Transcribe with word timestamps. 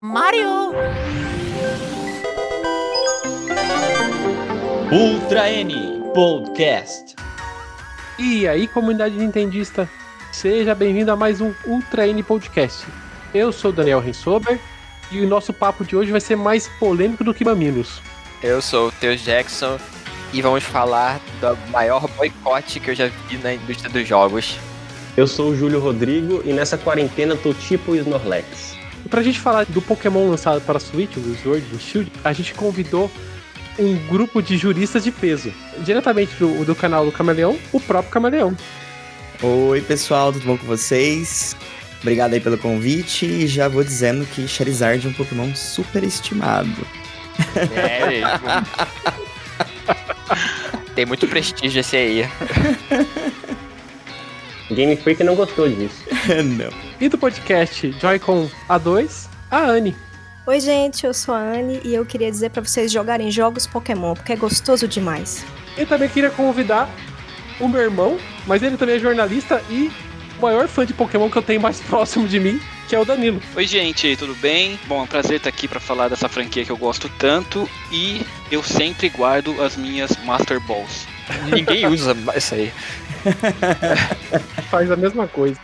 Mario! 0.00 0.70
Ultra 4.92 5.50
N 5.50 6.00
Podcast. 6.14 7.16
E 8.16 8.46
aí, 8.46 8.68
comunidade 8.68 9.16
nintendista, 9.16 9.90
seja 10.30 10.72
bem-vindo 10.72 11.10
a 11.10 11.16
mais 11.16 11.40
um 11.40 11.52
Ultra 11.66 12.06
N 12.06 12.22
Podcast. 12.22 12.86
Eu 13.34 13.50
sou 13.50 13.72
Daniel 13.72 13.98
Rensober 13.98 14.60
e 15.10 15.20
o 15.20 15.26
nosso 15.26 15.52
papo 15.52 15.84
de 15.84 15.96
hoje 15.96 16.12
vai 16.12 16.20
ser 16.20 16.36
mais 16.36 16.68
polêmico 16.78 17.24
do 17.24 17.34
que 17.34 17.44
mamilos. 17.44 18.00
Eu 18.40 18.62
sou 18.62 18.90
o 18.90 18.92
Teus 18.92 19.20
Jackson 19.20 19.80
e 20.32 20.40
vamos 20.40 20.62
falar 20.62 21.20
do 21.40 21.56
maior 21.72 22.06
boicote 22.10 22.78
que 22.78 22.92
eu 22.92 22.94
já 22.94 23.08
vi 23.26 23.36
na 23.38 23.54
indústria 23.54 23.90
dos 23.90 24.06
jogos. 24.06 24.60
Eu 25.16 25.26
sou 25.26 25.50
o 25.50 25.56
Júlio 25.56 25.80
Rodrigo 25.80 26.40
e 26.44 26.52
nessa 26.52 26.78
quarentena 26.78 27.34
tô 27.34 27.52
tipo 27.52 27.90
o 27.90 27.96
Snorlax. 27.96 28.77
E 29.08 29.10
pra 29.10 29.22
gente 29.22 29.40
falar 29.40 29.64
do 29.64 29.80
Pokémon 29.80 30.28
lançado 30.28 30.60
para 30.60 30.78
Switch, 30.78 31.16
o 31.16 31.34
Sword 31.42 31.64
and 31.74 31.78
Shield, 31.78 32.12
a 32.22 32.30
gente 32.34 32.52
convidou 32.52 33.10
um 33.78 33.96
grupo 34.06 34.42
de 34.42 34.58
juristas 34.58 35.02
de 35.02 35.10
peso. 35.10 35.50
Diretamente 35.78 36.34
do, 36.38 36.62
do 36.62 36.74
canal 36.74 37.06
do 37.06 37.10
Camaleão, 37.10 37.58
o 37.72 37.80
próprio 37.80 38.12
Camaleão. 38.12 38.54
Oi, 39.42 39.80
pessoal, 39.80 40.30
tudo 40.30 40.44
bom 40.44 40.58
com 40.58 40.66
vocês? 40.66 41.56
Obrigado 42.02 42.34
aí 42.34 42.40
pelo 42.40 42.58
convite 42.58 43.24
e 43.24 43.46
já 43.46 43.66
vou 43.66 43.82
dizendo 43.82 44.26
que 44.26 44.46
Charizard 44.46 45.06
é 45.06 45.08
um 45.08 45.14
Pokémon 45.14 45.54
super 45.54 46.04
estimado. 46.04 46.86
É, 47.72 48.20
tem 50.94 51.06
muito 51.06 51.26
prestígio 51.26 51.80
esse 51.80 51.96
aí. 51.96 52.28
Game 54.70 54.96
Freak 54.96 55.24
não 55.24 55.34
gostou 55.34 55.68
disso. 55.68 56.04
Não. 56.44 56.70
E 57.00 57.08
do 57.08 57.16
podcast 57.16 57.90
Joy-Con 57.92 58.50
A2, 58.68 59.28
a 59.50 59.60
Anne. 59.60 59.96
Oi, 60.46 60.60
gente, 60.60 61.06
eu 61.06 61.14
sou 61.14 61.34
a 61.34 61.38
Anne 61.38 61.80
e 61.84 61.94
eu 61.94 62.04
queria 62.04 62.30
dizer 62.30 62.50
pra 62.50 62.62
vocês 62.62 62.90
jogarem 62.90 63.30
jogos 63.30 63.66
Pokémon, 63.66 64.14
porque 64.14 64.32
é 64.32 64.36
gostoso 64.36 64.86
demais. 64.86 65.44
E 65.76 65.86
também 65.86 66.08
queria 66.08 66.30
convidar 66.30 66.88
o 67.60 67.68
meu 67.68 67.80
irmão, 67.80 68.18
mas 68.46 68.62
ele 68.62 68.76
também 68.76 68.96
é 68.96 68.98
jornalista 68.98 69.62
e 69.70 69.90
o 70.38 70.42
maior 70.42 70.68
fã 70.68 70.86
de 70.86 70.94
Pokémon 70.94 71.30
que 71.30 71.36
eu 71.36 71.42
tenho 71.42 71.60
mais 71.60 71.80
próximo 71.88 72.26
de 72.28 72.38
mim, 72.38 72.60
que 72.88 72.94
é 72.94 72.98
o 72.98 73.04
Danilo. 73.04 73.40
Oi, 73.56 73.66
gente, 73.66 74.16
tudo 74.16 74.34
bem? 74.36 74.78
Bom, 74.86 75.00
é 75.00 75.02
um 75.02 75.06
prazer 75.06 75.36
estar 75.36 75.48
aqui 75.48 75.66
para 75.66 75.80
falar 75.80 76.08
dessa 76.08 76.28
franquia 76.28 76.64
que 76.64 76.72
eu 76.72 76.76
gosto 76.76 77.08
tanto 77.18 77.68
e 77.92 78.22
eu 78.50 78.62
sempre 78.62 79.08
guardo 79.08 79.62
as 79.62 79.76
minhas 79.76 80.16
Master 80.24 80.60
Balls. 80.60 81.06
Ninguém 81.54 81.86
usa 81.86 82.16
isso 82.36 82.54
aí. 82.54 82.72
Faz 84.70 84.90
a 84.90 84.96
mesma 84.96 85.26
coisa. 85.26 85.58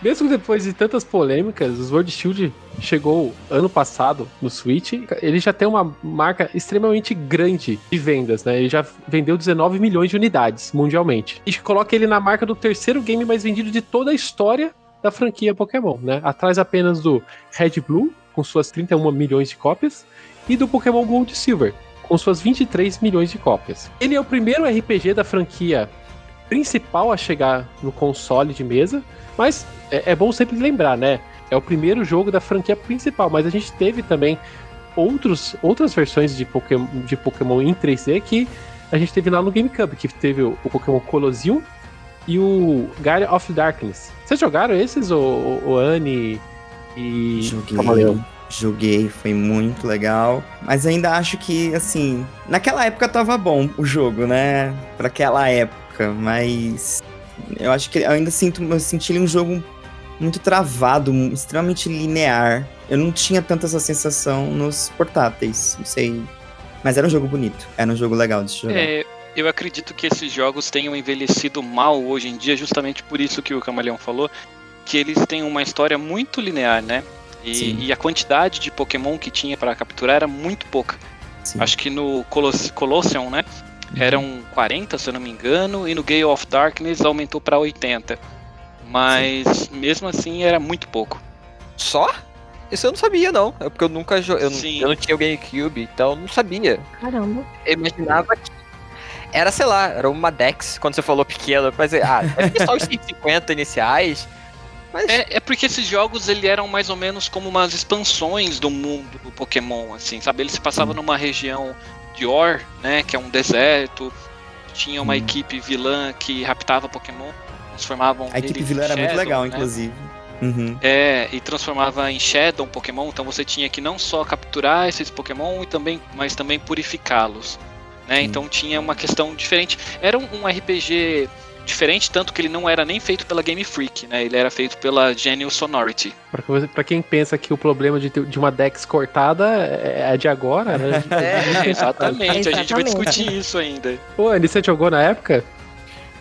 Mesmo 0.00 0.28
depois 0.28 0.62
de 0.62 0.72
tantas 0.72 1.02
polêmicas, 1.02 1.76
o 1.76 1.84
Sword 1.84 2.10
Shield 2.10 2.52
chegou 2.80 3.34
ano 3.50 3.68
passado 3.68 4.28
no 4.40 4.48
Switch. 4.48 4.92
Ele 5.20 5.40
já 5.40 5.52
tem 5.52 5.66
uma 5.66 5.96
marca 6.02 6.48
extremamente 6.54 7.14
grande 7.14 7.80
de 7.90 7.98
vendas, 7.98 8.44
né? 8.44 8.58
Ele 8.58 8.68
já 8.68 8.86
vendeu 9.08 9.36
19 9.36 9.80
milhões 9.80 10.10
de 10.10 10.16
unidades 10.16 10.72
mundialmente. 10.72 11.42
E 11.44 11.52
coloca 11.54 11.96
ele 11.96 12.06
na 12.06 12.20
marca 12.20 12.46
do 12.46 12.54
terceiro 12.54 13.02
game 13.02 13.24
mais 13.24 13.42
vendido 13.42 13.72
de 13.72 13.82
toda 13.82 14.12
a 14.12 14.14
história 14.14 14.72
da 15.02 15.10
franquia 15.10 15.52
Pokémon, 15.52 15.98
né? 16.00 16.20
Atrás 16.22 16.58
apenas 16.58 17.00
do 17.00 17.20
Red 17.52 17.80
Blue, 17.86 18.12
com 18.32 18.44
suas 18.44 18.70
31 18.70 19.10
milhões 19.10 19.48
de 19.48 19.56
cópias, 19.56 20.06
e 20.48 20.56
do 20.56 20.68
Pokémon 20.68 21.04
Gold 21.04 21.36
Silver, 21.36 21.74
com 22.04 22.16
suas 22.16 22.40
23 22.40 23.00
milhões 23.00 23.32
de 23.32 23.38
cópias. 23.38 23.90
Ele 24.00 24.14
é 24.14 24.20
o 24.20 24.24
primeiro 24.24 24.64
RPG 24.64 25.14
da 25.14 25.24
franquia 25.24 25.90
principal 26.48 27.12
a 27.12 27.16
chegar 27.16 27.68
no 27.82 27.92
console 27.92 28.54
de 28.54 28.64
mesa, 28.64 29.02
mas 29.36 29.66
é, 29.90 30.12
é 30.12 30.16
bom 30.16 30.32
sempre 30.32 30.58
lembrar, 30.58 30.96
né? 30.96 31.20
É 31.50 31.56
o 31.56 31.62
primeiro 31.62 32.04
jogo 32.04 32.30
da 32.30 32.40
franquia 32.40 32.76
principal, 32.76 33.30
mas 33.30 33.46
a 33.46 33.50
gente 33.50 33.72
teve 33.72 34.02
também 34.02 34.38
outros, 34.96 35.54
outras 35.62 35.94
versões 35.94 36.36
de 36.36 36.44
Pokémon, 36.44 36.86
de 37.06 37.16
Pokémon 37.16 37.62
em 37.62 37.74
3D 37.74 38.20
que 38.22 38.48
a 38.90 38.98
gente 38.98 39.12
teve 39.12 39.30
lá 39.30 39.40
no 39.42 39.50
GameCube, 39.50 39.96
que 39.96 40.08
teve 40.08 40.42
o, 40.42 40.58
o 40.64 40.70
Pokémon 40.70 41.00
Colosseum 41.00 41.62
e 42.26 42.38
o 42.38 42.88
Guardian 43.00 43.30
of 43.30 43.52
Darkness. 43.52 44.12
Vocês 44.24 44.40
jogaram 44.40 44.74
esses, 44.74 45.10
o, 45.10 45.60
o, 45.64 45.76
Anne 45.76 46.40
e 46.96 47.40
Joguei. 47.42 48.18
Joguei, 48.50 49.08
foi 49.08 49.34
muito 49.34 49.86
legal. 49.86 50.42
Mas 50.62 50.86
ainda 50.86 51.12
acho 51.12 51.36
que, 51.36 51.74
assim, 51.74 52.26
naquela 52.48 52.84
época 52.84 53.06
tava 53.08 53.36
bom 53.36 53.68
o 53.76 53.84
jogo, 53.84 54.26
né? 54.26 54.74
Pra 54.96 55.08
aquela 55.08 55.48
época, 55.48 55.78
mas 56.06 57.02
eu 57.58 57.72
acho 57.72 57.90
que 57.90 57.98
eu 57.98 58.10
ainda 58.10 58.30
sinto, 58.30 58.62
eu 58.62 58.80
senti 58.80 59.12
ele 59.12 59.20
um 59.20 59.26
jogo 59.26 59.62
muito 60.20 60.38
travado, 60.38 61.12
extremamente 61.32 61.88
linear. 61.88 62.68
Eu 62.88 62.98
não 62.98 63.12
tinha 63.12 63.40
tanta 63.40 63.66
essa 63.66 63.80
sensação 63.80 64.46
nos 64.50 64.90
portáteis, 64.96 65.76
não 65.78 65.84
sei. 65.84 66.22
Mas 66.82 66.96
era 66.96 67.06
um 67.06 67.10
jogo 67.10 67.26
bonito, 67.26 67.66
era 67.76 67.90
um 67.90 67.96
jogo 67.96 68.14
legal 68.14 68.42
de 68.44 68.52
jogar. 68.52 68.76
É, 68.76 69.04
eu 69.36 69.48
acredito 69.48 69.94
que 69.94 70.06
esses 70.06 70.32
jogos 70.32 70.70
tenham 70.70 70.94
envelhecido 70.94 71.62
mal 71.62 72.02
hoje 72.02 72.28
em 72.28 72.36
dia, 72.36 72.56
justamente 72.56 73.02
por 73.02 73.20
isso 73.20 73.42
que 73.42 73.54
o 73.54 73.60
Camaleão 73.60 73.98
falou, 73.98 74.30
que 74.84 74.96
eles 74.96 75.24
têm 75.26 75.42
uma 75.42 75.62
história 75.62 75.98
muito 75.98 76.40
linear, 76.40 76.82
né? 76.82 77.02
E, 77.44 77.86
e 77.86 77.92
a 77.92 77.96
quantidade 77.96 78.58
de 78.58 78.70
Pokémon 78.70 79.16
que 79.16 79.30
tinha 79.30 79.56
para 79.56 79.74
capturar 79.74 80.16
era 80.16 80.26
muito 80.26 80.66
pouca. 80.66 80.96
Sim. 81.44 81.60
Acho 81.60 81.78
que 81.78 81.88
no 81.88 82.24
Coloss 82.24 82.70
Colosseum, 82.70 83.30
né? 83.30 83.44
Eram 83.96 84.42
40, 84.52 84.98
se 84.98 85.08
eu 85.08 85.12
não 85.14 85.20
me 85.20 85.30
engano, 85.30 85.88
e 85.88 85.94
no 85.94 86.02
Gale 86.02 86.24
of 86.24 86.46
Darkness 86.46 87.00
aumentou 87.04 87.40
para 87.40 87.58
80. 87.58 88.18
Mas 88.86 89.68
mesmo 89.68 90.08
assim 90.08 90.42
era 90.44 90.58
muito 90.60 90.88
pouco. 90.88 91.20
Só? 91.76 92.12
Isso 92.70 92.86
eu 92.86 92.90
não 92.92 92.98
sabia, 92.98 93.32
não. 93.32 93.54
É 93.60 93.68
porque 93.68 93.84
eu 93.84 93.88
nunca 93.88 94.20
jo... 94.20 94.34
eu, 94.34 94.50
não- 94.50 94.58
Sim. 94.58 94.80
eu 94.80 94.88
não 94.88 94.96
tinha 94.96 95.14
o 95.14 95.18
GameCube, 95.18 95.82
então 95.92 96.10
eu 96.10 96.16
não 96.16 96.28
sabia. 96.28 96.78
Caramba. 97.00 97.44
Eu 97.64 97.72
imaginava 97.74 98.36
que 98.36 98.50
era, 99.32 99.50
sei 99.50 99.66
lá, 99.66 99.88
era 99.88 100.08
uma 100.08 100.30
Dex, 100.30 100.78
quando 100.78 100.94
você 100.94 101.02
falou 101.02 101.24
pequeno. 101.24 101.72
Mas, 101.76 101.92
ah, 101.94 102.20
ter 102.52 102.64
só 102.66 102.74
os 102.74 102.82
150 102.82 103.52
iniciais. 103.52 104.28
Mas 104.92 105.08
É, 105.08 105.26
é 105.36 105.40
porque 105.40 105.66
esses 105.66 105.86
jogos 105.86 106.28
ele 106.28 106.46
eram 106.46 106.66
mais 106.68 106.88
ou 106.90 106.96
menos 106.96 107.28
como 107.28 107.48
umas 107.48 107.74
expansões 107.74 108.58
do 108.58 108.70
mundo 108.70 109.18
do 109.22 109.30
Pokémon, 109.30 109.92
assim, 109.94 110.20
sabe? 110.20 110.42
Ele 110.42 110.50
se 110.50 110.60
passava 110.60 110.94
numa 110.94 111.16
região 111.16 111.74
de 112.18 112.26
Or, 112.26 112.60
né, 112.82 113.02
que 113.02 113.14
é 113.14 113.18
um 113.18 113.28
deserto. 113.30 114.12
Tinha 114.74 115.00
uma 115.02 115.12
Hum. 115.14 115.16
equipe 115.16 115.58
vilã 115.60 116.12
que 116.12 116.42
raptava 116.42 116.88
Pokémon, 116.88 117.30
transformavam 117.70 118.28
A 118.32 118.38
equipe 118.38 118.62
vilã 118.62 118.84
era 118.84 118.96
muito 118.96 119.08
Shadow, 119.10 119.24
legal, 119.24 119.42
né? 119.42 119.48
inclusive. 119.48 119.92
Uhum. 120.40 120.78
É, 120.80 121.28
e 121.32 121.40
transformava 121.40 122.10
em 122.12 122.20
Shadow 122.20 122.64
um 122.64 122.68
Pokémon, 122.68 123.08
então 123.08 123.24
você 123.24 123.44
tinha 123.44 123.68
que 123.68 123.80
não 123.80 123.98
só 123.98 124.24
capturar 124.24 124.88
esses 124.88 125.10
Pokémon, 125.10 125.62
e 125.62 125.66
também, 125.66 126.00
mas 126.14 126.36
também 126.36 126.58
purificá-los. 126.60 127.58
Né? 128.06 128.18
Sim. 128.18 128.22
Então 128.22 128.48
tinha 128.48 128.80
uma 128.80 128.94
questão 128.94 129.34
diferente. 129.34 129.76
Era 130.00 130.16
um, 130.16 130.28
um 130.32 130.46
RPG 130.46 131.28
diferente, 131.68 132.10
tanto 132.10 132.32
que 132.32 132.40
ele 132.40 132.48
não 132.48 132.68
era 132.68 132.84
nem 132.84 132.98
feito 132.98 133.24
pela 133.26 133.42
Game 133.42 133.62
Freak, 133.62 134.06
né? 134.06 134.24
Ele 134.24 134.36
era 134.36 134.50
feito 134.50 134.76
pela 134.78 135.12
Genius 135.12 135.54
Sonority. 135.54 136.12
Pra 136.74 136.82
quem 136.82 137.00
pensa 137.00 137.38
que 137.38 137.52
o 137.52 137.56
problema 137.56 138.00
de, 138.00 138.10
de 138.10 138.38
uma 138.38 138.50
Dex 138.50 138.84
cortada 138.84 139.46
é 139.46 139.98
é 139.98 140.16
de 140.16 140.28
agora, 140.28 140.78
né? 140.78 141.02
É, 141.18 141.68
exatamente, 141.68 142.48
a 142.48 142.52
gente 142.52 142.72
vai 142.72 142.82
discutir 142.82 143.32
isso 143.32 143.58
ainda. 143.58 143.98
Pô, 144.16 144.28
Anne, 144.28 144.46
você 144.46 144.62
jogou 144.64 144.90
na 144.90 145.02
época? 145.02 145.44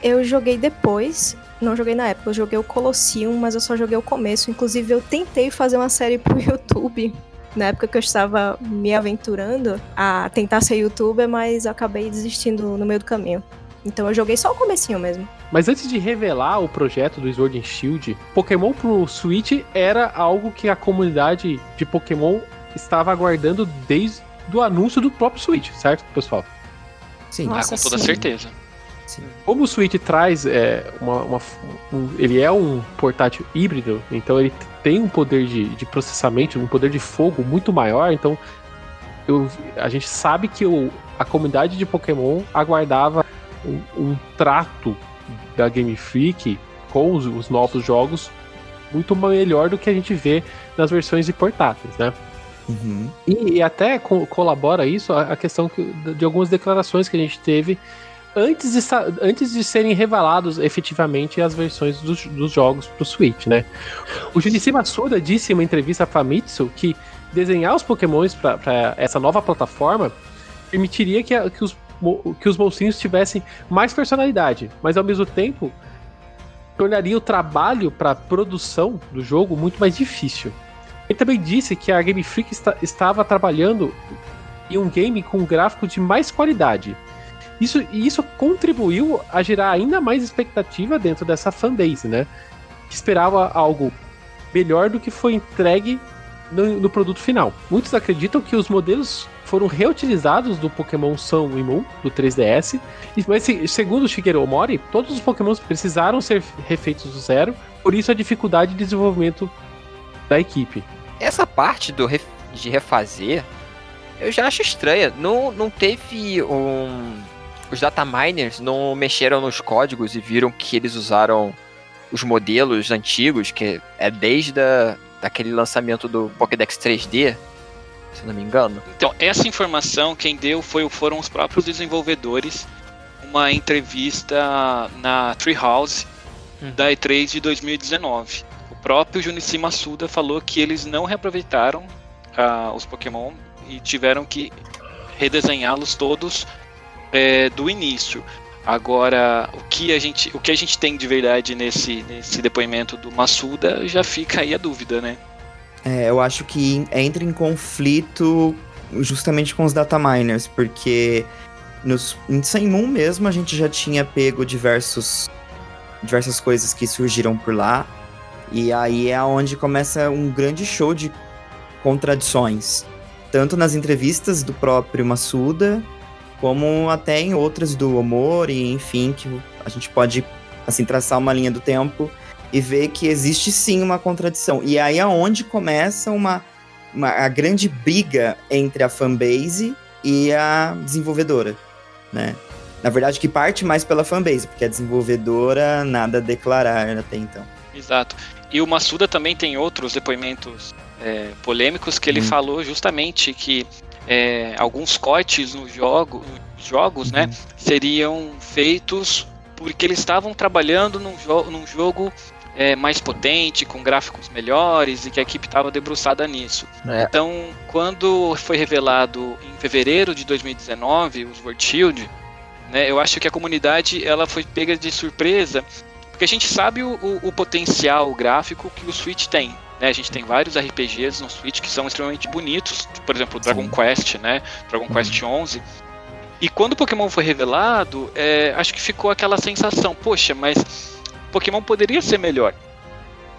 Eu 0.02 0.24
joguei 0.24 0.58
depois, 0.58 1.38
não 1.62 1.76
joguei 1.76 1.96
na 1.96 2.10
época, 2.10 2.30
eu 2.30 2.34
joguei 2.34 2.58
o 2.58 2.64
Colosseum, 2.64 3.34
mas 3.38 3.56
eu 3.56 3.62
só 3.62 3.76
joguei 3.76 3.98
o 3.98 4.02
começo. 4.02 4.50
Inclusive, 4.52 4.94
eu 4.94 5.02
tentei 5.02 5.50
fazer 5.50 5.78
uma 5.78 5.90
série 5.90 6.18
pro 6.18 6.40
YouTube. 6.42 7.14
Na 7.56 7.66
época 7.66 7.88
que 7.88 7.98
eu 7.98 8.00
estava 8.00 8.58
me 8.62 8.94
aventurando 8.94 9.82
a 9.96 10.30
tentar 10.30 10.62
ser 10.62 10.76
youtuber, 10.76 11.28
mas 11.28 11.66
acabei 11.66 12.10
desistindo 12.10 12.78
no 12.78 12.86
meio 12.86 13.00
do 13.00 13.06
caminho. 13.06 13.44
Então 13.86 14.08
eu 14.08 14.14
joguei 14.14 14.36
só 14.36 14.52
o 14.52 14.56
comecinho 14.56 15.00
mesmo. 15.00 15.28
Mas 15.52 15.70
antes 15.70 15.88
de 15.88 15.98
revelar 15.98 16.60
o 16.60 16.68
projeto 16.68 17.22
do 17.22 17.34
Sword 17.34 17.58
and 17.58 17.64
Shield, 17.64 18.18
Pokémon 18.34 18.74
pro 18.74 19.08
Switch 19.08 19.64
era 19.74 20.12
algo 20.14 20.52
que 20.52 20.68
a 20.68 20.76
comunidade 20.76 21.60
de 21.78 21.86
Pokémon 21.86 22.40
estava 22.76 23.12
aguardando 23.12 23.66
desde 23.88 24.22
o 24.54 24.62
anúncio 24.62 25.00
do 25.02 25.10
próprio 25.10 25.42
Switch, 25.42 25.72
certo, 25.72 26.04
pessoal? 26.14 26.44
Sim. 27.30 27.48
Ah, 27.52 27.56
Nossa, 27.58 27.76
com 27.78 27.84
toda 27.84 27.98
sim. 27.98 28.06
certeza. 28.06 28.50
Como 29.46 29.64
o 29.64 29.68
Switch 29.68 29.96
traz 30.04 30.46
é, 30.46 30.86
uma, 31.00 31.22
uma- 31.22 31.42
um- 31.94 32.10
ele 32.20 32.42
é 32.42 32.52
um 32.52 32.82
portátil 32.98 33.46
híbrido, 33.56 34.02
então 34.12 34.38
ele 34.38 34.52
tem 34.84 35.00
um 35.00 35.08
poder 35.08 35.46
de, 35.48 35.64
de 35.70 35.86
processamento, 35.86 36.60
um 36.60 36.68
poder 36.68 36.90
de 36.90 37.00
fogo 37.00 37.42
muito 37.42 37.72
maior, 37.72 38.12
então 38.12 38.38
eu- 39.26 39.50
a 39.78 39.88
gente 39.88 40.08
sabe 40.08 40.50
que 40.50 40.66
o- 40.66 40.92
a 41.18 41.24
comunidade 41.24 41.78
de 41.78 41.86
Pokémon 41.86 42.42
aguardava 42.54 43.26
um, 43.66 43.80
um 43.98 44.18
trato 44.38 44.96
da 45.56 45.68
Game 45.70 45.96
Freak 45.96 46.58
com 46.92 47.14
os, 47.14 47.26
os 47.26 47.50
novos 47.50 47.84
jogos 47.84 48.30
muito 48.92 49.16
melhor 49.16 49.70
do 49.70 49.78
que 49.78 49.90
a 49.90 49.94
gente 49.94 50.14
vê 50.14 50.42
nas 50.78 50.90
versões 50.90 51.26
de 51.26 51.34
portáteis, 51.34 51.98
né? 51.98 52.14
Uhum. 52.70 53.10
E, 53.28 53.56
e 53.56 53.62
até 53.62 54.00
co- 54.00 54.26
colabora 54.28 54.86
isso 54.86 55.14
a, 55.14 55.22
a 55.34 55.36
questão 55.36 55.68
que- 55.70 55.84
de 56.14 56.24
algumas 56.26 56.50
declarações 56.50 57.08
que 57.10 57.16
a 57.18 57.20
gente 57.20 57.40
teve 57.40 57.78
antes 58.36 58.74
de, 58.74 58.80
antes 59.22 59.52
de 59.52 59.64
serem 59.64 59.94
revelados 59.94 60.60
efetivamente 60.60 61.42
as 61.42 61.54
versões 61.56 62.00
dos, 62.02 62.26
dos 62.28 62.52
jogos 62.52 62.88
pro 62.88 63.04
Switch, 63.06 63.48
né? 63.48 63.66
O 64.34 64.40
Junichi 64.40 64.72
Masuda 64.72 65.20
disse 65.20 65.52
em 65.52 65.56
uma 65.56 65.64
entrevista 65.64 66.04
a 66.04 66.08
Famitsu 66.08 66.72
que 66.76 66.96
desenhar 67.34 67.76
os 67.76 67.84
pokémons 67.84 68.34
para 68.36 68.94
essa 68.98 69.20
nova 69.20 69.42
plataforma 69.42 70.12
permitiria 70.70 71.24
que, 71.24 71.34
a, 71.34 71.50
que, 71.50 71.64
os, 71.64 71.76
que 72.40 72.50
os 72.50 72.58
monstrinhos 72.58 73.00
tivessem 73.00 73.42
mais 73.70 73.94
personalidade, 73.94 74.70
mas 74.82 74.98
ao 74.98 75.04
mesmo 75.04 75.26
tempo 75.26 75.72
tornaria 76.78 77.18
o 77.18 77.22
trabalho 77.22 77.90
para 77.90 78.14
produção 78.14 79.00
do 79.12 79.22
jogo 79.22 79.58
muito 79.58 79.80
mais 79.80 79.98
difícil. 79.98 80.52
Ele 81.10 81.18
também 81.18 81.40
disse 81.40 81.76
que 81.76 81.92
a 81.92 82.02
Game 82.02 82.22
Freak 82.22 82.56
estava 82.82 83.24
trabalhando 83.24 83.94
em 84.70 84.78
um 84.78 84.90
game 84.90 85.24
com 85.24 85.44
gráfico 85.44 85.88
de 85.88 86.00
mais 86.00 86.30
qualidade. 86.30 86.96
Isso, 87.60 87.84
e 87.92 88.06
isso 88.06 88.22
contribuiu 88.22 89.20
a 89.32 89.42
gerar 89.42 89.72
ainda 89.72 90.00
mais 90.00 90.22
expectativa 90.22 91.00
dentro 91.00 91.26
dessa 91.26 91.52
fanbase, 91.52 92.08
né? 92.08 92.28
Que 92.88 92.94
esperava 92.94 93.52
algo 93.54 93.92
melhor 94.54 94.90
do 94.90 95.00
que 95.00 95.10
foi 95.10 95.34
entregue 95.34 96.00
no, 96.52 96.80
no, 96.80 96.90
produto 96.90 97.20
final. 97.20 97.52
Muitos 97.70 97.94
acreditam 97.94 98.42
que 98.42 98.56
os 98.56 98.70
modelos 98.70 99.28
foram 99.48 99.66
reutilizados 99.66 100.58
do 100.58 100.70
Pokémon 100.70 101.18
Sun 101.18 101.58
e 101.58 101.64
Moon, 101.64 101.84
do 102.04 102.12
3DS, 102.12 102.80
mas 103.26 103.48
segundo 103.68 104.08
Shigeru 104.08 104.44
Omori, 104.44 104.78
todos 104.92 105.12
os 105.12 105.22
Pokémons 105.22 105.60
precisaram 105.60 106.20
ser 106.20 106.44
refeitos 106.68 107.12
do 107.12 107.20
zero, 107.20 107.56
por 107.82 107.96
isso 107.96 108.12
a 108.12 108.14
dificuldade 108.14 108.74
de 108.74 108.78
desenvolvimento 108.78 109.50
da 110.28 110.38
equipe. 110.38 110.84
Essa 111.20 111.48
parte 111.48 111.94
do 111.94 112.06
ref, 112.06 112.26
de 112.54 112.70
refazer, 112.70 113.44
eu 114.20 114.32
já 114.32 114.48
acho 114.48 114.62
estranha. 114.62 115.14
Não, 115.18 115.52
não 115.52 115.70
teve 115.70 116.44
um. 116.44 117.22
Os 117.72 117.80
data 117.80 118.04
miners 118.04 118.60
não 118.60 118.96
mexeram 118.96 119.42
nos 119.42 119.62
códigos 119.62 120.16
e 120.16 120.20
viram 120.20 120.52
que 120.52 120.76
eles 120.76 120.96
usaram 120.96 121.54
os 122.12 122.24
modelos 122.24 122.92
antigos, 122.92 123.52
que 123.52 123.82
é 123.98 124.12
desde 124.12 124.60
a, 124.60 124.98
daquele 125.22 125.52
lançamento 125.52 126.08
do 126.08 126.32
Pokédex 126.38 126.78
3D, 126.78 127.36
se 128.14 128.26
não 128.26 128.34
me 128.34 128.42
engano. 128.42 128.82
Então, 128.96 129.14
essa 129.20 129.48
informação 129.48 130.16
quem 130.16 130.36
deu 130.36 130.62
foi, 130.62 130.88
foram 130.90 131.20
os 131.20 131.30
próprios 131.30 131.66
desenvolvedores. 131.66 132.68
Uma 133.24 133.52
entrevista 133.52 134.90
na 134.98 135.36
Treehouse 135.36 136.08
hum. 136.62 136.72
da 136.72 136.90
E3 136.92 137.32
de 137.32 137.42
2019 137.42 138.46
próprio 138.88 139.22
Junichi 139.22 139.58
Masuda 139.58 140.08
falou 140.08 140.40
que 140.40 140.62
eles 140.62 140.86
não 140.86 141.04
reaproveitaram 141.04 141.82
uh, 141.82 142.74
os 142.74 142.86
Pokémon 142.86 143.34
e 143.68 143.82
tiveram 143.82 144.24
que 144.24 144.50
redesenhá-los 145.18 145.94
todos 145.96 146.48
é, 147.12 147.50
do 147.50 147.70
início. 147.70 148.24
Agora, 148.66 149.50
o 149.54 149.64
que 149.66 149.92
a 149.92 150.00
gente, 150.00 150.32
o 150.34 150.40
que 150.40 150.52
a 150.52 150.56
gente 150.56 150.78
tem 150.78 150.96
de 150.96 151.06
verdade 151.06 151.54
nesse, 151.54 152.02
nesse 152.04 152.42
depoimento 152.42 152.96
do 152.96 153.12
Masuda 153.12 153.86
já 153.90 154.06
fica 154.06 154.40
aí 154.40 154.54
a 154.56 154.58
dúvida, 154.58 155.02
né? 155.02 155.18
É, 155.88 156.10
eu 156.10 156.20
acho 156.20 156.44
que 156.44 156.86
entra 156.92 157.24
em 157.24 157.32
conflito 157.32 158.54
justamente 159.00 159.56
com 159.56 159.64
os 159.64 159.72
data 159.72 159.98
miners, 159.98 160.46
porque 160.46 161.26
nos, 161.82 162.18
em 162.28 162.68
Moon 162.68 162.88
mesmo 162.88 163.26
a 163.26 163.32
gente 163.32 163.56
já 163.56 163.70
tinha 163.70 164.04
pego 164.04 164.46
diversos, 164.46 165.30
diversas 166.04 166.42
coisas 166.42 166.74
que 166.74 166.86
surgiram 166.86 167.38
por 167.38 167.56
lá. 167.56 167.88
E 168.52 168.74
aí 168.74 169.10
é 169.10 169.24
onde 169.24 169.56
começa 169.56 170.10
um 170.10 170.30
grande 170.30 170.66
show 170.66 170.94
de 170.94 171.10
contradições, 171.82 172.86
tanto 173.32 173.56
nas 173.56 173.74
entrevistas 173.74 174.44
do 174.44 174.52
próprio 174.52 175.06
Massuda, 175.06 175.82
como 176.42 176.90
até 176.90 177.22
em 177.22 177.34
outras 177.34 177.76
do 177.76 177.98
Omor, 177.98 178.50
e 178.50 178.74
enfim, 178.74 179.14
que 179.16 179.42
a 179.66 179.70
gente 179.70 179.90
pode 179.90 180.26
assim 180.66 180.84
traçar 180.84 181.18
uma 181.18 181.32
linha 181.32 181.50
do 181.50 181.62
tempo 181.62 182.12
e 182.52 182.62
ver 182.62 182.90
que 182.90 183.08
existe 183.08 183.52
sim 183.52 183.82
uma 183.82 184.00
contradição. 184.00 184.62
E 184.64 184.80
aí 184.80 185.00
é 185.00 185.06
onde 185.06 185.44
começa 185.44 186.12
uma, 186.12 186.44
uma 186.94 187.10
a 187.10 187.28
grande 187.28 187.68
briga 187.68 188.38
entre 188.50 188.84
a 188.84 188.90
fanbase 188.90 189.76
e 190.04 190.32
a 190.34 190.76
desenvolvedora, 190.84 191.56
né? 192.12 192.36
Na 192.84 192.90
verdade, 192.90 193.20
que 193.20 193.28
parte 193.28 193.66
mais 193.66 193.84
pela 193.84 194.04
fanbase, 194.04 194.48
porque 194.48 194.64
a 194.64 194.68
desenvolvedora 194.68 195.84
nada 195.84 196.20
a 196.20 196.22
declarar 196.22 196.98
até 196.98 197.18
então. 197.18 197.44
Exato. 197.74 198.16
E 198.52 198.62
o 198.62 198.68
Massuda 198.68 199.08
também 199.08 199.36
tem 199.36 199.58
outros 199.58 199.94
depoimentos 199.94 200.74
é, 201.02 201.32
polêmicos 201.44 202.00
que 202.00 202.10
ele 202.10 202.22
hum. 202.22 202.26
falou 202.26 202.64
justamente 202.64 203.34
que 203.34 203.68
é, 204.08 204.56
alguns 204.58 204.98
cortes 204.98 205.54
no 205.54 205.68
jogo, 205.68 206.24
nos 206.56 206.66
jogos, 206.66 207.12
né, 207.12 207.26
uhum. 207.26 207.32
seriam 207.58 208.32
feitos 208.40 209.28
porque 209.56 209.86
eles 209.86 210.00
estavam 210.00 210.34
trabalhando 210.34 211.00
num, 211.00 211.18
jo 211.18 211.44
num 211.52 211.68
jogo 211.68 212.14
é, 212.58 212.76
mais 212.76 213.00
potente, 213.00 213.66
com 213.66 213.84
gráficos 213.84 214.30
melhores 214.30 215.06
e 215.06 215.12
que 215.12 215.20
a 215.20 215.24
equipe 215.24 215.48
estava 215.48 215.70
debruçada 215.70 216.28
nisso. 216.28 216.68
É. 216.88 217.04
Então, 217.04 217.50
quando 217.68 218.36
foi 218.36 218.58
revelado 218.58 219.38
em 219.44 219.58
fevereiro 219.60 220.16
de 220.16 220.26
2019 220.26 221.26
o 221.26 221.36
Sword 221.36 221.64
Shield, 221.64 222.10
né, 222.72 222.90
eu 222.90 223.00
acho 223.00 223.20
que 223.20 223.28
a 223.28 223.32
comunidade 223.32 224.06
ela 224.06 224.26
foi 224.26 224.44
pega 224.44 224.76
de 224.76 224.92
surpresa 224.92 225.64
porque 226.18 226.26
a 226.26 226.28
gente 226.28 226.48
sabe 226.48 226.82
o, 226.82 226.96
o, 226.96 227.28
o 227.28 227.32
potencial 227.32 228.12
gráfico 228.16 228.72
que 228.76 228.84
o 228.90 228.92
Switch 228.92 229.28
tem. 229.28 229.50
Né? 229.80 229.88
A 229.88 229.94
gente 229.94 230.12
tem 230.12 230.24
vários 230.26 230.58
RPGs 230.58 231.22
no 231.22 231.30
Switch 231.30 231.62
que 231.62 231.70
são 231.70 231.86
extremamente 231.86 232.28
bonitos, 232.28 232.90
por 233.06 233.16
exemplo, 233.16 233.40
Dragon 233.40 233.62
Sim. 233.62 233.70
Quest, 233.70 234.16
né? 234.16 234.42
Dragon 234.68 234.86
uhum. 234.86 234.94
Quest 234.94 235.22
11. 235.22 235.62
E 236.42 236.50
quando 236.50 236.74
o 236.74 236.76
Pokémon 236.76 237.08
foi 237.08 237.24
revelado, 237.24 238.12
é, 238.16 238.52
acho 238.58 238.74
que 238.74 238.82
ficou 238.82 239.12
aquela 239.12 239.38
sensação, 239.38 239.94
poxa, 239.94 240.34
mas 240.34 240.97
Pokémon 241.32 241.62
poderia 241.62 242.02
ser 242.02 242.18
melhor. 242.18 242.54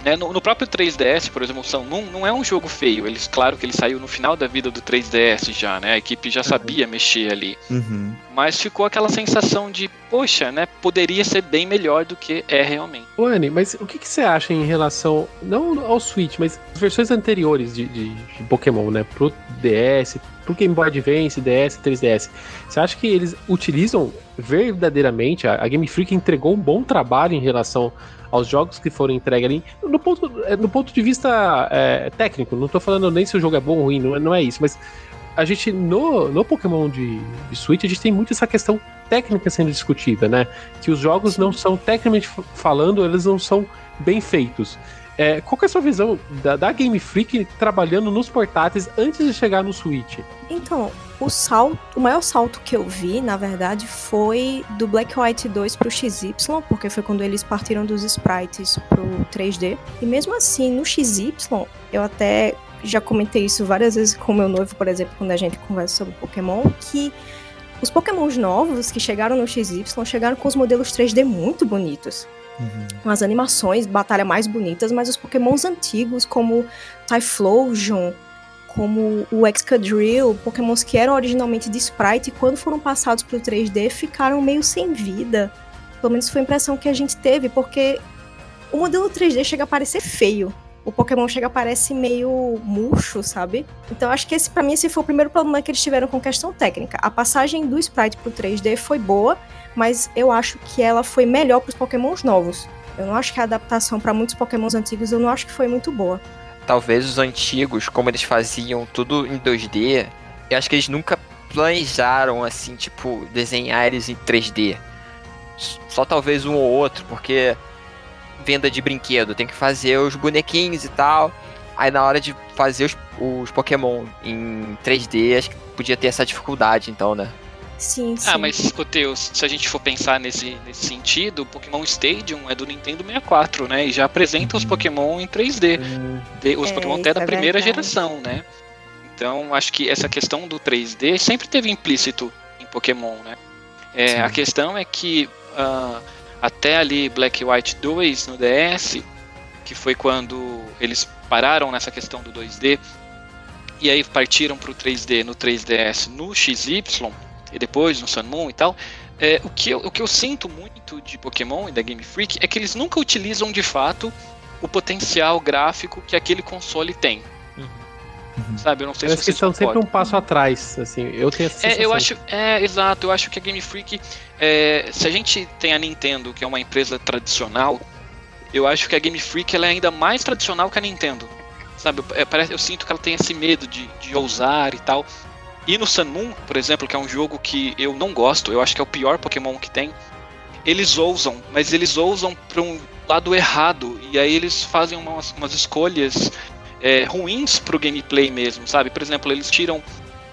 Né? 0.04 0.16
No, 0.16 0.32
no, 0.32 0.40
próprio 0.40 0.66
3DS, 0.66 1.30
por 1.30 1.42
exemplo, 1.42 1.64
Sun 1.64 1.84
Moon 1.84 2.06
não 2.12 2.26
é 2.26 2.32
um 2.32 2.44
jogo 2.44 2.68
feio. 2.68 3.06
Eles, 3.06 3.26
claro 3.26 3.56
que 3.56 3.66
ele 3.66 3.72
saiu 3.72 3.98
no 3.98 4.06
final 4.06 4.36
da 4.36 4.46
vida 4.46 4.70
do 4.70 4.80
3DS 4.80 5.52
já, 5.52 5.80
né? 5.80 5.92
A 5.92 5.98
equipe 5.98 6.30
já 6.30 6.42
sabia 6.42 6.84
uhum. 6.84 6.90
mexer 6.92 7.32
ali. 7.32 7.58
Uhum. 7.70 8.14
Mas 8.34 8.60
ficou 8.60 8.86
aquela 8.86 9.08
sensação 9.08 9.70
de, 9.70 9.90
poxa, 10.08 10.52
né? 10.52 10.66
Poderia 10.80 11.24
ser 11.24 11.42
bem 11.42 11.66
melhor 11.66 12.04
do 12.04 12.14
que 12.14 12.44
é 12.48 12.62
realmente. 12.62 13.06
Anny, 13.18 13.50
mas 13.50 13.74
o 13.74 13.86
que, 13.86 13.98
que 13.98 14.08
você 14.08 14.20
acha 14.20 14.52
em 14.52 14.64
relação, 14.64 15.28
não 15.42 15.84
ao 15.84 15.98
Switch, 15.98 16.38
mas 16.38 16.60
as 16.72 16.80
versões 16.80 17.10
anteriores 17.10 17.74
de, 17.74 17.86
de, 17.86 18.14
de 18.14 18.42
Pokémon, 18.44 18.90
né? 18.90 19.04
Pro 19.04 19.32
DS, 19.60 20.18
pro 20.48 20.54
Game 20.54 20.74
Boy 20.74 20.88
Advance, 20.88 21.40
DS, 21.40 21.78
3DS. 21.84 22.30
Você 22.66 22.80
acha 22.80 22.96
que 22.96 23.06
eles 23.06 23.36
utilizam 23.46 24.10
verdadeiramente, 24.38 25.46
a, 25.46 25.68
Game 25.68 25.86
Freak 25.86 26.14
entregou 26.14 26.54
um 26.54 26.58
bom 26.58 26.82
trabalho 26.82 27.34
em 27.34 27.40
relação 27.40 27.92
aos 28.30 28.46
jogos 28.46 28.78
que 28.78 28.88
foram 28.88 29.12
entregues 29.14 29.44
ali, 29.44 29.64
no 29.82 29.98
ponto, 29.98 30.30
é, 30.44 30.56
no 30.56 30.68
ponto 30.68 30.92
de 30.92 31.02
vista 31.02 31.68
é, 31.70 32.10
técnico, 32.10 32.56
não 32.56 32.68
tô 32.68 32.80
falando 32.80 33.10
nem 33.10 33.26
se 33.26 33.36
o 33.36 33.40
jogo 33.40 33.56
é 33.56 33.60
bom 33.60 33.78
ou 33.78 33.84
ruim, 33.84 34.00
não, 34.00 34.16
é, 34.16 34.20
não 34.20 34.34
é 34.34 34.42
isso, 34.42 34.58
mas 34.60 34.78
a 35.36 35.44
gente, 35.44 35.70
no, 35.70 36.28
no 36.28 36.44
Pokémon 36.44 36.88
de, 36.88 37.20
de 37.50 37.56
Switch, 37.56 37.84
a 37.84 37.88
gente 37.88 38.00
tem 38.00 38.10
muito 38.10 38.32
essa 38.32 38.46
questão 38.46 38.80
técnica 39.08 39.48
sendo 39.48 39.70
discutida, 39.70 40.28
né? 40.28 40.48
Que 40.82 40.90
os 40.90 40.98
jogos 40.98 41.38
não 41.38 41.52
são, 41.52 41.76
tecnicamente 41.76 42.28
falando, 42.54 43.04
eles 43.04 43.24
não 43.24 43.38
são 43.38 43.64
bem 44.00 44.20
feitos. 44.20 44.76
É, 45.18 45.40
qual 45.40 45.58
é 45.60 45.64
a 45.64 45.68
sua 45.68 45.80
visão 45.80 46.16
da, 46.44 46.54
da, 46.54 46.70
Game 46.70 46.96
Freak 47.00 47.44
trabalhando 47.58 48.08
nos 48.08 48.28
portáteis 48.28 48.88
antes 48.96 49.26
de 49.26 49.34
chegar 49.34 49.64
no 49.64 49.72
Switch? 49.72 50.20
Então, 50.48 50.92
o 51.18 51.28
salto, 51.28 51.76
o 51.96 52.00
maior 52.00 52.22
salto 52.22 52.60
que 52.64 52.76
eu 52.76 52.84
vi, 52.84 53.20
na 53.20 53.36
verdade, 53.36 53.84
foi 53.84 54.64
do 54.78 54.86
Black 54.86 55.18
White 55.18 55.48
2 55.48 55.74
pro 55.74 55.90
XY, 55.90 56.34
porque 56.68 56.88
foi 56.88 57.02
quando 57.02 57.24
eles 57.24 57.42
partiram 57.42 57.84
dos 57.84 58.04
sprites 58.04 58.78
pro 58.88 59.04
3D. 59.32 59.76
E 60.00 60.06
mesmo 60.06 60.36
assim, 60.36 60.70
no 60.70 60.84
XY, 60.84 61.34
eu 61.92 62.00
até 62.00 62.54
já 62.84 63.00
comentei 63.00 63.44
isso 63.44 63.64
várias 63.64 63.96
vezes 63.96 64.14
com 64.14 64.32
meu 64.32 64.48
noivo, 64.48 64.76
por 64.76 64.86
exemplo, 64.86 65.14
quando 65.18 65.32
a 65.32 65.36
gente 65.36 65.58
conversa 65.58 65.96
sobre 65.96 66.14
Pokémon, 66.14 66.62
que 66.80 67.12
os 67.82 67.90
Pokémons 67.90 68.36
novos 68.36 68.92
que 68.92 69.00
chegaram 69.00 69.36
no 69.36 69.48
XY 69.48 69.84
chegaram 70.04 70.36
com 70.36 70.46
os 70.46 70.54
modelos 70.54 70.92
3D 70.92 71.24
muito 71.24 71.66
bonitos. 71.66 72.28
Uhum. 72.58 73.10
As 73.10 73.22
animações, 73.22 73.86
batalha 73.86 74.24
mais 74.24 74.46
bonitas, 74.46 74.90
mas 74.90 75.08
os 75.08 75.16
pokémons 75.16 75.64
antigos, 75.64 76.24
como 76.24 76.66
Typhlosion, 77.06 78.12
como 78.68 79.26
o 79.32 79.46
Excadrill, 79.46 80.38
pokémons 80.44 80.82
que 80.82 80.98
eram 80.98 81.14
originalmente 81.14 81.68
de 81.68 81.78
sprite, 81.78 82.28
e 82.28 82.32
quando 82.32 82.56
foram 82.56 82.78
passados 82.78 83.22
para 83.22 83.36
o 83.36 83.40
3D, 83.40 83.90
ficaram 83.90 84.40
meio 84.40 84.62
sem 84.62 84.92
vida. 84.92 85.52
Pelo 86.00 86.12
menos 86.12 86.28
foi 86.28 86.40
a 86.40 86.44
impressão 86.44 86.76
que 86.76 86.88
a 86.88 86.92
gente 86.92 87.16
teve, 87.16 87.48
porque 87.48 87.98
o 88.70 88.76
modelo 88.76 89.08
3D 89.08 89.42
chega 89.44 89.64
a 89.64 89.66
parecer 89.66 90.00
feio. 90.00 90.52
O 90.84 90.92
Pokémon 90.92 91.28
chega 91.28 91.48
a 91.48 91.50
parecer 91.50 91.92
meio 91.92 92.60
murcho, 92.64 93.22
sabe? 93.22 93.66
Então 93.90 94.10
acho 94.10 94.26
que 94.26 94.34
esse 94.34 94.48
para 94.48 94.62
mim 94.62 94.72
esse 94.72 94.88
foi 94.88 95.02
o 95.02 95.04
primeiro 95.04 95.28
problema 95.28 95.60
que 95.60 95.70
eles 95.70 95.82
tiveram 95.82 96.08
com 96.08 96.20
questão 96.20 96.52
técnica. 96.52 96.98
A 97.02 97.10
passagem 97.10 97.66
do 97.66 97.78
sprite 97.78 98.16
pro 98.16 98.30
3D 98.30 98.76
foi 98.76 98.98
boa, 98.98 99.36
mas 99.78 100.10
eu 100.16 100.32
acho 100.32 100.58
que 100.58 100.82
ela 100.82 101.04
foi 101.04 101.24
melhor 101.24 101.60
para 101.60 101.68
os 101.68 101.74
Pokémons 101.76 102.24
novos. 102.24 102.68
Eu 102.98 103.06
não 103.06 103.14
acho 103.14 103.32
que 103.32 103.38
a 103.38 103.44
adaptação 103.44 104.00
para 104.00 104.12
muitos 104.12 104.34
Pokémons 104.34 104.74
antigos 104.74 105.12
eu 105.12 105.20
não 105.20 105.28
acho 105.28 105.46
que 105.46 105.52
foi 105.52 105.68
muito 105.68 105.92
boa. 105.92 106.20
Talvez 106.66 107.08
os 107.08 107.16
antigos, 107.16 107.88
como 107.88 108.10
eles 108.10 108.24
faziam 108.24 108.84
tudo 108.92 109.24
em 109.24 109.38
2D, 109.38 110.08
eu 110.50 110.58
acho 110.58 110.68
que 110.68 110.74
eles 110.74 110.88
nunca 110.88 111.16
planejaram 111.52 112.42
assim, 112.42 112.74
tipo, 112.74 113.24
desenhar 113.32 113.86
eles 113.86 114.08
em 114.08 114.16
3D. 114.16 114.76
Só 115.88 116.04
talvez 116.04 116.44
um 116.44 116.56
ou 116.56 116.70
outro, 116.72 117.04
porque 117.08 117.56
venda 118.44 118.68
de 118.68 118.82
brinquedo, 118.82 119.32
tem 119.32 119.46
que 119.46 119.54
fazer 119.54 119.96
os 119.98 120.16
bonequinhos 120.16 120.84
e 120.84 120.88
tal. 120.88 121.30
Aí 121.76 121.92
na 121.92 122.02
hora 122.02 122.20
de 122.20 122.34
fazer 122.56 122.86
os, 122.86 122.96
os 123.20 123.52
Pokémon 123.52 124.06
em 124.24 124.76
3D, 124.84 125.38
acho 125.38 125.50
que 125.50 125.56
podia 125.76 125.96
ter 125.96 126.08
essa 126.08 126.26
dificuldade, 126.26 126.90
então, 126.90 127.14
né? 127.14 127.30
Sim, 127.78 128.16
sim. 128.16 128.28
Ah, 128.28 128.36
mas, 128.36 128.72
Coteus, 128.72 129.30
se 129.32 129.44
a 129.44 129.48
gente 129.48 129.68
for 129.68 129.78
pensar 129.78 130.18
nesse, 130.18 130.56
nesse 130.66 130.86
sentido, 130.86 131.42
o 131.42 131.46
Pokémon 131.46 131.82
Stadium 131.84 132.50
é 132.50 132.54
do 132.54 132.66
Nintendo 132.66 133.04
64, 133.04 133.68
né? 133.68 133.86
E 133.86 133.92
já 133.92 134.04
apresenta 134.04 134.56
os 134.56 134.64
Pokémon 134.64 135.20
em 135.20 135.26
3D. 135.28 135.78
De- 136.40 136.56
Os 136.56 136.70
É, 136.70 136.74
Pokémon 136.74 136.96
até 137.00 137.14
da 137.14 137.22
é 137.22 137.26
primeira 137.26 137.60
verdade. 137.60 137.82
geração, 137.86 138.20
né? 138.20 138.44
Então, 139.14 139.54
acho 139.54 139.72
que 139.72 139.88
essa 139.88 140.08
questão 140.08 140.46
do 140.48 140.58
3D 140.58 141.18
sempre 141.18 141.46
teve 141.48 141.70
implícito 141.70 142.32
em 142.58 142.66
Pokémon, 142.66 143.16
né? 143.24 143.36
É, 143.94 144.20
a 144.20 144.28
questão 144.30 144.76
é 144.76 144.84
que 144.84 145.28
ah, 145.56 146.00
até 146.42 146.76
ali 146.76 147.08
Black 147.08 147.42
e 147.42 147.44
White 147.44 147.76
2 147.76 148.26
no 148.26 148.36
DS, 148.36 149.02
que 149.64 149.74
foi 149.74 149.94
quando 149.94 150.62
eles 150.80 151.08
pararam 151.28 151.70
nessa 151.70 151.90
questão 151.90 152.22
do 152.22 152.32
2D, 152.32 152.78
e 153.80 153.88
aí 153.90 154.02
partiram 154.02 154.56
para 154.56 154.70
o 154.70 154.74
3D 154.74 155.22
no 155.24 155.34
3DS 155.34 156.08
no 156.08 156.34
XY, 156.34 156.82
e 157.52 157.58
depois 157.58 158.00
no 158.00 158.08
Sun 158.08 158.24
Moon 158.24 158.50
e 158.50 158.52
tal, 158.52 158.76
é, 159.18 159.40
o, 159.44 159.50
que 159.50 159.70
eu, 159.70 159.78
o 159.78 159.90
que 159.90 160.00
eu 160.02 160.06
sinto 160.06 160.48
muito 160.48 161.00
de 161.00 161.18
Pokémon 161.18 161.68
e 161.68 161.72
da 161.72 161.82
Game 161.82 162.02
Freak 162.02 162.38
é 162.40 162.46
que 162.46 162.58
eles 162.58 162.74
nunca 162.74 163.00
utilizam 163.00 163.50
de 163.50 163.62
fato 163.62 164.12
o 164.62 164.68
potencial 164.68 165.40
gráfico 165.40 166.02
que 166.06 166.14
aquele 166.16 166.42
console 166.42 166.94
tem. 166.94 167.22
Sabe, 168.56 168.84
eu 168.84 168.86
não 168.86 168.94
sei 168.94 169.08
Parece 169.08 169.24
se 169.24 169.32
que 169.32 169.36
vocês 169.36 169.36
estão 169.36 169.52
sempre 169.52 169.78
um 169.78 169.82
passo 169.86 170.16
atrás, 170.16 170.78
assim, 170.78 171.10
eu 171.12 171.28
tenho 171.30 171.48
essa 171.48 171.66
É, 171.66 171.70
sensação. 171.70 171.82
eu 171.82 171.92
acho, 171.92 172.16
é, 172.28 172.62
exato, 172.62 173.08
eu 173.08 173.10
acho 173.10 173.30
que 173.30 173.38
a 173.38 173.42
Game 173.42 173.60
Freak, 173.60 174.00
é, 174.38 174.88
se 174.92 175.08
a 175.08 175.10
gente 175.10 175.48
tem 175.58 175.72
a 175.74 175.78
Nintendo, 175.78 176.32
que 176.32 176.44
é 176.44 176.46
uma 176.46 176.60
empresa 176.60 176.98
tradicional, 177.00 177.80
eu 178.54 178.66
acho 178.66 178.88
que 178.88 178.94
a 178.94 178.98
Game 179.00 179.18
Freak 179.18 179.54
ela 179.56 179.66
é 179.66 179.70
ainda 179.70 179.90
mais 179.90 180.22
tradicional 180.22 180.70
que 180.70 180.78
a 180.78 180.80
Nintendo. 180.80 181.28
Sabe, 181.76 182.02
é, 182.14 182.24
parece, 182.24 182.52
eu 182.52 182.58
sinto 182.58 182.86
que 182.86 182.92
ela 182.92 183.00
tem 183.00 183.14
esse 183.14 183.34
medo 183.34 183.66
de, 183.66 183.88
de 184.00 184.14
ousar 184.16 184.72
e 184.72 184.78
tal. 184.78 185.04
E 185.68 185.76
no 185.76 185.86
Sun 185.86 186.06
Moon, 186.06 186.32
por 186.46 186.56
exemplo, 186.56 186.88
que 186.88 186.96
é 186.96 186.98
um 186.98 187.06
jogo 187.06 187.38
que 187.38 187.74
eu 187.76 187.92
não 187.92 188.14
gosto, 188.14 188.50
eu 188.50 188.62
acho 188.62 188.74
que 188.74 188.80
é 188.80 188.82
o 188.82 188.86
pior 188.86 189.18
Pokémon 189.18 189.58
que 189.58 189.70
tem, 189.70 189.92
eles 190.64 190.96
ousam, 190.96 191.36
mas 191.52 191.74
eles 191.74 191.98
ousam 191.98 192.34
para 192.48 192.62
um 192.62 192.80
lado 193.06 193.34
errado, 193.34 194.00
e 194.10 194.18
aí 194.18 194.34
eles 194.34 194.64
fazem 194.64 194.96
umas, 194.96 195.32
umas 195.32 195.52
escolhas 195.52 196.32
é, 196.80 197.04
ruins 197.04 197.58
pro 197.58 197.78
gameplay 197.78 198.30
mesmo, 198.30 198.66
sabe? 198.66 198.88
Por 198.88 199.02
exemplo, 199.02 199.30
eles 199.30 199.50
tiram 199.50 199.82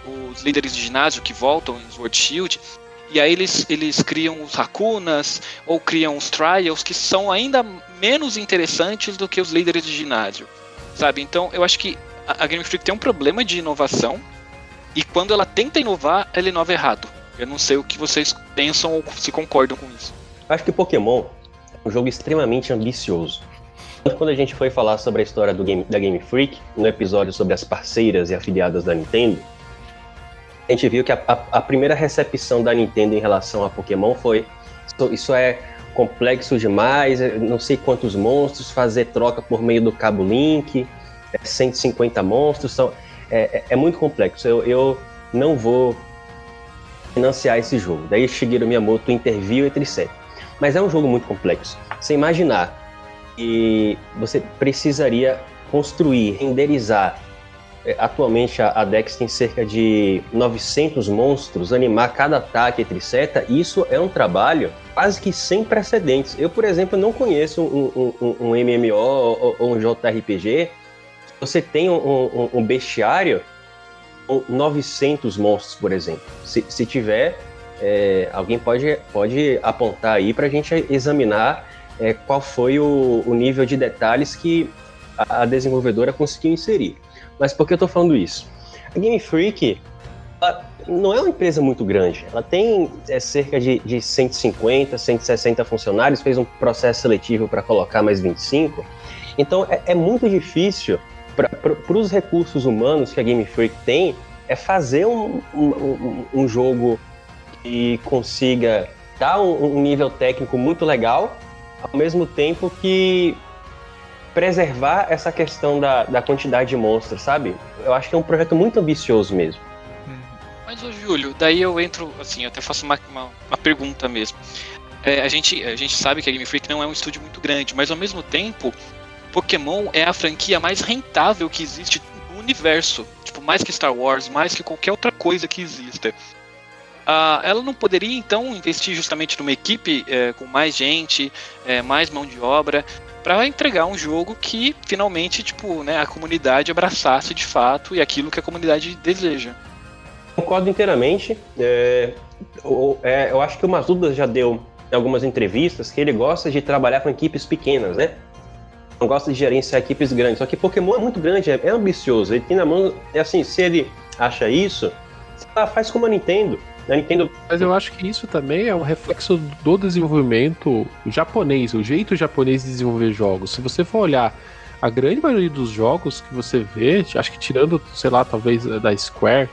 os 0.05 0.41
líderes 0.41 0.73
de 0.73 0.81
ginásio 0.81 1.21
que 1.21 1.33
voltam 1.33 1.77
em 1.81 1.91
Sword 1.91 2.15
Shield, 2.15 2.57
e 3.11 3.19
aí 3.19 3.33
eles, 3.33 3.65
eles 3.69 4.01
criam 4.01 4.41
os 4.41 4.57
Hakunas, 4.57 5.41
ou 5.67 5.81
criam 5.81 6.15
os 6.15 6.29
Trials, 6.29 6.81
que 6.81 6.93
são 6.93 7.29
ainda 7.29 7.61
menos 7.99 8.37
interessantes 8.37 9.17
do 9.17 9.27
que 9.27 9.41
os 9.41 9.51
líderes 9.51 9.83
de 9.83 9.93
ginásio, 9.93 10.47
sabe? 10.95 11.21
Então 11.21 11.49
eu 11.51 11.61
acho 11.61 11.77
que 11.77 11.97
a 12.25 12.47
Game 12.47 12.63
Freak 12.63 12.85
tem 12.85 12.95
um 12.95 12.97
problema 12.97 13.43
de 13.43 13.59
inovação, 13.59 14.21
e 14.95 15.03
quando 15.03 15.33
ela 15.33 15.45
tenta 15.45 15.79
inovar, 15.79 16.27
ela 16.33 16.47
inova 16.49 16.71
errado. 16.73 17.07
Eu 17.37 17.45
não 17.45 17.57
sei 17.57 17.77
o 17.77 17.83
que 17.83 17.97
vocês 17.97 18.33
pensam 18.55 18.93
ou 18.93 19.03
se 19.17 19.31
concordam 19.31 19.75
com 19.77 19.85
isso. 19.87 20.13
Acho 20.47 20.63
que 20.63 20.71
Pokémon 20.71 21.23
é 21.73 21.87
um 21.87 21.91
jogo 21.91 22.07
extremamente 22.07 22.71
ambicioso. 22.71 23.41
Quando 24.17 24.29
a 24.29 24.35
gente 24.35 24.53
foi 24.53 24.69
falar 24.69 24.97
sobre 24.99 25.21
a 25.21 25.23
história 25.23 25.53
do 25.53 25.63
game, 25.63 25.83
da 25.89 25.97
Game 25.97 26.19
Freak, 26.19 26.57
no 26.77 26.85
episódio 26.87 27.33
sobre 27.33 27.53
as 27.55 27.63
parceiras 27.63 28.29
e 28.29 28.35
afiliadas 28.35 28.83
da 28.83 28.93
Nintendo, 28.93 29.39
a 30.67 30.71
gente 30.71 30.87
viu 30.89 31.03
que 31.03 31.11
a, 31.11 31.21
a- 31.27 31.43
a 31.53 31.61
primeira 31.61 31.93
recepção 31.95 32.63
da 32.63 32.73
Nintendo 32.73 33.15
em 33.15 33.19
relação 33.19 33.63
a 33.65 33.69
Pokémon 33.69 34.13
foi: 34.15 34.45
"Isso- 34.87 35.13
isso 35.13 35.33
é 35.33 35.59
complexo 35.93 36.57
demais, 36.57 37.19
é 37.21 37.37
não 37.37 37.59
sei 37.59 37.77
quantos 37.77 38.15
monstros, 38.15 38.69
fazer 38.71 39.05
troca 39.05 39.41
por 39.41 39.61
meio 39.61 39.81
do 39.81 39.91
cabo 39.91 40.23
Link, 40.23 40.87
é 41.33 41.39
150 41.43 42.21
monstros, 42.21 42.71
são, 42.73 42.91
é, 43.31 43.57
é- 43.57 43.63
é 43.71 43.75
muito 43.75 43.97
complexo. 43.97 44.47
Eu, 44.47 44.63
eu 44.63 44.97
não 45.33 45.55
vou 45.55 45.95
financiar 47.13 47.57
esse 47.57 47.77
jogo. 47.77 48.07
Daí 48.09 48.27
Shigeru 48.27 48.67
Miyamoto 48.67 49.11
interviu, 49.11 49.65
etc. 49.65 50.09
Mas 50.59 50.75
é 50.75 50.81
um 50.81 50.89
jogo 50.89 51.07
muito 51.07 51.27
complexo. 51.27 51.77
Você 51.99 52.13
imaginar 52.13 52.81
que 53.35 53.97
você 54.17 54.41
precisaria 54.59 55.39
construir, 55.71 56.37
renderizar. 56.39 57.19
é, 57.85 57.95
Atualmente 57.99 58.61
a, 58.61 58.83
Dex 58.83 59.15
tem 59.15 59.27
cerca 59.27 59.65
de 59.65 60.21
900 60.33 61.07
monstros, 61.09 61.71
animar 61.73 62.13
cada 62.13 62.37
ataque, 62.37 62.81
etc. 62.81 63.45
Isso 63.49 63.85
é 63.89 63.99
um 63.99 64.07
trabalho 64.07 64.71
quase 64.93 65.19
que 65.21 65.31
sem 65.31 65.63
precedentes. 65.63 66.35
Eu, 66.39 66.49
por 66.49 66.63
exemplo, 66.63 66.97
não 66.97 67.11
conheço 67.13 67.61
um- 67.61 68.13
um- 68.21 68.35
um 68.49 68.55
MMO 68.55 68.95
ou, 68.95 69.55
ou 69.59 69.73
um 69.75 69.79
JRPG. 69.79 70.69
Você 71.45 71.61
tem 71.61 71.89
um, 71.89 71.95
um- 71.95 72.49
um 72.55 72.63
bestiário 72.63 73.41
com 74.25 74.43
900 74.49 75.37
monstros, 75.37 75.75
por 75.75 75.91
exemplo. 75.91 76.23
Se, 76.43 76.65
se 76.67 76.85
tiver, 76.85 77.37
é, 77.79 78.27
alguém 78.33 78.57
pode, 78.57 78.97
pode 79.13 79.59
apontar 79.61 80.15
aí 80.15 80.33
para 80.33 80.47
a 80.47 80.49
gente 80.49 80.85
examinar 80.89 81.69
é, 81.99 82.13
qual 82.13 82.41
foi 82.41 82.79
o, 82.79 83.23
o 83.25 83.33
nível 83.35 83.63
de 83.65 83.77
detalhes 83.77 84.35
que 84.35 84.69
a, 85.17 85.43
a 85.43 85.45
desenvolvedora 85.45 86.11
conseguiu 86.11 86.51
inserir. 86.53 86.97
Mas 87.39 87.53
por 87.53 87.67
que 87.67 87.73
eu 87.73 87.75
estou 87.75 87.87
falando 87.87 88.15
isso? 88.15 88.49
A 88.95 88.97
Game 88.99 89.19
Freak 89.19 89.79
não 90.87 91.13
é 91.13 91.19
uma 91.19 91.29
empresa 91.29 91.61
muito 91.61 91.85
grande. 91.85 92.25
Ela 92.31 92.41
tem 92.41 92.89
é, 93.07 93.19
cerca 93.19 93.59
de, 93.59 93.79
de 93.85 94.01
150, 94.01 94.97
160 94.97 95.63
funcionários, 95.63 96.21
fez 96.21 96.37
um 96.37 96.43
processo 96.45 97.01
seletivo 97.01 97.47
para 97.47 97.61
colocar 97.61 98.01
mais 98.01 98.19
25. 98.19 98.83
Então 99.37 99.67
é, 99.69 99.81
é 99.87 99.95
muito 99.95 100.27
difícil 100.29 100.99
para 101.35 101.97
os 101.97 102.11
recursos 102.11 102.65
humanos 102.65 103.13
que 103.13 103.19
a 103.19 103.23
Game 103.23 103.45
Freak 103.45 103.75
tem 103.85 104.15
é 104.47 104.55
fazer 104.55 105.05
um, 105.05 105.41
um, 105.53 106.25
um- 106.33 106.47
jogo 106.47 106.99
que 107.63 107.97
consiga 108.05 108.87
dar 109.19 109.41
um, 109.41 109.77
um 109.77 109.81
nível 109.81 110.09
técnico 110.09 110.57
muito 110.57 110.85
legal, 110.85 111.37
ao 111.81 111.97
mesmo 111.97 112.25
tempo 112.25 112.71
que 112.81 113.35
preservar 114.33 115.07
essa 115.09 115.31
questão 115.31 115.79
da, 115.79 116.03
da 116.03 116.21
quantidade 116.21 116.69
de 116.69 116.75
monstros, 116.77 117.21
sabe? 117.21 117.55
Eu 117.83 117.93
acho 117.93 118.09
que 118.09 118.15
é 118.15 118.17
um 118.17 118.23
projeto 118.23 118.53
muito 118.53 118.79
ambicioso 118.79 119.33
mesmo. 119.33 119.61
Mas, 120.65 120.83
ô 120.83 120.91
Júlio, 120.91 121.33
daí 121.39 121.61
eu 121.61 121.79
entro, 121.79 122.13
assim, 122.19 122.43
eu 122.43 122.49
até 122.49 122.59
faço 122.59 122.85
uma, 122.85 122.99
uma, 123.09 123.29
uma 123.47 123.57
pergunta 123.57 124.07
mesmo. 124.09 124.37
É, 125.03 125.21
a, 125.21 125.27
gente, 125.27 125.63
a 125.63 125.75
gente 125.75 125.95
sabe 125.95 126.21
que 126.21 126.29
a 126.29 126.33
Game 126.33 126.45
Freak 126.45 126.67
não 126.69 126.83
é 126.83 126.87
um 126.87 126.91
estúdio 126.91 127.21
muito 127.21 127.39
grande, 127.39 127.73
mas 127.75 127.89
ao 127.91 127.95
mesmo 127.97 128.21
tempo, 128.23 128.73
Pokémon 129.35 129.87
é 129.91 130.05
a 130.05 130.13
franquia 130.13 130.61
mais 130.61 130.79
rentável 130.79 131.49
que 131.49 131.61
existe 131.61 132.01
no 132.31 132.39
universo. 132.39 133.05
Tipo, 133.25 133.41
mais 133.41 133.61
que 133.61 133.69
Star 133.73 133.93
Wars, 133.93 134.29
mais 134.29 134.55
que 134.55 134.63
qualquer 134.63 134.91
outra 134.91 135.11
coisa 135.11 135.45
que 135.45 135.61
exista. 135.61 136.13
Ah, 137.05 137.41
ela 137.43 137.61
não 137.61 137.73
poderia, 137.73 138.17
então, 138.17 138.55
investir 138.55 138.95
justamente 138.95 139.37
numa 139.37 139.51
equipe 139.51 140.05
é, 140.07 140.31
com 140.31 140.45
mais 140.45 140.73
gente, 140.77 141.33
é, 141.67 141.81
mais 141.81 142.09
mão 142.09 142.25
de 142.25 142.39
obra, 142.39 142.85
para 143.25 143.45
entregar 143.45 143.85
um 143.87 143.97
jogo 143.97 144.37
que 144.39 144.73
finalmente, 144.87 145.43
tipo, 145.43 145.83
né, 145.83 145.99
a 145.99 146.05
comunidade 146.05 146.71
abraçasse 146.71 147.33
de 147.33 147.43
fato 147.45 147.93
e 147.93 147.99
aquilo 147.99 148.31
que 148.31 148.39
a 148.39 148.43
comunidade 148.43 148.95
deseja. 149.03 149.51
Concordo 150.33 150.69
inteiramente. 150.69 151.37
É, 151.59 152.13
o- 152.63 152.97
é, 153.03 153.31
eu 153.31 153.41
acho 153.41 153.57
que 153.59 153.65
o 153.65 153.69
Mazuda 153.69 154.13
já 154.13 154.25
deu 154.25 154.63
em 154.89 154.95
algumas 154.95 155.25
entrevistas 155.25 155.91
que 155.91 155.99
ele 155.99 156.13
gosta 156.13 156.49
de 156.49 156.61
trabalhar 156.61 157.01
com 157.01 157.09
equipes 157.09 157.45
pequenas, 157.45 157.97
né? 157.97 158.13
Não 158.99 159.07
gosta 159.07 159.31
de 159.31 159.37
gerenciar 159.37 159.81
equipes 159.81 160.13
grandes. 160.13 160.37
Só 160.39 160.45
que 160.45 160.55
Pokémon 160.55 160.95
é 160.95 160.99
muito 160.99 161.19
grande, 161.19 161.51
é, 161.51 161.59
é 161.63 161.69
ambicioso. 161.69 162.33
Ele 162.33 162.43
tem 162.47 162.57
na 162.57 162.65
mão. 162.65 162.93
É 163.13 163.19
assim, 163.19 163.43
se 163.43 163.61
ele 163.61 163.91
acha 164.17 164.49
isso, 164.49 164.91
ah, 165.55 165.67
faz 165.67 165.91
como 165.91 166.05
a 166.05 166.09
Nintendo. 166.09 166.59
A 166.87 166.95
Nintendo 166.95 167.31
Mas 167.49 167.61
eu 167.61 167.73
acho 167.73 167.91
que 167.93 168.07
isso 168.07 168.27
também 168.27 168.67
é 168.67 168.75
um 168.75 168.81
reflexo 168.81 169.37
do 169.63 169.77
desenvolvimento 169.77 170.85
japonês, 171.07 171.73
o 171.73 171.81
jeito 171.81 172.15
japonês 172.15 172.63
de 172.63 172.69
desenvolver 172.69 173.11
jogos. 173.11 173.51
Se 173.51 173.61
você 173.61 173.83
for 173.83 173.99
olhar 173.99 174.35
a 174.81 174.89
grande 174.89 175.19
maioria 175.19 175.49
dos 175.49 175.69
jogos 175.69 176.21
que 176.21 176.33
você 176.33 176.59
vê, 176.75 177.03
acho 177.15 177.31
que 177.31 177.39
tirando, 177.39 177.81
sei 177.93 178.09
lá, 178.09 178.23
talvez 178.23 178.65
eh, 178.67 178.79
da 178.79 178.95
Square, 178.95 179.49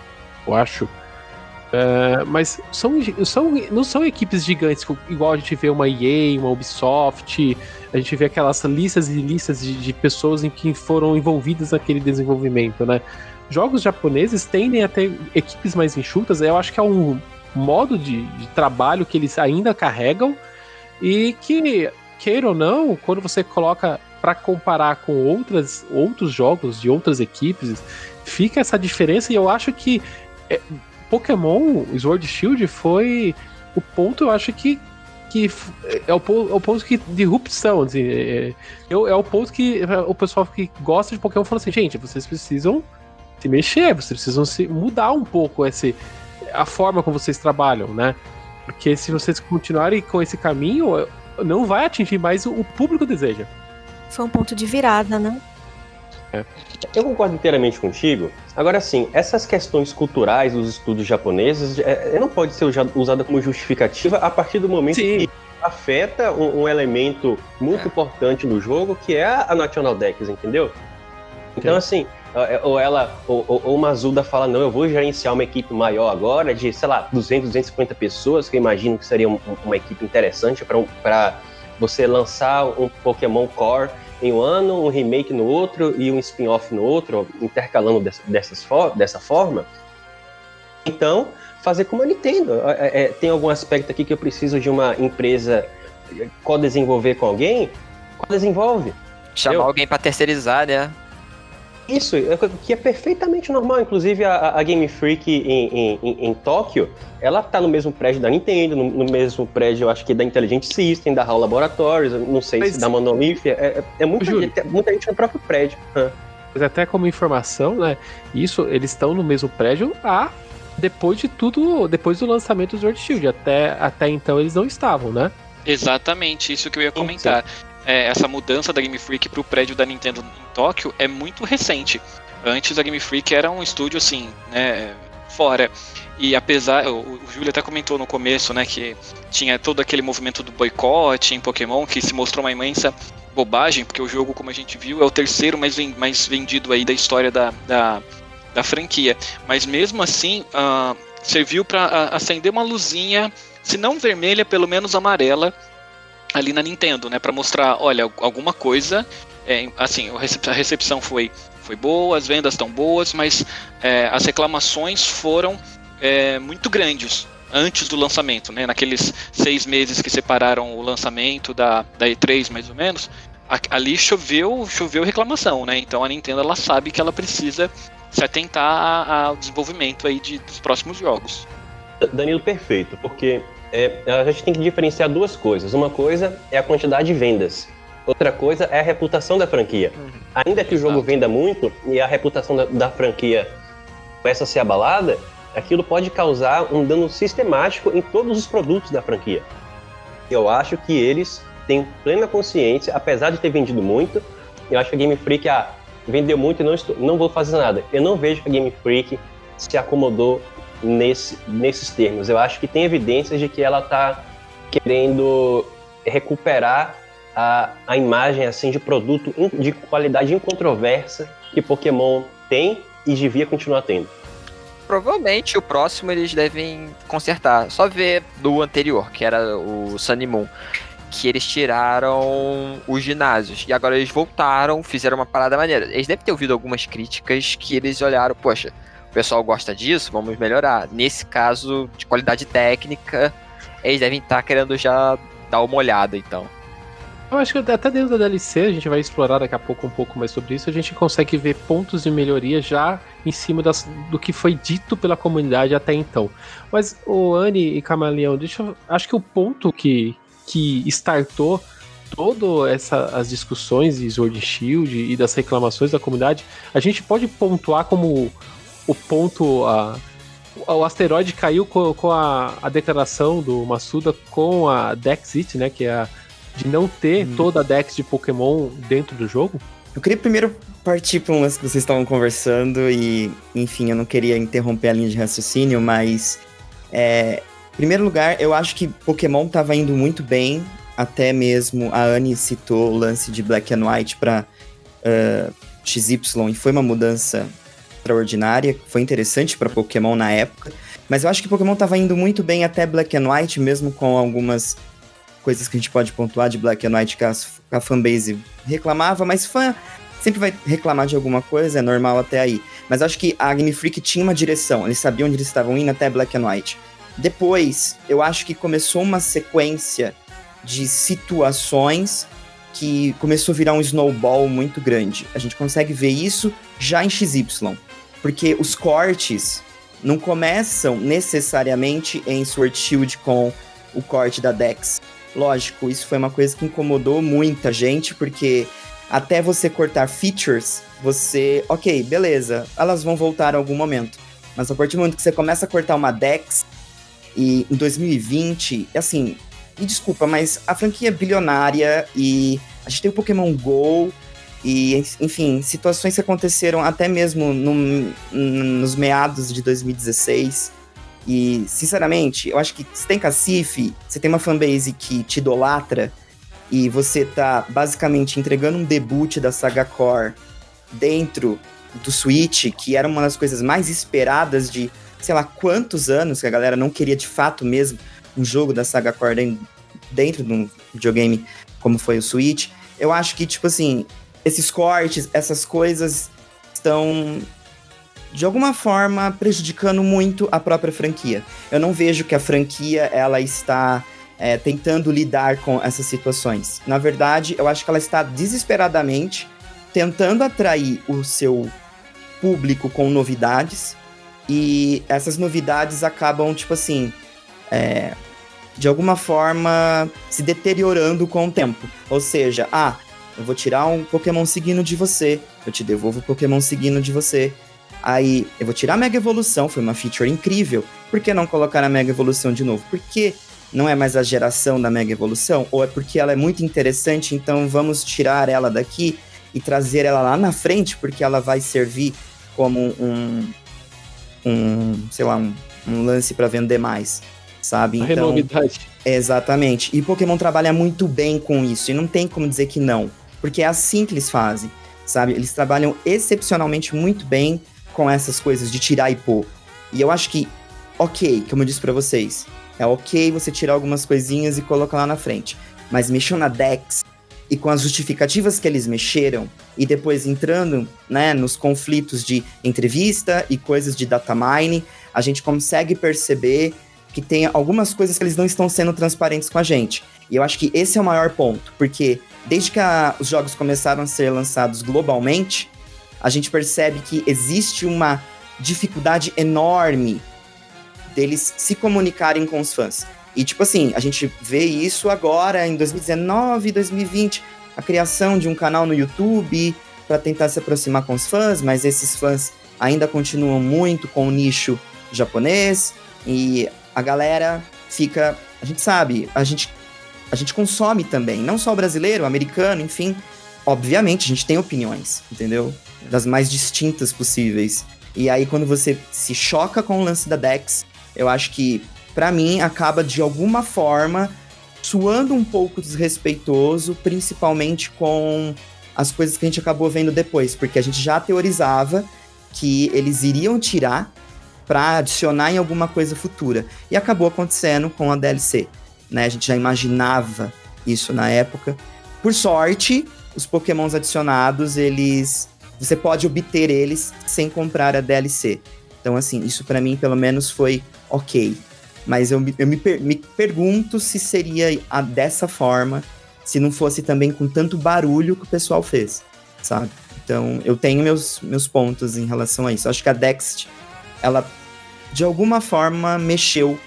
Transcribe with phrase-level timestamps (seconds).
[0.47, 0.87] eu acho.
[1.73, 6.51] é, mas são, são, não são equipes gigantes, igual a gente vê uma EA, uma
[6.51, 7.57] Ubisoft,
[7.93, 12.01] a gente vê aquelas listas e listas de, de pessoas em que foram envolvidas naquele
[12.01, 13.01] desenvolvimento, né?
[13.51, 17.21] Jogos japoneses tendem a ter equipes mais enxutas, eu acho que é um
[17.55, 20.35] modo de, de trabalho que eles ainda carregam
[21.03, 26.89] e que, queira ou não, quando você coloca para comparar com outras, outros jogos de
[26.89, 27.83] outras equipes,
[28.25, 30.01] fica essa diferença e eu acho que
[30.49, 30.61] é,
[31.11, 33.35] Pokémon Sword Shield foi
[33.75, 34.79] o ponto, eu acho que
[35.33, 35.51] que
[36.07, 38.55] é o, ponto, é o ponto que de rupção, assim, é, é,
[38.91, 42.83] é o ponto que o pessoal que gosta de Pokémon fala assim, gente, vocês precisam
[43.41, 45.97] se mexer, vocês precisam se mudar um pouco esse,
[46.53, 48.15] a forma como vocês trabalham, né?
[48.67, 51.09] Porque se vocês continuarem com esse caminho,
[51.43, 53.47] não vai atingir mais o público deseja.
[54.11, 55.41] Foi um ponto de virada, né?
[56.31, 56.45] É.
[56.95, 58.31] Eu concordo inteiramente contigo.
[58.55, 64.19] Agora, sim, essas questões culturais dos estudos japoneses é, não pode ser usada como justificativa
[64.19, 65.19] a partir do momento sim.
[65.19, 65.31] que
[65.63, 70.71] afeta um, um, elemento muito importante no jogo, que é a National Dex, entendeu?
[71.57, 72.07] Então, sim.
[72.07, 75.73] assim, é, ou ela, ou, ou, uma Mazuda fala, não, eu vou gerenciar uma equipe
[75.73, 79.77] maior agora, de, sei lá, 200, 250 pessoas, que eu imagino que seria um, uma
[79.77, 81.39] equipe interessante para
[81.79, 83.91] você lançar um Pokémon Core
[84.23, 88.63] em um ano, um remake no outro e um spin-off no outro, intercalando dessa, dessas
[88.63, 89.67] for dessa forma.
[90.87, 91.29] Então,
[91.63, 92.61] fazer como a Nintendo.
[92.71, 95.67] É, é, tem algum aspecto aqui que eu preciso de uma empresa
[96.45, 97.71] co-desenvolver com alguém?
[98.19, 98.95] Co-desenvolve.
[99.35, 99.63] Chamar eu...
[99.63, 100.91] alguém para terceirizar, né?
[101.89, 103.81] Isso, é que é perfeitamente normal.
[103.81, 106.89] Inclusive, a, a Game Freak em, em, em, Tóquio,
[107.21, 110.23] ela tá no mesmo prédio da Nintendo, no, no, mesmo prédio, eu acho que da
[110.23, 112.75] Intelligent System, da HAL Laboratories, não sei Mas...
[112.75, 113.41] se da Monolith.
[113.45, 115.77] É, é, é muita, gente, é muita gente no próprio prédio.
[116.55, 117.97] Mas até como informação, né?
[118.35, 120.31] Isso, eles estão no mesmo prédio há
[120.79, 123.27] depois de tudo, depois do lançamento do Sword Shield.
[123.27, 125.31] Até, até então eles não estavam, né?
[125.65, 127.45] Exatamente, isso que eu ia comentar.
[127.47, 131.09] Sim é, essa mudança da Game Freak para o prédio da Nintendo em Tóquio é
[131.09, 132.01] muito recente.
[132.45, 134.95] Antes a Game Freak era um estúdio assim, né,
[135.29, 135.71] fora.
[136.19, 138.97] E apesar, o, o Júlio até comentou no começo, né, que
[139.31, 142.95] tinha todo aquele movimento do boicote em Pokémon que se mostrou uma imensa
[143.35, 146.85] bobagem, porque o jogo, como a gente viu, é o terceiro mais, mais vendido aí
[146.85, 148.03] da história da, da,
[148.55, 149.17] da franquia.
[149.49, 155.55] Mas mesmo assim, uh, serviu para acender uma luzinha, se não vermelha, pelo menos amarela,
[156.33, 159.07] ali na Nintendo, né, para mostrar, olha, alguma coisa,
[159.47, 161.31] é, assim, a recepção foi
[161.63, 163.47] foi boa, as vendas estão boas, mas
[163.81, 165.57] é, as reclamações foram
[166.01, 171.85] é, muito grandes antes do lançamento, né, naqueles seis meses que separaram o lançamento da,
[171.97, 173.09] da E3 mais ou menos,
[173.71, 177.71] ali choveu choveu reclamação, né, então a Nintendo ela sabe que ela precisa
[178.11, 181.47] se atentar ao desenvolvimento aí de, dos próximos jogos.
[182.13, 183.41] Danilo, perfeito, porque
[183.73, 185.73] é, a gente tem que diferenciar duas coisas.
[185.73, 187.69] Uma coisa é a quantidade de vendas.
[188.07, 189.93] Outra coisa é a reputação da franquia.
[189.97, 190.11] Uhum.
[190.35, 190.89] Ainda que Exato.
[190.89, 193.49] o jogo venda muito e a reputação da, da franquia
[194.21, 195.19] começa a ser abalada,
[195.55, 199.43] aquilo pode causar um dano sistemático em todos os produtos da franquia.
[200.31, 204.23] Eu acho que eles têm plena consciência, apesar de ter vendido muito,
[204.71, 205.71] eu acho que a Game Freak ah,
[206.07, 207.85] vendeu muito e não, estou, não vou fazer nada.
[207.93, 209.19] Eu não vejo que a Game Freak
[209.57, 210.41] se acomodou
[210.83, 212.29] nesse, nesses termos.
[212.29, 214.25] Eu acho que tem evidências de que ela está
[214.71, 215.65] querendo
[216.05, 216.97] recuperar
[217.35, 223.83] a, a imagem assim de produto de qualidade incontroversa que Pokémon tem e devia continuar
[223.83, 224.09] tendo.
[224.87, 227.71] Provavelmente o próximo eles devem consertar.
[227.71, 230.47] Só ver do anterior, que era o Sun Moon,
[231.11, 235.87] que eles tiraram os ginásios e agora eles voltaram, fizeram uma parada maneira.
[235.87, 238.73] Eles devem ter ouvido algumas críticas que eles olharam, poxa,
[239.13, 240.89] o pessoal gosta disso, vamos melhorar.
[240.91, 243.33] Nesse caso, de qualidade técnica,
[243.85, 245.19] eles devem estar querendo já
[245.51, 246.47] dar uma olhada, então.
[247.31, 249.91] Eu acho que até dentro da DLC, a gente vai explorar daqui a pouco um
[249.91, 253.87] pouco mais sobre isso, a gente consegue ver pontos de melhoria já em cima das,
[254.11, 256.31] do que foi dito pela comunidade até então.
[256.71, 261.63] Mas, o Anne e Camaleão, deixa eu, acho que o ponto que, que startou
[262.17, 267.85] todas as discussões de Sword Shield e das reclamações da comunidade, a gente pode pontuar
[267.85, 268.33] como
[268.93, 269.65] o ponto.
[269.65, 269.99] A,
[270.69, 275.71] o asteroide caiu com, com a, a, declaração do Masuda com a Dexit, né?
[275.71, 276.09] Que é a,
[276.57, 277.35] de não ter hum.
[277.37, 279.59] toda a Dex de Pokémon dentro do jogo?
[279.95, 284.05] Eu queria primeiro partir para um lance que vocês estavam conversando e, enfim, eu não
[284.05, 286.39] queria interromper a linha de raciocínio, mas
[286.93, 290.65] é, em primeiro lugar, eu acho que Pokémon estava indo muito bem,
[290.97, 294.45] até mesmo a Anne citou o lance de Black and White para
[295.03, 295.53] uh,
[295.85, 297.47] XY e foi uma mudança
[298.03, 300.73] extraordinária, foi interessante para Pokémon na época,
[301.09, 304.19] mas eu acho que Pokémon estava indo muito bem até Black and White, mesmo com
[304.19, 304.77] algumas
[305.43, 307.33] coisas que a gente pode pontuar de Black and White que a,
[307.71, 309.75] a fanbase reclamava, mas fã
[310.21, 312.63] sempre vai reclamar de alguma coisa, é normal até aí.
[312.89, 315.91] Mas acho que a Game Freak tinha uma direção, eles sabiam onde eles estavam indo
[315.91, 316.79] até Black and White.
[317.19, 320.15] Depois, eu acho que começou uma sequência
[320.65, 322.27] de situações
[322.73, 325.27] que começou a virar um snowball muito grande.
[325.35, 327.45] A gente consegue ver isso já em XY.
[328.23, 329.63] Porque os cortes
[330.03, 333.53] não começam necessariamente em Sword Shield com
[333.95, 335.01] o corte da Dex.
[335.35, 338.67] lógico, isso foi uma coisa que incomodou muita gente, porque
[339.09, 344.19] até você cortar features, você, ok, beleza, elas vão voltar em algum momento.
[344.57, 346.65] Mas a partir do momento que você começa a cortar uma Dex,
[347.37, 349.37] e em 2020, assim,
[349.79, 354.13] me desculpa, mas a franquia é bilionária e a gente tem o Pokémon GO,
[354.65, 357.75] e, enfim, situações que aconteceram até mesmo no,
[358.33, 360.71] nos meados de 2016.
[361.27, 366.13] E, sinceramente, eu acho que se tem cacife, você tem uma fanbase que te idolatra
[366.71, 370.33] e você tá basicamente entregando um debut da Saga Core
[370.93, 371.59] dentro
[372.03, 376.47] do Switch, que era uma das coisas mais esperadas de sei lá quantos anos que
[376.47, 377.99] a galera não queria de fato mesmo
[378.37, 379.59] um jogo da Saga Core
[380.11, 381.45] dentro de um videogame
[381.81, 382.69] como foi o Switch.
[382.99, 384.07] Eu acho que, tipo assim,
[384.45, 386.31] esses cortes, essas coisas
[386.73, 387.41] estão
[388.33, 391.45] de alguma forma prejudicando muito a própria franquia.
[391.71, 394.03] Eu não vejo que a franquia ela está
[394.39, 396.81] é, tentando lidar com essas situações.
[396.87, 399.49] Na verdade, eu acho que ela está desesperadamente
[399.93, 401.71] tentando atrair o seu
[402.41, 403.95] público com novidades
[404.49, 407.13] e essas novidades acabam tipo assim
[407.71, 408.15] é,
[408.77, 411.87] de alguma forma se deteriorando com o tempo.
[412.11, 412.97] Ou seja, ah,
[413.37, 417.13] eu vou tirar um Pokémon seguindo de você, eu te devolvo o Pokémon seguindo de
[417.13, 417.53] você.
[418.03, 420.85] Aí eu vou tirar a Mega Evolução, foi uma feature incrível.
[421.11, 422.83] Por que não colocar a Mega Evolução de novo?
[422.91, 423.33] Porque
[423.73, 425.67] não é mais a geração da Mega Evolução?
[425.71, 429.19] Ou é porque ela é muito interessante, então vamos tirar ela daqui
[429.55, 432.13] e trazer ela lá na frente, porque ela vai servir
[432.57, 433.49] como um,
[434.45, 435.55] um sei lá, um,
[435.87, 437.23] um lance para vender mais,
[437.61, 437.99] sabe?
[437.99, 438.81] Então, renovidade.
[439.05, 439.97] Exatamente.
[439.97, 443.11] E Pokémon trabalha muito bem com isso, e não tem como dizer que não.
[443.43, 444.71] Porque é assim que eles fazem,
[445.05, 445.33] sabe?
[445.33, 447.61] Eles trabalham excepcionalmente muito bem
[447.93, 449.45] com essas coisas de tirar e pôr.
[449.93, 450.49] E eu acho que,
[450.99, 452.47] ok, como eu disse para vocês,
[452.79, 455.59] é ok você tirar algumas coisinhas e colocar lá na frente.
[455.91, 457.05] Mas mexeu na Dex
[457.51, 463.45] e com as justificativas que eles mexeram, e depois entrando né, nos conflitos de entrevista
[463.51, 466.73] e coisas de data mining, a gente consegue perceber
[467.13, 470.03] que tem algumas coisas que eles não estão sendo transparentes com a gente.
[470.31, 473.55] E eu acho que esse é o maior ponto, porque desde que a, os jogos
[473.55, 475.71] começaram a ser lançados globalmente,
[476.21, 478.23] a gente percebe que existe uma
[478.59, 480.21] dificuldade enorme
[481.15, 483.07] deles se comunicarem com os fãs.
[483.35, 487.43] E, tipo assim, a gente vê isso agora em 2019, 2020,
[487.77, 489.75] a criação de um canal no YouTube
[490.07, 494.31] para tentar se aproximar com os fãs, mas esses fãs ainda continuam muito com o
[494.31, 494.79] nicho
[495.11, 495.95] japonês
[496.27, 499.69] e a galera fica, a gente sabe, a gente
[500.33, 503.15] a gente consome também, não só o brasileiro, o americano, enfim.
[503.67, 505.75] Obviamente, a gente tem opiniões, entendeu?
[506.11, 507.85] Das mais distintas possíveis.
[508.17, 512.33] E aí, quando você se choca com o lance da Dex, eu acho que, para
[512.33, 514.31] mim, acaba de alguma forma
[514.81, 518.55] suando um pouco desrespeitoso, principalmente com
[518.97, 522.07] as coisas que a gente acabou vendo depois, porque a gente já teorizava
[522.55, 524.11] que eles iriam tirar
[524.67, 526.65] para adicionar em alguma coisa futura.
[526.91, 528.67] E acabou acontecendo com a DLC
[529.13, 529.27] né?
[529.27, 530.53] A gente já imaginava
[530.87, 531.77] isso na época.
[532.23, 535.49] Por sorte, os Pokémons adicionados, eles
[535.79, 538.61] você pode obter eles sem comprar a DLC.
[539.01, 541.57] Então, assim, isso para mim, pelo menos, foi ok.
[542.07, 546.05] Mas eu, eu me, per, me pergunto se seria a, dessa forma,
[546.45, 549.25] se não fosse também com tanto barulho que o pessoal fez,
[549.61, 549.91] sabe?
[550.25, 552.89] Então, eu tenho meus, meus pontos em relação a isso.
[552.89, 553.67] Acho que a Dext,
[554.23, 554.49] ela,
[555.13, 556.79] de alguma forma, mexeu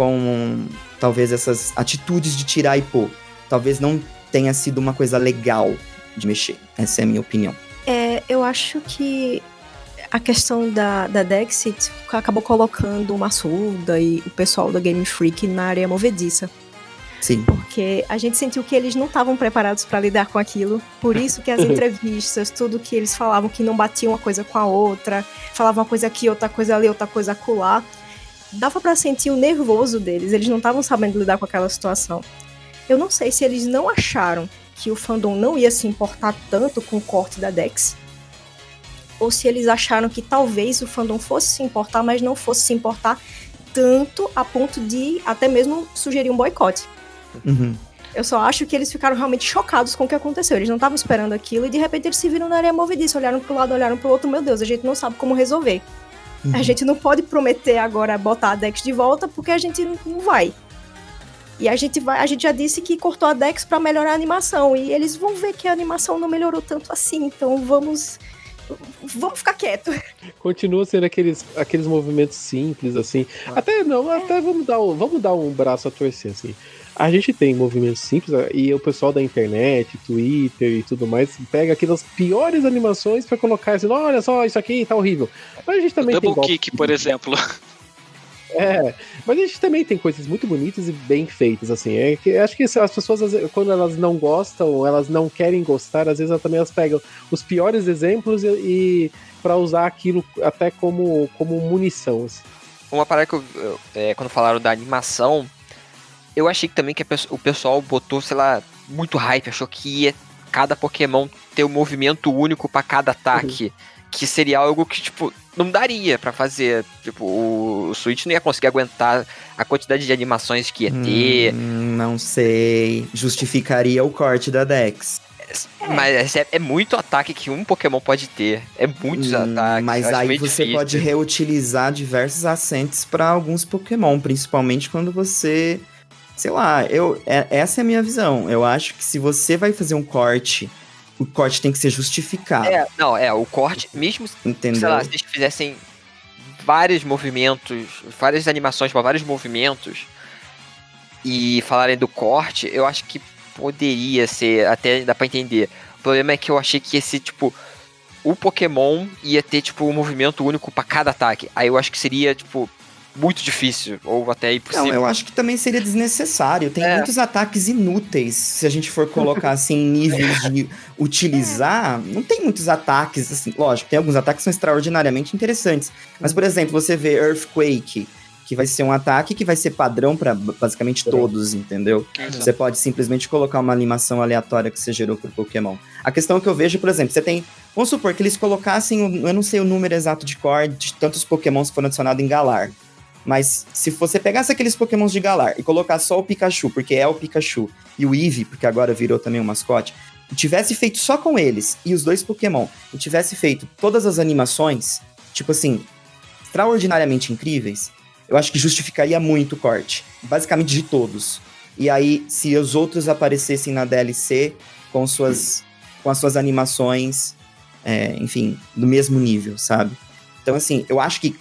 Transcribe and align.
com 0.00 0.64
talvez 0.98 1.30
essas 1.30 1.74
atitudes 1.76 2.34
de 2.34 2.44
tirar 2.44 2.78
e 2.78 2.80
pôr. 2.80 3.10
Talvez 3.50 3.78
não 3.78 4.00
tenha 4.32 4.54
sido 4.54 4.78
uma 4.78 4.94
coisa 4.94 5.18
legal 5.18 5.74
de 6.16 6.26
mexer. 6.26 6.56
Essa 6.78 7.02
é 7.02 7.04
a 7.04 7.06
minha 7.06 7.20
opinião. 7.20 7.54
É, 7.86 8.22
eu 8.26 8.42
acho 8.42 8.80
que 8.80 9.42
a 10.10 10.18
questão 10.18 10.70
da, 10.70 11.06
da 11.06 11.22
Dexit 11.22 11.92
acabou 12.10 12.42
colocando 12.42 13.14
o 13.14 13.18
Massuda 13.18 14.00
e 14.00 14.22
o 14.24 14.30
pessoal 14.30 14.72
da 14.72 14.80
Game 14.80 15.04
Freak 15.04 15.46
na 15.46 15.64
área 15.64 15.86
movediça. 15.86 16.48
Sim. 17.20 17.42
Porque 17.44 18.02
a 18.08 18.16
gente 18.16 18.38
sentiu 18.38 18.64
que 18.64 18.74
eles 18.74 18.94
não 18.94 19.04
estavam 19.04 19.36
preparados 19.36 19.84
para 19.84 20.00
lidar 20.00 20.28
com 20.28 20.38
aquilo. 20.38 20.80
Por 20.98 21.14
isso 21.14 21.42
que 21.42 21.50
as 21.50 21.60
entrevistas, 21.60 22.48
tudo 22.48 22.78
que 22.78 22.96
eles 22.96 23.14
falavam 23.14 23.50
que 23.50 23.62
não 23.62 23.76
batiam 23.76 24.12
uma 24.12 24.18
coisa 24.18 24.42
com 24.44 24.56
a 24.56 24.64
outra, 24.64 25.22
falavam 25.52 25.82
uma 25.82 25.88
coisa 25.88 26.06
aqui, 26.06 26.30
outra 26.30 26.48
coisa 26.48 26.74
ali, 26.74 26.88
outra 26.88 27.06
coisa 27.06 27.32
acolá 27.32 27.84
dava 28.52 28.80
para 28.80 28.96
sentir 28.96 29.30
o 29.30 29.36
nervoso 29.36 30.00
deles, 30.00 30.32
eles 30.32 30.48
não 30.48 30.56
estavam 30.56 30.82
sabendo 30.82 31.18
lidar 31.18 31.38
com 31.38 31.44
aquela 31.44 31.68
situação. 31.68 32.20
Eu 32.88 32.98
não 32.98 33.10
sei 33.10 33.30
se 33.30 33.44
eles 33.44 33.66
não 33.66 33.88
acharam 33.88 34.48
que 34.74 34.90
o 34.90 34.96
fandom 34.96 35.36
não 35.36 35.58
ia 35.58 35.70
se 35.70 35.86
importar 35.86 36.34
tanto 36.50 36.80
com 36.80 36.96
o 36.96 37.00
corte 37.00 37.38
da 37.38 37.50
Dex, 37.50 37.96
ou 39.20 39.30
se 39.30 39.46
eles 39.46 39.68
acharam 39.68 40.08
que 40.08 40.22
talvez 40.22 40.80
o 40.80 40.86
fandom 40.86 41.18
fosse 41.18 41.48
se 41.48 41.62
importar, 41.62 42.02
mas 42.02 42.22
não 42.22 42.34
fosse 42.34 42.62
se 42.62 42.72
importar 42.72 43.20
tanto 43.72 44.28
a 44.34 44.44
ponto 44.44 44.80
de 44.80 45.20
até 45.24 45.46
mesmo 45.46 45.86
sugerir 45.94 46.30
um 46.30 46.36
boicote. 46.36 46.88
Uhum. 47.44 47.76
Eu 48.12 48.24
só 48.24 48.40
acho 48.40 48.66
que 48.66 48.74
eles 48.74 48.90
ficaram 48.90 49.16
realmente 49.16 49.44
chocados 49.44 49.94
com 49.94 50.04
o 50.04 50.08
que 50.08 50.14
aconteceu. 50.14 50.56
Eles 50.56 50.68
não 50.68 50.76
estavam 50.76 50.96
esperando 50.96 51.32
aquilo 51.32 51.66
e 51.66 51.70
de 51.70 51.78
repente 51.78 52.08
eles 52.08 52.16
se 52.16 52.28
viram 52.28 52.48
na 52.48 52.56
areia 52.56 52.72
movediça, 52.72 53.18
olharam 53.18 53.38
pro 53.38 53.54
lado, 53.54 53.72
olharam 53.72 53.96
pro 53.96 54.08
outro, 54.08 54.28
meu 54.28 54.42
Deus, 54.42 54.60
a 54.60 54.64
gente 54.64 54.84
não 54.84 54.94
sabe 54.94 55.14
como 55.14 55.34
resolver. 55.34 55.80
Uhum. 56.44 56.54
A 56.54 56.62
gente 56.62 56.84
não 56.84 56.96
pode 56.96 57.22
prometer 57.22 57.78
agora 57.78 58.16
botar 58.16 58.52
a 58.52 58.54
Dex 58.54 58.82
de 58.82 58.92
volta 58.92 59.28
porque 59.28 59.50
a 59.50 59.58
gente 59.58 59.84
não 60.06 60.20
vai. 60.20 60.52
E 61.58 61.68
a 61.68 61.76
gente 61.76 62.00
vai, 62.00 62.18
a 62.18 62.26
gente 62.26 62.42
já 62.44 62.52
disse 62.52 62.80
que 62.80 62.96
cortou 62.96 63.28
a 63.28 63.34
Dex 63.34 63.64
para 63.64 63.78
melhorar 63.78 64.12
a 64.12 64.14
animação 64.14 64.74
e 64.74 64.92
eles 64.92 65.14
vão 65.14 65.34
ver 65.34 65.52
que 65.52 65.68
a 65.68 65.72
animação 65.72 66.18
não 66.18 66.28
melhorou 66.28 66.62
tanto 66.62 66.90
assim, 66.90 67.26
então 67.26 67.62
vamos 67.64 68.18
vamos 69.02 69.38
ficar 69.38 69.54
quieto. 69.54 69.90
Continua 70.38 70.84
sendo 70.84 71.04
aqueles, 71.04 71.44
aqueles 71.56 71.86
movimentos 71.86 72.36
simples 72.36 72.96
assim. 72.96 73.26
Ah. 73.46 73.54
Até 73.56 73.84
não, 73.84 74.10
até 74.10 74.40
vamos 74.40 74.66
dar 74.66 74.80
um, 74.80 74.94
vamos 74.94 75.20
dar 75.20 75.34
um 75.34 75.50
braço 75.50 75.88
a 75.88 75.90
torcer 75.90 76.32
assim. 76.32 76.54
A 76.94 77.10
gente 77.10 77.32
tem 77.32 77.54
movimentos 77.54 78.00
simples 78.00 78.34
e 78.52 78.72
o 78.74 78.78
pessoal 78.78 79.12
da 79.12 79.22
internet, 79.22 79.98
Twitter 80.06 80.70
e 80.70 80.82
tudo 80.82 81.06
mais 81.06 81.30
pega 81.50 81.72
aquelas 81.72 82.02
piores 82.02 82.64
animações 82.64 83.24
para 83.24 83.38
colocar 83.38 83.72
assim, 83.72 83.86
olha 83.86 84.20
só, 84.20 84.44
isso 84.44 84.58
aqui 84.58 84.84
tá 84.84 84.96
horrível. 84.96 85.28
Mas 85.66 85.78
a 85.78 85.80
gente 85.80 85.94
também 85.94 86.18
Double 86.18 86.34
tem 86.34 86.58
Kick, 86.58 86.76
por 86.76 86.90
exemplo. 86.90 87.34
É, 88.52 88.94
mas 89.24 89.38
a 89.38 89.40
gente 89.42 89.60
também 89.60 89.84
tem 89.84 89.96
coisas 89.96 90.26
muito 90.26 90.46
bonitas 90.46 90.88
e 90.88 90.92
bem 90.92 91.24
feitas, 91.26 91.70
assim. 91.70 91.96
É 91.96 92.16
que, 92.16 92.36
acho 92.36 92.56
que 92.56 92.64
as 92.64 92.90
pessoas, 92.92 93.20
quando 93.52 93.70
elas 93.70 93.96
não 93.96 94.16
gostam, 94.16 94.86
elas 94.86 95.08
não 95.08 95.28
querem 95.28 95.62
gostar, 95.62 96.08
às 96.08 96.18
vezes 96.18 96.30
elas 96.30 96.42
também 96.42 96.58
elas 96.58 96.70
pegam 96.70 97.00
os 97.30 97.42
piores 97.42 97.86
exemplos 97.86 98.42
e, 98.42 98.48
e 98.48 99.12
para 99.40 99.56
usar 99.56 99.86
aquilo 99.86 100.24
até 100.42 100.70
como, 100.70 101.30
como 101.38 101.60
munição. 101.60 102.24
Assim. 102.24 102.42
Uma 102.90 103.06
parada 103.06 103.26
que 103.26 103.34
eu, 103.34 103.78
é, 103.94 104.14
quando 104.14 104.28
falaram 104.28 104.60
da 104.60 104.70
animação, 104.70 105.46
eu 106.40 106.48
achei 106.48 106.68
que 106.68 106.74
também 106.74 106.94
que 106.94 107.04
o 107.30 107.38
pessoal 107.38 107.80
botou, 107.80 108.20
sei 108.20 108.36
lá, 108.36 108.62
muito 108.88 109.18
hype, 109.18 109.48
achou 109.48 109.66
que 109.66 110.02
ia 110.02 110.14
cada 110.50 110.74
Pokémon 110.74 111.28
ter 111.54 111.64
um 111.64 111.68
movimento 111.68 112.32
único 112.32 112.68
para 112.68 112.82
cada 112.82 113.12
ataque. 113.12 113.64
Uhum. 113.64 113.70
Que 114.10 114.26
seria 114.26 114.58
algo 114.58 114.84
que, 114.84 115.00
tipo, 115.00 115.32
não 115.56 115.70
daria 115.70 116.18
para 116.18 116.32
fazer. 116.32 116.84
Tipo, 117.00 117.24
o, 117.24 117.94
Switch 117.94 118.26
não 118.26 118.32
ia 118.32 118.40
conseguir 118.40 118.66
aguentar 118.66 119.24
a 119.56 119.64
quantidade 119.64 120.04
de 120.04 120.12
animações 120.12 120.68
que 120.68 120.84
ia 120.84 120.90
ter. 120.90 121.54
Hum, 121.54 121.94
não 121.96 122.18
sei. 122.18 123.06
Justificaria 123.14 124.02
o 124.02 124.10
corte 124.10 124.50
da 124.50 124.64
Dex. 124.64 125.20
É. 125.80 125.88
Mas 125.88 126.36
é, 126.36 126.46
é, 126.52 126.58
muito 126.58 126.96
ataque 126.96 127.34
que 127.34 127.50
um 127.50 127.64
Pokémon 127.64 128.00
pode 128.00 128.28
ter. 128.28 128.62
É 128.76 128.86
muitos 128.86 129.32
hum, 129.32 129.36
ataques. 129.36 129.84
Mas 129.84 130.06
aí 130.06 130.38
você 130.38 130.64
difícil. 130.64 130.72
pode 130.72 130.98
reutilizar 130.98 131.92
diversos 131.92 132.44
assentes 132.44 133.04
para 133.04 133.28
alguns 133.28 133.64
Pokémon, 133.64 134.18
principalmente 134.18 134.90
quando 134.90 135.12
você. 135.12 135.80
Sei 136.40 136.50
lá, 136.50 136.86
eu, 136.86 137.20
é, 137.26 137.46
essa 137.50 137.80
é 137.80 137.82
a 137.82 137.84
minha 137.84 138.02
visão. 138.02 138.48
Eu 138.48 138.64
acho 138.64 138.94
que 138.94 139.04
se 139.04 139.18
você 139.18 139.58
vai 139.58 139.74
fazer 139.74 139.94
um 139.94 140.02
corte 140.02 140.70
o 141.18 141.26
corte 141.26 141.60
tem 141.60 141.70
que 141.70 141.78
ser 141.78 141.90
justificado. 141.90 142.66
É, 142.66 142.86
não, 142.96 143.14
é, 143.14 143.30
o 143.30 143.44
corte, 143.44 143.90
mesmo 143.92 144.26
Entendeu? 144.42 144.80
sei 144.80 144.88
lá, 144.88 145.04
se 145.04 145.10
eles 145.10 145.20
fizessem 145.20 145.76
vários 146.64 147.04
movimentos, 147.04 148.02
várias 148.18 148.48
animações 148.48 148.90
para 148.90 149.02
vários 149.02 149.22
movimentos 149.22 150.06
e 151.22 151.62
falarem 151.66 151.98
do 151.98 152.08
corte, 152.08 152.70
eu 152.72 152.86
acho 152.86 153.04
que 153.04 153.20
poderia 153.54 154.26
ser, 154.26 154.66
até 154.66 155.02
dá 155.02 155.14
pra 155.14 155.26
entender. 155.26 155.68
O 155.98 156.02
problema 156.02 156.32
é 156.32 156.38
que 156.38 156.50
eu 156.50 156.56
achei 156.56 156.80
que 156.80 156.96
esse, 156.96 157.20
tipo, 157.20 157.52
o 158.24 158.34
Pokémon 158.34 159.06
ia 159.22 159.42
ter, 159.42 159.60
tipo, 159.60 159.84
um 159.84 159.92
movimento 159.92 160.42
único 160.42 160.70
para 160.70 160.84
cada 160.84 161.10
ataque. 161.10 161.50
Aí 161.54 161.68
eu 161.68 161.76
acho 161.76 161.92
que 161.92 161.98
seria, 161.98 162.34
tipo, 162.34 162.66
muito 163.14 163.42
difícil, 163.42 163.98
ou 164.04 164.30
até 164.30 164.54
impossível. 164.54 164.86
Não, 164.86 164.94
eu 164.94 165.04
acho 165.04 165.24
que 165.24 165.32
também 165.32 165.56
seria 165.56 165.80
desnecessário. 165.80 166.70
Tem 166.70 166.84
é. 166.84 166.96
muitos 166.96 167.18
ataques 167.18 167.68
inúteis, 167.68 168.36
se 168.36 168.66
a 168.66 168.70
gente 168.70 168.90
for 168.90 169.08
colocar 169.08 169.50
assim 169.50 169.74
em 169.74 169.90
níveis 169.90 170.42
de 170.42 170.68
utilizar. 170.98 172.00
Não 172.00 172.22
tem 172.22 172.42
muitos 172.42 172.68
ataques, 172.68 173.30
assim, 173.32 173.52
lógico, 173.56 173.90
tem 173.90 173.96
alguns 173.96 174.16
ataques 174.16 174.40
que 174.40 174.44
são 174.44 174.50
extraordinariamente 174.50 175.34
interessantes. 175.34 175.90
Mas, 176.20 176.32
por 176.32 176.42
exemplo, 176.42 176.72
você 176.72 176.96
vê 176.96 177.14
Earthquake, 177.14 178.06
que 178.46 178.56
vai 178.56 178.66
ser 178.66 178.82
um 178.82 178.90
ataque 178.90 179.32
que 179.32 179.44
vai 179.44 179.54
ser 179.54 179.70
padrão 179.70 180.16
para 180.16 180.34
basicamente 180.34 181.04
todos, 181.04 181.54
entendeu? 181.54 182.04
Exato. 182.18 182.42
Você 182.42 182.52
pode 182.52 182.78
simplesmente 182.78 183.28
colocar 183.28 183.60
uma 183.60 183.72
animação 183.72 184.20
aleatória 184.20 184.70
que 184.70 184.80
você 184.80 184.92
gerou 184.92 185.16
pro 185.16 185.30
Pokémon. 185.30 185.76
A 186.02 186.10
questão 186.10 186.40
que 186.40 186.48
eu 186.48 186.54
vejo, 186.54 186.78
por 186.80 186.88
exemplo, 186.88 187.12
você 187.12 187.22
tem. 187.22 187.44
Vamos 187.76 187.90
supor 187.90 188.12
que 188.12 188.22
eles 188.22 188.36
colocassem, 188.36 189.22
eu 189.24 189.32
não 189.32 189.42
sei 189.42 189.60
o 189.60 189.64
número 189.64 189.94
exato 189.94 190.26
de 190.26 190.36
core 190.36 190.66
de 190.66 190.92
tantos 190.94 191.24
Pokémons 191.24 191.68
que 191.68 191.76
foram 191.76 191.86
adicionados 191.86 192.20
em 192.24 192.26
Galar. 192.26 192.72
Mas 193.24 193.66
se 193.72 193.90
você 193.90 194.18
pegasse 194.18 194.50
aqueles 194.50 194.74
pokémons 194.74 195.12
de 195.12 195.20
Galar 195.20 195.54
e 195.58 195.62
colocar 195.62 195.98
só 195.98 196.18
o 196.18 196.22
Pikachu, 196.22 196.70
porque 196.70 196.94
é 196.94 197.06
o 197.06 197.14
Pikachu, 197.14 197.68
e 197.98 198.06
o 198.06 198.14
Eevee, 198.14 198.44
porque 198.44 198.66
agora 198.66 198.94
virou 198.94 199.18
também 199.18 199.40
um 199.40 199.44
mascote, 199.44 199.94
e 200.30 200.34
tivesse 200.34 200.74
feito 200.74 200.98
só 200.98 201.18
com 201.18 201.38
eles, 201.38 201.76
e 201.84 201.92
os 201.92 202.02
dois 202.02 202.22
Pokémon, 202.22 202.66
e 202.94 202.98
tivesse 202.98 203.36
feito 203.36 203.68
todas 203.76 204.06
as 204.06 204.18
animações, 204.18 205.00
tipo 205.34 205.52
assim, 205.52 205.84
extraordinariamente 206.42 207.32
incríveis, 207.32 207.92
eu 208.28 208.36
acho 208.36 208.52
que 208.52 208.58
justificaria 208.58 209.18
muito 209.18 209.54
o 209.54 209.58
corte. 209.58 210.04
Basicamente 210.22 210.68
de 210.68 210.84
todos. 210.84 211.40
E 211.76 211.90
aí, 211.90 212.24
se 212.28 212.56
os 212.56 212.74
outros 212.74 213.08
aparecessem 213.08 213.72
na 213.72 213.84
DLC 213.84 214.54
com 214.92 215.06
suas, 215.06 215.64
com 216.02 216.10
as 216.10 216.18
suas 216.18 216.36
animações, 216.36 217.34
é, 217.84 218.14
enfim, 218.16 218.58
do 218.76 218.86
mesmo 218.86 219.18
nível, 219.18 219.58
sabe? 219.58 219.96
Então, 220.42 220.54
assim, 220.54 220.86
eu 220.88 221.00
acho 221.00 221.20
que 221.20 221.34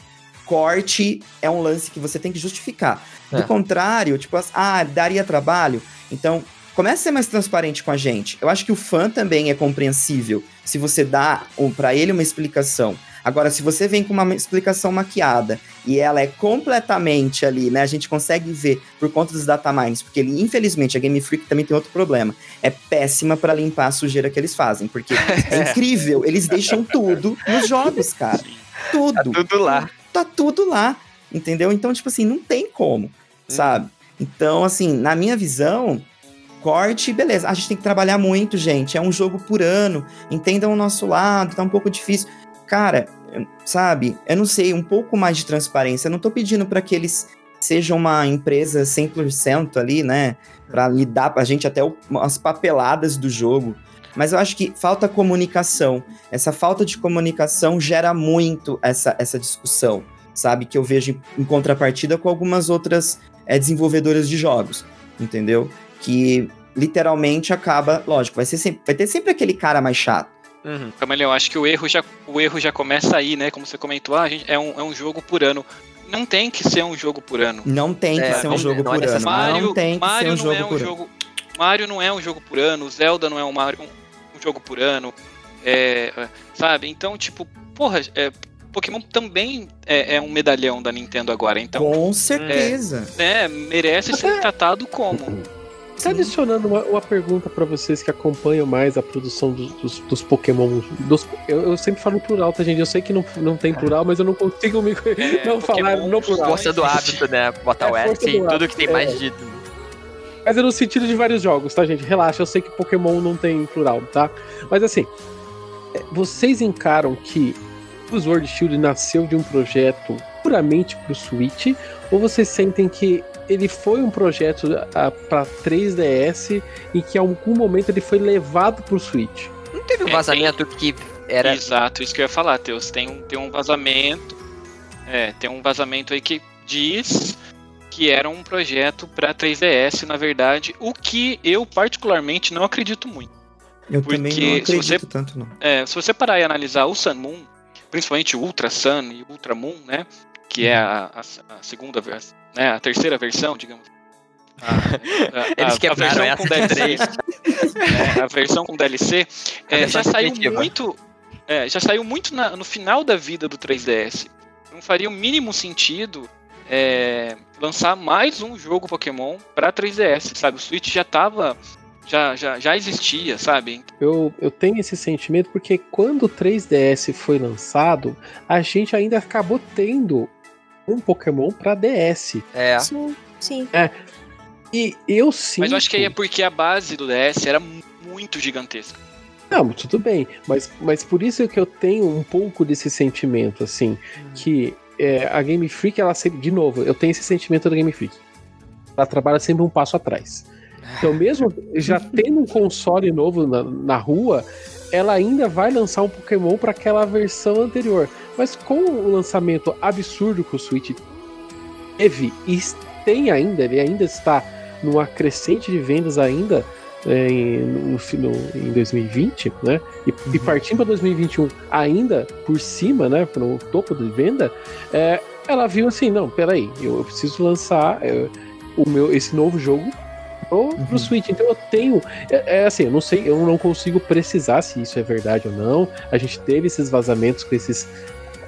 corte 0.49 1.21
é 1.43 1.49
um 1.49 1.61
lance 1.61 1.91
que 1.91 1.99
você 1.99 2.17
tem 2.17 2.31
que 2.31 2.39
justificar. 2.39 3.05
Do 3.31 3.37
é. 3.37 3.43
contrário, 3.43 4.17
tipo, 4.17 4.35
ah, 4.51 4.83
daria 4.83 5.23
trabalho. 5.23 5.79
Então, 6.11 6.43
comece 6.75 7.01
a 7.01 7.03
ser 7.03 7.11
mais 7.11 7.27
transparente 7.27 7.83
com 7.83 7.91
a 7.91 7.97
gente. 7.97 8.39
Eu 8.41 8.49
acho 8.49 8.65
que 8.65 8.71
o 8.71 8.75
fã 8.75 9.07
também 9.07 9.51
é 9.51 9.53
compreensível 9.53 10.43
se 10.65 10.79
você 10.79 11.03
dá 11.03 11.43
para 11.77 11.93
ele 11.93 12.11
uma 12.11 12.23
explicação. 12.23 12.97
Agora, 13.23 13.51
se 13.51 13.61
você 13.61 13.87
vem 13.87 14.03
com 14.03 14.11
uma 14.11 14.33
explicação 14.33 14.91
maquiada 14.91 15.59
e 15.85 15.99
ela 15.99 16.19
é 16.19 16.25
completamente 16.25 17.45
ali, 17.45 17.69
né? 17.69 17.81
A 17.83 17.85
gente 17.85 18.09
consegue 18.09 18.51
ver 18.51 18.81
por 18.99 19.11
conta 19.11 19.33
dos 19.33 19.45
datamines, 19.45 20.01
porque 20.01 20.21
ele, 20.21 20.41
infelizmente, 20.41 20.97
a 20.97 20.99
Game 20.99 21.21
Freak 21.21 21.45
também 21.45 21.65
tem 21.65 21.75
outro 21.75 21.91
problema. 21.91 22.33
É 22.63 22.71
péssima 22.71 23.37
para 23.37 23.53
limpar 23.53 23.87
a 23.87 23.91
sujeira 23.91 24.31
que 24.31 24.39
eles 24.39 24.55
fazem, 24.55 24.87
porque 24.87 25.13
é 25.51 25.69
incrível, 25.69 26.25
eles 26.25 26.47
deixam 26.47 26.83
tudo 26.83 27.37
nos 27.47 27.67
jogos, 27.67 28.13
cara. 28.13 28.41
Tudo. 28.91 29.13
Tá 29.13 29.23
tudo 29.23 29.59
lá 29.59 29.87
tá 30.11 30.25
tudo 30.25 30.67
lá, 30.69 30.95
entendeu? 31.31 31.71
Então, 31.71 31.93
tipo 31.93 32.09
assim, 32.09 32.25
não 32.25 32.39
tem 32.39 32.69
como, 32.69 33.07
hum. 33.07 33.11
sabe? 33.47 33.89
Então, 34.19 34.63
assim, 34.63 34.93
na 34.93 35.15
minha 35.15 35.37
visão, 35.37 36.01
corte, 36.61 37.13
beleza. 37.13 37.47
A 37.47 37.53
gente 37.53 37.69
tem 37.69 37.77
que 37.77 37.83
trabalhar 37.83 38.17
muito, 38.17 38.57
gente. 38.57 38.97
É 38.97 39.01
um 39.01 39.11
jogo 39.11 39.39
por 39.39 39.61
ano. 39.61 40.05
Entendam 40.29 40.73
o 40.73 40.75
nosso 40.75 41.05
lado, 41.05 41.55
tá 41.55 41.63
um 41.63 41.69
pouco 41.69 41.89
difícil. 41.89 42.27
Cara, 42.67 43.07
sabe? 43.65 44.17
Eu 44.27 44.37
não 44.37 44.45
sei, 44.45 44.73
um 44.73 44.83
pouco 44.83 45.17
mais 45.17 45.37
de 45.37 45.45
transparência. 45.45 46.07
Eu 46.07 46.11
não 46.11 46.19
tô 46.19 46.29
pedindo 46.29 46.65
para 46.65 46.81
que 46.81 46.95
eles 46.95 47.27
sejam 47.59 47.97
uma 47.97 48.25
empresa 48.25 48.83
100% 48.83 49.77
ali, 49.77 50.03
né? 50.03 50.35
Para 50.69 50.87
lidar 50.87 51.31
pra 51.31 51.43
gente 51.43 51.67
até 51.67 51.83
o, 51.83 51.95
as 52.21 52.37
papeladas 52.37 53.17
do 53.17 53.29
jogo. 53.29 53.75
Mas 54.15 54.33
eu 54.33 54.39
acho 54.39 54.55
que 54.55 54.73
falta 54.75 55.07
comunicação. 55.07 56.03
Essa 56.31 56.51
falta 56.51 56.83
de 56.85 56.97
comunicação 56.97 57.79
gera 57.79 58.13
muito 58.13 58.79
essa, 58.81 59.15
essa 59.19 59.37
discussão, 59.37 60.03
sabe? 60.33 60.65
Que 60.65 60.77
eu 60.77 60.83
vejo 60.83 61.19
em, 61.37 61.43
contrapartida 61.43 62.17
com 62.17 62.29
algumas 62.29 62.69
outras 62.69 63.19
é, 63.45 63.57
desenvolvedoras 63.57 64.27
de 64.27 64.37
jogos, 64.37 64.85
entendeu? 65.19 65.69
Que 66.01 66.49
literalmente 66.75 67.53
acaba, 67.53 68.03
lógico, 68.07 68.35
vai, 68.35 68.45
ser 68.45 68.57
sempre, 68.57 68.81
vai 68.85 68.95
ter 68.95 69.07
sempre 69.07 69.31
aquele 69.31 69.53
cara 69.53 69.81
mais 69.81 69.97
chato. 69.97 70.39
Uhum. 70.63 70.91
eu 71.19 71.31
acho 71.31 71.49
que 71.49 71.57
o 71.57 71.65
erro, 71.65 71.87
já, 71.87 72.03
o 72.27 72.39
erro 72.39 72.59
já 72.59 72.71
começa 72.71 73.15
aí, 73.15 73.35
né? 73.35 73.49
Como 73.49 73.65
você 73.65 73.77
comentou, 73.77 74.15
ah, 74.15 74.27
gente, 74.27 74.43
é, 74.47 74.59
um, 74.59 74.79
é 74.79 74.83
um 74.83 74.93
jogo 74.93 75.21
por 75.21 75.43
ano. 75.43 75.65
Não 76.09 76.25
tem 76.25 76.49
que 76.49 76.63
ser 76.67 76.83
um 76.83 76.97
jogo 76.97 77.21
por 77.21 77.39
ano. 77.39 77.61
Não 77.65 77.93
tem 77.93 78.17
que 78.17 78.25
é, 78.25 78.33
ser 78.33 78.47
um 78.47 78.57
jogo 78.57 78.83
por 78.83 79.01
é 79.01 79.07
ano. 79.07 79.21
Mario, 79.21 79.65
não 79.67 79.73
tem 79.73 79.93
que 79.93 79.99
Mario 79.99 80.27
ser 80.27 80.33
um 80.33 80.37
jogo 80.37 80.55
é 80.55 80.65
um 80.65 80.67
por 80.67 80.79
jogo, 80.79 81.03
ano. 81.03 81.11
Mario 81.57 81.87
não 81.87 82.01
é 82.01 82.11
um 82.11 82.21
jogo 82.21 82.41
por 82.41 82.57
ano, 82.57 82.89
Zelda 82.89 83.29
não 83.29 83.37
é 83.37 83.43
um 83.43 83.51
Mario, 83.51 83.79
jogo 84.41 84.59
por 84.59 84.79
ano, 84.79 85.13
é, 85.63 86.27
sabe? 86.53 86.89
Então, 86.89 87.17
tipo, 87.17 87.45
porra, 87.75 88.01
é, 88.15 88.31
Pokémon 88.71 89.01
também 89.01 89.67
é, 89.85 90.15
é, 90.15 90.21
um 90.21 90.29
medalhão 90.29 90.81
da 90.81 90.91
Nintendo 90.91 91.31
agora, 91.31 91.59
então. 91.59 91.83
Com 91.83 92.13
certeza. 92.13 93.07
É, 93.17 93.47
merece 93.47 94.13
ser 94.13 94.39
tratado 94.39 94.85
como. 94.87 95.41
Tá 96.01 96.11
adicionando 96.11 96.65
uma, 96.65 96.81
uma 96.83 97.01
pergunta 97.01 97.49
para 97.49 97.65
vocês 97.65 98.01
que 98.01 98.09
acompanham 98.09 98.65
mais 98.65 98.97
a 98.97 99.03
produção 99.03 99.51
dos, 99.51 99.73
dos, 99.73 99.99
dos 99.99 100.21
Pokémon. 100.21 100.81
Dos, 101.01 101.27
eu, 101.45 101.71
eu, 101.71 101.77
sempre 101.77 102.01
falo 102.01 102.21
plural, 102.21 102.53
tá, 102.53 102.63
gente? 102.63 102.79
Eu 102.79 102.85
sei 102.85 103.01
que 103.01 103.11
não, 103.11 103.25
não 103.35 103.57
tem 103.57 103.73
plural, 103.73 104.05
mas 104.05 104.17
eu 104.17 104.23
não 104.23 104.33
consigo 104.33 104.81
me 104.81 104.91
é, 104.91 105.45
não 105.45 105.59
falar 105.59 105.97
no 105.97 106.21
plural. 106.21 106.51
Força 106.51 106.71
do 106.71 106.85
hábito, 106.85 107.29
né? 107.29 107.51
Botar 107.65 107.91
o 107.91 107.97
S 107.97 108.29
em 108.29 108.47
tudo 108.47 108.67
que 108.67 108.77
tem 108.77 108.89
mais 108.89 109.19
de 109.19 109.33
mas 110.49 110.57
é 110.57 110.63
no 110.63 110.71
sentido 110.71 111.05
de 111.05 111.13
vários 111.13 111.43
jogos, 111.43 111.75
tá, 111.75 111.85
gente? 111.85 112.03
Relaxa, 112.03 112.41
eu 112.41 112.45
sei 112.47 112.59
que 112.59 112.71
Pokémon 112.71 113.21
não 113.21 113.37
tem 113.37 113.67
plural, 113.67 114.01
tá? 114.11 114.31
Mas 114.67 114.81
assim, 114.81 115.05
é, 115.93 116.01
vocês 116.11 116.59
encaram 116.59 117.15
que 117.15 117.55
o 118.11 118.19
Sword 118.19 118.47
Shield 118.47 118.75
nasceu 118.75 119.27
de 119.27 119.35
um 119.35 119.43
projeto 119.43 120.17
puramente 120.41 120.95
pro 121.05 121.13
Switch? 121.13 121.67
Ou 122.11 122.17
vocês 122.17 122.47
sentem 122.47 122.89
que 122.89 123.23
ele 123.47 123.67
foi 123.67 124.01
um 124.01 124.09
projeto 124.09 124.69
para 125.29 125.45
3DS 125.45 126.63
e 126.95 127.01
que 127.03 127.19
em 127.19 127.21
algum 127.21 127.53
momento 127.53 127.89
ele 127.89 128.01
foi 128.01 128.17
levado 128.17 128.81
pro 128.81 128.99
Switch? 128.99 129.45
Não 129.71 129.83
teve 129.83 130.03
um 130.03 130.09
vazamento 130.09 130.63
é, 130.63 130.65
que 130.65 130.95
era. 131.27 131.53
Exato, 131.53 132.01
isso 132.01 132.11
que 132.11 132.21
eu 132.21 132.25
ia 132.25 132.29
falar, 132.29 132.57
Teus. 132.57 132.89
Tem 132.89 133.07
um, 133.07 133.21
tem 133.21 133.37
um 133.37 133.51
vazamento. 133.51 134.35
É, 135.07 135.31
tem 135.33 135.47
um 135.47 135.61
vazamento 135.61 136.11
aí 136.11 136.19
que 136.19 136.41
diz 136.65 137.37
que 137.99 138.09
era 138.09 138.29
um 138.29 138.41
projeto 138.41 139.05
para 139.07 139.33
3DS, 139.35 140.07
na 140.07 140.15
verdade, 140.15 140.73
o 140.79 140.93
que 140.93 141.37
eu 141.43 141.65
particularmente 141.65 142.53
não 142.53 142.63
acredito 142.63 143.09
muito. 143.09 143.33
Eu 143.91 144.01
Porque 144.01 144.15
também 144.15 144.31
não 144.31 144.55
acredito 144.55 144.83
você, 144.83 144.99
tanto 144.99 145.37
não. 145.37 145.45
É, 145.59 145.85
se 145.85 145.93
você 145.95 146.13
parar 146.13 146.39
e 146.39 146.43
analisar 146.43 146.85
o 146.85 146.95
Sun 146.95 147.15
Moon, 147.15 147.43
principalmente 147.91 148.37
o 148.37 148.39
Ultra 148.39 148.69
Sun 148.69 149.01
e 149.11 149.23
o 149.23 149.25
Ultra 149.31 149.53
Moon, 149.53 149.75
né, 149.85 150.05
que 150.47 150.65
é 150.65 150.77
a, 150.77 151.11
a, 151.13 151.19
a 151.19 151.61
segunda 151.61 151.99
versão, 151.99 152.37
né, 152.55 152.69
a 152.69 152.79
terceira 152.79 153.17
versão, 153.17 153.57
digamos, 153.57 153.83
A, 154.61 154.69
Eles 155.61 155.73
a 155.75 155.77
quebraram 155.77 156.15
versão 156.15 156.23
essa 156.25 156.37
com 156.37 156.47
DLC, 156.47 156.95
é, 158.15 158.21
a 158.21 158.27
versão 158.27 158.65
com 158.65 158.77
DLC 158.77 159.27
A 159.69 159.75
é, 159.75 159.87
já 159.89 160.03
saiu 160.03 160.29
definitiva. 160.29 160.55
muito. 160.55 160.95
é, 161.45 161.67
já 161.67 161.81
saiu 161.81 162.05
muito 162.05 162.33
na- 162.33 162.55
no 162.55 162.63
final 162.63 163.03
da 163.03 163.17
vida 163.17 163.49
do 163.49 163.57
3DS. 163.57 164.27
Não 164.71 164.81
faria 164.81 165.09
o 165.09 165.11
mínimo 165.11 165.51
sentido 165.51 166.29
é, 166.69 167.35
lançar 167.59 167.95
mais 167.95 168.41
um 168.41 168.57
jogo 168.57 168.87
Pokémon 168.87 169.37
pra 169.55 169.73
3DS, 169.73 170.37
sabe? 170.37 170.57
O 170.57 170.61
Switch 170.61 170.93
já 170.93 171.03
tava. 171.03 171.57
Já, 172.05 172.35
já, 172.35 172.59
já 172.59 172.75
existia, 172.75 173.37
sabe? 173.37 173.83
Eu, 174.01 174.33
eu 174.41 174.49
tenho 174.49 174.79
esse 174.79 174.97
sentimento 174.97 175.51
porque 175.51 175.77
quando 175.77 176.23
o 176.23 176.29
3DS 176.29 177.13
foi 177.13 177.37
lançado, 177.37 178.17
a 178.47 178.61
gente 178.61 178.95
ainda 178.95 179.19
acabou 179.19 179.59
tendo 179.75 180.27
um 180.87 180.99
Pokémon 180.99 181.51
pra 181.51 181.75
DS. 181.75 182.37
É. 182.51 182.79
Sim, 182.79 183.15
sim. 183.39 183.67
E 184.73 184.95
eu 185.07 185.31
sinto. 185.31 185.61
Mas 185.61 185.71
eu 185.71 185.77
acho 185.77 185.89
que 185.89 185.97
aí 185.97 186.05
é 186.05 186.09
porque 186.09 186.41
a 186.41 186.49
base 186.49 186.97
do 186.97 187.07
DS 187.07 187.45
era 187.45 187.59
muito 187.59 188.39
gigantesca. 188.39 188.99
Não, 189.49 189.69
tudo 189.69 189.97
bem. 189.97 190.27
Mas, 190.47 190.71
mas 190.79 191.03
por 191.03 191.23
isso 191.23 191.47
que 191.47 191.59
eu 191.59 191.65
tenho 191.65 192.07
um 192.07 192.23
pouco 192.23 192.63
desse 192.63 192.89
sentimento, 192.89 193.63
assim, 193.63 193.97
que 194.35 194.75
é, 194.99 195.27
a 195.31 195.41
Game 195.41 195.67
Freak, 195.69 195.99
ela 195.99 196.13
sempre. 196.13 196.39
De 196.39 196.51
novo, 196.51 196.83
eu 196.83 196.93
tenho 196.93 197.11
esse 197.11 197.23
sentimento 197.23 197.69
da 197.69 197.75
Game 197.75 197.91
Freak. 197.91 198.15
Ela 198.95 199.05
trabalha 199.05 199.39
sempre 199.39 199.63
um 199.63 199.69
passo 199.69 199.95
atrás. 199.95 200.45
Então, 200.97 201.13
mesmo 201.13 201.51
já 201.75 201.99
tendo 201.99 202.41
um 202.41 202.45
console 202.45 203.11
novo 203.11 203.47
na, 203.47 203.63
na 203.63 203.97
rua, 203.97 204.43
ela 204.91 205.13
ainda 205.13 205.47
vai 205.47 205.71
lançar 205.71 206.03
um 206.03 206.09
Pokémon 206.09 206.57
para 206.57 206.71
aquela 206.71 207.05
versão 207.05 207.61
anterior. 207.61 208.09
Mas 208.37 208.55
com 208.55 208.79
o 208.79 209.11
lançamento 209.11 209.75
absurdo 209.81 210.43
que 210.43 210.55
o 210.55 210.59
Switch 210.59 210.91
teve 211.97 212.33
e 212.47 212.59
tem 213.05 213.31
ainda, 213.31 213.63
ele 213.63 213.79
ainda 213.79 214.03
está 214.03 214.43
numa 214.83 215.05
crescente 215.05 215.71
de 215.71 215.79
vendas 215.79 216.17
ainda 216.17 216.65
em, 217.05 217.59
no, 217.59 217.97
no- 217.97 218.49
em 218.55 218.71
2020, 218.73 219.51
né? 219.63 219.79
E, 220.05 220.13
e 220.35 220.39
partindo 220.39 220.77
para 220.77 220.85
2021 220.87 221.47
ainda 221.71 222.27
por 222.45 222.59
cima, 222.59 223.07
né? 223.09 223.27
No 223.35 223.57
topo 223.71 223.95
de 223.95 224.09
venda, 224.09 224.51
é, 224.93 225.19
ela 225.47 225.67
viu 225.67 225.87
assim, 225.87 226.11
não, 226.11 226.29
peraí, 226.29 226.69
eu, 226.81 226.97
eu 226.99 227.03
preciso 227.03 227.43
lançar 227.43 227.99
é, 228.01 228.27
o 228.77 228.87
meu 228.89 229.11
esse 229.13 229.35
novo 229.35 229.57
jogo 229.57 229.89
pro, 230.49 230.69
pro 230.69 230.77
Uhum. 230.91 230.97
Switch. 230.97 231.29
Então 231.29 231.45
eu 231.47 231.55
tenho, 231.71 232.01
é, 232.29 232.61
é 232.61 232.65
assim, 232.65 232.83
eu 232.85 232.91
não 232.91 233.01
sei, 233.01 233.23
eu 233.25 233.37
não 233.45 233.57
consigo 233.57 233.99
precisar 233.99 234.61
se 234.61 234.81
isso 234.81 234.97
é 234.99 235.03
verdade 235.03 235.47
ou 235.47 235.53
não. 235.53 235.87
A 236.11 236.17
gente 236.17 236.39
teve 236.41 236.67
esses 236.67 236.89
vazamentos 236.89 237.43
com 237.43 237.55
esses 237.55 237.87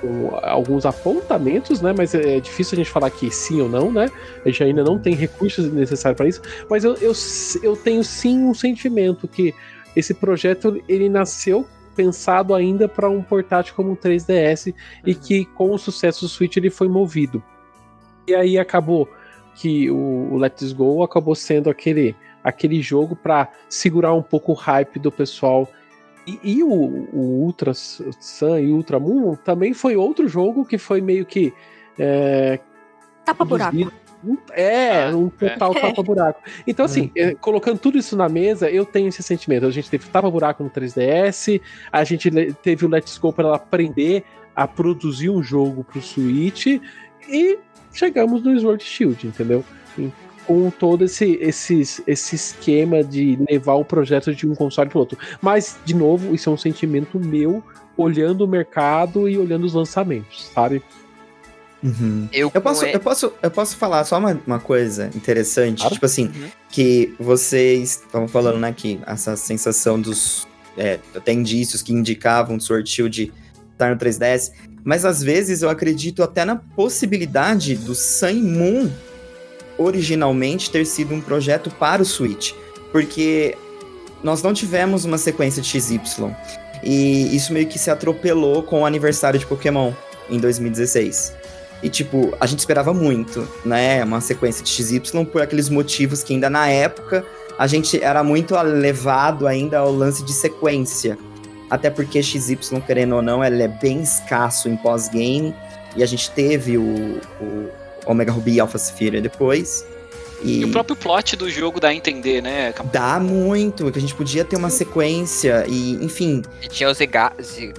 com 0.01 0.35
alguns 0.41 0.85
apontamentos, 0.85 1.79
né? 1.81 1.93
Mas 1.95 2.13
é 2.15 2.39
difícil 2.39 2.75
a 2.75 2.77
gente 2.77 2.89
falar 2.89 3.09
que 3.11 3.29
sim 3.31 3.61
ou 3.61 3.69
não, 3.69 3.91
né? 3.91 4.09
A 4.43 4.49
gente 4.49 4.63
ainda 4.63 4.83
não 4.83 4.97
tem 4.97 5.13
recursos 5.13 5.71
necessários 5.71 6.17
para 6.17 6.27
isso. 6.27 6.41
Mas 6.69 6.83
eu, 6.83 6.95
eu, 6.95 7.13
eu 7.61 7.77
tenho 7.77 8.03
sim 8.03 8.43
um 8.43 8.53
sentimento 8.53 9.27
que 9.27 9.53
esse 9.95 10.13
projeto 10.13 10.81
ele 10.87 11.07
nasceu 11.07 11.65
pensado 11.95 12.55
ainda 12.55 12.87
para 12.87 13.09
um 13.09 13.21
portátil 13.21 13.75
como 13.75 13.91
o 13.91 13.97
3DS 13.97 14.73
e 15.05 15.13
que 15.13 15.45
com 15.45 15.71
o 15.71 15.77
sucesso 15.77 16.21
do 16.21 16.29
Switch 16.29 16.57
ele 16.57 16.69
foi 16.69 16.87
movido. 16.87 17.43
E 18.27 18.33
aí 18.33 18.57
acabou 18.57 19.09
que 19.55 19.89
o, 19.91 20.29
o 20.31 20.37
Let's 20.37 20.71
Go 20.71 21.03
acabou 21.03 21.35
sendo 21.35 21.69
aquele, 21.69 22.15
aquele 22.43 22.81
jogo 22.81 23.15
para 23.15 23.49
segurar 23.69 24.13
um 24.13 24.21
pouco 24.21 24.53
o 24.53 24.55
hype 24.55 24.99
do 24.99 25.11
pessoal. 25.11 25.67
E, 26.27 26.39
e 26.43 26.63
o, 26.63 26.69
o 26.69 27.43
Ultra 27.43 27.73
Sun 27.73 28.57
e 28.59 28.71
Ultra 28.71 28.99
Moon 28.99 29.35
também 29.35 29.73
foi 29.73 29.95
outro 29.95 30.27
jogo 30.27 30.63
que 30.65 30.77
foi 30.77 31.01
meio 31.01 31.25
que 31.25 31.53
é, 31.99 32.59
Tapa 33.25 33.43
buraco. 33.45 33.75
um- 34.23 34.37
É, 34.51 35.05
Ah, 35.05 35.15
um 35.17 35.29
total 35.29 35.75
é. 35.75 35.81
tapa-buraco. 35.81 36.41
Então, 36.67 36.85
assim, 36.85 37.09
é, 37.15 37.33
colocando 37.33 37.79
tudo 37.79 37.97
isso 37.97 38.15
na 38.15 38.29
mesa, 38.29 38.69
eu 38.69 38.85
tenho 38.85 39.07
esse 39.07 39.23
sentimento. 39.23 39.65
A 39.65 39.71
gente 39.71 39.89
teve 39.89 40.05
tapa-buraco 40.09 40.63
no 40.63 40.69
3DS, 40.69 41.59
a 41.91 42.03
gente 42.03 42.29
teve 42.61 42.85
o 42.85 42.89
Let's 42.89 43.17
Go 43.17 43.33
para 43.33 43.47
ela 43.47 43.55
aprender 43.55 44.23
a 44.55 44.67
produzir 44.67 45.29
um 45.31 45.41
jogo 45.41 45.83
pro 45.83 46.01
Switch, 46.01 46.67
e 47.27 47.57
chegamos 47.91 48.43
no 48.43 48.59
Sword 48.59 48.83
Shield, 48.83 49.25
entendeu? 49.25 49.63
Com 50.51 50.69
todo 50.69 51.05
esse, 51.05 51.37
esse, 51.39 51.81
esse 52.05 52.35
esquema 52.35 53.01
de 53.03 53.39
levar 53.49 53.75
o 53.75 53.85
projeto 53.85 54.35
de 54.35 54.45
um 54.45 54.53
console 54.53 54.89
pro 54.89 54.99
outro. 54.99 55.17
Mas, 55.41 55.77
de 55.85 55.95
novo, 55.95 56.35
isso 56.35 56.49
é 56.49 56.51
um 56.51 56.57
sentimento 56.57 57.17
meu, 57.17 57.63
olhando 57.95 58.41
o 58.43 58.47
mercado 58.47 59.29
e 59.29 59.37
olhando 59.37 59.63
os 59.65 59.73
lançamentos, 59.73 60.49
sabe? 60.53 60.83
Uhum. 61.81 62.27
Eu, 62.33 62.51
Eu 62.53 62.61
posso, 62.61 62.81
com- 62.81 62.87
eu, 62.91 62.99
posso, 62.99 63.33
eu 63.41 63.49
posso 63.49 63.77
falar 63.77 64.03
só 64.03 64.19
uma, 64.19 64.39
uma 64.45 64.59
coisa 64.59 65.09
interessante? 65.15 65.77
Claro. 65.79 65.93
Tipo 65.93 66.05
assim, 66.05 66.25
Uhum. 66.25 66.49
que 66.69 67.15
vocês 67.17 68.01
estavam 68.05 68.27
falando, 68.27 68.59
né, 68.59 68.73
que 68.75 68.99
essa 69.07 69.35
sensação 69.37 69.99
dos. 69.99 70.45
É, 70.77 70.99
até 71.15 71.31
indícios 71.33 71.81
que 71.81 71.91
indicavam 71.93 72.57
o 72.57 72.61
Sword 72.61 72.89
Shield 72.89 73.31
estar 73.71 73.89
no 73.89 73.97
3DS. 73.97 74.51
Mas 74.83 75.05
às 75.05 75.23
vezes 75.23 75.61
eu 75.61 75.69
acredito 75.69 76.21
até 76.23 76.43
na 76.43 76.55
possibilidade 76.57 77.75
do 77.75 77.93
Sun 77.95 78.33
Moon 78.41 78.89
originalmente 79.81 80.69
ter 80.69 80.85
sido 80.85 81.13
um 81.13 81.21
projeto 81.21 81.69
para 81.71 82.01
o 82.01 82.05
Switch. 82.05 82.53
Porque 82.91 83.57
nós 84.23 84.41
não 84.43 84.53
tivemos 84.53 85.05
uma 85.05 85.17
sequência 85.17 85.61
de 85.61 85.67
XY. 85.67 85.99
E 86.83 87.35
isso 87.35 87.53
meio 87.53 87.67
que 87.67 87.77
se 87.77 87.89
atropelou 87.89 88.63
com 88.63 88.81
o 88.81 88.85
aniversário 88.85 89.39
de 89.39 89.45
Pokémon 89.45 89.93
em 90.29 90.39
2016. 90.39 91.33
E, 91.83 91.89
tipo, 91.89 92.35
a 92.39 92.45
gente 92.45 92.59
esperava 92.59 92.93
muito, 92.93 93.47
né? 93.65 94.03
Uma 94.03 94.21
sequência 94.21 94.63
de 94.63 94.69
XY 94.69 95.25
por 95.31 95.41
aqueles 95.41 95.69
motivos 95.69 96.23
que 96.23 96.33
ainda 96.33 96.49
na 96.49 96.67
época 96.67 97.25
a 97.57 97.67
gente 97.67 98.01
era 98.01 98.23
muito 98.23 98.55
levado 98.61 99.47
ainda 99.47 99.79
ao 99.79 99.91
lance 99.91 100.23
de 100.23 100.33
sequência. 100.33 101.17
Até 101.69 101.89
porque 101.89 102.21
XY, 102.21 102.81
querendo 102.85 103.15
ou 103.15 103.21
não, 103.21 103.43
ele 103.43 103.63
é 103.63 103.67
bem 103.67 104.01
escasso 104.01 104.69
em 104.69 104.75
pós-game. 104.75 105.55
E 105.95 106.03
a 106.03 106.05
gente 106.05 106.29
teve 106.31 106.77
o, 106.77 107.19
o 107.41 107.69
Omega 108.05 108.31
Ruby 108.31 108.53
e 108.53 108.59
Alpha 108.59 108.77
Sphere 108.77 109.21
depois. 109.21 109.85
E, 110.43 110.61
E 110.61 110.65
o 110.65 110.71
próprio 110.71 110.95
plot 110.95 111.35
do 111.35 111.47
jogo 111.49 111.79
dá 111.79 111.89
a 111.89 111.93
entender, 111.93 112.41
né? 112.41 112.73
Dá 112.91 113.19
muito, 113.19 113.91
que 113.91 113.99
a 113.99 114.01
gente 114.01 114.15
podia 114.15 114.43
ter 114.43 114.55
uma 114.55 114.71
sequência. 114.71 115.65
E, 115.67 116.03
enfim, 116.03 116.41
E 116.63 116.67
tinha 116.67 116.89
o 116.89 116.93
Zega... 116.93 117.31
Zig- 117.41 117.73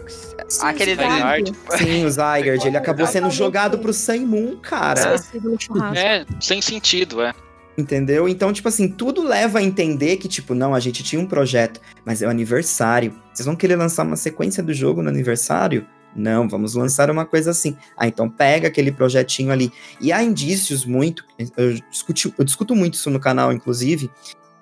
Sim, 0.49 0.67
Aquele 0.67 0.95
Zygarde. 0.95 1.53
sim, 1.79 2.05
o 2.05 2.11
Zygarde, 2.11 2.67
ele 2.69 2.77
acabou 2.77 3.07
sendo 3.07 3.31
jogado 3.31 3.79
pro 3.79 3.93
Sun 3.93 4.27
Moon, 4.27 4.57
cara. 4.61 5.17
É, 5.97 6.27
sem 6.41 6.61
sentido, 6.61 7.23
é. 7.23 7.33
Entendeu? 7.77 8.29
Então, 8.29 8.53
tipo 8.53 8.69
assim, 8.69 8.87
tudo 8.87 9.23
leva 9.23 9.59
a 9.61 9.63
entender 9.63 10.19
que, 10.19 10.29
tipo, 10.29 10.55
não, 10.55 10.75
a 10.75 10.81
gente 10.81 11.03
tinha 11.03 11.21
um 11.21 11.27
projeto, 11.27 11.81
mas 12.05 12.21
é 12.21 12.27
o 12.27 12.31
aniversário. 12.31 13.15
Vocês 13.33 13.47
vão 13.47 13.57
querer 13.57 13.77
lançar 13.77 14.05
uma 14.05 14.17
sequência 14.17 14.63
do 14.63 14.75
jogo 14.75 15.03
no 15.03 15.09
aniversário? 15.09 15.87
Não, 16.15 16.49
vamos 16.49 16.75
lançar 16.75 17.11
uma 17.11 17.25
coisa 17.25 17.51
assim. 17.51 17.77
Ah, 17.97 18.07
então 18.07 18.29
pega 18.29 18.69
aquele 18.69 18.93
projetinho 18.93 19.51
ali. 19.51 19.73
E 20.01 20.13
há 20.13 20.23
indícios 20.23 20.85
muito. 20.85 21.25
Eu, 21.57 21.75
discuti, 21.91 22.33
eu 22.37 22.45
discuto 22.45 22.75
muito 22.75 22.95
isso 22.95 23.11
no 23.11 23.19
canal, 23.19 23.53
inclusive, 23.53 24.11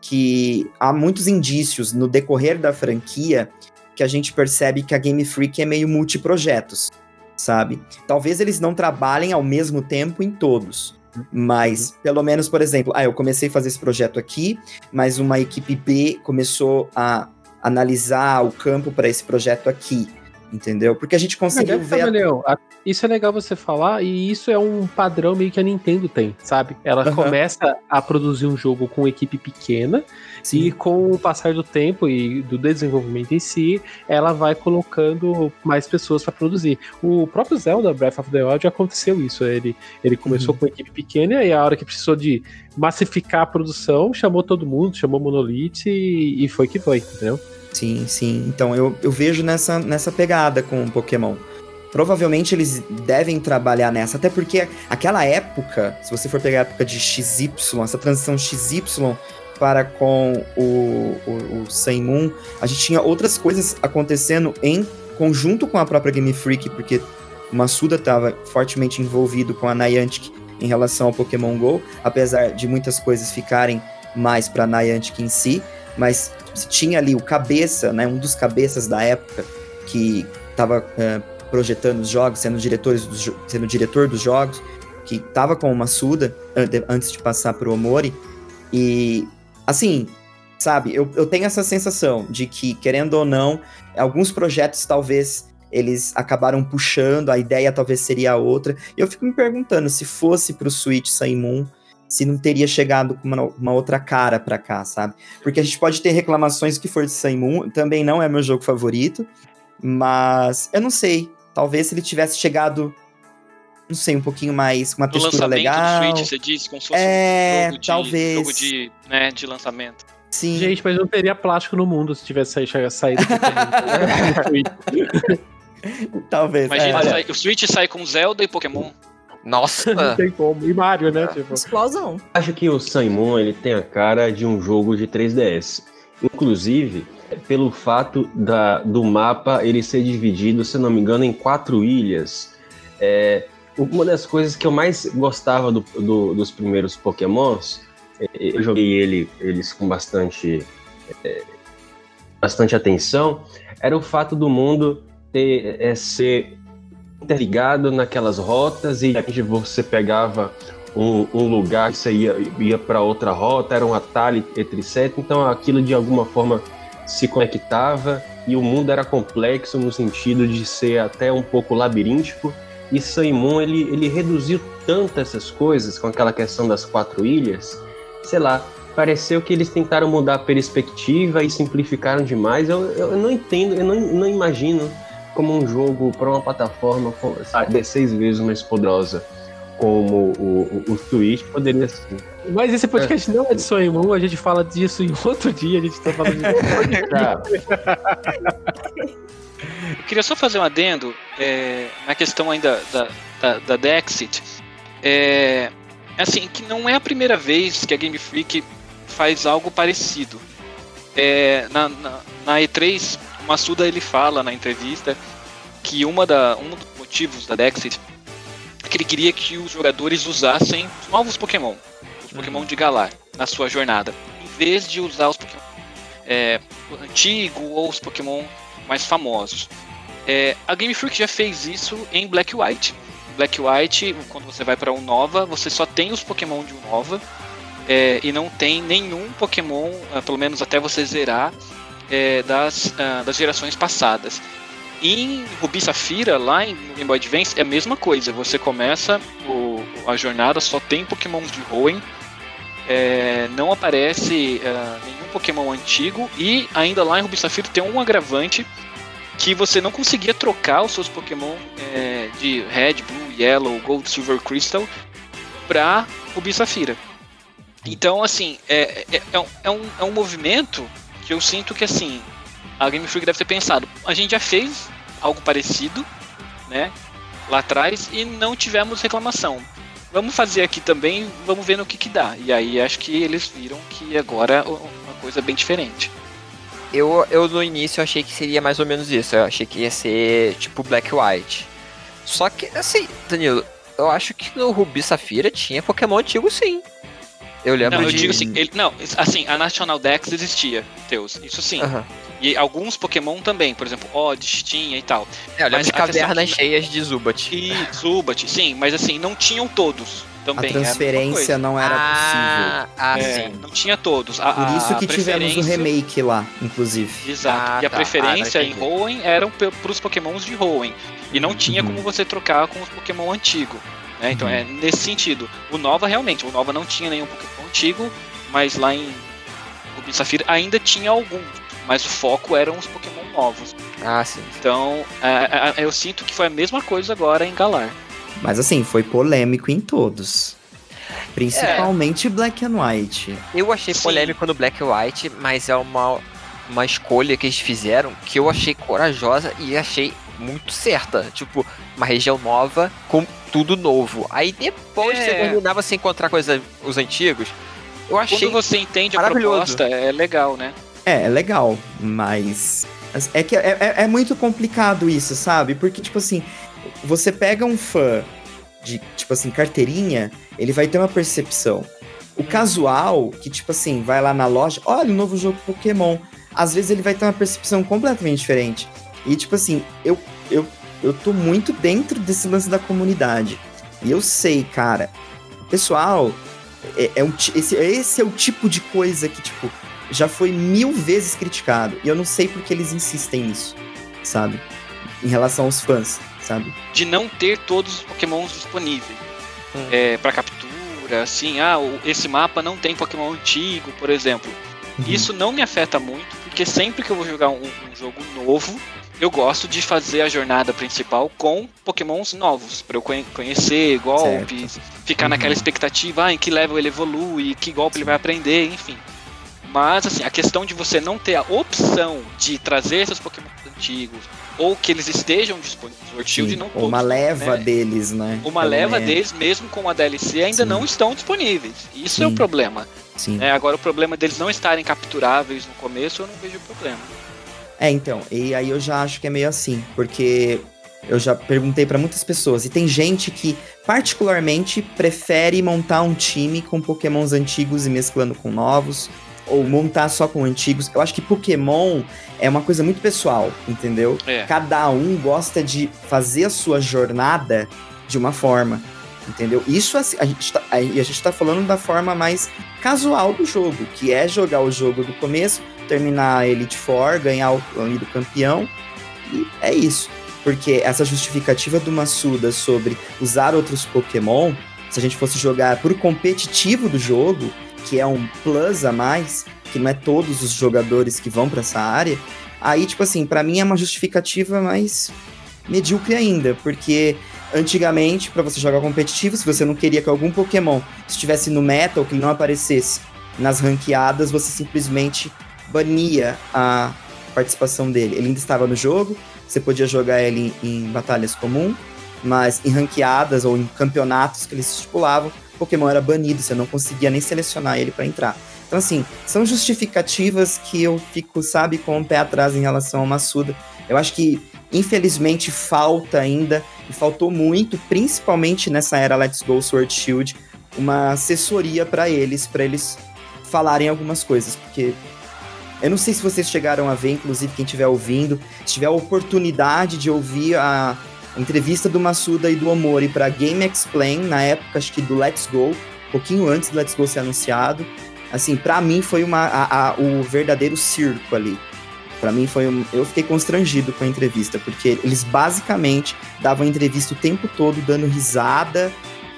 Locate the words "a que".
314.94-315.06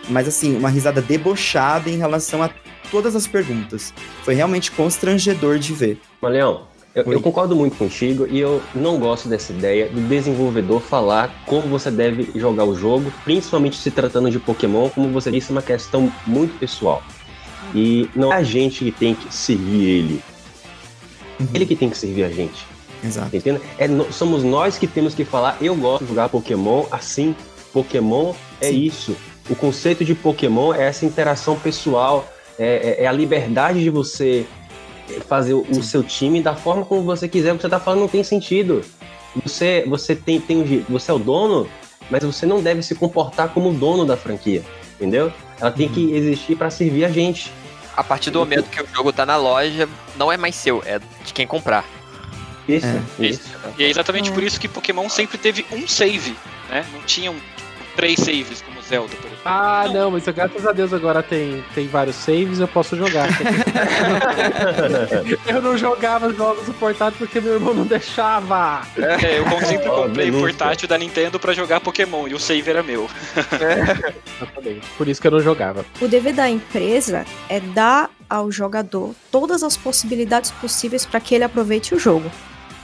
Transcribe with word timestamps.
mas 0.09 0.27
assim, 0.27 0.57
uma 0.57 0.69
risada 0.69 1.01
debochada 1.01 1.89
em 1.89 1.97
relação 1.97 2.43
a 2.43 2.51
todas 2.93 3.17
as 3.17 3.27
perguntas. 3.27 3.93
Foi 4.23 4.35
realmente 4.35 4.71
constrangedor 4.71 5.59
de 5.59 5.73
ver. 5.73 6.01
Mas, 6.21 6.33
Leão, 6.33 6.61
eu, 6.95 7.11
eu, 7.11 7.23
concordo 7.23 7.57
muito 7.57 7.75
contigo 7.77 8.29
e 8.31 8.39
eu 8.39 8.63
não 8.75 8.99
gosto 8.99 9.27
dessa 9.27 9.51
ideia 9.51 9.89
do 9.89 10.01
desenvolvedor 10.03 10.81
falar 10.81 11.43
como 11.47 11.63
você 11.63 11.91
deve 11.91 12.39
jogar 12.39 12.65
o 12.65 12.77
jogo, 12.77 13.11
principalmente 13.25 13.77
se 13.77 13.91
tratando 13.91 14.31
de 14.31 14.39
Pokémon, 14.39 14.91
como 14.91 15.09
você 15.09 15.31
disse, 15.31 15.51
é 15.51 15.53
uma 15.53 15.63
questão 15.63 16.13
muito 16.27 16.59
pessoal. 16.59 17.03
E 17.75 18.11
não 18.15 18.31
é 18.31 18.37
a 18.37 18.43
gente 18.43 18.85
que 18.85 18.93
tem 18.93 19.15
que 19.15 19.35
seguir 19.35 19.89
ele. 19.89 20.23
Uhum. 21.41 21.49
Ele 21.55 21.65
que 21.65 21.75
tem 21.75 21.89
que 21.89 21.97
servir 21.97 22.25
a 22.25 22.29
gente. 22.29 22.67
Exato. 23.03 23.35
Entende? 23.35 23.61
É, 23.79 23.89
somos 24.13 24.45
nós 24.45 24.77
que 24.77 24.87
temos 24.87 25.15
que 25.15 25.25
falar, 25.25 25.57
eu 25.63 25.75
gosto 25.75 26.03
de 26.03 26.11
jogar 26.11 26.29
Pokémon 26.29 26.85
assim. 26.91 27.35
Pokémon 27.73 28.35
é 28.61 28.69
Sim. 28.69 28.83
isso. 28.83 29.17
O 29.49 29.57
conceito 29.57 30.05
de 30.05 30.15
Pokémon 30.15 30.75
é 30.75 30.87
essa 30.87 31.07
interação 31.07 31.59
pessoal, 31.59 32.31
é, 32.59 32.97
é, 33.01 33.05
é 33.05 33.07
a 33.07 33.13
liberdade 33.13 33.83
de 33.83 33.91
você 33.91 34.47
fazer 35.27 35.55
o, 35.55 35.63
o 35.63 35.83
seu 35.83 36.03
time 36.03 36.43
da 36.43 36.55
forma 36.55 36.85
como 36.85 37.03
você 37.03 37.29
quiser. 37.29 37.53
O 37.53 37.57
que 37.57 37.63
você 37.63 37.69
tá 37.69 37.81
falando 37.81 38.01
não 38.01 38.09
tem 38.09 38.23
sentido. 38.23 38.83
Você, 39.45 39.85
você 39.87 40.15
tem, 40.15 40.41
tem 40.41 40.85
você 40.89 41.11
é 41.11 41.15
o 41.15 41.19
dono, 41.19 41.69
mas 42.11 42.23
você 42.23 42.45
não 42.45 42.63
deve 42.63 42.83
se 42.83 42.95
comportar 42.95 43.49
como 43.49 43.73
dono 43.73 44.05
da 44.05 44.17
franquia, 44.17 44.63
entendeu? 44.95 45.33
Ela 45.61 45.71
tem 45.71 45.87
uhum. 45.87 45.93
que 45.95 46.13
existir 46.13 46.57
para 46.57 46.71
servir 46.71 47.05
a 47.05 47.09
gente. 47.09 47.53
A 47.97 48.05
partir 48.05 48.31
do 48.31 48.39
momento 48.39 48.69
que 48.71 48.83
o 48.83 48.87
jogo 48.95 49.13
tá 49.13 49.25
na 49.25 49.37
loja, 49.37 49.89
não 50.17 50.31
é 50.31 50.37
mais 50.37 50.55
seu, 50.55 50.83
é 50.85 50.99
de 50.99 51.33
quem 51.33 51.47
comprar. 51.47 51.85
Isso, 52.69 52.87
é. 52.87 53.27
isso. 53.27 53.51
E 53.79 53.85
é 53.85 53.89
exatamente 53.89 54.31
por 54.31 54.43
isso 54.43 54.61
que 54.61 54.69
Pokémon 54.69 55.09
sempre 55.09 55.37
teve 55.37 55.67
um 55.73 55.87
save, 55.89 56.37
né? 56.69 56.87
Não 56.93 57.01
tinham 57.03 57.35
três 57.97 58.21
saves, 58.21 58.63
como 58.63 58.81
Zelda, 58.83 59.15
por. 59.17 59.32
Ah, 59.45 59.89
não, 59.93 60.11
mas 60.11 60.25
graças 60.25 60.67
a 60.67 60.73
Deus 60.73 60.93
agora 60.93 61.23
tem, 61.23 61.65
tem 61.75 61.89
vários 61.89 62.17
saves, 62.17 62.61
eu 62.61 62.69
posso 62.69 62.97
jogar. 62.97 63.29
eu 65.47 65.61
não 65.61 65.77
jogava 65.77 66.33
jogos 66.33 66.69
no 66.69 66.75
portátil 66.75 67.19
porque 67.19 67.41
meu 67.41 67.55
irmão 67.55 67.75
não 67.75 67.85
deixava. 67.85 68.83
É, 68.97 69.39
eu 69.39 69.67
sempre 69.67 69.89
comprei 69.89 70.31
o 70.31 70.41
portátil 70.41 70.89
da 70.89 70.97
Nintendo 70.97 71.41
pra 71.41 71.53
jogar 71.53 71.81
Pokémon 71.81 72.29
e 72.29 72.35
o 72.35 72.39
save 72.39 72.71
era 72.71 72.83
meu. 72.83 73.11
É. 73.37 74.13
Por 74.97 75.09
isso 75.09 75.21
que 75.21 75.27
eu 75.27 75.33
não 75.33 75.41
jogava. 75.41 75.85
O 76.01 76.07
dever 76.07 76.35
da 76.35 76.49
empresa 76.49 77.27
é 77.49 77.59
dar 77.59 78.11
ao 78.31 78.51
jogador 78.51 79.15
todas 79.31 79.63
as 79.63 79.77
possibilidades 79.77 80.51
possíveis 80.53 81.05
para 81.05 81.21
que 81.21 81.35
ele 81.35 81.45
aproveite 81.45 81.95
o 81.95 81.99
jogo. 81.99 82.31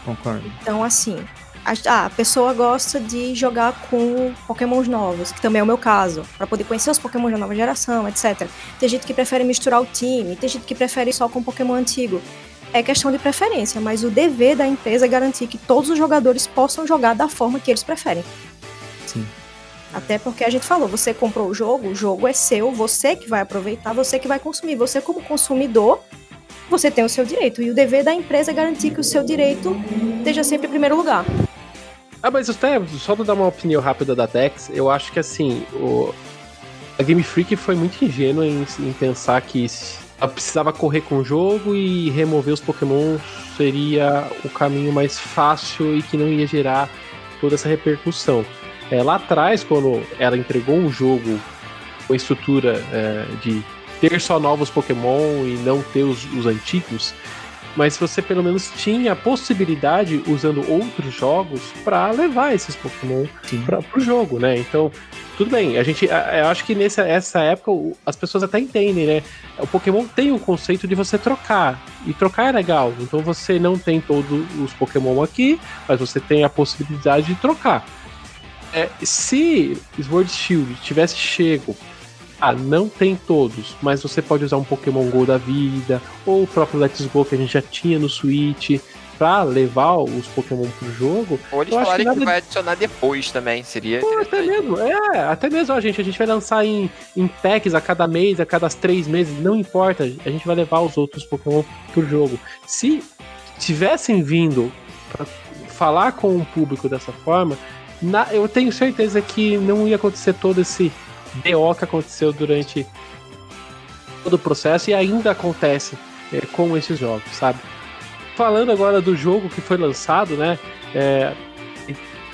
Concordo. 0.05 0.51
Então, 0.63 0.83
assim, 0.83 1.19
a, 1.65 2.07
a 2.07 2.11
pessoa 2.11 2.53
gosta 2.53 2.99
de 3.01 3.35
jogar 3.35 3.89
com 3.91 4.33
pokémons 4.47 4.89
novos, 4.89 5.33
que 5.33 5.41
também 5.41 5.61
é 5.61 5.63
o 5.63 5.67
meu 5.67 5.79
caso, 5.79 6.23
para 6.37 6.47
poder 6.47 6.65
conhecer 6.65 6.91
os 6.91 6.99
pokémons 6.99 7.33
da 7.33 7.39
nova 7.39 7.55
geração, 7.55 8.09
etc. 8.09 8.49
Tem 8.79 8.89
gente 8.89 9.07
que 9.07 9.15
prefere 9.15 9.45
misturar 9.45 9.81
o 9.81 9.87
time, 9.87 10.37
tem 10.37 10.49
gente 10.49 10.65
que 10.65 10.75
prefere 10.75 11.13
só 11.13 11.29
com 11.29 11.43
pokémon 11.43 11.75
antigo. 11.75 12.21
É 12.73 12.83
questão 12.83 13.11
de 13.11 13.19
preferência, 13.19 13.81
mas 13.81 14.05
o 14.05 14.11
dever 14.11 14.57
da 14.57 14.67
empresa 14.67 15.07
é 15.07 15.09
garantir 15.09 15.47
que 15.47 15.57
todos 15.57 15.89
os 15.89 15.97
jogadores 15.97 16.47
possam 16.47 16.87
jogar 16.87 17.15
da 17.15 17.29
forma 17.29 17.59
que 17.59 17.71
eles 17.71 17.83
preferem. 17.83 18.23
Sim. 19.07 19.27
Até 19.93 20.19
porque 20.19 20.45
a 20.45 20.51
gente 20.51 20.67
falou, 20.67 20.87
você 20.87 21.15
comprou 21.15 21.49
o 21.49 21.55
jogo, 21.55 21.89
o 21.89 21.95
jogo 21.95 22.29
é 22.29 22.33
seu, 22.33 22.71
você 22.71 23.17
que 23.17 23.29
vai 23.29 23.41
aproveitar, 23.41 23.95
você 23.95 24.19
que 24.19 24.29
vai 24.29 24.39
consumir. 24.39 24.77
Você, 24.77 25.01
como 25.01 25.23
consumidor, 25.23 26.01
você 26.69 26.91
tem 26.91 27.05
o 27.05 27.09
seu 27.09 27.25
direito. 27.25 27.63
E 27.63 27.71
o 27.71 27.75
dever 27.75 28.05
da 28.05 28.13
empresa 28.13 28.51
é 28.51 28.55
garantir 28.55 28.91
que 28.91 29.01
o 29.01 29.05
seu 29.05 29.25
direito 29.25 29.75
esteja 30.19 30.45
sempre 30.45 30.67
em 30.67 30.71
primeiro 30.71 30.97
lugar. 30.97 31.25
Ah, 32.23 32.31
mas 32.31 32.51
até, 32.51 32.81
só 32.99 33.15
pra 33.15 33.25
dar 33.25 33.35
uma 33.35 33.47
opinião 33.47 33.81
rápida 33.81 34.15
da 34.15 34.27
Dex, 34.27 34.71
eu 34.75 34.91
acho 34.91 35.13
que 35.13 35.21
assim, 35.21 35.65
o, 35.75 36.13
a 36.99 37.03
Game 37.03 37.23
Freak 37.23 37.55
foi 37.55 37.77
muito 37.77 38.05
ingênua 38.05 38.45
em, 38.45 38.67
em 38.81 38.93
pensar 38.93 39.41
que 39.41 39.67
ela 40.21 40.31
precisava 40.31 40.73
correr 40.73 41.03
com 41.03 41.19
o 41.19 41.25
jogo 41.25 41.77
e 41.77 42.11
remover 42.11 42.53
os 42.53 42.61
Pokémon 42.61 43.19
seria 43.57 44.29
o 44.45 44.49
caminho 44.49 44.93
mais 44.93 45.19
fácil 45.19 45.97
e 45.97 46.03
que 46.03 46.17
não 46.17 46.29
ia 46.29 46.47
gerar 46.47 46.89
toda 47.41 47.55
essa 47.55 47.69
repercussão. 47.69 48.45
É, 48.91 49.03
lá 49.03 49.17
atrás, 49.17 49.63
quando 49.63 50.03
ela 50.19 50.37
entregou 50.37 50.75
um 50.75 50.91
jogo 50.91 51.39
com 52.07 52.13
a 52.15 52.17
estrutura 52.17 52.85
é, 52.93 53.27
de 53.43 53.63
ter 54.01 54.21
só 54.21 54.41
novos 54.41 54.71
Pokémon 54.71 55.45
e 55.45 55.57
não 55.65 55.83
ter 55.83 56.03
os, 56.03 56.25
os 56.35 56.47
antigos, 56.47 57.15
mas 57.77 57.97
você 57.97 58.21
pelo 58.21 58.43
menos 58.43 58.71
tinha 58.77 59.13
a 59.13 59.17
possibilidade, 59.17 60.23
usando 60.27 60.69
outros 60.71 61.15
jogos, 61.15 61.61
para 61.85 62.11
levar 62.11 62.55
esses 62.55 62.75
Pokémon 62.75 63.27
para 63.65 63.81
o 63.97 64.01
jogo, 64.01 64.39
né? 64.39 64.59
Então, 64.59 64.91
tudo 65.37 65.51
bem, 65.51 65.79
a 65.79 65.83
gente, 65.83 66.07
eu 66.07 66.47
acho 66.49 66.65
que 66.65 66.75
nessa 66.75 67.03
essa 67.03 67.41
época 67.41 67.71
as 68.05 68.17
pessoas 68.17 68.43
até 68.43 68.59
entendem, 68.59 69.07
né? 69.07 69.23
O 69.59 69.67
Pokémon 69.67 70.05
tem 70.07 70.33
o 70.33 70.39
conceito 70.39 70.89
de 70.89 70.95
você 70.95 71.17
trocar, 71.17 71.81
e 72.07 72.13
trocar 72.13 72.49
é 72.49 72.53
legal. 72.53 72.93
Então 73.01 73.21
você 73.21 73.59
não 73.59 73.79
tem 73.79 74.01
todos 74.01 74.45
os 74.61 74.73
Pokémon 74.73 75.23
aqui, 75.23 75.61
mas 75.87 76.01
você 76.01 76.19
tem 76.19 76.45
a 76.45 76.49
possibilidade 76.49 77.29
de 77.29 77.35
trocar. 77.37 77.87
É, 78.73 78.89
se 79.03 79.81
Sword 80.03 80.31
Shield 80.31 80.75
tivesse 80.83 81.17
chego 81.17 81.77
ah, 82.41 82.53
não 82.53 82.89
tem 82.89 83.17
todos, 83.17 83.77
mas 83.83 84.03
você 84.03 84.23
pode 84.23 84.45
usar 84.45 84.57
um 84.57 84.65
Pokémon 84.65 85.09
GO 85.11 85.27
da 85.27 85.37
vida, 85.37 86.01
ou 86.25 86.45
o 86.45 86.47
próprio 86.47 86.79
Let's 86.79 87.05
Go 87.07 87.25
que 87.25 87.35
a 87.35 87.39
gente 87.39 87.53
já 87.53 87.63
tinha 87.63 87.99
no 87.99 88.09
Switch, 88.09 88.81
pra 89.19 89.43
levar 89.43 89.97
os 89.97 90.27
Pokémon 90.29 90.69
pro 90.79 90.93
jogo. 90.93 91.41
Ou 91.51 91.63
eles 91.63 91.75
falarem 91.75 91.99
que, 91.99 92.05
nada... 92.05 92.21
que, 92.21 92.25
vai 92.25 92.37
adicionar 92.37 92.75
depois 92.77 93.31
também, 93.33 93.65
seria. 93.65 94.01
Pô, 94.01 94.19
até 94.19 94.41
mesmo, 94.41 94.79
é, 94.79 95.19
até 95.19 95.51
mesmo, 95.51 95.75
ó, 95.75 95.81
gente, 95.81 96.01
a 96.01 96.05
gente 96.05 96.17
vai 96.17 96.27
lançar 96.27 96.65
em, 96.65 96.89
em 97.17 97.27
packs 97.27 97.75
a 97.75 97.81
cada 97.81 98.07
mês, 98.07 98.39
a 98.39 98.47
cada 98.47 98.69
três 98.69 99.09
meses, 99.09 99.37
não 99.41 99.57
importa, 99.57 100.05
a 100.05 100.31
gente 100.31 100.47
vai 100.47 100.55
levar 100.55 100.81
os 100.81 100.97
outros 100.97 101.25
Pokémon 101.25 101.65
pro 101.93 102.07
jogo. 102.09 102.39
Se 102.65 103.03
tivessem 103.59 104.23
vindo 104.23 104.73
pra 105.11 105.27
falar 105.69 106.13
com 106.13 106.37
o 106.37 106.47
público 106.47 106.89
dessa 106.89 107.11
forma, 107.13 107.59
na, 108.01 108.29
eu 108.33 108.49
tenho 108.49 108.71
certeza 108.71 109.21
que 109.21 109.59
não 109.59 109.89
ia 109.89 109.97
acontecer 109.97 110.33
todo 110.35 110.61
esse 110.61 110.93
BO 111.35 111.75
que 111.75 111.85
aconteceu 111.85 112.33
durante 112.33 112.87
todo 114.25 114.35
o 114.35 114.39
processo 114.39 114.91
e 114.91 114.95
ainda 114.95 115.31
acontece 115.31 115.97
é, 116.33 116.41
com 116.53 116.77
esses 116.77 116.99
jogos, 116.99 117.31
sabe? 117.33 117.59
Falando 118.37 118.71
agora 118.71 119.01
do 119.01 119.17
jogo 119.17 119.49
que 119.49 119.61
foi 119.61 119.77
lançado, 119.77 120.37
né? 120.37 120.59
É, 120.95 121.33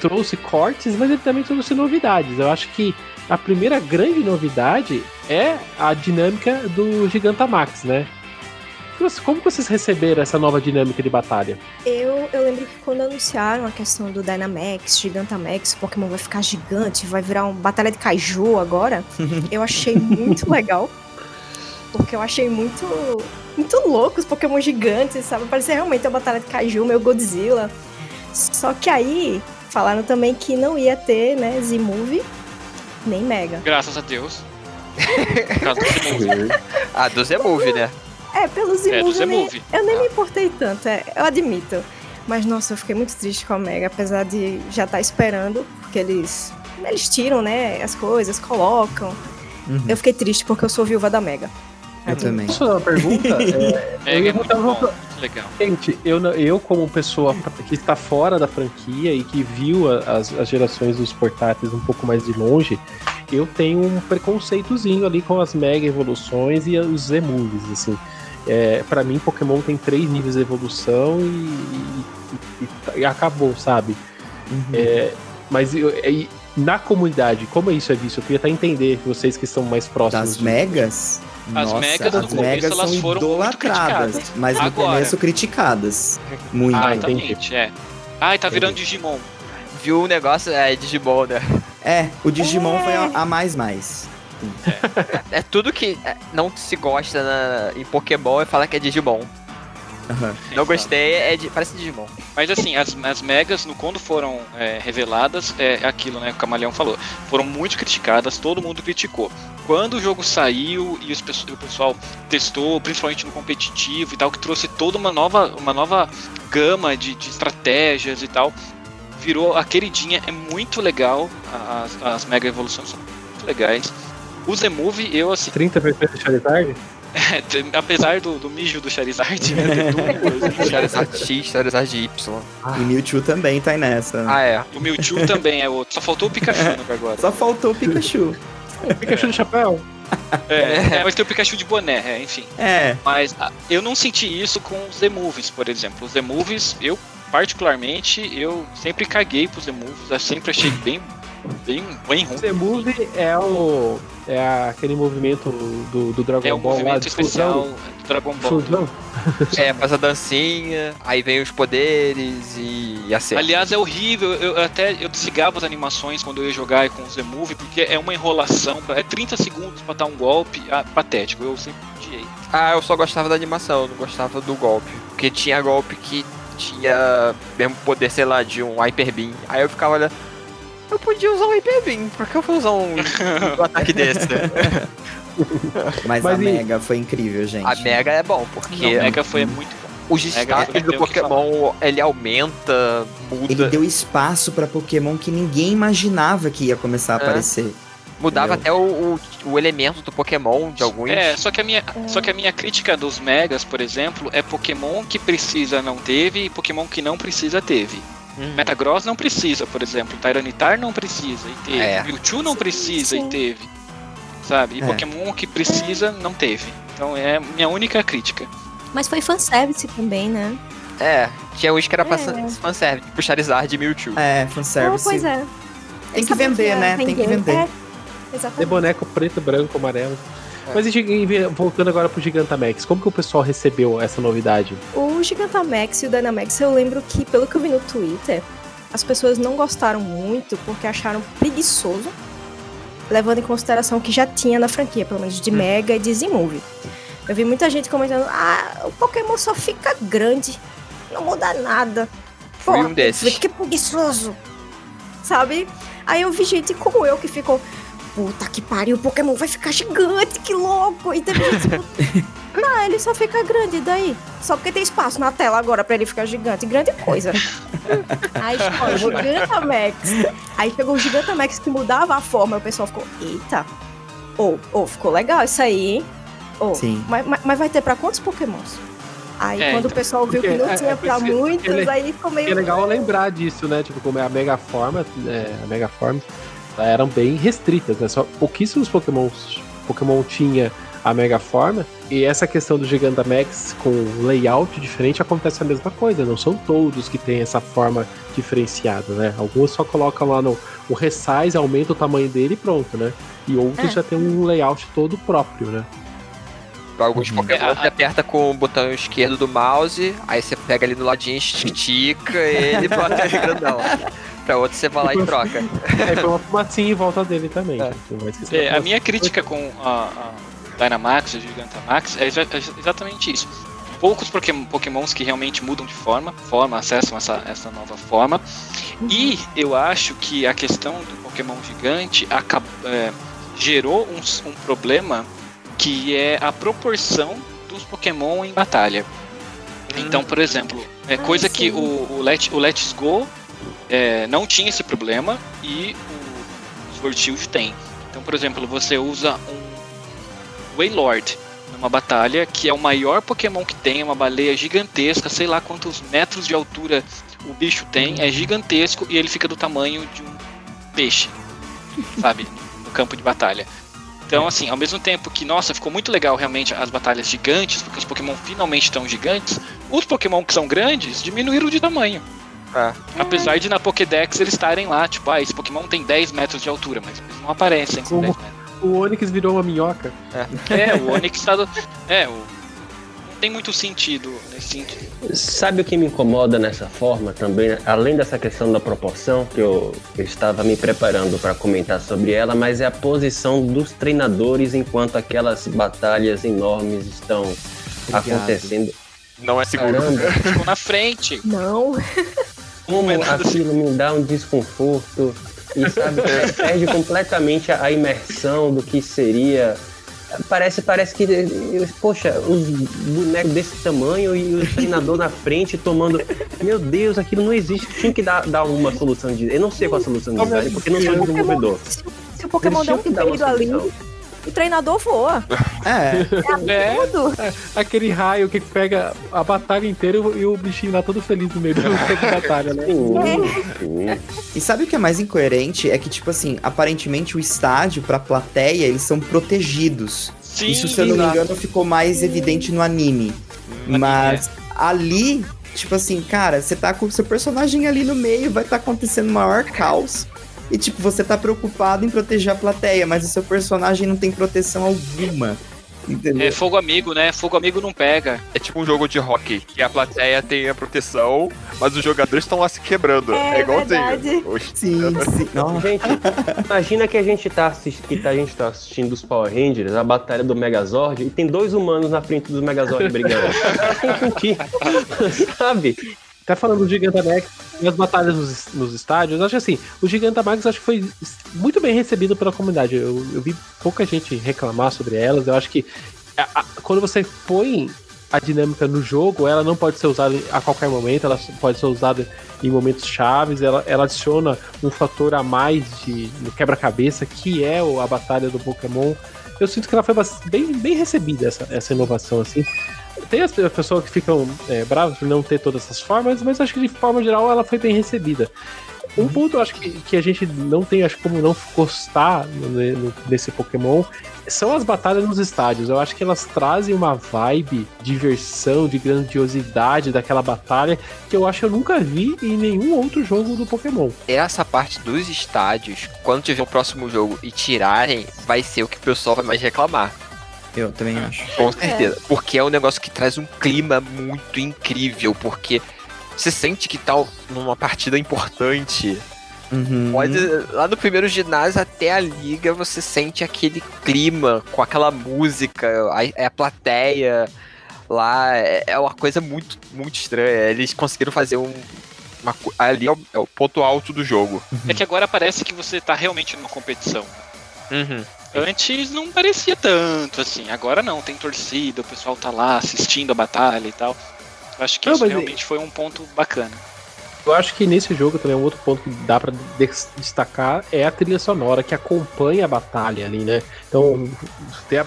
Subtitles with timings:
[0.01, 2.39] trouxe cortes, mas ele também trouxe novidades.
[2.39, 2.95] Eu acho que
[3.29, 8.07] a primeira grande novidade é a dinâmica do Gigantamax, né?
[9.25, 11.59] Como vocês receberam essa nova dinâmica de batalha?
[11.85, 16.43] Eu, eu lembro que quando anunciaram a questão do Dynamax, Gigantamax, o Pokémon vai ficar
[16.43, 19.05] gigante, vai virar uma batalha de Kaiju agora,
[19.51, 20.89] eu achei muito legal.
[21.93, 22.85] Porque eu achei muito
[23.57, 25.45] muito louco os Pokémon gigantes, sabe?
[25.47, 27.71] Parecia realmente uma batalha de Kaiju, meu Godzilla.
[28.33, 29.41] Só que aí
[29.71, 32.23] falaram também que não ia ter, né, Z-Move
[33.07, 33.61] nem Mega.
[33.65, 34.41] Graças a Deus.
[36.95, 37.91] ah, do Z-Move, né?
[38.35, 41.83] É, pelo Zimove, é, eu, nem, eu nem me importei tanto, é, eu admito.
[42.27, 45.65] Mas, nossa, eu fiquei muito triste com a Mega, apesar de já estar tá esperando,
[45.81, 46.53] porque eles,
[46.85, 49.15] eles tiram, né, as coisas, colocam.
[49.69, 49.85] Uhum.
[49.87, 51.51] Eu fiquei triste porque eu sou viúva da Mega.
[52.07, 52.47] Eu também.
[52.47, 53.29] Posso fazer uma pergunta?
[54.05, 55.47] é, eu é muito bom, legal.
[55.59, 57.35] Gente, eu, eu como pessoa
[57.67, 62.07] que está fora da franquia e que viu as, as gerações dos portáteis um pouco
[62.07, 62.79] mais de longe,
[63.33, 67.97] eu tenho um preconceitozinho ali com as mega evoluções e os Z-movies, assim.
[68.47, 72.65] É, para mim, Pokémon tem três níveis de evolução e, e,
[72.97, 73.97] e, e acabou, sabe?
[74.51, 74.65] Uhum.
[74.75, 75.13] É,
[75.51, 76.27] mas eu, é,
[76.57, 78.19] na comunidade, como isso é visto?
[78.19, 80.37] Eu queria até entender vocês que estão mais próximos.
[80.37, 81.21] Das megas?
[81.49, 86.21] As Nossa, megas, as megas começo, são idolatradas, mas no Agora, começo criticadas.
[86.53, 86.77] Muito.
[86.77, 87.71] Ah, exatamente, é.
[88.21, 89.19] Ai, tá virando Digimon.
[89.83, 90.53] Viu o negócio?
[90.53, 91.43] É, Digimon, né?
[91.85, 92.83] É, o Digimon é.
[92.83, 94.09] foi a, a mais mais.
[95.31, 98.81] É, é tudo que é, não se gosta na, em Pokémon e fala que é
[98.81, 99.21] Digimon.
[100.09, 100.35] Uhum.
[100.55, 102.07] Não gostei, é de, parece Digimon.
[102.37, 106.41] Mas assim, as, as megas, no, quando foram é, reveladas, é aquilo né, que o
[106.41, 106.99] Camaleão falou.
[107.29, 109.31] Foram muito criticadas, todo mundo criticou.
[109.67, 111.97] Quando o jogo saiu e, os, o pessoal
[112.29, 116.09] testou, principalmente no competitivo e tal, que trouxe toda uma nova, uma nova
[116.51, 118.53] gama de, de estratégias e tal,
[119.21, 120.23] virou a queridinha.
[120.27, 121.31] É muito legal,
[121.83, 123.93] as, as mega evoluções são muito legais.
[124.47, 125.51] O Z-Move, eu assim.
[125.51, 126.77] 30 de Charizard?
[127.15, 129.93] É, apesar do, do mijo do Charizard, né?
[130.69, 132.43] Charizard X, Charizard Y.
[132.63, 132.77] Ah.
[132.77, 134.25] E Mewtwo também tá nessa.
[134.29, 134.65] Ah, é.
[134.75, 135.95] O Mewtwo também é outro.
[135.95, 136.93] Só faltou o Pikachu é.
[136.93, 137.21] agora.
[137.21, 138.35] Só faltou o Pikachu.
[138.83, 139.29] o Pikachu é.
[139.31, 139.81] de chapéu.
[140.49, 142.45] É, é, mas tem o Pikachu de boné, é, enfim.
[142.59, 142.97] É.
[143.05, 146.07] Mas a, ah, eu não senti isso com os Z-Movies, por exemplo.
[146.07, 146.99] Os Z-Movies, eu
[147.31, 151.01] particularmente, eu sempre caguei pros Z-Movies, eu sempre achei bem
[151.67, 152.39] bem, bem ruim.
[152.39, 153.99] Z-Move é o.
[154.27, 156.51] É aquele movimento do, do Dragon é Ball.
[156.51, 158.61] É o movimento especial do Dragon Ball.
[158.61, 158.89] Fusão.
[159.57, 163.43] É, faz a dancinha, aí vem os poderes e, e acerta.
[163.43, 164.35] Aliás, é horrível.
[164.35, 167.99] Eu, até eu desligava as animações quando eu ia jogar com o Z-Move, porque é
[167.99, 168.83] uma enrolação.
[168.89, 170.63] É 30 segundos pra dar um golpe.
[170.71, 171.45] Ah, patético.
[171.45, 172.25] Eu sempre odiei.
[172.53, 174.91] Ah, eu só gostava da animação, eu não gostava do golpe.
[175.11, 176.25] Porque tinha golpe que
[176.59, 179.33] tinha mesmo poder, sei lá, de um Hyper Beam.
[179.49, 180.13] Aí eu ficava olhando
[180.91, 182.09] eu podia usar um Hyper Beam.
[182.17, 182.95] Por que eu vou usar um,
[183.59, 184.29] um ataque desse?
[186.07, 186.45] Mas, Mas a e...
[186.45, 187.67] Mega foi incrível, gente.
[187.67, 188.77] A Mega é bom, porque.
[188.77, 189.85] Não, a Mega foi muito bom.
[190.09, 193.53] O destaque do Pokémon, ele aumenta, muda.
[193.53, 197.23] Ele deu espaço para Pokémon que ninguém imaginava que ia começar a é.
[197.23, 197.75] aparecer.
[198.21, 198.77] Mudava Entendeu?
[198.77, 201.11] até o, o, o, elemento do Pokémon de alguns.
[201.11, 204.41] É, só que, a minha, só que a minha crítica dos Megas, por exemplo, é
[204.41, 208.01] Pokémon que precisa não teve e Pokémon que não precisa teve.
[208.37, 208.55] Uhum.
[208.55, 210.17] Metagross não precisa, por exemplo.
[210.21, 211.79] Tyranitar não precisa e teve.
[211.79, 212.03] É.
[212.03, 213.27] Mewtwo não precisa sim.
[213.27, 213.69] e teve.
[214.47, 214.77] sabe?
[214.79, 214.87] E É.
[214.87, 216.65] Pokémon que precisa, não teve.
[216.95, 218.47] Então é a minha única crítica.
[218.93, 220.57] Mas foi fanservice também, né?
[221.01, 222.49] É, tinha uns que era pra É.
[222.51, 224.19] fanservice, tipo Charizard e Mewtwo.
[224.19, 225.03] É, Ah, fanservice.
[225.05, 225.45] pois é.
[226.13, 226.97] Tem que vender, né?
[226.97, 227.51] Tem que vender.
[227.53, 227.65] É,
[228.31, 228.69] De exatamente.
[228.69, 230.17] boneco preto, branco, amarelo.
[230.73, 230.87] Mas
[231.53, 234.77] voltando agora pro Gigantamax, como que o pessoal recebeu essa novidade?
[234.95, 238.43] O Gigantamax e o Dynamax, eu lembro que, pelo que eu vi no Twitter,
[238.93, 242.09] as pessoas não gostaram muito porque acharam preguiçoso,
[243.11, 246.63] levando em consideração que já tinha na franquia, pelo menos de Mega e de Z-Movie.
[247.29, 250.59] Eu vi muita gente comentando: ah, o Pokémon só fica grande,
[251.11, 252.09] não muda nada.
[252.59, 253.39] Fui Porra, um desses.
[253.39, 254.37] Que preguiçoso.
[255.23, 255.67] Sabe?
[256.07, 257.61] Aí eu vi gente como eu que ficou.
[258.15, 261.13] Puta que pariu, o Pokémon vai ficar gigante, que louco!
[261.13, 261.85] E teve gente tipo,
[262.55, 264.17] Não, ele só fica grande, e daí?
[264.41, 266.65] Só porque tem espaço na tela agora pra ele ficar gigante.
[266.65, 267.33] Grande coisa.
[268.41, 269.97] Aí chegou o Gigantamax.
[270.57, 272.57] Aí pegou o Gigantamax que mudava a forma.
[272.57, 273.67] E o pessoal ficou, eita.
[274.39, 276.05] Ô, ô, ficou legal isso aí, hein?
[276.61, 277.05] Ô, Sim.
[277.09, 278.77] mas, mas- mas vai ter pra quantos Pokémons?
[279.41, 279.91] Aí É, quando então.
[279.91, 282.49] o pessoal viu que não é- tinha é pra muitos, ele- aí ficou meio.
[282.51, 283.83] É legal lembrar disso, né?
[283.83, 286.19] Tipo, como é a Mega Forma, é, a Mega Form
[286.79, 288.09] eram bem restritas, né?
[288.09, 290.71] Só pouquíssimos Pokémons, Pokémon tinha
[291.05, 291.87] a Mega Forma.
[292.11, 293.91] E essa questão do Gigantamax com
[294.23, 296.25] layout diferente acontece a mesma coisa.
[296.25, 299.35] Não são todos que têm essa forma diferenciada, né?
[299.39, 300.57] Alguns só colocam lá no
[300.89, 303.13] o resize, aumenta o tamanho dele e pronto, né?
[303.49, 303.93] E outros É.
[303.93, 305.85] já tem um layout todo próprio, né?
[306.99, 307.37] Alguns Uhum.
[307.37, 311.05] Pokémon É, você aperta com o botão esquerdo do mouse, aí você pega ali no
[311.05, 313.79] ladinho, estica ele e bota ele grandão.
[314.45, 315.59] Pra outro você vai lá e troca.
[315.59, 317.81] É, foi uma fumacinha em volta dele também.
[317.81, 317.93] É.
[318.53, 320.33] É, a minha crítica com a, a
[320.83, 322.47] Dynamax e o Gigantamax é exa-
[322.79, 323.49] exatamente isso.
[324.01, 328.39] Poucos Pokémon, Pokémons que realmente mudam de forma, forma, acessam essa, essa nova forma.
[329.09, 333.11] E eu acho que a questão do Pokémon gigante acab- é,
[333.57, 335.25] gerou um, um problema
[335.79, 337.35] que é a proporção
[337.69, 339.07] dos Pokémon em batalha.
[339.97, 341.77] Então, por exemplo, é Ah, coisa que sim.
[341.77, 343.27] o, o, Let, o Let's Go
[343.95, 345.95] é, não tinha esse problema e
[346.91, 347.73] o Sword Shield tem.
[348.11, 351.39] Então, por exemplo, você usa um Wailord
[351.73, 355.61] numa batalha que é o maior Pokémon que tem, é uma baleia gigantesca, sei lá
[355.61, 357.05] quantos metros de altura
[357.47, 360.37] o bicho tem, é gigantesco e ele fica do tamanho de um
[360.95, 361.29] peixe,
[362.21, 362.47] sabe,
[362.85, 363.67] no campo de batalha.
[364.27, 367.99] Então, assim, ao mesmo tempo que, nossa, ficou muito legal realmente as batalhas gigantes, porque
[367.99, 372.23] os Pokémon finalmente estão gigantes, os Pokémon que são grandes diminuíram de tamanho.
[372.75, 372.93] É.
[373.19, 376.69] Apesar de na Pokédex eles estarem lá, tipo, ah, esse Pokémon tem 10 metros de
[376.69, 378.23] altura, mas eles não aparecem com Como?
[378.23, 378.55] 10 metros.
[378.83, 380.13] O Onix virou uma minhoca.
[380.69, 381.57] É, o Onix tá.
[381.57, 381.69] Do...
[382.09, 382.33] É, o...
[382.33, 385.35] não tem muito sentido nesse sentido.
[385.35, 389.95] Sabe o que me incomoda nessa forma também, além dessa questão da proporção, que eu,
[390.19, 395.17] eu estava me preparando para comentar sobre ela, mas é a posição dos treinadores enquanto
[395.17, 397.43] aquelas batalhas enormes estão
[398.09, 398.33] Obrigado.
[398.33, 398.93] acontecendo.
[399.39, 400.01] Não é seguro.
[400.43, 401.41] Ficou na frente.
[401.45, 401.95] Não.
[402.87, 405.35] como nada aquilo me dá um desconforto
[405.77, 406.23] e sabe,
[406.57, 409.77] perde completamente a a imersão do que seria.
[410.49, 411.27] Parece, parece que,
[412.01, 416.21] poxa, os bonecos desse tamanho e o treinador na frente tomando.
[416.63, 417.87] Meu Deus, aquilo não existe.
[418.01, 419.53] Tinha que dar, dar uma solução de.
[419.53, 421.79] Eu não sei qual a solução de design, porque não sou desenvolvedor.
[421.85, 422.03] Se,
[422.37, 423.71] se o Pokémon der um peido ali.
[424.47, 425.45] O treinador voa.
[425.85, 426.27] É,
[426.71, 427.35] É, Tudo.
[427.77, 431.75] Aquele raio que pega a batalha inteira e o bichinho lá todo feliz no meio
[431.75, 431.83] da
[432.31, 432.87] batalha, né?
[432.87, 434.19] Sim, É.
[434.55, 435.91] E sabe o que é mais incoerente?
[435.91, 440.33] É que, tipo assim, aparentemente o estádio pra plateia, eles são protegidos.
[440.41, 440.69] sim.
[440.69, 443.33] Isso, se eu não me engano, ficou mais evidente no anime.
[443.87, 448.51] No Mas ali, tipo assim, cara, você tá com o seu personagem ali no meio,
[448.51, 450.27] vai estar acontecendo o maior caos.
[450.71, 454.33] E, tipo, você tá preocupado em proteger a plateia, mas o seu personagem não tem
[454.33, 455.57] proteção alguma.
[456.07, 456.47] Entendeu?
[456.47, 457.33] É fogo amigo, né?
[457.33, 458.39] Fogo amigo não pega.
[458.55, 461.49] É tipo um jogo de hockey, que a plateia tem a proteção,
[461.81, 463.33] mas os jogadores estão lá se quebrando.
[463.35, 463.89] É É, igualzinho.
[463.89, 464.43] verdade.
[464.47, 465.01] Oxe, Sim,
[465.35, 465.49] sim.
[465.55, 465.89] Nossa.
[465.89, 466.05] Gente,
[466.67, 469.95] imagina que a gente tá assistindo, que tá- a gente tá assistindo os Power Rangers,
[469.95, 473.47] a batalha do Megazord, e tem dois humanos na frente dos Megazord brigando.
[475.57, 475.97] Sabe?
[476.45, 477.47] Até falando do Gigantamax
[477.81, 481.05] e as batalhas nos, nos estádios, acho assim, o Gigantamax acho que foi
[481.55, 482.95] muito bem recebido pela comunidade.
[482.97, 485.47] Eu, eu vi pouca gente reclamar sobre elas.
[485.47, 485.87] Eu acho que
[486.37, 487.89] a- a- quando você põe
[488.31, 491.87] a dinâmica no jogo, ela não pode ser usada a qualquer momento, ela pode ser
[491.87, 492.29] usada
[492.63, 498.07] em momentos chaves, ela, ela adiciona um fator a mais de quebra-cabeça, que é a
[498.07, 499.15] batalha do Pokémon.
[499.61, 500.15] Eu sinto que ela foi
[500.51, 502.65] bem, bem recebida, essa, essa inovação, assim.
[503.31, 506.61] Tem as as pessoas que ficam é, bravas por não ter todas essas formas, mas
[506.61, 508.51] acho que de forma geral ela foi bem recebida.
[509.17, 512.47] Um ponto eu acho que, que a gente não tem, acho como não gostar
[513.29, 514.03] nesse Pokémon
[514.47, 515.89] são as batalhas nos estádios.
[515.89, 520.99] Eu acho que elas trazem uma vibe, diversão, de grandiosidade daquela batalha
[521.31, 524.11] que eu acho que eu nunca vi em nenhum outro jogo do Pokémon.
[524.27, 528.97] Essa parte dos estádios, quando tiver o próximo jogo e tirarem, vai ser o que
[528.97, 530.13] o pessoal vai mais reclamar.
[530.77, 531.45] Eu também acho.
[531.57, 532.21] Com certeza.
[532.29, 535.35] Porque é um negócio que traz um clima muito incrível.
[535.35, 535.81] Porque
[536.37, 537.13] você sente que tá
[537.51, 539.19] numa partida importante.
[539.73, 540.13] Uhum.
[540.13, 540.39] Pode,
[540.73, 546.47] lá no primeiro ginásio até a liga, você sente aquele clima com aquela música, a,
[546.47, 547.49] a plateia
[548.09, 548.57] lá.
[548.57, 550.71] É, é uma coisa muito, muito estranha.
[550.71, 551.73] Eles conseguiram fazer um.
[552.43, 554.63] uma ali é o, é o ponto alto do jogo.
[554.89, 557.25] É que agora parece que você tá realmente numa competição.
[557.91, 558.25] Uhum.
[558.55, 563.35] Antes não parecia tanto assim, agora não, tem torcida, o pessoal tá lá assistindo a
[563.35, 564.17] batalha e tal.
[564.79, 566.71] Eu acho que Não, isso realmente foi um ponto bacana.
[567.47, 571.05] Eu acho que nesse jogo também um outro ponto que dá pra des- destacar é
[571.05, 573.61] a trilha sonora que acompanha a batalha ali, né?
[573.87, 574.27] Então,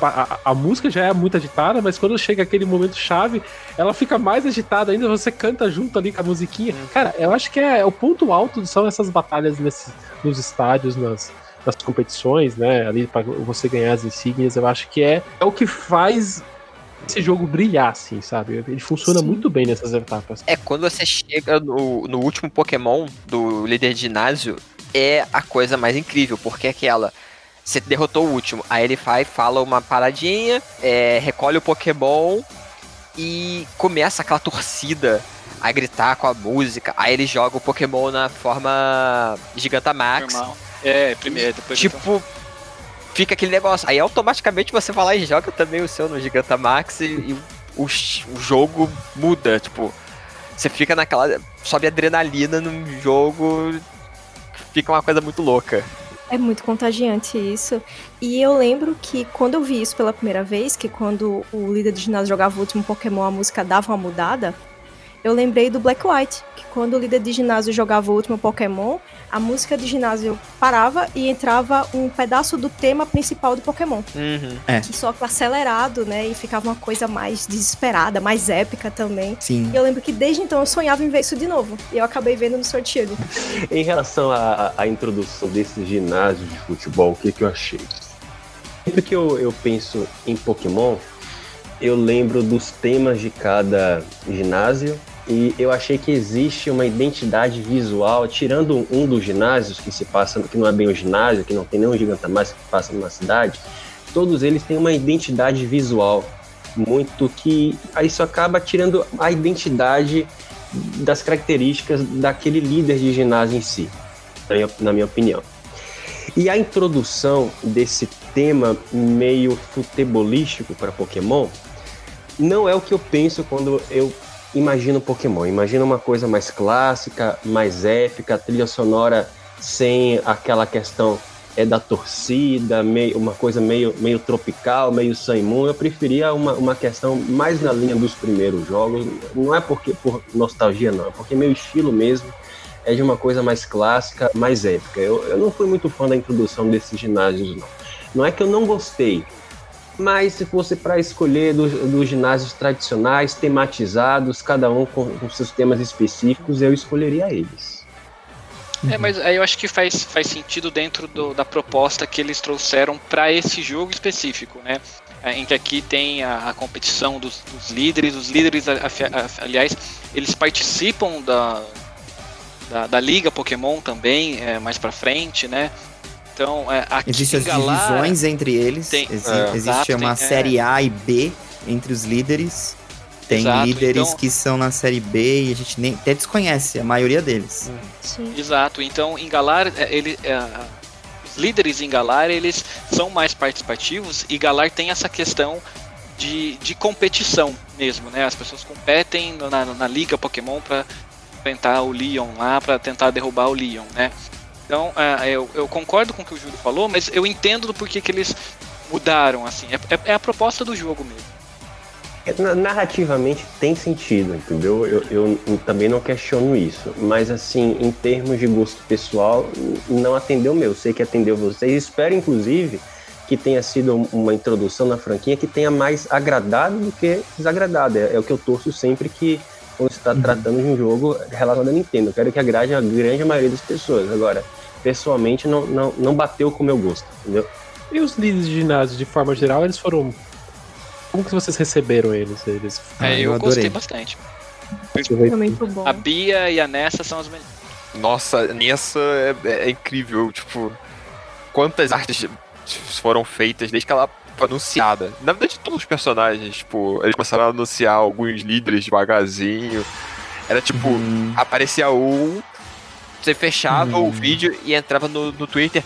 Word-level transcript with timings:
a, 0.01 0.05
a- 0.05 0.39
a 0.45 0.53
música 0.53 0.87
já 0.89 1.05
é 1.05 1.13
muito 1.13 1.35
agitada, 1.35 1.81
mas 1.81 1.97
quando 1.97 2.15
chega 2.17 2.43
aquele 2.43 2.63
momento 2.63 2.95
chave, 2.95 3.41
ela 3.75 3.91
fica 3.91 4.19
mais 4.19 4.45
agitada 4.45 4.91
ainda, 4.91 5.07
você 5.07 5.31
canta 5.31 5.71
junto 5.71 5.97
ali 5.97 6.11
com 6.11 6.21
a 6.21 6.23
musiquinha. 6.23 6.75
Cara, 6.93 7.15
eu 7.17 7.33
acho 7.33 7.49
que 7.49 7.59
é, 7.59 7.83
o 7.83 7.91
ponto 7.91 8.31
alto 8.31 8.63
são 8.67 8.85
essas 8.85 9.09
batalhas 9.09 9.57
nesses, 9.57 9.91
nos 10.23 10.37
estádios, 10.37 10.95
nas, 10.95 11.31
nas 11.67 11.75
competições, 11.75 12.55
né? 12.55 12.87
Ali 12.87 13.05
pra 13.05 13.21
você 13.21 13.69
ganhar 13.69 13.93
as 13.93 14.03
insígnias, 14.03 14.55
eu 14.55 14.65
acho 14.65 14.89
que 14.89 15.03
é, 15.03 15.21
é 15.39 15.45
o 15.45 15.51
que 15.51 15.67
faz 15.67 16.43
esse 17.07 17.21
jogo 17.21 17.45
brilhar, 17.45 17.91
assim, 17.91 18.21
sabe? 18.21 18.63
Ele 18.67 18.79
funciona 18.79 19.19
Sim. 19.19 19.25
muito 19.25 19.49
bem 19.49 19.65
nessas 19.65 19.93
etapas. 19.93 20.43
É 20.47 20.55
quando 20.55 20.81
você 20.81 21.05
chega 21.05 21.59
no, 21.59 22.07
no 22.07 22.19
último 22.19 22.49
Pokémon 22.49 23.05
do 23.25 23.65
líder 23.65 23.93
de 23.93 24.01
ginásio, 24.01 24.57
é 24.93 25.25
a 25.31 25.41
coisa 25.41 25.77
mais 25.77 25.95
incrível, 25.95 26.37
porque 26.37 26.67
é 26.67 26.71
aquela. 26.71 27.13
Você 27.63 27.79
derrotou 27.81 28.25
o 28.25 28.31
último, 28.31 28.63
aí 28.69 28.83
ele 28.85 28.95
vai, 28.95 29.25
fala 29.25 29.61
uma 29.61 29.81
paradinha, 29.81 30.63
é, 30.81 31.19
recolhe 31.21 31.57
o 31.57 31.61
Pokémon 31.61 32.41
e 33.17 33.67
começa 33.77 34.21
aquela 34.21 34.39
torcida 34.39 35.21
a 35.59 35.71
gritar 35.71 36.15
com 36.15 36.27
a 36.27 36.33
música. 36.33 36.93
Aí 36.95 37.13
ele 37.13 37.25
joga 37.25 37.57
o 37.57 37.61
Pokémon 37.61 38.11
na 38.11 38.29
forma 38.29 39.37
Gigantamax. 39.55 40.33
Normal. 40.33 40.57
É, 40.83 41.15
primeiro, 41.15 41.53
depois 41.53 41.83
então. 41.83 41.99
Tipo, 41.99 42.23
fica 43.13 43.33
aquele 43.33 43.51
negócio. 43.51 43.89
Aí 43.89 43.99
automaticamente 43.99 44.71
você 44.71 44.91
vai 44.91 45.05
lá 45.05 45.15
e 45.15 45.25
joga 45.25 45.51
também 45.51 45.81
o 45.81 45.87
seu 45.87 46.07
no 46.07 46.19
Gigantamax 46.19 47.01
e, 47.01 47.05
e 47.05 47.37
o, 47.75 47.83
o 47.85 48.39
jogo 48.39 48.89
muda. 49.15 49.59
Tipo, 49.59 49.93
você 50.55 50.69
fica 50.69 50.95
naquela. 50.95 51.39
Sobe 51.63 51.87
adrenalina 51.87 52.61
num 52.61 52.99
jogo. 53.01 53.75
Fica 54.73 54.91
uma 54.91 55.01
coisa 55.01 55.21
muito 55.21 55.41
louca. 55.41 55.83
É 56.29 56.37
muito 56.37 56.63
contagiante 56.63 57.37
isso. 57.37 57.81
E 58.21 58.41
eu 58.41 58.57
lembro 58.57 58.95
que 59.01 59.25
quando 59.25 59.53
eu 59.53 59.63
vi 59.63 59.81
isso 59.81 59.95
pela 59.95 60.11
primeira 60.11 60.43
vez, 60.43 60.75
que 60.75 60.89
quando 60.89 61.45
o 61.53 61.73
líder 61.73 61.93
de 61.93 62.01
ginásio 62.01 62.27
jogava 62.27 62.57
o 62.57 62.59
último 62.59 62.83
Pokémon, 62.83 63.23
a 63.23 63.31
música 63.31 63.63
dava 63.63 63.91
uma 63.91 63.97
mudada, 63.97 64.53
eu 65.23 65.33
lembrei 65.33 65.69
do 65.69 65.79
Black 65.79 66.05
White, 66.05 66.43
que 66.55 66.65
quando 66.73 66.95
o 66.95 66.99
líder 66.99 67.21
de 67.21 67.31
ginásio 67.31 67.71
jogava 67.71 68.11
o 68.11 68.15
último 68.15 68.37
Pokémon, 68.37 68.99
a 69.31 69.39
música 69.39 69.77
de 69.77 69.85
ginásio 69.85 70.39
parava 70.59 71.07
e 71.13 71.27
entrava 71.27 71.87
um 71.93 72.09
pedaço 72.09 72.57
do 72.57 72.69
tema 72.69 73.05
principal 73.05 73.55
do 73.55 73.61
Pokémon. 73.61 74.01
Uhum. 74.15 74.81
Que 74.81 74.95
só 74.95 75.11
que 75.11 75.23
acelerado, 75.23 76.05
né? 76.05 76.27
E 76.27 76.33
ficava 76.33 76.67
uma 76.67 76.75
coisa 76.75 77.07
mais 77.07 77.45
desesperada, 77.45 78.21
mais 78.21 78.49
épica 78.49 78.89
também. 78.89 79.37
Sim. 79.39 79.69
E 79.73 79.75
eu 79.75 79.83
lembro 79.83 80.01
que 80.01 80.11
desde 80.11 80.41
então 80.41 80.59
eu 80.59 80.65
sonhava 80.65 81.03
em 81.03 81.09
ver 81.09 81.19
isso 81.19 81.35
de 81.35 81.47
novo. 81.47 81.77
E 81.91 81.97
eu 81.97 82.05
acabei 82.05 82.35
vendo 82.35 82.57
no 82.57 82.63
sorteio. 82.63 83.17
Em 83.69 83.83
relação 83.83 84.31
à, 84.31 84.73
à 84.77 84.87
introdução 84.87 85.49
desse 85.49 85.85
ginásio 85.85 86.45
de 86.45 86.57
futebol, 86.59 87.11
o 87.11 87.15
que, 87.15 87.31
que 87.31 87.43
eu 87.43 87.47
achei? 87.47 87.79
Sempre 88.85 89.01
que 89.01 89.15
eu, 89.15 89.37
eu 89.37 89.53
penso 89.61 90.07
em 90.25 90.35
Pokémon, 90.35 90.95
eu 91.81 91.95
lembro 91.95 92.41
dos 92.41 92.71
temas 92.71 93.19
de 93.19 93.29
cada 93.29 94.01
ginásio 94.27 94.97
e 95.29 95.53
eu 95.59 95.71
achei 95.71 95.97
que 95.97 96.11
existe 96.11 96.69
uma 96.69 96.85
identidade 96.85 97.61
visual, 97.61 98.27
tirando 98.27 98.87
um 98.89 99.05
dos 99.05 99.23
ginásios 99.23 99.79
que 99.79 99.91
se 99.91 100.05
passa, 100.05 100.41
que 100.41 100.57
não 100.57 100.67
é 100.67 100.71
bem 100.71 100.87
um 100.87 100.93
ginásio, 100.93 101.43
que 101.43 101.53
não 101.53 101.65
tem 101.65 101.79
nenhum 101.79 101.97
Gigantamax 101.97 102.51
que 102.51 102.69
passa 102.71 102.93
numa 102.93 103.09
cidade, 103.09 103.59
todos 104.13 104.41
eles 104.41 104.63
têm 104.63 104.77
uma 104.77 104.93
identidade 104.93 105.65
visual 105.65 106.23
muito 106.75 107.27
que 107.29 107.77
isso 108.03 108.21
acaba 108.23 108.59
tirando 108.59 109.05
a 109.19 109.31
identidade 109.31 110.27
das 110.97 111.21
características 111.21 112.03
daquele 112.03 112.59
líder 112.59 112.97
de 112.97 113.13
ginásio 113.13 113.57
em 113.57 113.61
si, 113.61 113.89
na 114.47 114.55
minha, 114.55 114.69
na 114.79 114.93
minha 114.93 115.05
opinião. 115.05 115.41
E 116.35 116.49
a 116.49 116.57
introdução 116.57 117.51
desse 117.63 118.07
tema 118.33 118.77
meio 118.91 119.57
futebolístico 119.73 120.75
para 120.75 120.91
Pokémon 120.91 121.47
não 122.37 122.69
é 122.69 122.75
o 122.75 122.81
que 122.81 122.93
eu 122.93 122.99
penso 122.99 123.43
quando 123.43 123.81
eu 123.89 124.13
imagino 124.53 125.01
Pokémon. 125.01 125.45
Imagino 125.45 125.83
uma 125.83 125.99
coisa 125.99 126.27
mais 126.27 126.51
clássica, 126.51 127.37
mais 127.43 127.85
épica, 127.85 128.37
trilha 128.37 128.67
sonora 128.67 129.29
sem 129.59 130.21
aquela 130.25 130.65
questão 130.65 131.19
é 131.57 131.65
da 131.65 131.79
torcida, 131.79 132.83
meio, 132.83 133.17
uma 133.17 133.33
coisa 133.33 133.59
meio, 133.59 133.93
meio 133.97 134.19
tropical, 134.19 134.91
meio 134.91 135.15
Sun. 135.15 135.65
Eu 135.65 135.73
preferia 135.73 136.31
uma, 136.31 136.53
uma 136.53 136.75
questão 136.75 137.15
mais 137.15 137.59
na 137.63 137.73
linha 137.73 137.95
dos 137.95 138.13
primeiros 138.13 138.67
jogos. 138.67 139.07
Não 139.33 139.55
é 139.55 139.59
porque 139.59 139.91
por 139.91 140.21
nostalgia, 140.35 140.91
não. 140.91 141.07
É 141.07 141.11
porque 141.11 141.33
meu 141.33 141.51
estilo 141.51 141.91
mesmo 141.91 142.31
é 142.85 142.93
de 142.93 143.01
uma 143.01 143.17
coisa 143.17 143.41
mais 143.41 143.65
clássica, 143.65 144.29
mais 144.35 144.65
épica. 144.65 144.99
Eu, 144.99 145.23
eu 145.23 145.37
não 145.37 145.49
fui 145.49 145.65
muito 145.65 145.89
fã 145.89 146.07
da 146.07 146.15
introdução 146.15 146.69
desses 146.69 146.99
ginásios, 146.99 147.55
não. 147.55 147.67
Não 148.13 148.25
é 148.25 148.31
que 148.31 148.43
eu 148.43 148.47
não 148.47 148.65
gostei, 148.65 149.25
mas 149.97 150.33
se 150.33 150.45
fosse 150.45 150.75
para 150.75 150.99
escolher 150.99 151.53
dos, 151.53 151.71
dos 151.71 152.07
ginásios 152.07 152.53
tradicionais, 152.53 153.33
tematizados, 153.33 154.41
cada 154.41 154.69
um 154.71 154.85
com, 154.85 155.09
com 155.17 155.29
seus 155.29 155.51
temas 155.51 155.79
específicos, 155.79 156.61
eu 156.61 156.73
escolheria 156.73 157.31
eles. 157.33 157.85
É, 158.91 158.97
mas 158.97 159.17
aí 159.19 159.35
eu 159.35 159.43
acho 159.43 159.57
que 159.57 159.67
faz, 159.67 160.03
faz 160.03 160.27
sentido 160.27 160.69
dentro 160.69 161.07
do- 161.07 161.33
da 161.33 161.43
proposta 161.43 162.05
que 162.05 162.21
eles 162.21 162.39
trouxeram 162.39 162.95
para 163.09 163.31
esse 163.31 163.63
jogo 163.63 163.91
específico, 163.91 164.59
né? 164.63 164.79
É, 165.23 165.33
Em 165.33 165.45
que 165.45 165.53
aqui 165.55 165.81
tem 165.81 166.23
a, 166.23 166.49
a 166.49 166.53
competição 166.53 167.19
dos, 167.19 167.41
dos 167.51 167.71
líderes, 167.71 168.13
os 168.13 168.29
líderes, 168.29 168.67
a- 168.69 168.73
a- 168.73 168.75
a- 169.25 169.43
aliás, 169.43 169.75
eles 170.13 170.35
participam 170.35 171.21
da, 171.23 171.63
da, 172.69 172.85
da 172.85 172.99
Liga 172.99 173.31
Pokémon 173.31 173.81
também, 173.81 174.39
é, 174.41 174.59
mais 174.59 174.77
pra 174.77 174.91
frente, 174.91 175.47
né? 175.47 175.71
Então, 176.37 176.71
é, 176.71 176.85
aqui 176.87 177.09
Existem 177.09 177.39
em 177.39 177.41
as 177.41 177.47
Galar, 177.47 177.87
divisões 177.87 178.23
entre 178.23 178.53
eles. 178.53 178.87
Tem- 178.89 179.07
Exi- 179.09 179.27
é, 179.31 179.41
existe 179.55 179.57
exato, 179.57 179.91
uma 179.93 180.15
tem- 180.15 180.25
é. 180.25 180.29
série 180.29 180.59
A 180.59 180.81
e 180.83 180.89
B 180.91 181.31
entre 181.67 181.91
os 181.91 182.03
líderes. 182.03 182.75
Tem 183.27 183.39
Exato, 183.39 183.65
líderes 183.65 184.03
então- 184.07 184.17
que 184.17 184.29
são 184.29 184.55
na 184.57 184.69
série 184.71 184.99
B 184.99 185.45
e 185.45 185.51
a 185.51 185.55
gente 185.55 185.81
nem 185.81 185.95
até 185.95 186.13
desconhece 186.13 186.79
a 186.79 186.83
maioria 186.83 187.21
deles. 187.23 187.69
Sim. 188.01 188.33
Exato. 188.37 188.81
Então, 188.83 189.17
em 189.17 189.27
Galar, 189.27 189.67
é, 189.75 189.87
ele, 189.93 190.17
é, 190.23 190.37
os 191.25 191.35
líderes 191.37 191.81
em 191.81 191.89
Galar, 191.89 192.29
eles 192.29 192.63
são 192.93 193.09
mais 193.09 193.33
participativos 193.33 194.23
e 194.29 194.37
Galar 194.37 194.69
tem 194.71 194.91
essa 194.91 195.09
questão 195.09 195.59
de, 196.19 196.55
de 196.57 196.73
competição 196.75 197.53
mesmo, 197.77 198.09
né? 198.11 198.23
As 198.25 198.35
pessoas 198.35 198.63
competem 198.63 199.35
na, 199.51 199.65
na 199.65 199.87
liga 199.87 200.17
Pokémon 200.17 200.61
para 200.61 200.85
enfrentar 201.39 201.81
o 201.81 201.91
Leon 201.91 202.29
lá, 202.37 202.61
para 202.61 202.77
tentar 202.79 203.09
derrubar 203.11 203.47
o 203.49 203.53
Leon, 203.53 203.83
né? 203.93 204.11
Então, 204.67 204.91
é, 204.97 205.29
eu, 205.29 205.49
eu 205.55 205.65
concordo 205.67 206.13
com 206.13 206.21
o 206.21 206.25
que 206.25 206.33
o 206.33 206.37
Júlio 206.37 206.57
falou, 206.57 206.87
mas 206.89 207.09
eu 207.13 207.25
entendo 207.25 207.65
do 207.67 207.73
porquê 207.73 208.01
que 208.01 208.11
eles 208.11 208.35
mudaram, 208.91 209.45
assim. 209.45 209.65
É, 209.71 209.95
é- 209.95 209.99
é 210.11 210.13
a 210.13 210.19
proposta 210.19 210.63
do 210.65 210.75
jogo 210.75 211.03
mesmo. 211.05 211.37
Na- 212.39 212.53
Narrativamente 212.53 213.45
tem 213.61 213.73
sentido, 213.73 214.35
entendeu? 214.35 214.85
Eu, 214.85 215.03
eu 215.09 215.27
n- 215.47 215.57
também 215.65 215.87
não 215.87 216.01
questiono 216.01 216.53
isso. 216.57 216.93
Mas, 216.97 217.31
assim, 217.31 217.77
em 217.79 217.89
termos 217.93 218.37
de 218.37 218.45
gosto 218.47 218.83
pessoal, 218.89 219.49
não 219.87 220.13
atendeu 220.13 220.51
o 220.51 220.55
meu. 220.55 220.75
Sei 220.75 220.91
que 220.91 221.01
atendeu 221.01 221.37
vocês. 221.37 221.71
Espero, 221.85 222.13
inclusive, 222.13 222.81
que 223.29 223.37
tenha 223.37 223.63
sido 223.63 223.95
um- 223.95 224.07
uma 224.11 224.33
introdução 224.33 224.85
na 224.87 224.97
franquia 224.97 225.37
que 225.37 225.47
tenha 225.47 225.71
mais 225.71 226.05
agradado 226.09 226.77
do 226.77 226.91
que 226.91 227.21
desagradado. 227.37 227.97
É, 227.97 228.13
é 228.15 228.19
o 228.19 228.23
que 228.23 228.31
eu 228.31 228.37
torço 228.37 228.73
sempre 228.73 229.07
que 229.07 229.39
quando 229.77 229.91
se 229.91 229.97
está 229.99 230.13
tratando 230.13 230.57
de 230.61 230.67
um 230.67 230.75
jogo 230.75 231.15
relacionado 231.31 231.69
à 231.69 231.71
Nintendo. 231.71 232.09
Eu 232.09 232.13
quero 232.13 232.31
que 232.31 232.39
agrade 232.39 232.73
a 232.73 232.81
grande 232.81 233.23
maioria 233.23 233.49
das 233.51 233.61
pessoas. 233.61 234.11
Agora, 234.11 234.43
pessoalmente, 234.83 235.47
não, 235.47 235.65
não, 235.65 235.93
não 235.97 236.13
bateu 236.15 236.51
com 236.51 236.63
o 236.63 236.65
meu 236.65 236.77
gosto, 236.77 237.05
entendeu? 237.21 237.47
E 237.91 237.99
os 237.99 238.17
líderes 238.17 238.47
de 238.47 238.53
ginásio, 238.55 238.97
de 238.97 239.05
forma 239.05 239.33
geral, 239.35 239.63
eles 239.63 239.77
foram. 239.77 240.13
Como 241.11 241.23
que 241.23 241.31
vocês 241.33 241.55
receberam 241.55 242.13
eles? 242.13 242.45
eles... 242.45 242.81
É, 242.99 243.05
Ah, 243.05 243.13
eu, 243.19 243.33
eu 243.33 243.39
gostei 243.39 243.65
adorei. 243.65 243.69
bastante. 243.69 244.17
Foi 245.07 245.29
muito 245.31 245.65
bom. 245.67 245.87
A 245.87 245.93
Bia 245.93 246.49
e 246.51 246.59
a 246.59 246.67
Nessa 246.67 247.03
são 247.03 247.19
as 247.19 247.27
melhores. 247.27 247.47
Nossa, 247.95 248.47
Nessa 248.53 248.99
é, 248.99 249.35
é 249.45 249.69
incrível, 249.69 250.29
tipo, 250.31 250.71
quantas 251.53 251.91
artes 251.93 252.25
foram 253.01 253.23
feitas 253.23 253.71
desde 253.71 253.85
que 253.87 253.91
ela 253.91 254.09
foi 254.35 254.47
anunciada. 254.47 255.11
Na 255.21 255.31
verdade, 255.31 255.57
todos 255.63 255.79
os 255.79 255.85
personagens, 255.85 256.57
tipo, 256.57 256.99
eles 257.03 257.15
começaram 257.15 257.45
a 257.45 257.47
anunciar 257.47 257.95
alguns 257.95 258.41
líderes 258.41 258.83
devagarzinho. 258.85 259.85
Era 260.49 260.61
tipo, 260.61 260.89
Hum, 260.89 261.33
aparecia 261.37 261.89
um, 261.89 262.41
Você 263.27 263.33
fechava 263.33 263.97
Hum. 263.97 264.07
o 264.07 264.11
vídeo 264.11 264.55
e 264.63 264.73
entrava 264.73 265.09
no, 265.09 265.33
no 265.33 265.45
Twitter. 265.45 265.83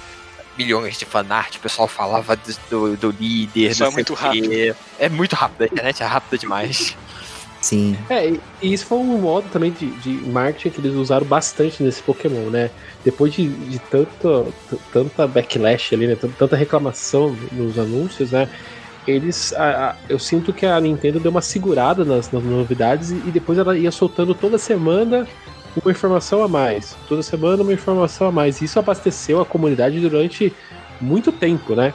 Milhões 0.55 0.99
de 0.99 1.05
fanart, 1.05 1.55
o 1.55 1.59
pessoal 1.59 1.87
falava 1.87 2.35
do, 2.35 2.53
do, 2.69 2.97
do 2.97 3.15
líder. 3.19 3.71
Isso 3.71 3.83
é 3.83 3.89
muito 3.89 4.13
o 4.13 4.17
quê. 4.17 4.75
É 4.99 5.09
muito 5.09 5.35
rápido, 5.35 5.63
a 5.63 5.65
internet 5.65 6.03
é 6.03 6.05
rápida 6.05 6.37
demais. 6.37 6.95
sim. 7.59 7.97
É, 8.09 8.29
e- 8.29 8.39
isso 8.61 8.85
foi 8.85 8.99
um 8.99 9.17
modo 9.17 9.47
também 9.49 9.71
de, 9.71 9.89
de 9.89 10.09
marketing 10.29 10.69
que 10.69 10.81
eles 10.81 10.93
usaram 10.93 11.25
bastante 11.25 11.81
nesse 11.81 12.03
Pokémon, 12.03 12.49
né? 12.51 12.69
Depois 13.03 13.33
de, 13.33 13.47
de 13.47 13.79
tanto, 13.79 14.53
tanta 14.93 15.25
backlash 15.25 15.95
ali, 15.95 16.05
né? 16.05 16.15
Tant- 16.15 16.33
Tanta 16.37 16.55
reclamação 16.55 17.35
nos 17.53 17.79
anúncios, 17.79 18.29
né? 18.31 18.47
Eles. 19.07 19.51
a- 19.53 19.89
a- 19.91 19.95
eu 20.07 20.19
sinto 20.19 20.53
que 20.53 20.65
a 20.67 20.79
Nintendo 20.79 21.19
deu 21.19 21.31
uma 21.31 21.41
segurada 21.41 22.05
nas, 22.05 22.31
nas 22.31 22.43
novidades 22.43 23.09
e, 23.09 23.15
e 23.15 23.31
depois 23.31 23.57
ela 23.57 23.75
ia 23.75 23.89
soltando 23.89 24.35
toda 24.35 24.59
semana 24.59 25.27
uma 25.81 25.91
informação 25.91 26.43
a 26.43 26.47
mais. 26.47 26.95
Toda 27.07 27.21
semana 27.23 27.63
uma 27.63 27.73
informação 27.73 28.27
a 28.27 28.31
mais. 28.31 28.61
Isso 28.61 28.79
abasteceu 28.79 29.39
a 29.41 29.45
comunidade 29.45 29.99
durante 29.99 30.53
muito 30.99 31.31
tempo, 31.31 31.75
né? 31.75 31.93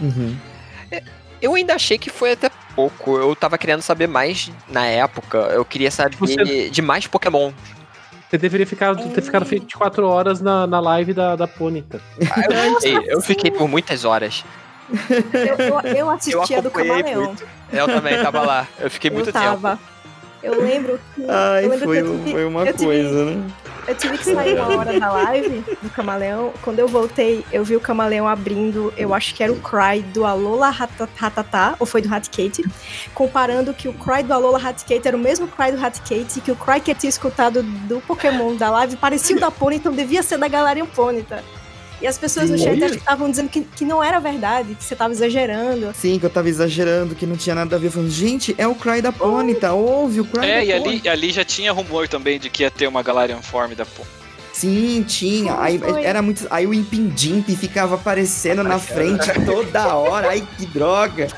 Uhum. 0.00 0.36
Eu 1.40 1.54
ainda 1.54 1.74
achei 1.74 1.98
que 1.98 2.08
foi 2.10 2.32
até 2.32 2.50
pouco. 2.74 3.18
Eu 3.18 3.34
tava 3.36 3.58
querendo 3.58 3.82
saber 3.82 4.06
mais 4.06 4.50
na 4.68 4.86
época. 4.86 5.36
Eu 5.38 5.64
queria 5.64 5.90
saber 5.90 6.16
Você- 6.16 6.70
de 6.70 6.82
mais 6.82 7.06
Pokémon. 7.06 7.52
Você 8.28 8.38
deveria 8.38 8.66
ficar, 8.66 8.96
ter 8.96 9.22
ficado 9.22 9.44
24 9.44 10.08
horas 10.08 10.40
na, 10.40 10.66
na 10.66 10.80
live 10.80 11.12
da, 11.12 11.36
da 11.36 11.46
Pônita. 11.46 12.00
Ah, 12.32 12.40
eu, 12.50 12.74
fiquei, 12.80 13.12
eu 13.12 13.20
fiquei 13.20 13.50
por 13.50 13.68
muitas 13.68 14.04
horas. 14.04 14.44
Eu, 15.32 15.56
eu, 15.66 15.80
eu 15.96 16.10
assistia 16.10 16.60
do 16.60 16.68
acompanhei 16.68 17.02
Camaleão. 17.02 17.24
muito. 17.26 17.46
Eu 17.72 17.86
também 17.86 18.20
tava 18.22 18.40
lá. 18.42 18.66
Eu 18.78 18.90
fiquei 18.90 19.10
muito 19.10 19.28
eu 19.28 19.32
tempo. 19.32 19.78
Eu 20.44 20.60
lembro 20.62 21.00
que. 21.14 21.24
Ai, 21.28 21.62
lembro 21.62 21.78
foi, 21.84 22.02
que 22.02 22.08
tive- 22.10 22.30
foi 22.32 22.44
uma 22.44 22.60
eu 22.66 22.72
tive- 22.72 22.84
coisa, 22.84 23.24
né? 23.24 23.50
Eu 23.86 23.94
tive 23.94 24.16
que 24.18 24.24
sair 24.24 24.54
uma 24.58 24.78
hora 24.78 24.98
da 24.98 25.12
live 25.12 25.62
do 25.82 25.90
Camaleão. 25.90 26.52
Quando 26.62 26.78
eu 26.78 26.88
voltei, 26.88 27.44
eu 27.52 27.62
vi 27.64 27.76
o 27.76 27.80
Camaleão 27.80 28.26
abrindo, 28.26 28.92
eu 28.96 29.12
acho 29.12 29.34
que 29.34 29.42
era 29.42 29.52
o 29.52 29.56
Cry 29.56 30.00
do 30.02 30.24
Alola 30.24 30.70
Rata- 30.70 31.08
Ratatá, 31.16 31.74
ou 31.78 31.84
foi 31.86 32.00
do 32.00 32.12
Hatkate, 32.14 32.64
comparando 33.12 33.74
que 33.74 33.86
o 33.88 33.92
Cry 33.92 34.22
do 34.22 34.32
Alola 34.32 34.58
Hatkate 34.58 35.06
era 35.06 35.16
o 35.16 35.20
mesmo 35.20 35.46
Cry 35.48 35.72
do 35.72 35.84
Hatkate, 35.84 36.40
que 36.40 36.50
o 36.50 36.56
Cry 36.56 36.80
que 36.80 36.90
eu 36.90 36.94
tinha 36.94 37.10
escutado 37.10 37.62
do 37.62 38.00
Pokémon 38.00 38.54
da 38.56 38.70
live 38.70 38.96
parecia 38.96 39.36
o 39.36 39.40
da 39.40 39.50
Ponyta, 39.50 39.88
então 39.88 39.92
devia 39.92 40.22
ser 40.22 40.38
da 40.38 40.48
Galarian 40.48 40.86
Ponyta. 40.86 41.44
E 42.04 42.06
as 42.06 42.18
pessoas 42.18 42.50
no 42.50 42.58
chat 42.58 42.78
estavam 42.96 43.30
dizendo 43.30 43.48
que, 43.48 43.62
que 43.62 43.82
não 43.82 44.04
era 44.04 44.20
verdade, 44.20 44.74
que 44.74 44.84
você 44.84 44.94
tava 44.94 45.14
exagerando. 45.14 45.90
Sim, 45.94 46.18
que 46.18 46.26
eu 46.26 46.28
tava 46.28 46.50
exagerando, 46.50 47.14
que 47.14 47.24
não 47.24 47.34
tinha 47.34 47.54
nada 47.54 47.76
a 47.76 47.78
ver. 47.78 47.88
Falando, 47.88 48.10
gente, 48.10 48.54
é 48.58 48.68
o 48.68 48.74
Cry 48.74 49.00
da 49.00 49.10
Ponyta, 49.10 49.72
ouve 49.72 50.20
o 50.20 50.24
Cry 50.26 50.40
da 50.42 50.46
É, 50.46 50.64
e 50.66 50.80
Ponyta. 50.82 51.08
ali, 51.08 51.24
ali 51.24 51.32
já 51.32 51.42
tinha 51.46 51.72
rumor 51.72 52.06
também 52.06 52.38
de 52.38 52.50
que 52.50 52.62
ia 52.62 52.70
ter 52.70 52.86
uma 52.86 53.02
Galarian 53.02 53.40
Form 53.40 53.72
da 53.72 53.86
Pô. 53.86 54.02
Sim, 54.52 55.02
tinha. 55.08 55.58
Aí, 55.58 55.78
Foi. 55.78 56.04
era 56.04 56.20
muito, 56.20 56.46
aí 56.50 56.66
o 56.66 56.74
Impindimp 56.74 57.48
ficava 57.56 57.94
aparecendo 57.94 58.62
na 58.62 58.78
frente 58.78 59.32
toda 59.46 59.96
hora. 59.96 60.28
Ai, 60.28 60.46
que 60.58 60.66
droga. 60.66 61.28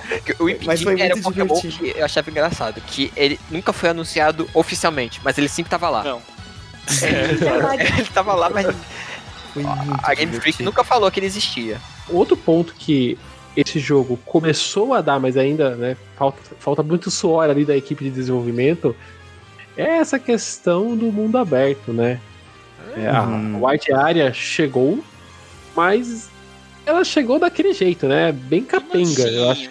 O 0.40 0.46
Mas 0.66 0.82
foi 0.82 1.00
era 1.00 1.14
um 1.14 1.18
muito 1.18 1.22
Pokémon 1.22 1.54
divertido. 1.60 1.92
que 1.92 2.00
eu 2.00 2.04
achava 2.04 2.28
engraçado. 2.28 2.80
Que 2.80 3.12
ele 3.14 3.38
nunca 3.52 3.72
foi 3.72 3.90
anunciado 3.90 4.50
oficialmente, 4.52 5.20
mas 5.22 5.38
ele 5.38 5.48
sempre 5.48 5.70
tava 5.70 5.88
lá. 5.88 6.02
Não. 6.02 6.20
Verdade. 6.88 7.82
ele 8.00 8.08
tava 8.12 8.34
lá, 8.34 8.50
mas 8.50 8.66
Foi 9.56 9.62
muito 9.62 10.00
a 10.02 10.14
Game 10.14 10.32
Freak 10.38 10.62
nunca 10.62 10.84
falou 10.84 11.10
que 11.10 11.18
ele 11.18 11.26
existia. 11.26 11.80
Outro 12.10 12.36
ponto 12.36 12.74
que 12.74 13.18
esse 13.56 13.78
jogo 13.78 14.18
começou 14.26 14.92
a 14.92 15.00
dar, 15.00 15.18
mas 15.18 15.36
ainda 15.36 15.74
né, 15.76 15.96
falta, 16.14 16.38
falta 16.58 16.82
muito 16.82 17.10
suor 17.10 17.48
ali 17.48 17.64
da 17.64 17.74
equipe 17.74 18.04
de 18.04 18.10
desenvolvimento, 18.10 18.94
é 19.76 19.96
essa 19.96 20.18
questão 20.18 20.94
do 20.94 21.06
mundo 21.06 21.38
aberto, 21.38 21.92
né? 21.92 22.20
É, 22.94 23.10
Uhum. 23.10 23.64
A 23.66 23.70
White 23.70 23.92
Area 23.92 24.32
chegou, 24.32 25.02
mas 25.74 26.30
ela 26.84 27.02
chegou 27.02 27.38
daquele 27.38 27.72
jeito, 27.72 28.06
né? 28.06 28.32
Bem 28.32 28.62
capenga, 28.62 29.22
eu 29.22 29.50
acho. 29.50 29.70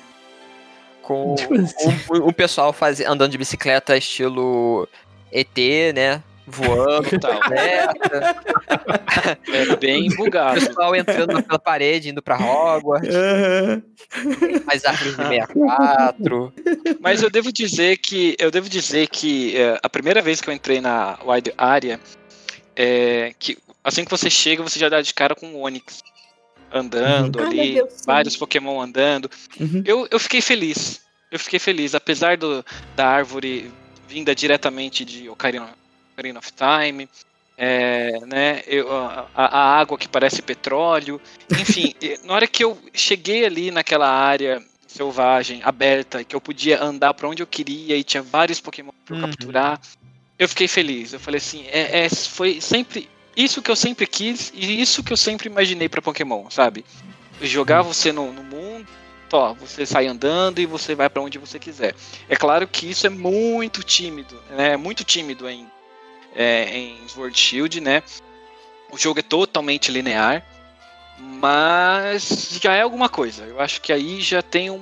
Com 1.01 1.33
Tipo 1.37 1.55
assim. 1.55 1.89
um, 2.11 2.29
um 2.29 2.33
pessoal 2.33 2.73
faz, 2.73 2.99
andando 3.01 3.31
de 3.31 3.37
bicicleta 3.37 3.95
estilo 3.95 4.87
ET, 5.31 5.57
né? 5.93 6.23
Voando, 6.47 7.09
Total. 7.09 7.39
né? 7.49 7.87
É 9.47 9.75
bem 9.77 10.09
O 10.11 10.15
bugado. 10.15 10.59
pessoal 10.59 10.95
entrando 10.95 11.41
pela 11.43 11.59
parede, 11.59 12.09
indo 12.09 12.21
pra 12.21 12.37
Hogwarts, 12.37 13.13
Aham. 13.15 13.81
as 14.67 14.85
árvores 14.85 15.15
de 15.17 15.23
64. 15.27 16.53
Mas 16.99 17.21
eu 17.23 17.29
devo 17.29 17.51
dizer 17.51 17.97
que 17.97 18.35
eu 18.39 18.51
devo 18.51 18.69
dizer 18.69 19.07
que 19.07 19.57
é, 19.57 19.79
a 19.81 19.89
primeira 19.89 20.21
vez 20.21 20.39
que 20.41 20.49
eu 20.49 20.53
entrei 20.53 20.79
na 20.81 21.17
Wide 21.25 21.53
Area, 21.57 21.99
é, 22.75 23.33
que 23.39 23.57
assim 23.83 24.03
que 24.05 24.11
você 24.11 24.29
chega, 24.29 24.61
você 24.61 24.77
já 24.79 24.89
dá 24.89 25.01
de 25.01 25.13
cara 25.13 25.33
com 25.35 25.47
o 25.47 25.61
Onix 25.61 26.01
andando 26.71 27.39
Uhum. 27.39 27.45
Ali, 27.47 27.75
sim. 27.89 28.03
vários 28.05 28.35
Pokémon 28.35 28.81
andando. 28.81 29.29
Uhum. 29.59 29.81
Eu, 29.85 30.07
eu 30.11 30.19
fiquei 30.19 30.41
feliz. 30.41 31.01
Eu 31.31 31.39
fiquei 31.39 31.59
feliz, 31.59 31.95
apesar 31.95 32.37
do, 32.37 32.63
da 32.95 33.07
árvore 33.07 33.71
vinda 34.07 34.35
diretamente 34.35 35.03
de 35.03 35.27
Ocarina, 35.27 35.69
Ocarina 36.15 36.39
of 36.39 36.51
Time. 36.53 37.09
é, 37.57 38.19
né, 38.25 38.63
eu- 38.67 38.91
a, 38.91 39.27
a 39.33 39.79
água 39.79 39.97
que 39.97 40.09
parece 40.09 40.41
petróleo, 40.41 41.21
enfim, 41.57 41.93
na 42.25 42.33
hora 42.33 42.47
que 42.47 42.61
eu 42.63 42.77
cheguei 42.93 43.45
ali 43.45 43.71
naquela 43.71 44.09
área 44.09 44.61
selvagem, 44.87 45.61
aberta, 45.63 46.21
que 46.23 46.35
eu 46.35 46.41
podia 46.41 46.83
andar 46.83 47.13
pra 47.13 47.29
onde 47.29 47.41
eu 47.41 47.47
queria 47.47 47.95
e 47.95 48.03
tinha 48.03 48.21
vários 48.21 48.59
Pokémon 48.59 48.91
pra 49.05 49.15
eu 49.15 49.21
Uhum. 49.21 49.29
capturar, 49.29 49.79
eu 50.37 50.49
fiquei 50.49 50.67
feliz. 50.67 51.13
Eu 51.13 51.19
falei 51.19 51.37
assim, 51.37 51.65
é, 51.67 52.05
é- 52.05 52.09
foi 52.09 52.59
sempre 52.59 53.09
isso 53.37 53.61
que 53.61 53.71
eu 53.71 53.75
sempre 53.75 54.05
quis 54.05 54.51
e 54.53 54.81
isso 54.81 55.01
que 55.01 55.13
eu 55.13 55.17
sempre 55.17 55.47
imaginei 55.49 55.87
pra 55.87 56.01
Pokémon, 56.01 56.49
sabe? 56.49 56.83
Jogar 57.41 57.81
você 57.83 58.11
no, 58.11 58.33
no 58.33 58.43
mundo, 58.43 58.85
ó, 59.31 59.53
você 59.53 59.85
sai 59.85 60.07
andando 60.07 60.59
e 60.59 60.65
você 60.65 60.93
vai 60.93 61.09
pra 61.09 61.21
onde 61.21 61.37
você 61.37 61.57
quiser. 61.57 61.95
É 62.27 62.35
claro 62.35 62.67
que 62.67 62.89
isso 62.89 63.07
é 63.07 63.09
muito 63.09 63.81
tímido, 63.81 64.35
né? 64.49 64.73
É 64.73 64.77
muito 64.77 65.05
tímido 65.05 65.47
em, 65.49 65.65
é, 66.35 66.77
em 66.77 66.97
Sword 67.07 67.37
Shield, 67.37 67.79
né? 67.81 68.03
O 68.91 68.97
jogo 68.97 69.19
é 69.19 69.23
totalmente 69.23 69.91
linear, 69.91 70.43
mas 71.19 72.59
já 72.61 72.73
é 72.75 72.81
alguma 72.81 73.09
coisa. 73.09 73.43
Eu 73.43 73.59
acho 73.59 73.81
que 73.81 73.91
aí 73.91 74.21
já 74.21 74.41
tem 74.41 74.69
um 74.69 74.81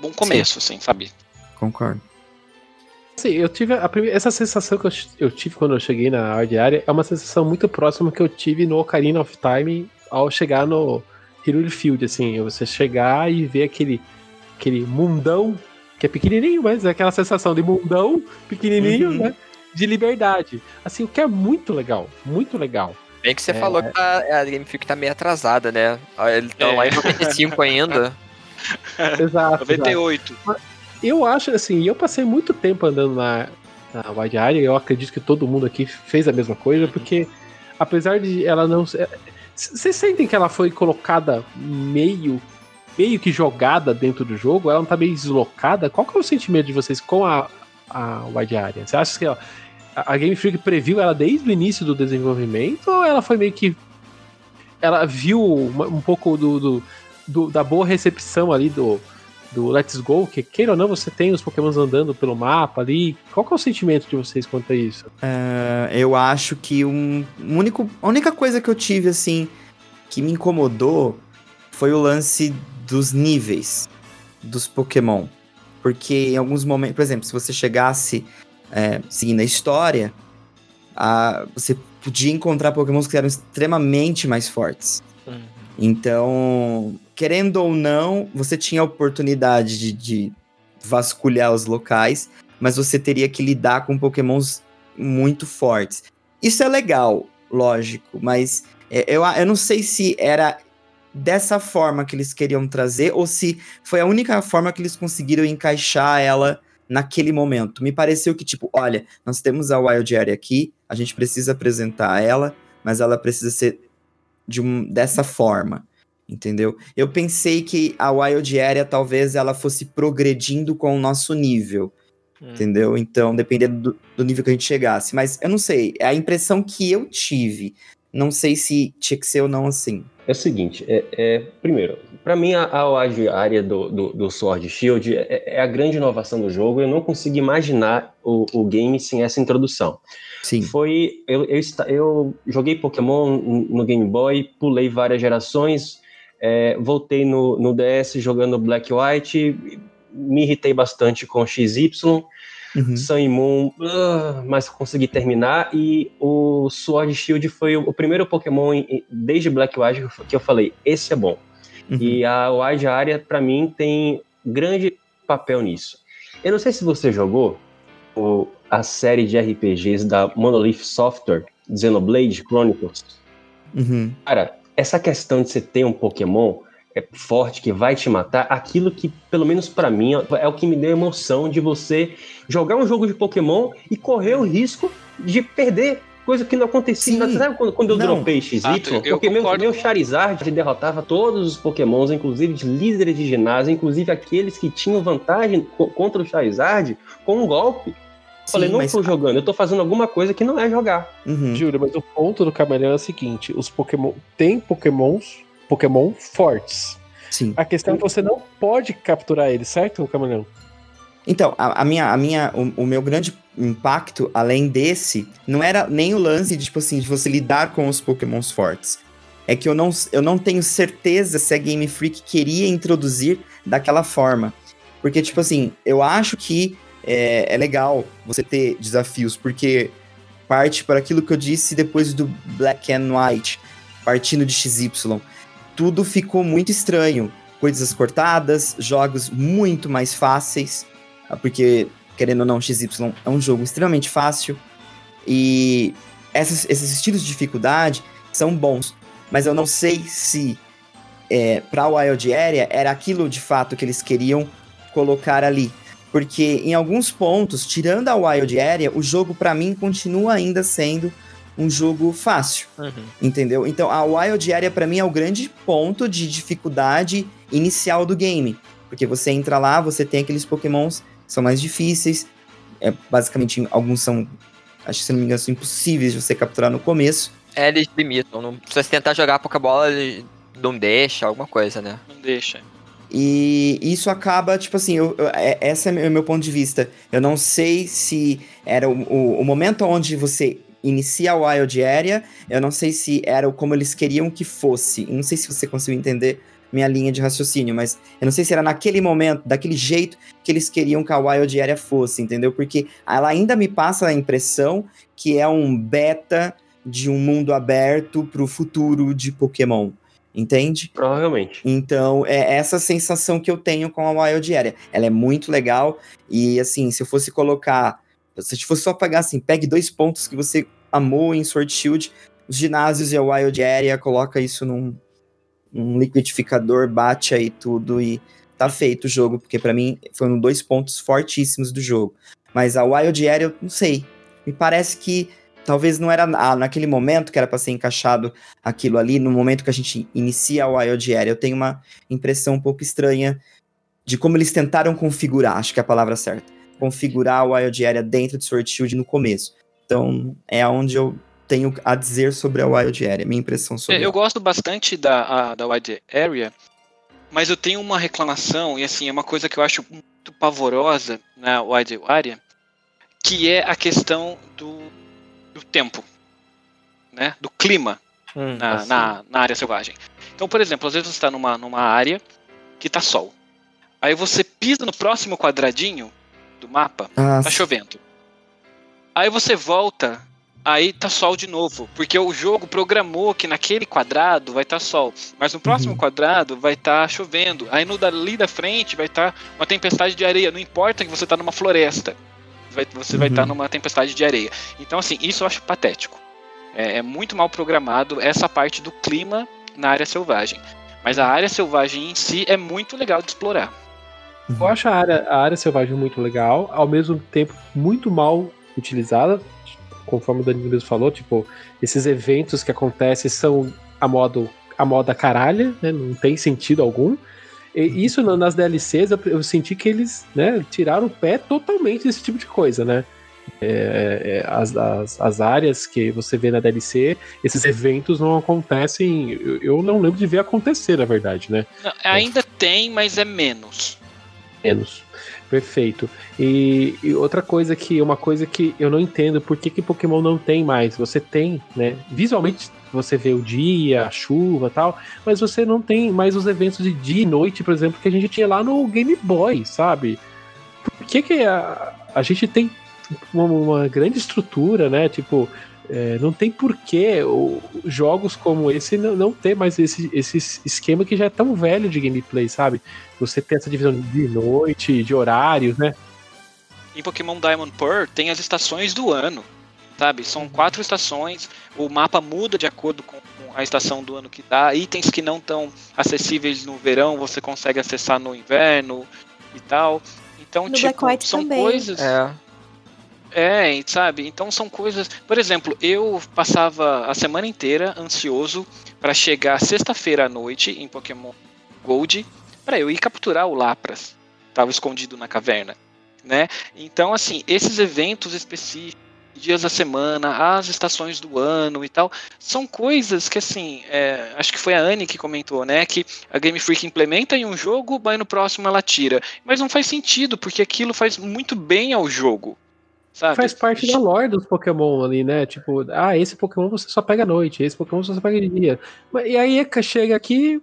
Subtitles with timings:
[0.00, 1.10] bom começo, assim, sabe?
[1.58, 2.00] Concordo.
[3.16, 6.34] Assim, eu tive a prime- essa sensação que eu, eu tive quando eu cheguei na
[6.34, 10.30] Hard Area é uma sensação muito próxima que eu tive no Ocarina of Time ao
[10.30, 11.02] chegar no
[11.46, 14.00] Hyrule Field, assim, você chegar e ver aquele,
[14.58, 15.56] aquele mundão
[15.98, 19.18] que é pequenininho, mas é aquela sensação de mundão pequenininho, Uhum.
[19.18, 19.34] né?
[19.74, 20.62] De liberdade.
[20.84, 22.94] Assim, o que é muito legal, muito legal.
[23.22, 23.54] Bem que você É.
[23.54, 25.98] falou que tá- a Game Freak tá meio atrasada, né?
[26.16, 26.76] Ah, Eles estão É.
[26.76, 28.12] lá em 95 ainda.
[28.98, 29.22] Exato.
[29.22, 29.58] exato.
[29.60, 30.36] 98.
[31.02, 33.48] Eu acho assim, eu passei muito tempo andando na,
[33.92, 37.26] na Wide Area, eu acredito que todo mundo aqui fez a mesma coisa, porque
[37.78, 38.86] apesar de ela não.
[39.54, 42.40] Vocês sentem que ela foi colocada meio
[42.96, 44.70] meio que jogada dentro do jogo?
[44.70, 45.90] Ela não tá meio deslocada?
[45.90, 47.48] Qual que é o sentimento de vocês com a,
[47.90, 48.86] a Wide Area?
[48.86, 49.36] Você acha que ó,
[49.96, 53.76] a Game Freak previu ela desde o início do desenvolvimento ou ela foi meio que.
[54.80, 56.82] Ela viu uma- um pouco do, do-
[57.26, 59.00] do- da boa recepção ali do,
[59.52, 63.16] do Let's Go, que queira ou não, você tem os Pokémons andando pelo mapa ali.
[63.32, 65.06] Qual é o sentimento de vocês quanto a isso?
[65.22, 69.48] É, eu acho que um, um único, a única coisa que eu tive, assim,
[70.10, 71.18] que me incomodou
[71.70, 72.54] foi o lance
[72.86, 73.88] dos níveis
[74.42, 75.26] dos Pokémon.
[75.82, 78.24] Porque em alguns momentos, por exemplo, se você chegasse
[78.70, 80.12] é, seguindo a história,
[80.96, 85.02] a, você podia encontrar Pokémons que eram extremamente mais fortes.
[85.26, 85.42] Uhum.
[85.78, 90.32] Então, querendo ou não, você tinha a oportunidade de, de
[90.82, 92.28] vasculhar os locais,
[92.60, 94.62] mas você teria que lidar com Pokémons
[94.96, 96.04] muito fortes.
[96.42, 100.58] Isso é legal, lógico, mas é, eu, eu não sei se era
[101.12, 105.44] dessa forma que eles queriam trazer ou se foi a única forma que eles conseguiram
[105.44, 107.82] encaixar ela naquele momento.
[107.82, 112.20] Me pareceu que, tipo, olha, nós temos a Wild Area aqui, a gente precisa apresentar
[112.22, 113.80] ela, mas ela precisa ser
[114.46, 115.86] de um, dessa forma,
[116.28, 116.76] entendeu?
[116.96, 121.92] Eu pensei que a Wild Area talvez ela fosse progredindo com o nosso nível,
[122.42, 122.50] Hum.
[122.52, 122.98] entendeu?
[122.98, 125.14] Então, dependendo do, do nível que a gente chegasse.
[125.14, 127.74] Mas eu não sei, é a impressão que eu tive.
[128.12, 130.04] Não sei se tinha que ser ou não assim.
[130.26, 134.68] É o seguinte, é, é, primeiro, para mim a, a área do, do, do Sword
[134.68, 136.80] Shield é, é a grande inovação do jogo.
[136.80, 139.98] Eu não consigo imaginar o, o game sem essa introdução.
[140.42, 140.62] Sim.
[140.62, 141.12] Foi.
[141.28, 146.00] Eu, eu, eu joguei Pokémon no Game Boy, pulei várias gerações,
[146.40, 149.56] é, voltei no, no DS jogando Black White,
[150.12, 151.90] me irritei bastante com XY,
[152.76, 152.96] Uhum.
[152.96, 155.70] Sun e Moon, ah, mas consegui terminar.
[155.72, 160.40] E o Sword Shield foi o, o primeiro Pokémon em- desde Black White que eu
[160.40, 161.38] falei: esse é bom.
[161.90, 161.98] Uhum.
[162.00, 165.98] E a Wide Area, pra mim, tem grande papel nisso.
[166.42, 167.58] Eu não sei se você jogou
[168.16, 173.04] o- a série de RPGs da Monolith Software, Xenoblade Chronicles.
[173.74, 174.12] Uhum.
[174.24, 176.58] Cara, essa questão de você ter um Pokémon
[176.96, 180.64] é, forte que vai te matar, aquilo que, pelo menos pra mim, é o que
[180.64, 182.14] me deu emoção de você
[182.48, 186.00] jogar um jogo de Pokémon e correr o risco de perder.
[186.24, 187.26] Coisa que não acontecia.
[187.26, 187.36] Sim.
[187.38, 188.06] Sabe quando, quando eu Não.
[188.16, 188.56] dropei XY?
[188.56, 193.26] Exato, eu Porque meu, concordo meu Charizard derrotava todos os Pokémons, inclusive de líderes de
[193.26, 196.96] ginásio, inclusive aqueles que tinham vantagem co- contra o Charizard,
[197.26, 197.94] com um golpe.
[198.50, 201.10] Falei, Sim, não mas- tô jogando, eu tô fazendo alguma coisa que não é jogar.
[201.26, 201.54] Uhum.
[201.54, 204.12] Júlio, mas o ponto do Camaleão é o seguinte: os Pokémon.
[204.36, 205.38] Tem Pokémons.
[205.68, 206.98] Pokémon fortes.
[207.30, 207.52] Sim.
[207.56, 210.46] A questão é que você não pode capturar eles, certo, Camaleão?
[211.26, 215.86] Então, a, a minha, a minha, o, o meu grande impacto, além desse, não era
[215.88, 218.98] nem o lance de, tipo assim, de você lidar com os pokémons fortes.
[219.46, 224.02] É que eu não, eu não tenho certeza se a Game Freak queria introduzir daquela
[224.02, 224.52] forma.
[225.02, 229.90] Porque, tipo assim, eu acho que é, é legal você ter desafios, porque
[230.48, 233.60] parte para aquilo que eu disse depois do Black and White,
[234.04, 235.20] partindo de XY.
[235.76, 237.32] Tudo ficou muito estranho.
[237.60, 240.86] Coisas cortadas, jogos muito mais fáceis,
[241.40, 244.56] porque, querendo ou não, XY é um jogo extremamente fácil.
[245.26, 245.94] E
[246.32, 248.02] essas- esses estilos de dificuldade
[248.32, 248.94] são bons.
[249.30, 250.58] Mas eu não sei se
[251.30, 254.46] é, para Wild Area era aquilo de fato que eles queriam
[254.92, 255.72] colocar ali.
[256.12, 261.10] Porque em alguns pontos, tirando a Wild Area, o jogo para mim continua ainda sendo
[261.56, 262.90] um jogo fácil, Uhum.
[263.22, 263.66] entendeu?
[263.66, 268.56] Então a Wild Area para mim é o grande ponto de dificuldade inicial do game.
[268.88, 271.02] Porque você entra lá, você tem aqueles pokémons
[271.34, 272.26] são mais difíceis.
[272.80, 274.26] É, basicamente, alguns são,
[274.86, 277.32] acho que se não me engano, são impossíveis de você capturar no começo.
[277.54, 278.40] É, eles limitam.
[278.40, 280.24] Não, se você tentar jogar Pokébola, ele
[280.56, 281.98] não deixa, alguma coisa, né?
[282.08, 282.60] Não deixa.
[283.10, 286.90] E isso acaba, tipo assim, eu, eu, é, esse é o meu ponto de vista.
[287.12, 292.22] Eu não sei se era o, o, o momento onde você inicia a Wild Area,
[292.50, 295.04] eu não sei se era o como eles queriam que fosse.
[295.04, 296.42] Eu não sei se você conseguiu entender
[296.74, 300.50] minha linha de raciocínio, mas eu não sei se era naquele momento, daquele jeito que
[300.50, 302.52] eles queriam que a Wild Area fosse, entendeu?
[302.52, 304.84] Porque ela ainda me passa a impressão
[305.14, 309.90] que é um beta de um mundo aberto pro futuro de Pokémon.
[310.34, 310.90] Entende?
[310.92, 311.60] Provavelmente.
[311.64, 314.74] Então, é essa sensação que eu tenho com a Wild Area.
[314.92, 318.00] Ela é muito legal e, assim, se eu fosse colocar...
[318.38, 322.10] Se fosse só pagar, assim, pegue dois pontos que você amou em Sword Shield,
[322.48, 324.96] os ginásios e a Wild Area, coloca isso num,
[325.74, 328.20] num liquidificador, bate aí tudo e
[328.56, 332.14] tá feito o jogo, porque pra mim foram dois pontos fortíssimos do jogo.
[332.54, 334.04] Mas a Wild Area, eu não sei.
[334.46, 335.28] Me parece que
[335.64, 338.32] talvez não era ah, naquele momento que era pra ser encaixado
[338.62, 341.32] aquilo ali, no momento que a gente inicia a Wild Area.
[341.32, 343.40] Eu tenho uma impressão um pouco estranha
[344.04, 346.52] de como eles tentaram configurar, acho que é a palavra certa.
[346.78, 349.54] Configurar a Wild Area dentro de Sword Shield no começo.
[349.84, 354.04] Então, é onde eu tenho a dizer sobre a Wild Area, minha impressão sobre Eu
[354.04, 354.12] ela.
[354.12, 356.52] gosto bastante da, a, da Wide Area,
[357.30, 361.20] Mas eu tenho uma reclamação, e assim, é uma coisa que eu acho muito pavorosa
[361.36, 362.38] na Wide Area,
[363.22, 364.80] que é a questão do,
[365.52, 366.02] do tempo,
[367.12, 367.34] né?
[367.40, 368.00] Do clima
[368.36, 368.88] Hum, na, assim.
[368.88, 369.94] na, na área selvagem.
[370.34, 372.20] Então, por exemplo, às vezes você está numa, numa área
[372.80, 373.32] que tá sol.
[374.02, 376.12] Aí você pisa no próximo quadradinho
[376.60, 377.98] do mapa, Ah, tá chovendo.
[379.14, 380.20] Aí você volta,
[380.64, 385.12] aí tá sol de novo, porque o jogo programou que naquele quadrado vai estar sol,
[385.38, 385.98] mas no próximo Uhum.
[385.98, 387.68] quadrado vai estar chovendo.
[387.70, 391.26] Aí no dali da frente vai estar uma tempestade de areia, não importa que você
[391.26, 392.16] tá numa floresta.
[392.70, 393.32] Vai- você vai Uhum.
[393.34, 394.50] estar numa tempestade de areia.
[394.80, 396.18] Então assim, isso eu acho patético.
[396.74, 399.46] É, é muito mal programado essa parte do clima
[399.76, 400.58] na área selvagem.
[401.04, 403.72] Mas a área selvagem em si é muito legal de explorar.
[404.48, 409.40] Eu acho a área, a área selvagem muito legal, ao mesmo tempo muito mal utilizada,
[410.06, 411.46] conforme o Danilo mesmo falou, tipo,
[411.82, 415.92] esses eventos que acontecem são a modo a moda caralha, né?
[415.92, 417.16] Não tem sentido algum.
[417.74, 422.04] E isso na- nas DLCs eu, eu senti que eles, né, tiraram o pé totalmente
[422.04, 423.04] desse tipo de coisa, né?
[423.60, 429.30] É, é, as, as, as áreas que você vê na DLC, esses eventos não acontecem.
[429.32, 431.66] Eu, eu não lembro de ver acontecer, na verdade, né?
[431.82, 433.98] Não, ainda tem, mas é menos.
[434.64, 435.02] Menos.
[435.50, 436.08] Perfeito.
[436.38, 440.22] E, e outra coisa que uma coisa que eu não entendo por que, que Pokémon
[440.22, 440.96] não tem mais.
[440.96, 441.96] Você tem, né?
[442.10, 446.78] Visualmente você vê o dia, a chuva, tal, mas você não tem mais os eventos
[446.78, 450.18] de dia e noite, por exemplo, que a gente tinha lá no Game Boy, sabe?
[450.98, 452.70] Por que que a, a gente tem
[453.32, 455.08] uma, uma grande estrutura, né?
[455.08, 455.48] Tipo,
[455.90, 461.04] é, não tem porquê o- jogos como esse não, não ter mais esse, esse esquema
[461.04, 462.80] que já é tão velho de gameplay, sabe?
[463.20, 465.94] Você tem essa divisão de noite, de horários, né?
[466.96, 469.44] Em Pokémon Diamond Pearl tem as estações do ano,
[469.98, 470.24] sabe?
[470.24, 473.16] São quatro estações, o mapa muda de acordo com
[473.54, 474.74] com a estação do ano que dá.
[474.74, 479.06] Itens que não estão acessíveis no verão, você consegue acessar no inverno
[479.54, 480.02] e tal.
[480.40, 481.62] Então, No tipo, Black White são também.
[481.62, 482.00] coisas.
[482.00, 482.32] É.
[483.34, 484.28] É, sabe?
[484.28, 485.08] Então são coisas.
[485.26, 488.64] Por exemplo, eu passava a semana inteira ansioso
[489.00, 491.32] para chegar sexta-feira à noite em Pokémon
[491.82, 492.24] Gold
[492.64, 494.14] para eu ir capturar o Lapras.
[494.54, 495.76] Tava escondido na caverna,
[496.22, 496.46] né?
[496.76, 499.02] Então, assim, esses eventos específicos,
[499.34, 504.52] dias da semana, as estações do ano e tal, são coisas que, assim, é, acho
[504.52, 505.84] que foi a Anne que comentou, né?
[505.84, 509.20] Que a Game Freak implementa em um jogo, mas no próximo ela tira.
[509.44, 512.56] Mas não faz sentido, porque aquilo faz muito bem ao jogo.
[513.14, 513.36] Sabe?
[513.36, 515.46] Faz parte da lore dos Pokémon ali, né?
[515.46, 518.48] Tipo, ah, esse Pokémon você só pega à noite, esse Pokémon você só pega de
[518.48, 518.78] dia.
[519.24, 520.60] E aí chega aqui,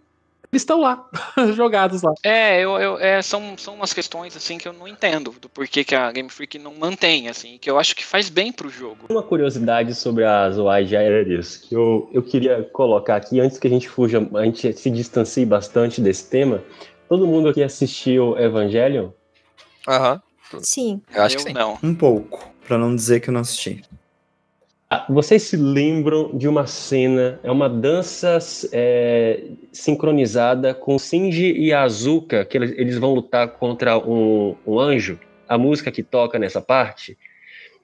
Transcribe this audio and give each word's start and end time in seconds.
eles 0.52 0.62
estão 0.64 0.82
lá, 0.82 1.10
jogados 1.56 2.02
lá. 2.02 2.14
É, 2.22 2.60
eu, 2.60 2.72
eu- 2.78 3.00
é, 3.00 3.22
são, 3.22 3.58
são 3.58 3.76
umas 3.76 3.94
questões 3.94 4.36
assim 4.36 4.58
que 4.58 4.68
eu 4.68 4.74
não 4.74 4.86
entendo 4.86 5.34
do 5.40 5.48
porquê 5.48 5.86
que 5.86 5.96
a 5.96 6.12
Game 6.12 6.30
Freak 6.30 6.60
não 6.60 6.76
mantém, 6.76 7.30
assim, 7.30 7.58
que 7.58 7.72
eu 7.72 7.80
acho 7.80 7.96
que 7.96 8.04
faz 8.04 8.30
bem 8.30 8.52
pro 8.52 8.68
jogo. 8.70 9.06
Uma 9.10 9.24
curiosidade 9.24 9.96
sobre 9.96 10.26
as 10.26 10.58
wide 10.58 10.94
areas 10.94 11.56
que 11.56 11.74
eu, 11.74 12.10
eu 12.12 12.22
queria 12.22 12.64
colocar 12.74 13.16
aqui, 13.16 13.40
antes 13.40 13.58
que 13.58 13.68
a 13.68 13.70
gente 13.72 13.88
fuja, 13.88 14.28
a 14.36 14.44
gente 14.44 14.74
se 14.74 14.90
distancie 14.90 15.46
bastante 15.46 16.02
desse 16.02 16.30
tema. 16.30 16.62
Todo 17.08 17.26
mundo 17.26 17.48
aqui 17.48 17.64
assistiu 17.64 18.38
Evangelion? 18.38 19.12
Aham. 19.88 20.22
Sim. 20.62 21.02
Eu 21.14 21.24
acho 21.24 21.36
eu 21.36 21.44
que 21.44 21.48
sim. 21.50 21.54
não. 21.54 21.78
Um 21.82 21.96
pouco, 21.96 22.48
pra 22.68 22.78
não 22.78 22.96
dizer 22.96 23.20
que 23.20 23.30
eu 23.30 23.34
não 23.34 23.42
assisti. 23.42 23.84
Ah, 24.90 25.06
Vocês 25.10 25.44
se 25.44 25.56
lembram 25.56 26.36
de 26.38 26.50
uma 26.50 26.68
cena, 26.68 27.40
é 27.44 27.50
uma 27.50 27.70
dança 27.70 28.38
é, 28.74 29.42
sincronizada 29.72 30.74
com 30.74 31.00
Shinji 31.00 31.54
e 31.54 31.72
Azuka, 31.72 32.44
que 32.44 32.58
eles, 32.58 32.72
eles 32.78 32.98
vão 32.98 33.14
lutar 33.14 33.48
contra 33.48 33.98
um, 33.98 34.54
um 34.68 34.78
anjo? 34.78 35.18
A 35.48 35.58
música 35.58 35.92
que 35.92 36.04
toca 36.04 36.38
nessa 36.38 36.60
parte? 36.60 37.18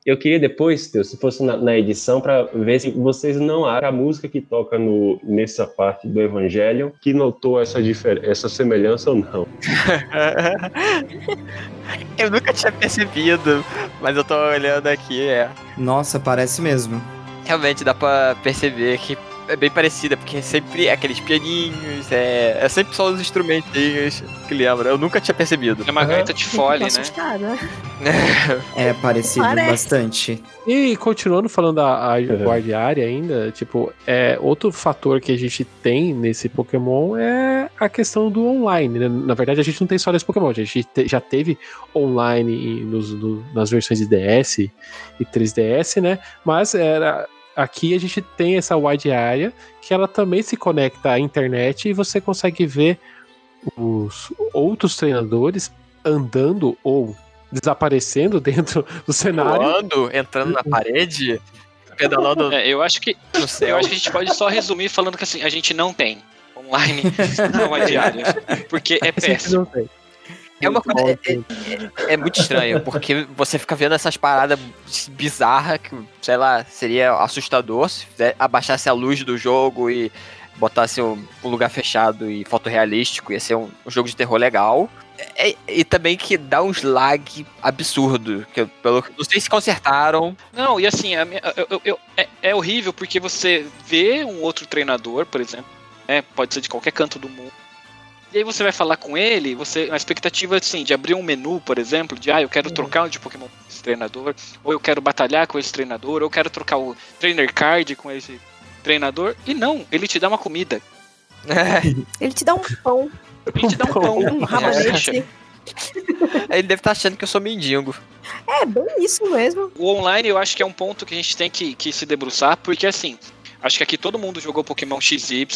Eu 0.08 0.16
queria 0.16 0.40
depois, 0.40 0.88
Teu, 0.88 1.04
se 1.04 1.18
fosse 1.18 1.44
na, 1.44 1.58
na 1.58 1.78
edição, 1.78 2.22
para 2.22 2.44
ver 2.44 2.80
se 2.80 2.92
vocês 2.92 3.38
não 3.38 3.66
acham 3.66 3.90
a 3.90 3.92
música 3.92 4.30
que 4.30 4.40
toca 4.40 4.80
no, 4.80 5.20
nessa 5.22 5.68
parte 5.68 6.08
do 6.08 6.22
Evangelho 6.22 6.94
que 7.02 7.14
notou 7.14 7.62
essa, 7.62 7.80
essa 8.24 8.48
semelhança 8.48 9.10
ou 9.10 9.18
não. 9.18 9.46
eu 12.18 12.32
nunca 12.32 12.54
tinha 12.54 12.72
percebido, 12.72 13.66
mas 14.00 14.16
eu 14.16 14.24
tô 14.24 14.34
olhando 14.34 14.88
aqui, 14.88 15.28
é. 15.28 15.50
Nossa, 15.78 16.18
parece 16.18 16.62
mesmo. 16.62 17.04
Realmente 17.44 17.84
dá 17.84 17.94
pra 17.94 18.34
perceber 18.42 18.98
que 19.00 19.18
é 19.48 19.56
bem 19.56 19.70
parecida, 19.70 20.16
porque 20.18 20.42
sempre 20.42 20.88
é 20.88 20.92
aqueles 20.94 21.20
pianinhos, 21.20 22.12
é, 22.12 22.58
é 22.62 22.70
sempre 22.70 22.96
só 22.96 23.10
os 23.10 23.20
instrumentinhos 23.22 24.24
que 24.48 24.54
lembra. 24.54 24.90
Eu 24.90 24.98
nunca 24.98 25.20
tinha 25.22 25.34
percebido. 25.36 25.84
É 25.88 25.92
uma 25.92 26.04
gaita 26.06 26.34
de 26.34 26.46
fole, 26.46 26.80
né? 26.82 26.86
Assustada. 26.88 27.58
É 28.76 28.94
parecido 28.94 29.46
Parece. 29.46 29.70
bastante. 29.72 30.44
E 30.66 30.96
continuando 30.98 31.50
falando 31.50 31.76
da 31.78 32.14
a 32.14 32.18
Uhum. 32.18 32.44
guardiária 32.46 33.06
ainda, 33.06 33.52
tipo, 33.52 33.92
é 34.06 34.38
outro 34.42 34.72
fator 34.72 35.20
que 35.20 35.32
a 35.32 35.38
gente 35.38 35.64
tem 35.82 36.14
nesse 36.14 36.48
Pokémon 36.50 37.16
é 37.18 37.70
a 37.80 37.90
questão 37.90 38.30
do 38.30 38.46
online. 38.46 39.00
né? 39.00 39.08
Na 39.10 39.34
verdade, 39.34 39.60
a 39.60 39.64
gente 39.64 39.80
não 39.82 39.88
tem 39.88 39.98
só 39.98 40.12
nesse 40.12 40.26
Pokémon, 40.26 40.50
a 40.50 40.54
gente 40.54 40.84
te- 40.84 41.08
já 41.08 41.20
teve 41.20 41.58
online 41.96 42.82
nos- 42.82 43.14
no- 43.14 43.44
nas 43.54 43.70
versões 43.70 44.00
de 44.00 44.06
DS 44.08 44.70
e 45.20 45.26
3DS, 45.26 46.00
né? 46.02 46.20
Mas 46.46 46.76
era 46.76 47.28
aqui 47.58 47.96
a 47.96 48.00
gente 48.00 48.22
tem 48.22 48.56
essa 48.56 48.78
wide 48.78 49.12
area 49.12 49.52
que 49.82 49.94
ela 49.94 50.08
também 50.08 50.44
se 50.44 50.56
conecta 50.56 51.12
à 51.12 51.20
internet 51.20 51.90
e 51.90 51.94
você 51.94 52.22
consegue 52.22 52.66
ver 52.68 53.00
os 53.76 54.32
outros 54.54 54.96
treinadores 54.96 55.72
andando 56.06 56.78
ou 56.84 57.16
desaparecendo 57.52 58.40
dentro 58.42 58.86
do 59.06 59.12
cenário. 59.12 59.64
Voando, 59.64 60.16
entrando 60.16 60.52
na 60.54 60.64
parede, 60.64 61.42
pedalando 61.98 62.54
É, 62.54 62.68
eu 62.68 62.84
acho 62.84 63.02
que 63.02 63.18
no 63.34 63.42
eu 63.42 63.48
céu. 63.48 63.78
acho 63.78 63.90
que 63.90 63.96
a 63.96 63.98
gente 63.98 64.12
pode 64.12 64.36
só 64.36 64.48
resumir 64.48 64.90
falando 64.90 65.18
que 65.18 65.24
assim, 65.24 65.42
a 65.42 65.50
gente 65.50 65.74
não 65.74 65.92
tem 65.92 66.20
online 66.56 67.04
não 67.58 67.76
é 67.76 67.86
diária, 67.86 68.24
porque 68.70 69.00
é 69.02 69.12
péssimo. 69.12 69.68
É 70.60 70.70
uma 70.70 70.82
coisa. 70.82 71.12
É, 71.28 71.34
é- 71.34 72.14
é 72.14 72.18
muito 72.18 72.40
estranho, 72.40 72.82
porque 72.82 73.28
você 73.36 73.60
fica 73.60 73.76
vendo 73.76 73.94
essas 73.94 74.18
paradas 74.18 74.60
bizarras 75.12 75.80
que, 75.80 75.96
sei 76.22 76.38
lá, 76.38 76.64
seria 76.66 77.14
assustador 77.14 77.88
se 77.90 78.06
fizer- 78.08 78.36
abaixasse 78.40 78.90
a 78.90 78.94
luz 78.94 79.24
do 79.24 79.38
jogo 79.38 79.90
e 79.90 80.12
botasse 80.56 81.00
um, 81.02 81.24
um 81.44 81.50
lugar 81.50 81.70
fechado 81.70 82.30
e 82.32 82.44
fotorrealístico, 82.44 83.32
ia 83.32 83.40
ser 83.40 83.56
um, 83.56 83.70
um 83.86 83.92
jogo 83.92 84.10
de 84.10 84.16
terror 84.16 84.38
legal. 84.38 84.90
É- 85.36 85.56
e 85.68 85.84
também 85.84 86.16
que 86.18 86.38
dá 86.38 86.62
uns 86.64 86.82
lag 86.84 87.46
absurdo. 87.62 88.46
Que 88.54 88.62
eu- 88.62 88.68
pelo, 88.68 89.04
não 89.18 89.24
sei 89.26 89.40
se 89.40 89.50
consertaram. 89.50 90.36
Não, 90.54 90.80
e 90.80 90.88
assim, 90.88 91.16
a 91.16 91.26
minha- 91.26 91.42
eu- 91.56 91.68
eu- 91.70 91.82
eu- 91.86 92.00
é, 92.16 92.28
é 92.42 92.56
horrível 92.56 92.92
porque 92.94 93.20
você 93.20 93.66
vê 93.86 94.24
um 94.24 94.42
outro 94.42 94.66
treinador, 94.68 95.26
por 95.26 95.40
exemplo, 95.42 95.66
né, 96.08 96.24
pode 96.36 96.54
ser 96.54 96.62
de 96.62 96.70
qualquer 96.70 96.92
canto 96.92 97.20
do 97.20 97.30
mundo, 97.30 97.52
E 98.34 98.40
aí 98.40 98.44
você 98.44 98.62
vai 98.62 98.72
falar 98.72 98.98
com 98.98 99.18
ele, 99.18 99.56
você 99.56 99.90
a 99.92 99.96
expectativa 99.96 100.58
assim, 100.58 100.84
de 100.84 100.94
abrir 100.94 101.14
um 101.14 101.24
menu, 101.24 101.62
por 101.62 101.78
exemplo, 101.78 102.20
de 102.20 102.30
ah, 102.30 102.42
eu 102.42 102.50
quero 102.50 102.70
trocar 102.70 103.08
de 103.08 103.20
Pokémon 103.20 103.48
com 103.48 103.70
esse 103.70 103.82
treinador, 103.82 104.36
ou 104.64 104.74
eu 104.74 104.80
quero 104.80 105.02
batalhar 105.02 105.48
com 105.48 105.58
esse 105.58 105.72
treinador, 105.72 106.16
ou 106.16 106.22
eu 106.22 106.30
quero 106.30 106.50
trocar 106.50 106.78
o 106.78 106.96
trainer 107.20 107.54
card 107.54 107.96
com 107.96 108.12
esse 108.12 108.40
treinador. 108.84 109.36
E 109.46 109.54
não, 109.54 109.86
ele 109.92 110.08
te 110.08 110.20
dá 110.20 110.28
uma 110.28 110.38
comida. 110.38 110.82
Ele 112.20 112.34
te 112.34 112.44
dá 112.44 112.54
um 112.54 112.64
pão, 112.84 113.10
Ele 113.56 113.68
te 113.70 113.78
dá 113.78 113.86
um 113.86 113.94
pão. 113.94 114.18
um 114.20 114.44
rabanete. 114.44 115.24
Ele 116.50 116.64
deve 116.64 116.80
estar 116.80 116.92
achando 116.92 117.18
que 117.18 117.24
eu 117.24 117.28
sou 117.28 117.40
mendigo. 117.40 117.96
É, 118.48 118.66
bem 118.66 118.86
isso 119.00 119.30
mesmo. 119.30 119.72
O 119.78 119.88
online 119.88 120.28
eu 120.28 120.38
acho 120.38 120.56
que 120.56 120.64
é 120.64 120.66
um 120.66 120.72
ponto 120.72 121.06
que 121.06 121.14
a 121.14 121.18
gente 121.18 121.36
tem 121.36 121.50
que, 121.50 121.76
que 121.76 121.94
se 121.94 122.06
debruçar, 122.06 122.58
porque 122.58 122.88
assim, 122.88 123.18
acho 123.62 123.78
que 123.78 123.84
aqui 123.84 123.98
todo 123.98 124.20
mundo 124.20 124.40
jogou 124.40 124.64
Pokémon 124.64 125.00
XY, 125.00 125.48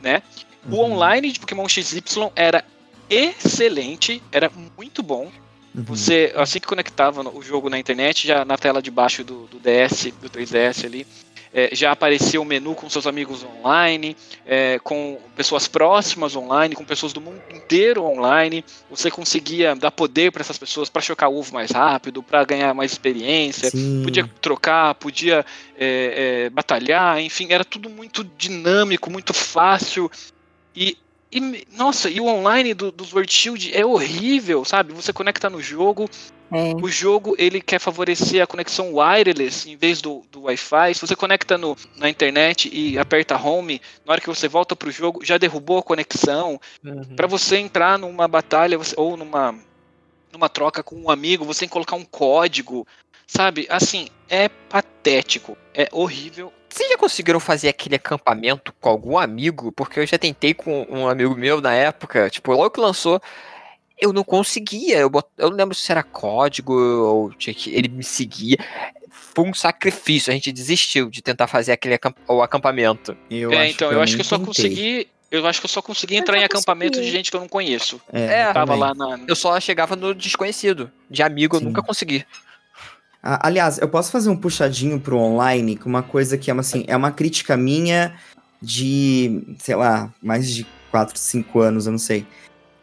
né? 0.00 0.22
O 0.70 0.76
online 0.78 1.32
de 1.32 1.40
Pokémon 1.40 1.68
XY 1.68 2.02
era 2.36 2.64
excelente, 3.08 4.22
era 4.30 4.50
muito 4.76 5.02
bom. 5.02 5.30
Uhum. 5.74 5.84
Você, 5.84 6.32
assim 6.36 6.60
que 6.60 6.66
conectava 6.66 7.22
o 7.28 7.42
jogo 7.42 7.70
na 7.70 7.78
internet, 7.78 8.26
já 8.26 8.44
na 8.44 8.58
tela 8.58 8.82
de 8.82 8.90
baixo 8.90 9.24
do, 9.24 9.46
do 9.46 9.58
DS, 9.58 10.12
do 10.20 10.28
3DS 10.28 10.84
ali, 10.84 11.06
é, 11.54 11.68
já 11.74 11.92
aparecia 11.92 12.40
o 12.40 12.44
menu 12.44 12.74
com 12.74 12.88
seus 12.88 13.06
amigos 13.06 13.44
online, 13.44 14.16
é, 14.46 14.78
com 14.78 15.18
pessoas 15.36 15.68
próximas 15.68 16.34
online, 16.34 16.74
com 16.74 16.84
pessoas 16.84 17.12
do 17.12 17.20
mundo 17.20 17.42
inteiro 17.54 18.04
online. 18.04 18.64
Você 18.88 19.10
conseguia 19.10 19.74
dar 19.74 19.90
poder 19.90 20.32
para 20.32 20.40
essas 20.40 20.56
pessoas 20.56 20.88
para 20.88 21.02
chocar 21.02 21.28
o 21.28 21.36
ovo 21.36 21.52
mais 21.52 21.70
rápido, 21.70 22.22
para 22.22 22.42
ganhar 22.44 22.72
mais 22.72 22.92
experiência. 22.92 23.70
Sim. 23.70 24.02
Podia 24.02 24.26
trocar, 24.40 24.94
podia 24.94 25.44
é, 25.76 26.44
é, 26.46 26.50
batalhar, 26.50 27.20
enfim, 27.20 27.48
era 27.50 27.64
tudo 27.64 27.90
muito 27.90 28.24
dinâmico, 28.38 29.10
muito 29.10 29.34
fácil. 29.34 30.10
E, 30.74 30.96
e, 31.30 31.66
nossa, 31.76 32.10
e 32.10 32.20
o 32.20 32.26
online 32.26 32.74
do, 32.74 32.90
do 32.92 33.04
Sword 33.04 33.32
Shield 33.32 33.74
é 33.76 33.84
horrível, 33.84 34.64
sabe? 34.64 34.92
Você 34.92 35.12
conecta 35.12 35.48
no 35.48 35.60
jogo, 35.62 36.08
É. 36.52 36.74
o 36.76 36.88
jogo 36.88 37.34
ele 37.38 37.60
quer 37.62 37.78
favorecer 37.78 38.42
a 38.42 38.46
conexão 38.46 38.94
wireless 38.94 39.68
em 39.70 39.76
vez 39.76 40.02
do, 40.02 40.22
do 40.30 40.42
Wi-Fi. 40.42 40.94
Se 40.94 41.00
você 41.00 41.16
conecta 41.16 41.56
no, 41.56 41.74
na 41.96 42.10
internet 42.10 42.68
e 42.72 42.98
aperta 42.98 43.36
home, 43.40 43.80
na 44.04 44.12
hora 44.12 44.20
que 44.20 44.26
você 44.28 44.46
volta 44.48 44.76
pro 44.76 44.90
jogo, 44.90 45.24
já 45.24 45.38
derrubou 45.38 45.78
a 45.78 45.82
conexão. 45.82 46.60
Pra 47.16 47.26
você 47.26 47.56
entrar 47.56 47.98
numa 47.98 48.28
batalha 48.28 48.76
você- 48.76 48.94
ou 48.98 49.16
numa, 49.16 49.54
numa 50.30 50.48
troca 50.50 50.82
com 50.82 50.96
um 50.96 51.10
amigo, 51.10 51.44
você 51.46 51.60
tem 51.60 51.68
que 51.68 51.72
colocar 51.72 51.96
um 51.96 52.04
código. 52.04 52.86
Sabe? 53.32 53.66
Assim, 53.70 54.08
é 54.28 54.48
patético. 54.48 55.56
É 55.72 55.88
horrível. 55.90 56.52
Vocês 56.68 56.90
já 56.90 56.98
conseguiram 56.98 57.40
fazer 57.40 57.70
aquele 57.70 57.94
acampamento 57.94 58.74
com 58.78 58.90
algum 58.90 59.16
amigo? 59.16 59.72
Porque 59.72 60.00
eu 60.00 60.06
já 60.06 60.18
tentei 60.18 60.52
com 60.52 60.86
um 60.90 61.08
amigo 61.08 61.34
meu 61.34 61.58
na 61.58 61.72
época, 61.72 62.28
tipo, 62.28 62.52
logo 62.52 62.70
que 62.70 62.80
lançou, 62.80 63.22
eu 63.98 64.12
não 64.12 64.22
conseguia. 64.22 64.98
Eu, 64.98 65.08
bot... 65.08 65.26
eu 65.38 65.48
não 65.48 65.56
lembro 65.56 65.74
se 65.74 65.90
era 65.90 66.02
código 66.02 66.74
ou 66.74 67.32
tinha 67.32 67.54
que... 67.54 67.74
ele 67.74 67.88
me 67.88 68.04
seguia. 68.04 68.58
Foi 69.10 69.48
um 69.48 69.54
sacrifício, 69.54 70.30
a 70.30 70.34
gente 70.34 70.52
desistiu 70.52 71.08
de 71.08 71.22
tentar 71.22 71.46
fazer 71.46 71.72
aquele 71.72 71.94
acamp... 71.94 72.14
o 72.28 72.42
acampamento. 72.42 73.16
Eu 73.30 73.50
é, 73.50 73.62
acho 73.62 73.72
então, 73.72 73.90
eu 73.90 74.02
acho 74.02 74.12
nem 74.12 74.16
que 74.16 74.20
eu 74.20 74.28
só 74.28 74.36
tentei. 74.36 74.46
consegui. 74.46 75.08
Eu 75.30 75.46
acho 75.46 75.58
que 75.58 75.64
eu 75.64 75.70
só 75.70 75.80
consegui 75.80 76.16
Eu 76.16 76.20
entrar 76.20 76.36
em 76.36 76.44
acampamento 76.44 77.00
de 77.00 77.10
gente 77.10 77.30
que 77.30 77.36
eu 77.36 77.40
não 77.40 77.48
conheço. 77.48 77.98
É, 78.12 78.24
É, 78.24 78.52
Tava 78.52 78.74
também. 78.74 78.80
lá 78.80 78.94
na. 78.94 79.20
Eu 79.26 79.34
só 79.34 79.58
chegava 79.58 79.96
no 79.96 80.14
desconhecido. 80.14 80.92
De 81.08 81.22
amigo 81.22 81.56
eu 81.56 81.60
Sim. 81.60 81.66
nunca 81.66 81.82
consegui. 81.82 82.26
Ah, 83.22 83.46
aliás, 83.46 83.78
eu 83.78 83.88
posso 83.88 84.10
fazer 84.10 84.28
um 84.28 84.36
puxadinho 84.36 84.98
pro 84.98 85.16
online 85.16 85.76
com 85.76 85.88
uma 85.88 86.02
coisa 86.02 86.36
que 86.36 86.50
é 86.50 86.52
uma, 86.52 86.60
assim, 86.60 86.84
é 86.88 86.96
uma 86.96 87.12
crítica 87.12 87.56
minha 87.56 88.16
de, 88.60 89.42
sei 89.58 89.76
lá, 89.76 90.12
mais 90.20 90.50
de 90.50 90.66
4, 90.90 91.16
5 91.16 91.60
anos, 91.60 91.86
eu 91.86 91.92
não 91.92 91.98
sei. 91.98 92.26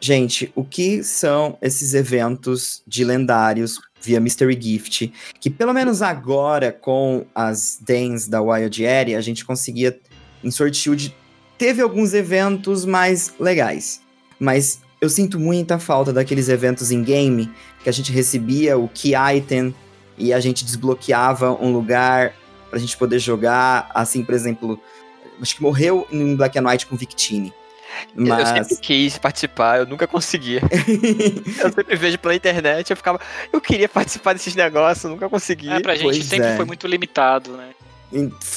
Gente, 0.00 0.50
o 0.54 0.64
que 0.64 1.04
são 1.04 1.58
esses 1.60 1.92
eventos 1.92 2.82
de 2.86 3.04
lendários 3.04 3.78
via 4.00 4.18
Mystery 4.18 4.58
Gift? 4.58 5.12
Que 5.38 5.50
pelo 5.50 5.74
menos 5.74 6.00
agora, 6.00 6.72
com 6.72 7.26
as 7.34 7.78
Dens 7.80 8.26
da 8.26 8.40
Wild 8.40 8.86
Area, 8.86 9.18
a 9.18 9.20
gente 9.20 9.44
conseguia, 9.44 10.00
em 10.42 10.50
Sword 10.50 10.74
Shield, 10.74 11.14
teve 11.58 11.82
alguns 11.82 12.14
eventos 12.14 12.86
mais 12.86 13.34
legais. 13.38 14.00
Mas 14.38 14.80
eu 15.02 15.10
sinto 15.10 15.38
muita 15.38 15.78
falta 15.78 16.14
daqueles 16.14 16.48
eventos 16.48 16.90
em 16.90 17.02
game 17.02 17.50
que 17.82 17.90
a 17.90 17.92
gente 17.92 18.10
recebia 18.10 18.78
o 18.78 18.88
Key 18.88 19.12
Item 19.36 19.74
e 20.20 20.32
a 20.32 20.38
gente 20.38 20.64
desbloqueava 20.64 21.52
um 21.52 21.72
lugar 21.72 22.34
pra 22.68 22.78
gente 22.78 22.96
poder 22.96 23.18
jogar. 23.18 23.90
Assim, 23.94 24.22
por 24.22 24.34
exemplo, 24.34 24.78
acho 25.40 25.56
que 25.56 25.62
morreu 25.62 26.06
em 26.12 26.36
Black 26.36 26.58
and 26.58 26.68
White 26.68 26.86
com 26.86 26.96
Victini. 26.96 27.52
Eu 28.16 28.26
Mas. 28.26 28.48
sempre 28.48 28.76
quis 28.76 29.18
participar, 29.18 29.78
eu 29.80 29.86
nunca 29.86 30.06
conseguia. 30.06 30.60
eu 31.64 31.72
sempre 31.72 31.96
vejo 31.96 32.18
pela 32.18 32.34
internet, 32.34 32.90
eu 32.90 32.96
ficava. 32.96 33.20
Eu 33.52 33.60
queria 33.60 33.88
participar 33.88 34.32
desses 34.32 34.54
negócios, 34.54 35.04
eu 35.04 35.10
nunca 35.10 35.28
consegui. 35.28 35.68
É, 35.68 35.80
pra 35.80 35.94
gente 35.94 36.04
Pois 36.04 36.24
sempre 36.24 36.48
é. 36.48 36.56
foi 36.56 36.64
muito 36.64 36.86
limitado, 36.86 37.56
né? 37.56 37.70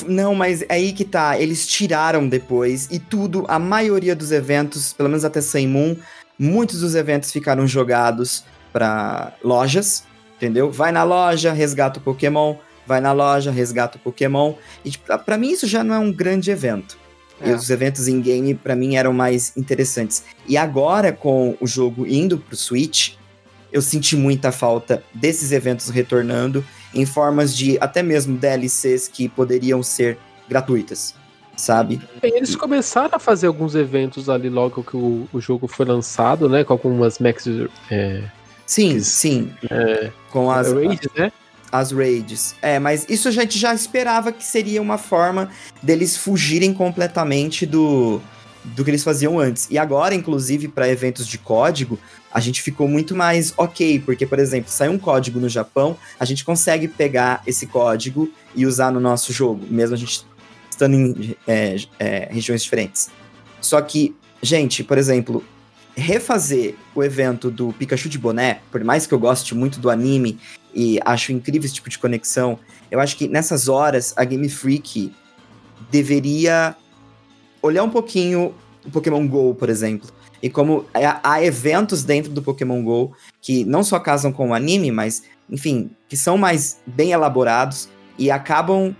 Não, 0.08 0.34
mas 0.34 0.64
é 0.64 0.68
aí 0.70 0.94
que 0.94 1.06
tá. 1.06 1.40
Eles 1.40 1.68
tiraram 1.68 2.28
depois 2.28 2.88
e 2.92 3.00
tudo, 3.00 3.46
a 3.48 3.58
maioria 3.58 4.16
dos 4.16 4.32
eventos, 4.32 4.94
pelo 4.94 5.10
menos 5.10 5.24
até 5.24 5.42
Sun 5.42 5.68
Moon, 5.68 5.96
muitos 6.38 6.82
dos 6.82 6.96
eventos 6.96 7.32
ficaram 7.32 7.68
jogados 7.68 8.44
pra 8.72 9.34
lojas, 9.44 10.04
entendeu? 10.38 10.72
Vai 10.72 10.92
na 10.92 11.04
loja, 11.04 11.52
resgata 11.54 12.00
o 12.00 12.02
Pokémon, 12.02 12.56
vai 12.86 13.00
na 13.02 13.12
loja, 13.12 13.52
resgata 13.52 13.98
o 13.98 14.02
Pokémon. 14.02 14.54
E 14.84 14.92
tipo, 14.92 15.06
pra- 15.06 15.18
pra 15.18 15.38
mim 15.38 15.52
isso 15.52 15.68
já 15.68 15.84
não 15.84 15.96
é 15.96 16.00
um 16.00 16.12
grande 16.12 16.52
evento. 16.52 16.98
E 17.44 17.50
É. 17.50 17.56
os 17.56 17.70
eventos 17.70 18.08
em 18.08 18.22
game 18.22 18.54
pra 18.54 18.76
mim 18.76 18.96
eram 18.96 19.12
mais 19.14 19.56
interessantes. 19.58 20.24
E 20.48 20.56
agora 20.58 21.12
com 21.12 21.58
o 21.60 21.68
jogo 21.68 22.06
indo 22.08 22.38
pro 22.38 22.56
Switch, 22.56 23.14
eu 23.72 23.82
senti 23.82 24.16
muita 24.16 24.52
falta 24.52 25.04
desses 25.14 25.52
eventos 25.52 25.90
retornando 25.90 26.64
em 26.94 27.06
formas 27.06 27.56
de 27.58 27.78
até 27.82 28.04
mesmo 28.04 28.38
DLCs 28.38 29.08
que 29.08 29.28
poderiam 29.28 29.82
ser 29.82 30.18
gratuitas, 30.48 31.16
sabe? 31.58 32.00
Eles 32.22 32.56
começaram 32.56 33.16
a 33.16 33.20
fazer 33.20 33.48
alguns 33.48 33.74
eventos 33.74 34.30
ali 34.30 34.48
logo 34.48 34.84
que 34.84 34.96
o, 34.96 35.28
o 35.34 35.42
jogo 35.42 35.68
foi 35.68 35.86
lançado, 35.88 36.48
né? 36.48 36.64
Com 36.64 36.74
algumas 36.74 37.18
max 37.18 37.48
é, 37.90 38.22
Sim, 38.66 39.00
sim. 39.02 39.52
é, 39.70 40.12
Com 40.32 40.50
as, 40.50 40.72
raids, 40.72 41.10
né? 41.16 41.32
as 41.72 41.92
raids. 41.92 42.56
É, 42.62 42.80
mas 42.80 43.06
isso 43.10 43.28
a 43.28 43.32
gente 43.32 43.58
já 43.58 43.74
esperava 43.74 44.32
que 44.32 44.44
seria 44.44 44.82
uma 44.82 44.98
forma 44.98 45.50
deles 45.82 46.16
fugirem 46.16 46.74
completamente 46.74 47.66
do, 47.66 48.22
do 48.64 48.84
que 48.84 48.92
eles 48.92 49.04
faziam 49.04 49.40
antes. 49.40 49.68
E 49.70 49.78
agora, 49.78 50.16
inclusive, 50.16 50.68
para 50.68 50.88
eventos 50.88 51.28
de 51.28 51.38
código, 51.38 52.00
a 52.32 52.40
gente 52.40 52.62
ficou 52.62 52.88
muito 52.88 53.16
mais 53.16 53.54
ok, 53.58 54.00
porque, 54.00 54.26
por 54.26 54.40
exemplo, 54.40 54.72
sai 54.72 54.90
um 54.90 54.98
código 54.98 55.40
no 55.40 55.50
Japão, 55.50 55.98
a 56.20 56.26
gente 56.26 56.44
consegue 56.44 56.88
pegar 56.88 57.44
esse 57.46 57.68
código 57.68 58.32
e 58.56 58.66
usar 58.66 58.92
no 58.92 59.00
nosso 59.00 59.32
jogo, 59.32 59.66
mesmo 59.70 59.96
a 59.96 59.98
gente 59.98 60.26
estando 60.70 60.96
em 60.96 61.36
é, 61.48 61.76
é, 62.00 62.30
regiões 62.32 62.64
diferentes. 62.64 63.10
Só 63.62 63.80
que, 63.82 64.16
gente, 64.42 64.84
por 64.84 64.98
exemplo, 64.98 65.44
refazer 65.96 66.76
o 66.96 67.04
evento 67.04 67.52
do 67.52 67.72
Pikachu 67.74 68.10
de 68.10 68.18
boné, 68.18 68.62
por 68.72 68.84
mais 68.84 69.06
que 69.06 69.14
eu 69.14 69.20
goste 69.20 69.54
muito 69.54 69.80
do 69.80 69.90
anime 69.90 70.40
e 70.74 71.00
acho 71.06 71.32
incrível 71.32 71.66
esse 71.66 71.76
tipo 71.76 71.90
de 71.90 72.00
conexão, 72.00 72.58
eu 72.90 73.00
acho 73.00 73.16
que 73.16 73.28
nessas 73.28 73.68
horas 73.68 74.14
a 74.18 74.24
Game 74.24 74.50
Freak 74.50 75.14
deveria 75.92 76.76
olhar 77.62 77.84
um 77.84 77.90
pouquinho 77.90 78.54
o 78.86 78.92
Pokémon 78.92 79.28
GO, 79.28 79.56
por 79.56 79.70
exemplo. 79.70 80.10
E 80.42 80.50
como 80.50 80.86
há 80.94 81.20
há 81.24 81.44
eventos 81.44 82.04
dentro 82.04 82.32
do 82.32 82.42
Pokémon 82.42 82.84
GO 82.84 83.16
que 83.40 83.64
não 83.64 83.84
só 83.84 84.00
casam 84.00 84.32
com 84.32 84.50
o 84.50 84.54
anime, 84.54 84.92
mas, 84.92 85.24
enfim, 85.50 85.92
que 86.08 86.18
são 86.18 86.38
mais 86.38 86.82
bem 86.86 87.12
elaborados 87.12 87.88
e 88.18 88.30
acabam, 88.30 88.96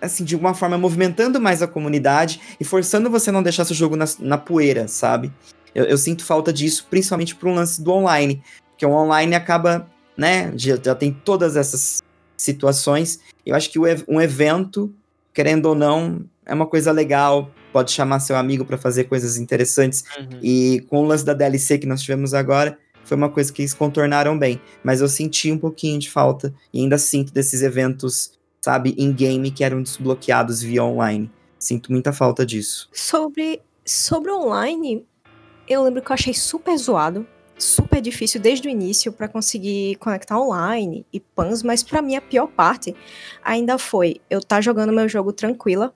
assim, 0.00 0.22
de 0.22 0.34
alguma 0.34 0.54
forma 0.54 0.78
movimentando 0.78 1.40
mais 1.40 1.62
a 1.62 1.66
comunidade 1.66 2.40
e 2.60 2.64
forçando 2.64 3.10
você 3.10 3.30
a 3.30 3.32
não 3.32 3.42
deixar 3.42 3.64
seu 3.64 3.74
jogo 3.74 3.96
na, 3.96 4.04
na 4.20 4.38
poeira, 4.38 4.86
sabe? 4.86 5.32
Eu, 5.74 5.84
eu 5.84 5.98
sinto 5.98 6.24
falta 6.24 6.52
disso, 6.52 6.86
principalmente 6.90 7.34
para 7.34 7.48
um 7.48 7.54
lance 7.54 7.82
do 7.82 7.92
online, 7.92 8.42
porque 8.70 8.86
o 8.86 8.90
online 8.90 9.34
acaba, 9.34 9.88
né, 10.16 10.52
já, 10.56 10.78
já 10.82 10.94
tem 10.94 11.12
todas 11.12 11.56
essas 11.56 12.02
situações. 12.36 13.20
Eu 13.44 13.54
acho 13.54 13.70
que 13.70 13.78
o 13.78 13.84
um 14.08 14.20
evento, 14.20 14.92
querendo 15.32 15.66
ou 15.66 15.74
não, 15.74 16.24
é 16.46 16.54
uma 16.54 16.66
coisa 16.66 16.90
legal, 16.90 17.50
pode 17.72 17.92
chamar 17.92 18.20
seu 18.20 18.36
amigo 18.36 18.64
para 18.64 18.78
fazer 18.78 19.04
coisas 19.04 19.36
interessantes. 19.36 20.04
E 20.42 20.84
com 20.88 21.02
o 21.02 21.06
lance 21.06 21.24
da 21.24 21.34
DLC 21.34 21.78
que 21.78 21.86
nós 21.86 22.02
tivemos 22.02 22.34
agora, 22.34 22.78
foi 23.04 23.16
uma 23.16 23.28
coisa 23.28 23.52
que 23.52 23.62
eles 23.62 23.74
contornaram 23.74 24.38
bem. 24.38 24.60
Mas 24.82 25.00
eu 25.00 25.08
senti 25.08 25.50
um 25.50 25.58
pouquinho 25.58 25.98
de 25.98 26.10
falta, 26.10 26.54
e 26.72 26.80
ainda 26.80 26.98
sinto 26.98 27.32
desses 27.32 27.62
eventos, 27.62 28.32
sabe, 28.60 28.94
in-game 28.96 29.50
que 29.50 29.64
eram 29.64 29.82
desbloqueados 29.82 30.62
via 30.62 30.84
online. 30.84 31.30
Sinto 31.58 31.92
muita 31.92 32.12
falta 32.12 32.44
disso. 32.46 32.88
Sobre, 32.92 33.60
sobre 33.84 34.30
online, 34.30 35.04
eu 35.70 35.84
lembro 35.84 36.02
que 36.02 36.10
eu 36.10 36.14
achei 36.14 36.34
super 36.34 36.76
zoado, 36.76 37.24
super 37.56 38.00
difícil 38.00 38.40
desde 38.40 38.66
o 38.66 38.70
início 38.70 39.12
para 39.12 39.28
conseguir 39.28 39.94
conectar 39.96 40.36
online 40.36 41.06
e 41.12 41.20
pans, 41.20 41.62
mas 41.62 41.80
para 41.80 42.02
mim 42.02 42.16
a 42.16 42.20
pior 42.20 42.48
parte 42.48 42.94
ainda 43.40 43.78
foi 43.78 44.20
eu 44.28 44.40
estar 44.40 44.60
jogando 44.60 44.92
meu 44.92 45.08
jogo 45.08 45.32
tranquila, 45.32 45.94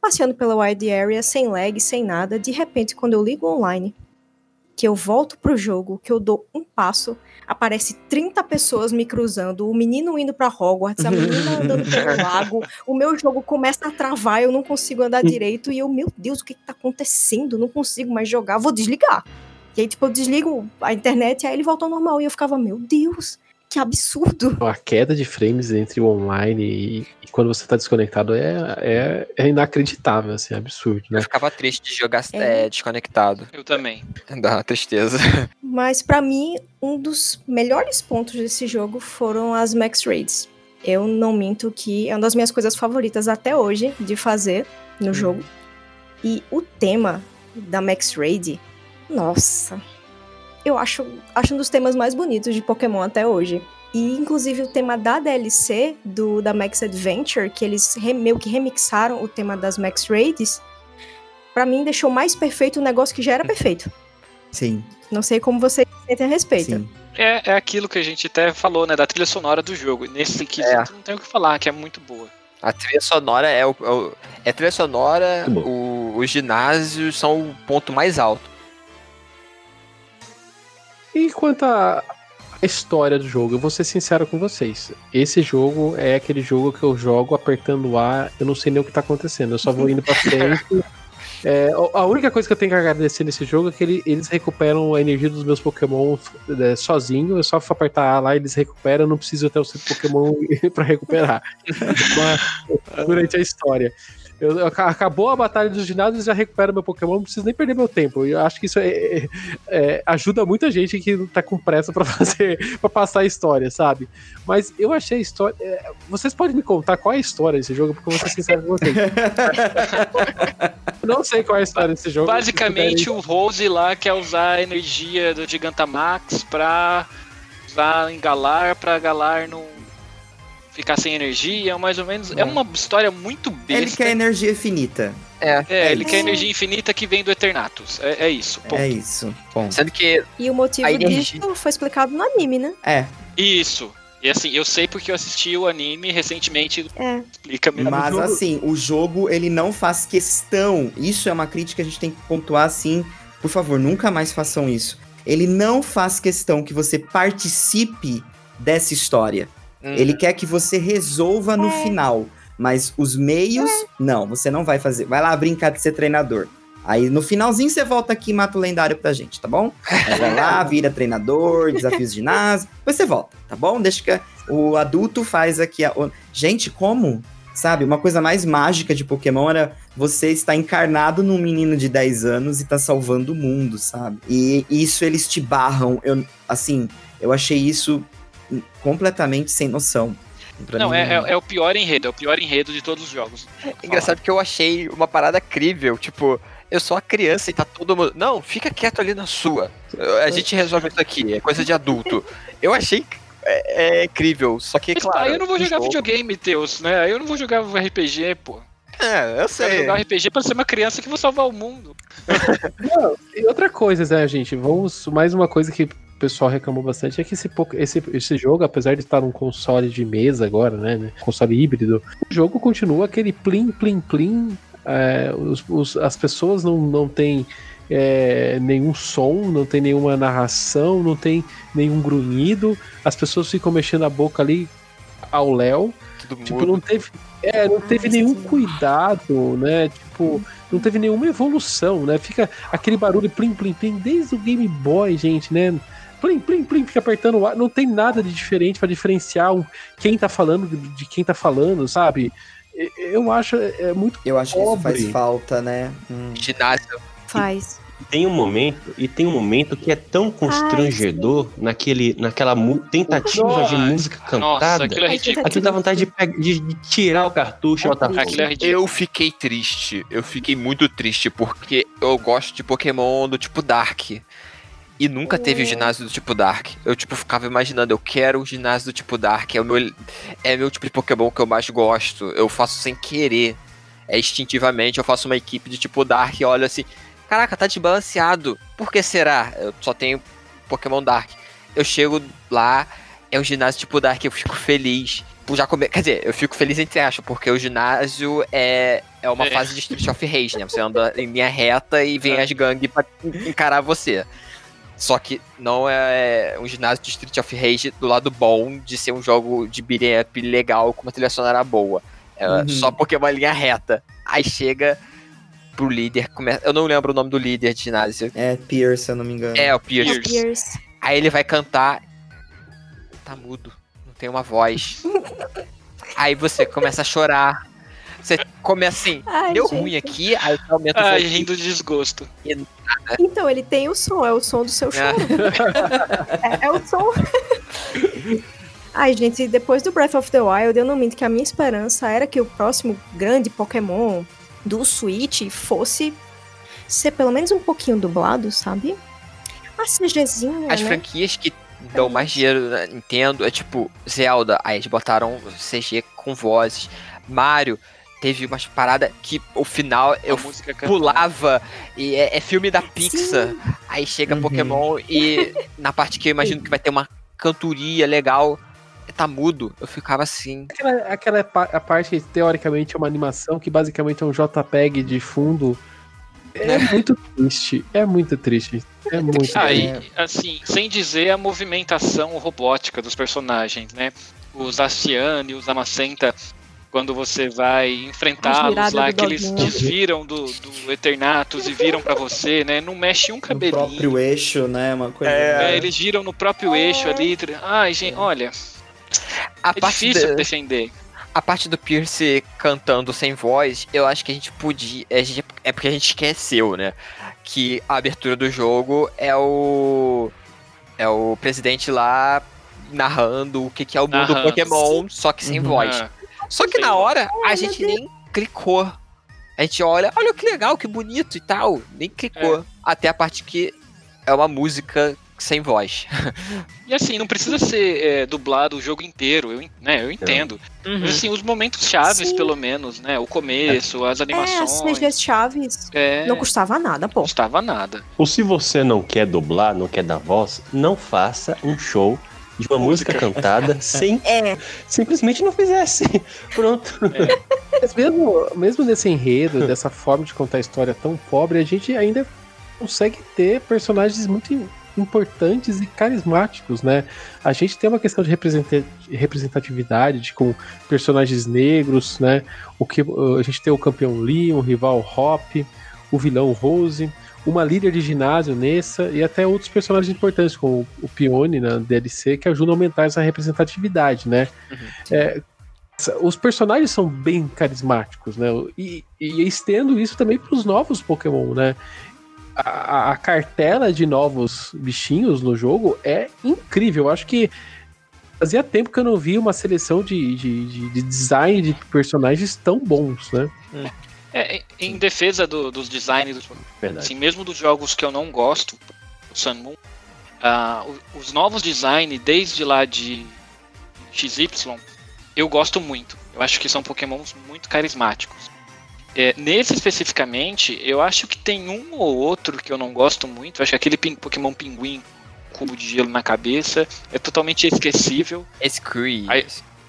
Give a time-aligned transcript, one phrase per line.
[0.00, 2.38] passeando pela wide area, sem lag, sem nada.
[2.38, 3.92] De repente, quando eu ligo online,
[4.76, 9.68] que eu volto pro jogo, que eu dou um passo, aparece 30 pessoas me cruzando,
[9.68, 13.90] o menino indo pra Hogwarts, a menina andando pelo lago, o meu jogo começa a
[13.90, 17.58] travar, eu não consigo andar direito e eu, meu Deus, o que, que tá acontecendo?
[17.58, 19.24] Não consigo mais jogar, vou desligar.
[19.76, 22.20] E aí, tipo, eu desligo a internet e aí ele volta ao normal.
[22.20, 23.38] E eu ficava, meu Deus,
[23.74, 24.56] que absurdo.
[24.60, 29.28] A queda de frames entre o online e, e quando você tá desconectado é, é,
[29.36, 31.18] é inacreditável, assim, é absurdo, né?
[31.18, 32.66] Eu ficava triste de jogar É.
[32.66, 33.48] é, desconectado.
[33.52, 34.04] Eu também.
[34.40, 35.18] Dá uma tristeza.
[35.60, 40.48] Mas pra mim, um dos melhores pontos desse jogo foram as max raids.
[40.84, 44.66] Eu não minto que é uma das minhas coisas favoritas até hoje de fazer
[45.00, 45.42] no jogo.
[46.22, 47.20] E o tema
[47.56, 48.60] da max raid,
[49.10, 49.82] nossa,
[50.64, 51.04] eu acho,
[51.34, 53.62] acho um dos temas mais bonitos de Pokémon até hoje.
[53.92, 58.48] E inclusive o tema da DLC do da Max Adventure, que eles re- meio que
[58.48, 60.60] remixaram o tema das max raids,
[61.52, 63.90] pra mim deixou mais perfeito um negócio que já era perfeito.
[64.50, 66.64] Sim, Não sei como vocês sentem a respeito.
[66.72, 66.88] sim.
[67.16, 68.96] É, é aquilo que a gente até falou, né?
[68.96, 70.06] Da trilha sonora do jogo.
[70.10, 72.26] Nesse quesito não tem o que falar, que é muito boa.
[72.60, 73.70] A trilha sonora é o.
[73.80, 74.12] É, o-
[74.44, 78.42] é trilha sonora, o- os ginásios são o ponto mais alto.
[81.14, 82.02] E quanto à
[82.62, 84.92] história do jogo, eu vou ser sincero com vocês.
[85.12, 88.84] Esse jogo é aquele jogo que eu jogo apertando A, eu não sei nem o
[88.84, 90.64] que tá acontecendo, eu só vou indo pra frente.
[91.46, 94.28] É, a única coisa que eu tenho que agradecer nesse jogo é que ele- eles
[94.28, 96.16] recuperam a energia dos meus Pokémon
[96.58, 97.36] é, sozinho.
[97.36, 99.04] Eu só apertar A lá, eles recuperam.
[99.04, 100.32] Eu não preciso ter o seu Pokémon
[100.74, 101.42] pra recuperar.
[102.16, 103.92] Mas, durante a história.
[104.46, 107.74] Eu- eu- acabou a batalha dos ginásios, já recupero meu Pokémon, não preciso nem perder
[107.74, 108.24] meu tempo.
[108.24, 109.28] Eu acho que isso é, é-
[109.68, 112.04] é, ajuda muita gente que tá com pressa pra
[112.44, 114.08] fazer, para passar a história, sabe?
[114.46, 115.54] Mas eu achei a história.
[115.60, 118.34] é, vocês podem me contar qual é a história desse jogo, porque eu vou ser
[118.34, 118.94] sincero com vocês.
[118.96, 118.96] Eu
[121.08, 122.26] não sei qual é a história desse jogo.
[122.26, 127.06] Basicamente, o Rose lá quer usar a energia do Gigantamax pra
[127.68, 129.64] usar em Galar, pra Galar não
[130.74, 132.30] ficar sem energia, mais ou menos.
[132.36, 133.96] É, uma história muito Ele besta.
[133.96, 135.14] quer energia infinita.
[135.40, 135.64] É.
[135.68, 136.10] É, ele isso.
[136.10, 138.00] quer energia infinita que vem do Eternatus.
[138.02, 138.60] É, é isso.
[138.60, 138.76] ponto.
[138.80, 139.34] É isso.
[139.54, 139.70] Bom.
[139.70, 142.72] Sendo que E o motivo energia- disso foi explicado no anime, né?
[142.84, 143.06] É,
[143.36, 143.90] Isso.
[144.22, 146.86] E assim, eu sei porque eu assisti o anime recentemente.
[146.96, 147.20] É.
[147.30, 147.90] Explica mesmo.
[147.90, 150.90] mas assim, o jogo ele não faz questão.
[150.96, 153.04] Isso é uma crítica que a gente tem que pontuar assim.
[153.42, 154.98] Por favor, nunca mais façam isso.
[155.26, 158.24] Ele não faz questão que você participe
[158.58, 159.46] dessa história.
[159.84, 161.82] Hum, Ele quer que você resolva no É.
[161.82, 162.26] final.
[162.56, 165.04] Mas os meios, não, você não vai fazer.
[165.06, 166.46] Vai lá brincar de ser treinador.
[166.84, 169.72] Aí no finalzinho você volta aqui e mata o lendário pra gente, tá bom?
[169.90, 172.68] Aí vai lá, vira treinador, desafios de ginásio.
[172.78, 173.80] Depois você volta, tá bom?
[173.80, 174.20] Deixa que
[174.52, 175.84] o adulto faz aqui.
[175.84, 175.92] A...
[176.32, 177.22] Gente, como?
[177.54, 182.24] Sabe, uma coisa mais mágica de Pokémon era você estar encarnado num menino de 10
[182.24, 184.18] anos e tá salvando o mundo, sabe?
[184.28, 186.00] E isso eles te barram.
[186.04, 186.88] Eu, assim,
[187.20, 188.04] eu achei isso
[188.82, 190.16] completamente sem noção.
[190.66, 193.02] Pra Não, mim, é, é- é o pior enredo, é o pior enredo de todos
[193.04, 193.46] os jogos.
[193.82, 196.40] engraçado que eu achei uma parada crível, tipo,
[196.70, 198.12] eu sou a criança e tá todo mundo.
[198.14, 199.70] Não, fica quieto ali na sua.
[200.24, 202.24] A gente resolve isso aqui, é coisa de adulto.
[202.62, 203.04] Eu achei
[203.46, 205.18] é, é incrível, só que, Mas, claro.
[205.26, 207.00] aí eu não vou jogar jogo- videogame, Teus, né?
[207.00, 208.60] Aí eu não vou jogar RPG, pô.
[209.00, 209.78] É, eu quero sei.
[209.80, 211.94] jogar RPG pra ser uma criança que vou salvar o mundo.
[213.34, 214.54] E outra coisa, né, gente?
[214.56, 215.06] Vamos.
[215.08, 215.88] Mais uma coisa que
[216.24, 220.04] pessoal reclamou bastante é que esse, esse, esse jogo, apesar de estar num console de
[220.04, 220.96] mesa agora, né?
[220.96, 224.56] né, Console híbrido, o jogo continua aquele plim, plim, plim.
[224.86, 227.46] é, os- os- as pessoas não, não têm
[227.90, 231.44] é, nenhum som, não tem nenhuma narração, não tem
[231.74, 232.76] nenhum grunhido.
[233.04, 234.66] As pessoas ficam mexendo a boca ali
[235.30, 235.92] ao léu.
[236.44, 237.10] Tipo, não teve,
[237.42, 239.90] é, não teve nenhum cuidado, né?
[239.90, 240.40] Tipo,
[240.72, 242.16] não teve nenhuma evolução, né?
[242.18, 245.74] Fica aquele barulho plim, plim, plim, desde o Game Boy, gente, né?
[246.24, 247.54] Plim, plim, plim, fica apertando o ar.
[247.54, 249.50] Não tem nada de diferente pra diferenciar
[249.98, 252.32] quem tá falando de quem tá falando, sabe?
[252.74, 254.18] E- Eu acho é muito.
[254.24, 255.12] Eu acho que isso faz Pobre.
[255.12, 255.92] falta, né?
[256.10, 256.32] Hum.
[256.34, 256.98] Ginásio.
[257.26, 257.78] Faz.
[258.10, 262.54] Tem um momento, e tem um momento que é tão constrangedor naquele, naquela
[262.90, 264.30] tentativa de Nossa, música Nossa,
[264.60, 264.84] cantada.
[264.84, 265.46] aquilo é Ai, ridículo.
[265.46, 268.56] Aquilo dá vontade de, pegar- de- de tirar o cartucho e é.
[268.60, 270.04] Eu fiquei triste.
[270.10, 274.00] Eu fiquei muito triste porque eu gosto de Pokémon do tipo Dark.
[275.04, 276.68] E nunca teve o ginásio do tipo Dark.
[276.82, 279.54] Eu, tipo, ficava imaginando, eu quero o ginásio do tipo Dark.
[279.54, 279.92] É o meu,
[280.42, 282.30] é meu tipo de Pokémon que eu mais gosto.
[282.30, 283.54] Eu faço sem querer.
[284.08, 286.86] É instintivamente, eu faço uma equipe de tipo Dark e olho assim,
[287.28, 288.58] caraca, tá desbalanceado.
[288.78, 289.52] Por que será?
[289.58, 290.22] Eu só tenho
[290.70, 291.28] Pokémon Dark.
[291.76, 292.86] Eu chego lá,
[293.30, 295.22] é um ginásio tipo Dark, eu fico feliz.
[295.52, 295.86] já come...
[295.88, 299.50] Quer dizer, eu fico feliz entre aspas, porque o ginásio é, é uma É.
[299.50, 300.64] fase de Street of Rage, né?
[300.66, 303.04] Você anda em linha reta e vem as gangues pra
[303.46, 304.24] encarar você.
[304.96, 309.12] Só que não é um ginásio de Street of Rage do lado bom de ser
[309.12, 312.00] um jogo de beat'em up legal com uma trilha sonora boa.
[312.36, 312.68] É Uhum.
[312.68, 314.02] só porque é uma linha reta.
[314.24, 314.98] Aí chega
[315.76, 316.60] pro líder, começa...
[316.64, 318.30] eu não lembro o nome do líder de ginásio.
[318.34, 319.56] É Pierce, se eu não me engano.
[319.56, 320.20] É, o Pierce.
[320.20, 320.30] Pierce.
[320.42, 320.78] Pierce.
[321.00, 322.00] Aí ele vai cantar.
[323.24, 323.72] Tá mudo.
[324.06, 325.02] Não tem uma voz.
[326.16, 327.66] Aí você começa a chorar.
[328.22, 329.22] Você começa assim.
[329.26, 329.80] Ai, Deu gente.
[329.80, 331.36] ruim aqui, aí você aumenta o Ai, volume.
[331.38, 332.26] rindo de desgosto.
[333.18, 335.16] Então, ele tem o som, é o som do seu choro.
[336.42, 337.12] É, é o som.
[338.94, 342.08] Ai, gente, depois do Breath of the Wild, eu não minto que a minha esperança
[342.08, 344.22] era que o próximo grande Pokémon
[344.64, 346.14] do Switch fosse
[346.86, 348.94] ser pelo menos um pouquinho dublado, sabe?
[349.76, 350.86] A CGzinha, As né?
[350.86, 351.52] franquias que
[351.92, 356.88] dão mais dinheiro na Nintendo é tipo Zelda, aí eles botaram CG com vozes.
[357.28, 357.78] Mario
[358.24, 360.38] teve umas paradas que o final eu
[360.86, 361.60] pulava
[361.94, 363.54] e é, é filme da Pixar.
[363.86, 364.40] Aí chega Uhum.
[364.40, 367.06] Pokémon e na parte que eu imagino que vai ter uma
[367.36, 368.58] cantoria legal,
[369.14, 369.74] tá mudo.
[369.78, 370.66] Eu ficava assim.
[370.70, 375.02] Aquela, aquela pa- a parte que teoricamente é uma animação, que basicamente é um JPEG
[375.02, 375.76] de fundo.
[376.54, 377.84] É muito triste.
[377.92, 378.82] É muito triste.
[379.12, 379.84] É muito Ah, triste.
[379.84, 384.14] e, assim, sem dizer a movimentação robótica dos personagens, né?
[384.54, 386.34] Os Astiane e os Amacenta,
[386.94, 392.62] quando você vai enfrentá-los lá, que eles desviram do, do Eternatus e viram pra você,
[392.62, 392.80] né?
[392.80, 393.72] Não mexe um No cabelinho.
[393.88, 394.94] próprio eixo, né?
[394.94, 395.32] Uma coisa.
[395.32, 396.78] É, eles giram no próprio É.
[396.82, 397.36] eixo ali.
[397.64, 398.52] Ai, gente, olha,
[399.60, 400.92] A é parte difícil da- defender.
[401.34, 405.04] A parte do Pierce cantando sem voz, eu acho que a gente podia.
[405.10, 406.92] a gente- é porque a gente esqueceu, né?
[407.42, 410.30] Que a abertura do jogo é o.
[410.96, 412.40] É o presidente lá
[412.92, 414.42] narrando o que, que é o mundo Narrando.
[414.44, 415.66] Pokémon, só que sem Uhum.
[415.66, 416.04] voz.
[416.54, 418.84] Só que na hora a gente nem clicou.
[419.58, 421.82] A gente olha, olha que legal, que bonito e tal.
[421.98, 422.64] Nem clicou.
[422.80, 423.74] Até a parte que
[424.24, 426.06] é uma música sem voz.
[426.86, 430.60] E assim, não precisa ser é, dublado o jogo inteiro, eu, né, eu entendo.
[430.84, 432.36] Mas assim, os momentos chaves, Sim.
[432.36, 433.18] pelo menos, né?
[433.18, 434.96] O começo, as É, as animações.
[434.98, 437.22] CGs chaves É, não custava nada, não pô.
[437.22, 438.04] custava nada.
[438.16, 442.16] Ou se você não quer dublar, não quer dar voz, não faça um show
[442.58, 444.56] de uma música, cantada sem É,
[444.86, 446.04] simplesmente não fizesse.
[446.54, 446.98] Pronto.
[447.80, 451.96] Mas mesmo, mesmo nesse enredo, dessa forma de contar a história tão pobre, a gente
[451.96, 452.26] ainda
[452.78, 457.04] consegue ter personagens muito im- importantes e carismáticos, né?
[457.42, 460.54] A gente tem uma questão de representa- representatividade, de com
[460.88, 462.42] personagens negros, né?
[462.78, 465.56] O que a gente tem o campeão Lee, um rival Hop,
[466.12, 467.10] o vilão Rose,
[467.46, 472.36] uma líder de ginásio Nessa e até outros personagens importantes, como o Pione na DLC,
[472.36, 474.48] que ajudam a aumentar essa representatividade, né?
[475.10, 475.42] É,
[476.20, 478.48] os personagens são bem carismáticos, né?
[478.76, 481.76] E, e estendo isso também para os novos Pokémon, né?
[482.56, 487.04] A, a- cartela de novos bichinhos no jogo é incrível.
[487.04, 487.50] Eu acho que
[488.38, 492.56] fazia tempo que eu não via uma seleção de, de, de- de design de personagens
[492.56, 493.48] tão bons, né?
[494.36, 496.48] É, em- defesa do- dos designs, dos,
[496.80, 497.04] Verdade.
[497.06, 498.76] assim, mesmo dos jogos que eu não gosto,
[499.30, 499.76] o Sun Moon,
[501.14, 503.24] o- os novos designs, desde lá de
[504.12, 504.48] XY,
[505.36, 506.18] eu gosto muito.
[506.34, 508.50] Eu acho que são pokémons muito carismáticos.
[509.16, 513.60] É, nesse especificamente, eu acho que tem um ou outro que eu não gosto muito.
[513.60, 515.00] Eu acho que aquele pin- Pokémon pinguim
[515.52, 518.44] com cubo de gelo na cabeça é totalmente esquecível.
[518.68, 519.26] Scree.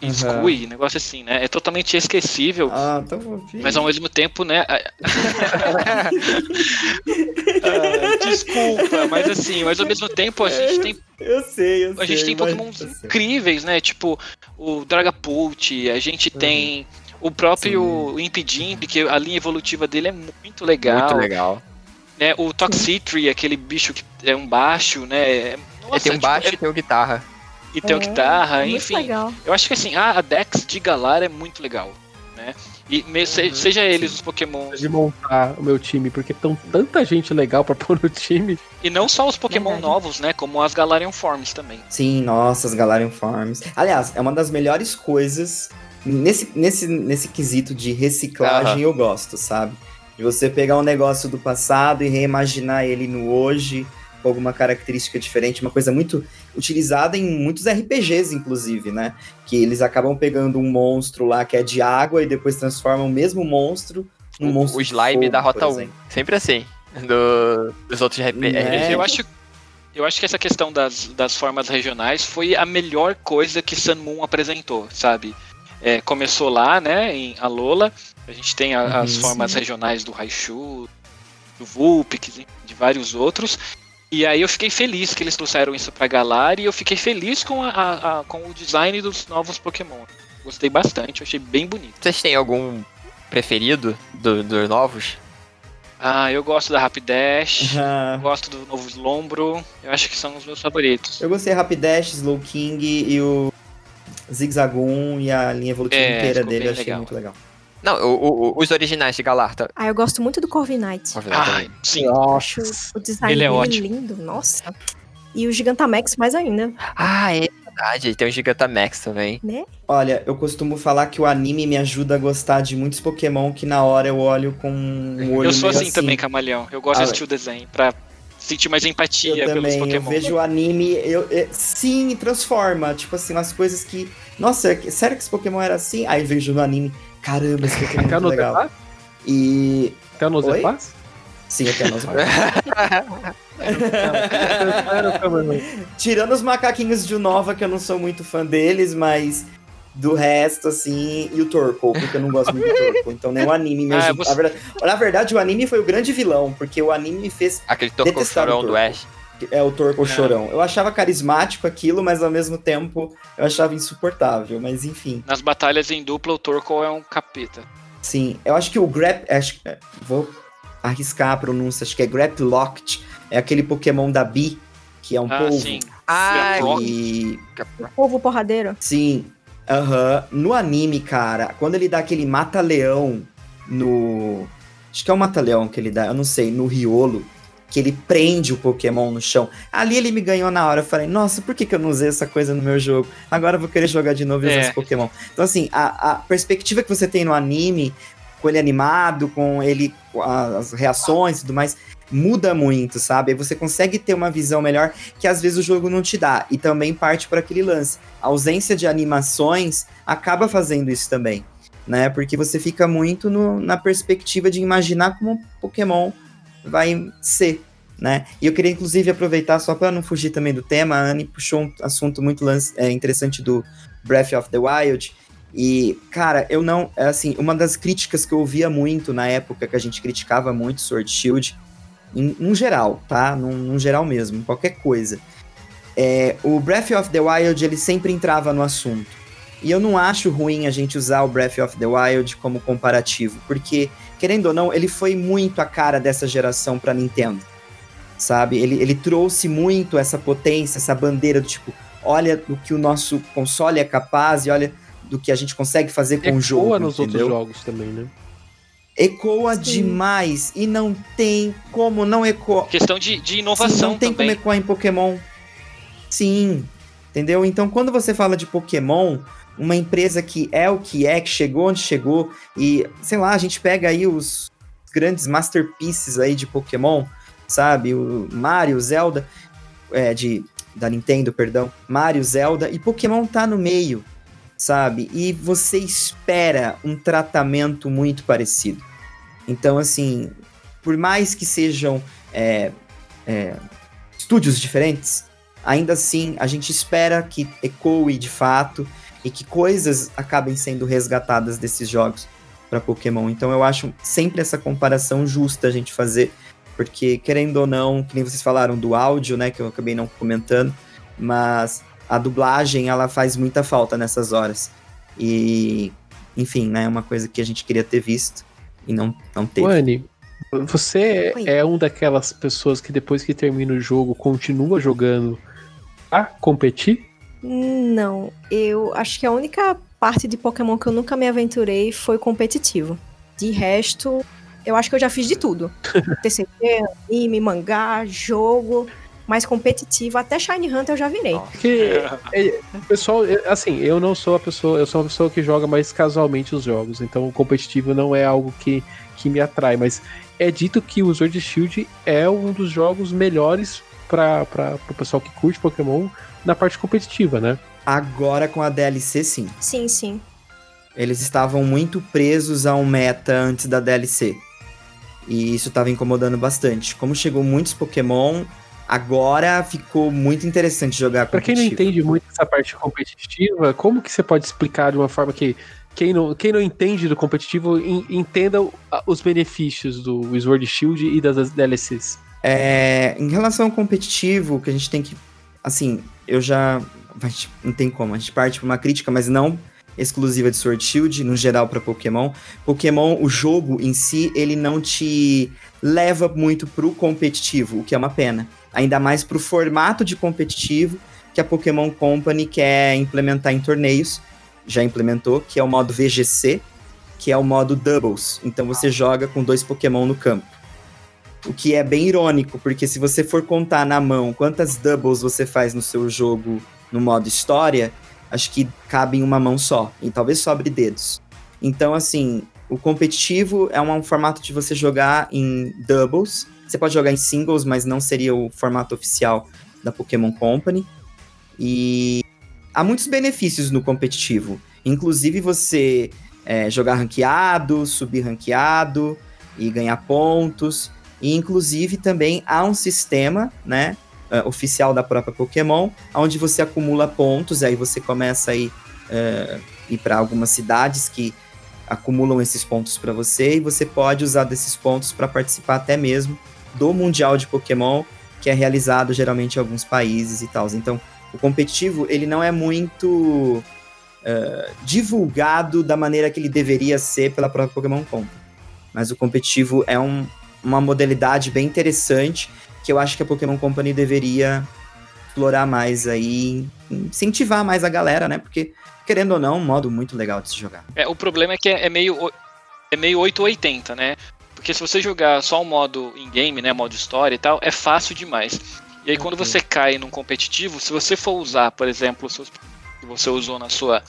[0.02, 0.68] Aí- Uhum.
[0.70, 1.44] Negócio assim, né?
[1.44, 2.70] É totalmente esquecível.
[2.72, 3.44] Ah, então.
[3.54, 4.66] Mas ao mesmo tempo, né?
[4.68, 4.92] a-
[7.64, 12.04] Ah, desculpa, mas assim, mas ao mesmo tempo a gente tem, Eu sei, eu sei.
[12.04, 13.80] a gente tem pokémons incríveis, né?
[13.80, 14.20] Tipo
[14.58, 16.40] o Dragapult, a gente Uhum.
[16.40, 16.88] tem
[17.22, 20.12] o próprio Impidimp, que a linha evolutiva dele é
[20.44, 21.00] muito legal.
[21.10, 21.62] Muito legal.
[22.20, 22.34] Né?
[22.38, 25.30] O Toxicity, aquele bicho que é um baixo, né?
[25.30, 27.24] É- Ele Nossa, tem um tipo, baixo é- e tem o guitarra.
[27.76, 28.96] E tem o É, guitarra, muito enfim.
[28.96, 29.34] legal.
[29.46, 31.92] Eu acho que assim, a Dex de Galar é muito legal,
[32.36, 32.56] né?
[32.90, 33.56] E me- se- Uhum.
[33.56, 37.74] seja eles os Pokémon De montar o meu time, porque tão tanta gente legal pra
[37.76, 38.58] pôr no time.
[38.84, 39.88] E não só os Pokémon Verdade.
[39.92, 40.34] novos, né?
[40.34, 41.80] Como as Galarian Forms também.
[41.90, 43.62] Sim, nossa, as Galarian Farms.
[43.76, 45.70] Aliás, é uma das melhores coisas
[46.06, 49.76] nesse, nesse, nesse quesito de reciclagem eu gosto, sabe?
[50.16, 53.86] De você pegar um negócio do passado e reimaginar ele no hoje,
[54.26, 56.26] com alguma característica diferente, uma coisa muito
[56.56, 59.14] utilizada em muitos RPGs, inclusive, né?
[59.46, 63.10] Que eles acabam pegando um monstro lá que é de água e depois transformam o
[63.12, 64.08] mesmo monstro
[64.40, 65.72] num O, monstro o de slime fogo, da Rota 1.
[65.72, 65.94] exemplo.
[66.10, 66.66] Sempre assim.
[67.08, 68.50] Do, dos outros RP- Né?
[68.50, 68.94] RPG.
[68.94, 69.24] Eu acho
[69.94, 73.96] eu acho que essa questão das, das formas regionais foi a melhor coisa que Sun
[73.96, 75.36] Moon apresentou, sabe?
[75.82, 77.94] É, começou lá, né, em Alola.
[78.28, 79.22] A gente tem a, as Uhum.
[79.22, 80.90] formas regionais do Raichu,
[81.60, 82.34] do Vulpix,
[82.66, 83.58] de vários outros.
[84.12, 87.44] E aí eu fiquei feliz que eles trouxeram isso pra Galar e eu fiquei feliz
[87.44, 90.06] com, a, a- a- com o design dos novos Pokémon.
[90.44, 91.96] Gostei bastante, achei bem bonito.
[92.00, 92.82] Vocês têm algum
[93.30, 95.18] preferido do- dos novos?
[96.00, 100.46] Ah, eu gosto da Rapidash, Ah, gosto do novo Slombro, eu acho que são os
[100.46, 101.20] meus favoritos.
[101.22, 103.52] eu gostei Rapidash, Slow King e o
[104.32, 106.98] Zigzagoon e a linha evolutiva É, inteira dele, eu achei legal.
[107.00, 107.34] muito legal.
[107.86, 109.70] Não, o- o- os originais de Galar, tá?
[109.76, 111.12] Ah, eu gosto muito do Corviknight.
[111.32, 112.06] Ah, sim.
[112.36, 112.62] Acho
[112.96, 113.88] o design Ele é dele ótimo.
[113.88, 114.64] lindo, nossa.
[115.36, 118.16] E o Gigantamax mais ainda, Ah, é verdade.
[118.16, 119.40] Tem o Gigantamax também.
[119.44, 119.66] né?
[119.88, 123.66] Olha, eu costumo falar que o anime me ajuda a gostar de muitos Pokémon que
[123.66, 126.68] na hora eu olho com um olho Eu sou meio assim, também, Camaleão.
[126.72, 127.94] Eu gosto Ah, de assistir o desenho pra
[128.40, 130.10] sentir mais empatia Eu pelos também, eu Pokémon.
[130.10, 134.10] vejo o anime, eu, eu- sim, transforma, tipo assim, umas coisas que,
[134.40, 136.06] nossa, é sério que esse Pokémon era assim?
[136.08, 136.94] Aí vejo no anime,
[137.26, 138.70] caramba, esse Pokémon é muito no legal.
[139.28, 140.58] E, Até no Oi?
[140.58, 140.94] Zepass?
[141.50, 142.06] sim, até nós.
[145.98, 149.46] Tirando os macaquinhos de Unova, que eu não sou muito fã deles, mas
[149.94, 153.46] do resto, assim, e o Torkoal, porque eu não gosto muito do Torkoal, então nem
[153.46, 154.24] o anime me Ah, ajuda.
[154.26, 157.30] você- Na, verdade, na verdade, o anime foi o grande vilão, porque o anime me
[157.30, 158.90] fez Aquele Detestava Chorão o do Torkoal.
[158.90, 159.08] Ash.
[159.52, 160.10] É o Torkoal É.
[160.10, 160.48] chorão.
[160.52, 164.60] Eu achava carismático aquilo, mas ao mesmo tempo eu achava insuportável.
[164.62, 167.64] Mas enfim, Nas batalhas em dupla, o Torkoal é um capeta.
[168.02, 168.40] sim.
[168.46, 169.26] Eu acho que o Grap.
[169.30, 170.30] Acho, é, vou
[170.84, 173.04] arriscar a pronúncia, acho que é Graplocked.
[173.32, 174.60] É aquele Pokémon da Bi,
[175.02, 175.60] que é um Ah, polvo.
[175.60, 175.80] sim.
[176.08, 176.58] Ah.
[176.82, 177.40] E.
[177.80, 178.76] O povo porradeiro.
[178.80, 179.26] Sim.
[179.68, 180.24] Aham.
[180.32, 183.24] No anime, cara, quando ele dá aquele mata-leão
[183.68, 184.48] no.
[184.92, 187.26] Acho que é o mata-leão que ele dá, eu não sei, no Riolo.
[187.76, 189.50] Que ele prende o Pokémon no chão.
[189.70, 190.80] Ali ele me ganhou na hora.
[190.80, 193.06] Eu falei, nossa, por que, que eu não usei essa coisa no meu jogo?
[193.30, 194.62] Agora eu vou querer jogar de novo e usar É.
[194.62, 195.10] esse Pokémon.
[195.34, 197.94] Então, assim, a, a perspectiva que você tem no anime,
[198.42, 199.94] com ele animado, com ele,
[200.24, 201.76] as reações e tudo mais,
[202.10, 203.34] muda muito, sabe?
[203.34, 206.46] Aí você consegue ter uma visão melhor que às vezes o jogo não te dá.
[206.50, 207.98] E também parte por aquele lance.
[208.22, 211.44] A ausência de animações acaba fazendo isso também,
[211.86, 212.08] né?
[212.10, 216.12] Porque você fica muito no- na perspectiva de imaginar como um Pokémon
[216.66, 217.64] vai ser,
[218.00, 218.26] né?
[218.42, 221.64] E eu queria inclusive aproveitar só para não fugir também do tema, a Anne puxou
[221.64, 222.46] um assunto muito
[222.78, 223.64] é, interessante do
[224.04, 225.14] Breath of the Wild.
[225.54, 226.92] E, cara, eu não.
[226.98, 230.52] é Assim, uma das críticas que eu ouvia muito na época que a gente criticava
[230.52, 231.58] muito Sword Shield,
[232.14, 233.36] em, num geral, tá?
[233.36, 235.18] Num, num geral mesmo, qualquer coisa.
[235.96, 239.10] É, o Breath of the Wild, ele sempre entrava no assunto.
[239.64, 243.40] E eu não acho ruim a gente usar o Breath of the Wild como comparativo,
[243.48, 243.90] porque,
[244.20, 247.40] querendo ou não, ele foi muito a cara dessa geração pra Nintendo.
[248.18, 248.58] Sabe?
[248.58, 251.74] Ele, ele trouxe muito essa potência, essa bandeira do tipo,
[252.04, 254.72] olha do que o nosso console é capaz e olha
[255.04, 256.68] do que a gente consegue fazer com o jogo.
[256.68, 257.28] Ecoa nos entendeu?
[257.28, 258.06] outros jogos também, né?
[258.98, 259.62] Ecoa Sim.
[259.62, 262.68] demais e não tem como não ecoar.
[262.68, 264.28] Questão de, de Sim, inovação não tem também.
[264.36, 265.18] como ecoar em Pokémon.
[266.10, 266.64] Sim,
[267.12, 267.44] entendeu?
[267.44, 269.18] Então, quando você fala de Pokémon,
[269.58, 273.38] uma empresa que é o que é, que chegou onde chegou, e, sei lá, a
[273.38, 274.52] gente pega aí os
[274.94, 277.06] grandes masterpieces aí de Pokémon,
[277.48, 277.94] sabe?
[277.94, 279.28] O Mario, Zelda,
[279.92, 280.44] é, de,
[280.76, 284.04] da Nintendo, perdão, Mario, Zelda, e Pokémon tá no meio,
[284.58, 285.10] sabe?
[285.14, 288.82] E você espera um tratamento muito parecido.
[289.48, 290.32] Então, assim,
[290.82, 292.02] por mais que sejam
[292.34, 292.72] é,
[293.28, 293.56] é,
[294.18, 295.26] estúdios diferentes,
[295.64, 298.88] ainda assim a gente espera que ecoe de fato
[299.26, 302.28] e que coisas acabem sendo resgatadas desses jogos
[302.70, 303.28] para Pokémon.
[303.28, 306.32] Então eu acho sempre essa comparação justa a gente fazer,
[306.78, 310.06] porque querendo ou não, que nem vocês falaram do áudio, né, que eu acabei não
[310.06, 310.72] comentando,
[311.18, 314.70] mas a dublagem ela faz muita falta nessas horas.
[315.18, 315.92] E
[316.38, 318.46] enfim, né, é uma coisa que a gente queria ter visto
[318.88, 319.66] e não não teve.
[319.66, 320.06] Wani,
[320.68, 321.46] você Oi.
[321.48, 325.40] é um daquelas pessoas que depois que termina o jogo continua jogando
[326.12, 327.15] a competir?
[327.48, 332.18] Não, eu acho que a única parte de Pokémon que eu nunca me aventurei foi
[332.18, 332.98] competitivo.
[333.38, 334.26] De resto,
[334.66, 335.72] eu acho que eu já fiz de tudo.
[336.24, 336.48] TCG,
[337.08, 338.88] anime, mangá, jogo,
[339.28, 341.38] mas competitivo, até Shiny Hunter eu já virei.
[341.52, 342.02] Porque
[342.34, 345.44] é, o pessoal, é, assim, eu não sou a pessoa, eu sou uma pessoa que
[345.44, 348.84] joga mais casualmente os jogos, então o competitivo não é algo que,
[349.18, 350.02] que me atrai, mas
[350.40, 355.30] é dito que o Sword Shield é um dos jogos melhores para o pessoal que
[355.32, 356.08] curte Pokémon
[356.46, 357.58] na parte competitiva, né?
[357.86, 359.50] Agora com a DLC sim.
[359.60, 360.22] Sim, sim.
[360.96, 364.36] Eles estavam muito presos a um meta antes da DLC.
[365.28, 366.96] E isso estava incomodando bastante.
[366.96, 368.46] Como chegou muitos Pokémon,
[368.88, 374.12] Agora ficou muito interessante jogar Pra quem não entende muito essa parte competitiva, como que
[374.12, 375.56] você pode explicar de uma forma que
[375.96, 378.60] quem não, quem não entende do competitivo en- entenda
[379.08, 382.20] os benefícios do Sword Shield e das DLCs?
[382.44, 385.18] É, em relação ao competitivo, que a gente tem que.
[385.64, 386.82] Assim, eu já.
[387.24, 389.58] gente- Não tem como, a gente parte pra uma crítica, mas não
[389.98, 392.32] exclusiva de Sword Shield, no geral pra Pokémon.
[392.66, 395.50] Pokémon, o jogo em si, ele não te
[395.82, 398.46] leva muito pro competitivo, o que é uma pena.
[398.74, 400.98] Ainda mais pro formato de competitivo
[401.34, 404.20] que a Pokémon Company quer implementar em torneios.
[404.68, 406.60] Já implementou, que é o modo VGC,
[407.18, 408.42] que é o modo Doubles.
[408.44, 410.46] Então você joga com dois Pokémon no campo.
[411.46, 415.46] O que é bem irônico, porque se você for contar na mão quantas doubles você
[415.46, 416.62] faz no seu jogo
[416.92, 417.92] no modo história,
[418.32, 421.22] acho que cabe em uma mão só, e talvez sobre dedos.
[421.62, 426.48] Então, assim, o competitivo é um, um formato de você jogar em doubles.
[426.68, 429.48] Você pode jogar em singles, mas não seria o formato oficial
[429.84, 430.86] da Pokémon Company.
[431.60, 432.22] E
[432.74, 434.60] há muitos benefícios no competitivo.
[434.84, 436.10] Inclusive você
[436.46, 439.18] é, jogar ranqueado, subir ranqueado
[439.58, 440.92] e ganhar pontos.
[441.26, 443.98] E inclusive também há um sistema, né,
[444.30, 448.72] eh, oficial da própria Pokémon, onde você acumula pontos, e aí você começa a ir,
[449.10, 451.34] eh, ir para algumas cidades que
[451.88, 456.38] acumulam esses pontos para você, e você pode usar desses pontos para participar até mesmo
[456.76, 458.04] do Mundial de Pokémon,
[458.40, 460.68] que é realizado geralmente em alguns países e tal.
[460.76, 461.02] Então,
[461.34, 463.64] o competitivo, ele não é muito
[464.24, 468.30] eh, divulgado da maneira que ele deveria ser pela própria Pokémon Company.
[468.94, 470.28] Mas o competitivo é um,
[470.66, 472.50] uma modalidade bem interessante
[472.84, 474.68] que eu acho que a Pokémon Company deveria
[475.28, 478.38] explorar mais aí, incentivar mais a galera, né?
[478.38, 478.74] Porque,
[479.06, 480.84] querendo ou não, é um modo muito legal de se jogar.
[480.96, 482.32] É, o problema é que é, é meio
[482.92, 484.16] é meio 880, né?
[484.54, 488.16] Porque se você jogar só o modo in-game, né, modo história e tal, é fácil
[488.16, 488.60] demais.
[489.06, 492.52] E aí quando você cai num competitivo, se você for usar, por exemplo, os seus
[493.00, 494.02] que você usou na sua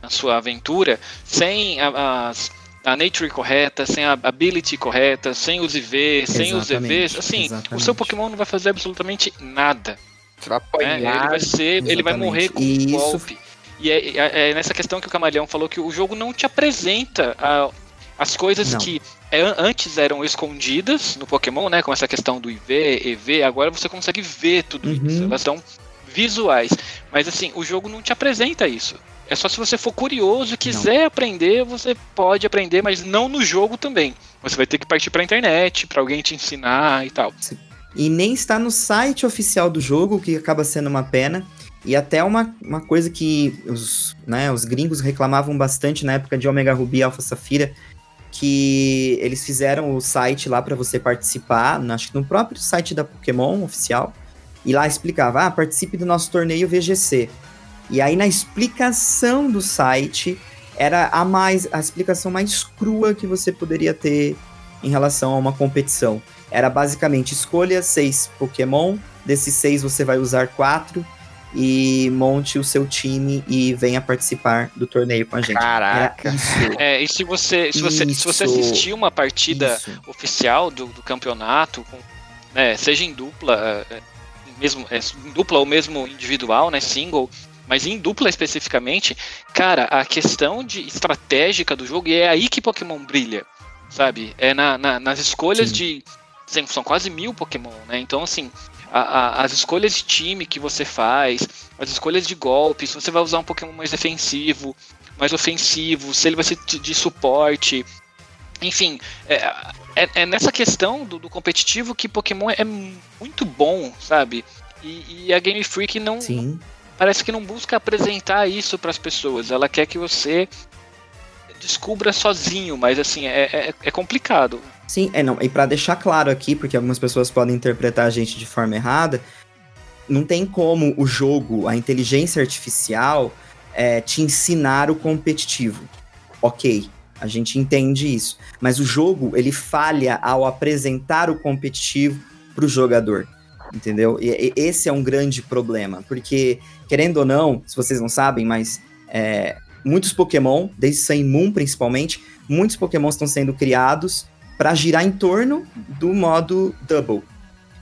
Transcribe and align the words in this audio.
na 0.00 0.08
sua 0.08 0.36
aventura, 0.36 1.00
sem 1.24 1.80
as- 1.80 2.52
a 2.92 2.96
nature 2.96 3.28
correta, 3.30 3.84
sem 3.86 4.04
a 4.04 4.12
ability 4.22 4.76
correta, 4.76 5.34
sem 5.34 5.60
os 5.60 5.74
IV, 5.74 6.26
sem 6.26 6.54
os 6.54 6.70
Exatamente, 6.70 6.94
EVs, 6.94 7.16
assim, 7.18 7.40
o 7.42 7.44
exatamente. 7.44 7.84
seu 7.84 7.94
Pokémon 7.94 8.28
não 8.28 8.36
vai 8.36 8.46
fazer 8.46 8.70
absolutamente 8.70 9.32
nada. 9.40 9.98
Você 10.40 10.48
vai 10.48 10.58
né? 10.58 10.64
Ele 10.98 11.06
apanhar. 11.06 11.28
vai 11.30 11.40
ser, 11.40 11.62
ele 11.62 12.02
vai 12.02 12.12
exatamente. 12.14 12.18
morrer 12.24 12.48
com 12.50 12.62
E 12.62 12.64
um 12.64 12.80
isso- 12.80 12.88
golpe. 12.96 13.38
E 13.80 13.90
é, 13.90 14.08
é- 14.18 14.50
é 14.50 14.54
nessa 14.54 14.74
questão 14.74 15.00
que 15.00 15.06
o 15.06 15.10
Camaleão 15.10 15.46
falou 15.46 15.68
que 15.68 15.80
o 15.80 15.90
jogo 15.90 16.14
não 16.14 16.32
te 16.32 16.44
apresenta 16.46 17.36
a- 17.38 17.70
as 18.18 18.36
coisas 18.36 18.72
Não. 18.72 18.80
que 18.80 19.00
é, 19.30 19.40
an- 19.40 19.54
antes 19.58 19.98
eram 19.98 20.24
escondidas 20.24 21.16
no 21.16 21.26
Pokémon, 21.26 21.68
né? 21.68 21.82
Como 21.82 21.92
essa 21.92 22.08
questão 22.08 22.40
do 22.40 22.50
IV, 22.50 23.00
EV, 23.04 23.42
agora 23.44 23.70
você 23.70 23.88
consegue 23.88 24.20
ver 24.20 24.64
tudo 24.64 24.88
Uhum. 24.88 25.06
isso. 25.06 25.22
Elas 25.24 25.42
são 25.42 25.62
visuais. 26.06 26.70
Mas 27.12 27.28
assim, 27.28 27.52
o 27.54 27.62
jogo 27.64 27.88
não 27.88 28.02
te 28.02 28.12
apresenta 28.12 28.66
isso. 28.66 28.96
É 29.28 29.36
só 29.36 29.48
se 29.48 29.58
você 29.58 29.76
for 29.76 29.92
curioso 29.92 30.54
e 30.54 30.56
quiser 30.56 31.04
aprender, 31.04 31.64
você 31.64 31.94
pode 32.14 32.46
aprender, 32.46 32.82
mas 32.82 33.04
não 33.04 33.28
no 33.28 33.44
jogo 33.44 33.76
também. 33.76 34.14
Você 34.42 34.56
vai 34.56 34.66
ter 34.66 34.78
que 34.78 34.86
partir 34.86 35.10
pra 35.10 35.22
internet, 35.22 35.86
pra 35.86 36.00
alguém 36.00 36.22
te 36.22 36.34
ensinar 36.34 37.06
e 37.06 37.10
tal. 37.10 37.32
E 37.94 38.08
nem 38.08 38.32
está 38.32 38.58
no 38.58 38.70
site 38.70 39.26
oficial 39.26 39.68
do 39.68 39.80
jogo, 39.80 40.16
o 40.16 40.20
que 40.20 40.36
acaba 40.36 40.64
sendo 40.64 40.88
uma 40.88 41.02
pena. 41.02 41.46
E 41.84 41.94
até 41.94 42.24
uma, 42.24 42.54
uma 42.62 42.80
coisa 42.80 43.10
que 43.10 43.62
os, 43.66 44.16
né, 44.26 44.50
os 44.50 44.64
gringos 44.64 45.00
reclamavam 45.00 45.56
bastante 45.56 46.04
na 46.04 46.14
época 46.14 46.36
de 46.36 46.48
Omega 46.48 46.72
Ruby 46.72 46.98
e 46.98 47.02
Alpha 47.02 47.22
Safira, 47.22 47.72
que 48.30 49.18
eles 49.20 49.44
fizeram 49.44 49.94
o 49.94 50.00
site 50.00 50.48
lá 50.48 50.60
para 50.60 50.76
você 50.76 50.98
participar, 50.98 51.80
acho 51.90 52.08
que 52.08 52.14
no 52.14 52.24
próprio 52.24 52.60
site 52.60 52.94
da 52.94 53.04
Pokémon 53.04 53.62
oficial, 53.62 54.12
e 54.64 54.72
lá 54.72 54.86
explicava, 54.86 55.46
ah, 55.46 55.50
participe 55.50 55.96
do 55.96 56.04
nosso 56.04 56.30
torneio 56.30 56.68
VGC. 56.68 57.30
E 57.90 58.00
aí 58.00 58.16
na 58.16 58.26
explicação 58.26 59.50
do 59.50 59.60
site 59.60 60.38
era 60.76 61.08
a 61.08 61.24
mais 61.24 61.66
a 61.72 61.80
explicação 61.80 62.30
mais 62.30 62.62
crua 62.62 63.14
que 63.14 63.26
você 63.26 63.50
poderia 63.50 63.92
ter 63.92 64.36
em 64.82 64.90
relação 64.90 65.32
a 65.32 65.36
uma 65.36 65.52
competição. 65.52 66.22
Era 66.50 66.70
basicamente 66.70 67.32
escolha 67.32 67.82
seis 67.82 68.30
Pokémon, 68.38 68.96
desses 69.24 69.54
seis 69.54 69.82
você 69.82 70.04
vai 70.04 70.18
usar 70.18 70.48
quatro 70.48 71.04
e 71.54 72.10
monte 72.12 72.58
o 72.58 72.64
seu 72.64 72.86
time 72.86 73.42
e 73.48 73.74
venha 73.74 74.00
participar 74.00 74.70
do 74.76 74.86
torneio 74.86 75.26
com 75.26 75.36
a 75.36 75.40
gente. 75.40 75.58
Caraca. 75.58 76.30
Isso. 76.30 76.58
É, 76.78 77.02
e 77.02 77.08
se 77.08 77.24
você, 77.24 77.72
se 77.72 77.80
você, 77.80 78.04
se 78.14 78.24
você 78.24 78.44
Isso. 78.44 78.60
assistir 78.60 78.92
uma 78.92 79.10
partida 79.10 79.76
isso. 79.80 80.00
oficial 80.06 80.70
do, 80.70 80.86
do 80.86 81.02
campeonato, 81.02 81.84
com, 81.90 81.98
né, 82.54 82.76
seja 82.76 83.04
em 83.04 83.12
dupla, 83.12 83.86
é, 83.90 83.94
é, 83.94 84.00
mesmo, 84.58 84.86
é, 84.90 84.98
em 84.98 85.30
dupla 85.32 85.58
ou 85.58 85.66
mesmo 85.66 86.06
individual, 86.06 86.70
né, 86.70 86.80
single, 86.80 87.28
mas 87.68 87.86
em 87.86 87.98
dupla 87.98 88.28
especificamente, 88.28 89.16
cara, 89.52 89.84
a 89.84 90.04
questão 90.04 90.64
de 90.64 90.80
estratégica 90.86 91.76
do 91.76 91.86
jogo, 91.86 92.08
e 92.08 92.14
é 92.14 92.28
aí 92.28 92.48
que 92.48 92.60
Pokémon 92.60 92.98
brilha, 93.04 93.44
sabe? 93.90 94.34
É 94.38 94.54
na, 94.54 94.78
na- 94.78 94.98
nas 95.00 95.18
escolhas 95.18 95.68
Sim. 95.68 95.74
de. 95.74 96.04
São, 96.66 96.82
quase 96.82 97.10
mil 97.10 97.34
Pokémon, 97.34 97.74
né? 97.86 97.98
Então, 97.98 98.22
assim, 98.22 98.50
a- 98.90 99.00
a- 99.00 99.42
as 99.44 99.52
escolhas 99.52 99.94
de 99.94 100.02
time 100.04 100.46
que 100.46 100.58
você 100.58 100.82
faz, 100.82 101.46
as 101.78 101.90
escolhas 101.90 102.26
de 102.26 102.34
golpes, 102.34 102.88
se 102.88 102.94
você 102.94 103.10
vai 103.10 103.22
usar 103.22 103.38
um 103.38 103.44
Pokémon 103.44 103.72
mais 103.72 103.90
defensivo, 103.90 104.74
mais 105.18 105.32
ofensivo, 105.34 106.14
se 106.14 106.26
ele 106.26 106.36
vai 106.36 106.44
ser 106.44 106.56
de, 106.66 106.78
de 106.78 106.94
suporte. 106.94 107.84
Enfim, 108.62 108.98
é, 109.28 109.34
é- 109.94 110.08
é 110.22 110.26
nessa 110.26 110.50
questão 110.50 111.04
do, 111.04 111.18
do 111.18 111.28
competitivo 111.28 111.94
que 111.94 112.08
Pokémon 112.08 112.48
é 112.50 112.64
muito 113.20 113.44
bom, 113.44 113.92
sabe? 114.00 114.42
E, 114.82 115.26
e 115.26 115.34
a 115.34 115.38
Game 115.38 115.62
Freak 115.62 116.00
não 116.00 116.18
Sim. 116.20 116.58
Parece 116.98 117.24
que 117.24 117.32
não 117.32 117.42
busca 117.42 117.76
apresentar 117.76 118.48
isso 118.48 118.76
para 118.76 118.90
as 118.90 118.98
pessoas. 118.98 119.50
Ela 119.50 119.68
quer 119.68 119.86
que 119.86 119.96
você 119.96 120.48
descubra 121.60 122.12
sozinho, 122.12 122.76
mas 122.76 122.98
assim 122.98 123.26
é, 123.26 123.44
é, 123.44 123.74
é 123.84 123.90
complicado. 123.90 124.60
Sim, 124.86 125.10
é 125.12 125.22
não. 125.22 125.38
E 125.40 125.48
pra 125.48 125.64
deixar 125.64 125.96
claro 125.96 126.30
aqui, 126.30 126.54
porque 126.54 126.76
algumas 126.76 126.98
pessoas 126.98 127.30
podem 127.30 127.54
interpretar 127.54 128.06
a 128.06 128.10
gente 128.10 128.38
de 128.38 128.44
forma 128.44 128.74
errada, 128.74 129.22
não 130.08 130.24
tem 130.24 130.44
como 130.44 130.94
o 130.96 131.06
jogo, 131.06 131.68
a 131.68 131.76
inteligência 131.76 132.42
artificial, 132.42 133.32
é, 133.72 134.00
te 134.00 134.22
ensinar 134.22 134.90
o 134.90 134.96
competitivo. 134.96 135.82
Ok, 136.40 136.88
a 137.20 137.26
gente 137.26 137.58
entende 137.58 138.12
isso. 138.12 138.38
Mas 138.60 138.80
o 138.80 138.84
jogo, 138.84 139.36
ele 139.36 139.52
falha 139.52 140.18
ao 140.22 140.44
apresentar 140.46 141.30
o 141.30 141.38
competitivo 141.38 142.20
pro 142.54 142.66
jogador. 142.66 143.28
Entendeu? 143.72 144.18
E, 144.20 144.52
e 144.56 144.60
esse 144.60 144.88
é 144.88 144.92
um 144.92 145.02
grande 145.02 145.42
problema. 145.42 146.02
Porque, 146.08 146.58
querendo 146.88 147.18
ou 147.18 147.24
não, 147.24 147.62
se 147.66 147.76
vocês 147.76 148.00
não 148.00 148.08
sabem, 148.08 148.44
mas 148.44 148.80
é, 149.08 149.56
muitos 149.84 150.12
Pokémon, 150.12 150.68
desde 150.76 151.02
Sun 151.02 151.24
Moon 151.24 151.52
principalmente, 151.52 152.22
muitos 152.48 152.76
Pokémon 152.76 153.08
estão 153.08 153.26
sendo 153.26 153.52
criados 153.52 154.26
para 154.56 154.74
girar 154.74 155.04
em 155.04 155.12
torno 155.12 155.64
do 156.00 156.12
modo 156.12 156.74
Double. 156.86 157.22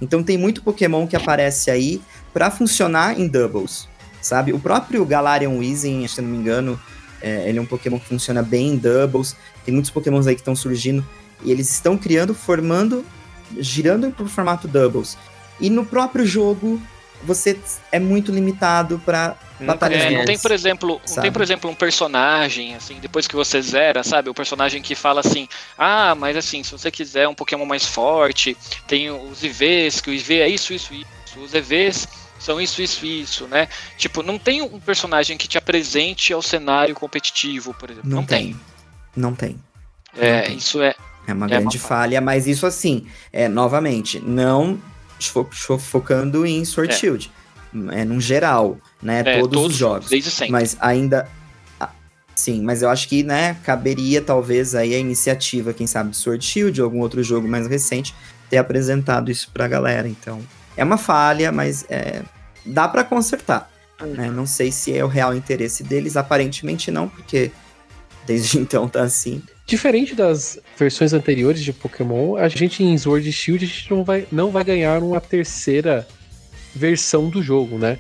Então 0.01 0.23
tem 0.23 0.37
muito 0.37 0.63
Pokémon 0.63 1.07
que 1.07 1.17
aparece 1.17 1.71
aí 1.71 2.03
para 2.33 2.51
funcionar 2.51 3.19
em 3.19 3.27
Doubles, 3.27 3.89
sabe? 4.21 4.53
O 4.53 4.59
próprio 4.59 5.05
Galarian 5.07 5.51
Weezing, 5.51 6.07
se 6.07 6.21
eu 6.21 6.25
não 6.25 6.31
me 6.31 6.37
engano, 6.37 6.79
é, 7.23 7.49
ele 7.49 7.59
é 7.59 7.63
um 7.63 7.67
Pokémon 7.67 7.99
que 7.99 8.07
funciona 8.07 8.43
bem 8.43 8.75
em 8.75 8.77
Doubles. 8.77 9.35
Tem 9.65 9.73
muitos 9.73 9.91
Pokémons 9.91 10.27
aí 10.27 10.35
que 10.35 10.43
estão 10.43 10.55
surgindo 10.55 11.05
e 11.43 11.51
eles 11.51 11.71
estão 11.71 11.97
criando, 11.97 12.35
formando, 12.35 13.05
girando 13.59 14.11
pro 14.11 14.29
formato 14.29 14.69
Doubles. 14.69 15.17
E 15.61 15.71
no 15.71 15.85
próprio 15.85 16.27
jogo, 16.27 16.81
você 17.23 17.59
é 17.91 17.99
muito 17.99 18.31
limitado 18.33 19.01
pra 19.05 19.37
batalhas 19.61 20.03
É, 20.03 20.11
não 20.11 20.25
tem, 20.25 20.39
por 20.39 20.51
exemplo, 20.51 21.01
não 21.09 21.23
tem, 21.23 21.33
por 21.33 21.43
exemplo, 21.43 21.71
um 21.71 21.75
personagem, 21.75 22.75
assim, 22.75 22.99
depois 23.01 23.27
que 23.27 23.35
você 23.35 23.61
zera, 23.63 24.03
sabe? 24.03 24.29
O 24.29 24.35
personagem 24.35 24.83
que 24.83 24.95
fala 24.95 25.21
assim, 25.21 25.49
ah, 25.79 26.15
mas 26.15 26.37
assim, 26.37 26.63
se 26.63 26.73
você 26.73 26.91
quiser 26.91 27.27
um 27.29 27.35
Pokémon 27.35 27.65
mais 27.65 27.87
forte, 27.87 28.57
tem 28.87 29.11
os 29.11 29.43
IVs, 29.43 30.01
que 30.01 30.11
o 30.11 30.13
IV 30.13 30.41
é 30.41 30.49
isso, 30.49 30.73
isso, 30.73 30.93
isso. 30.95 31.41
Os 31.41 31.55
EVs 31.55 32.09
são 32.39 32.61
isso, 32.61 32.81
isso, 32.83 33.05
isso, 33.05 33.47
né? 33.47 33.69
Tipo, 33.97 34.23
não 34.23 34.39
tem 34.39 34.63
um 34.63 34.81
personagem 34.81 35.37
que 35.37 35.49
te 35.49 35.59
apresente 35.59 36.33
ao 36.33 36.43
cenário 36.43 36.95
competitivo, 36.95 37.75
por 37.75 37.91
exemplo. 37.91 38.09
Não, 38.09 38.19
Não, 38.19 38.25
tem. 38.25 38.57
Não 39.15 39.35
tem. 39.35 39.59
É, 40.17 40.43
tem. 40.43 40.57
isso 40.57 40.81
é. 40.81 40.95
É 41.27 41.33
uma 41.33 41.47
É 41.47 41.49
grande 41.49 41.77
uma 41.77 41.85
falha, 41.85 42.21
mas 42.21 42.47
isso 42.47 42.67
assim, 42.67 43.07
é 43.33 43.49
novamente, 43.49 44.21
não 44.21 44.79
fo- 45.21 45.49
fo- 45.51 45.79
focando 45.79 46.45
em 46.47 46.65
Sword 46.65 46.93
É. 46.93 46.97
Shield. 46.97 47.33
É 47.93 48.05
num 48.05 48.21
geral, 48.21 48.79
né? 49.03 49.23
é, 49.27 49.41
todos, 49.41 49.63
os 49.67 49.75
jogos. 49.75 50.09
Desde 50.09 50.31
sempre. 50.31 50.53
Mas 50.53 50.77
ainda. 50.81 51.29
ah, 51.79 51.91
Sim, 52.35 52.63
mas 52.63 52.81
eu 52.83 52.89
acho 52.89 53.09
que, 53.09 53.23
né, 53.23 53.57
caberia 53.65 54.23
talvez 54.23 54.75
aí 54.75 54.95
a 54.95 54.99
iniciativa, 54.99 55.73
quem 55.75 55.87
sabe, 55.87 56.17
Sword 56.17 56.45
Shield 56.45 56.81
ou 56.81 56.87
algum 56.87 57.01
outro 57.01 57.23
jogo 57.23 57.47
mais 57.49 57.67
recente, 57.67 58.15
ter 58.49 58.57
apresentado 58.59 59.31
isso 59.31 59.51
pra 59.53 59.67
galera. 59.69 60.09
Então, 60.09 60.41
é 60.77 60.85
uma 60.85 60.97
falha, 60.97 61.51
mas 61.53 61.85
é, 61.91 62.23
dá 62.65 62.87
pra 62.89 63.05
consertar. 63.05 63.71
né? 64.01 64.31
Não 64.31 64.47
sei 64.47 64.71
se 64.73 64.97
é 64.97 65.05
o 65.05 65.09
real 65.09 65.35
interesse 65.35 65.83
deles, 65.83 66.17
aparentemente 66.17 66.91
não, 66.91 67.09
porque 67.09 67.51
desde 68.27 68.57
então 68.61 68.89
tá 68.89 69.03
assim. 69.03 69.43
Diferente 69.67 70.15
das 70.15 70.59
versões 70.79 71.13
anteriores 71.13 71.63
de 71.63 71.73
Pokémon, 71.73 72.37
a 72.37 72.49
gente 72.49 72.83
em 72.83 72.97
Sword 72.97 73.31
Shield 73.33 73.65
a 73.65 73.69
gente 73.69 73.91
não 73.91 74.05
vai, 74.05 74.27
não 74.31 74.51
vai 74.51 74.63
ganhar 74.63 75.03
uma 75.03 75.21
terceira 75.21 76.07
versão 76.75 77.29
do 77.31 77.43
jogo, 77.43 77.79
né? 77.79 77.99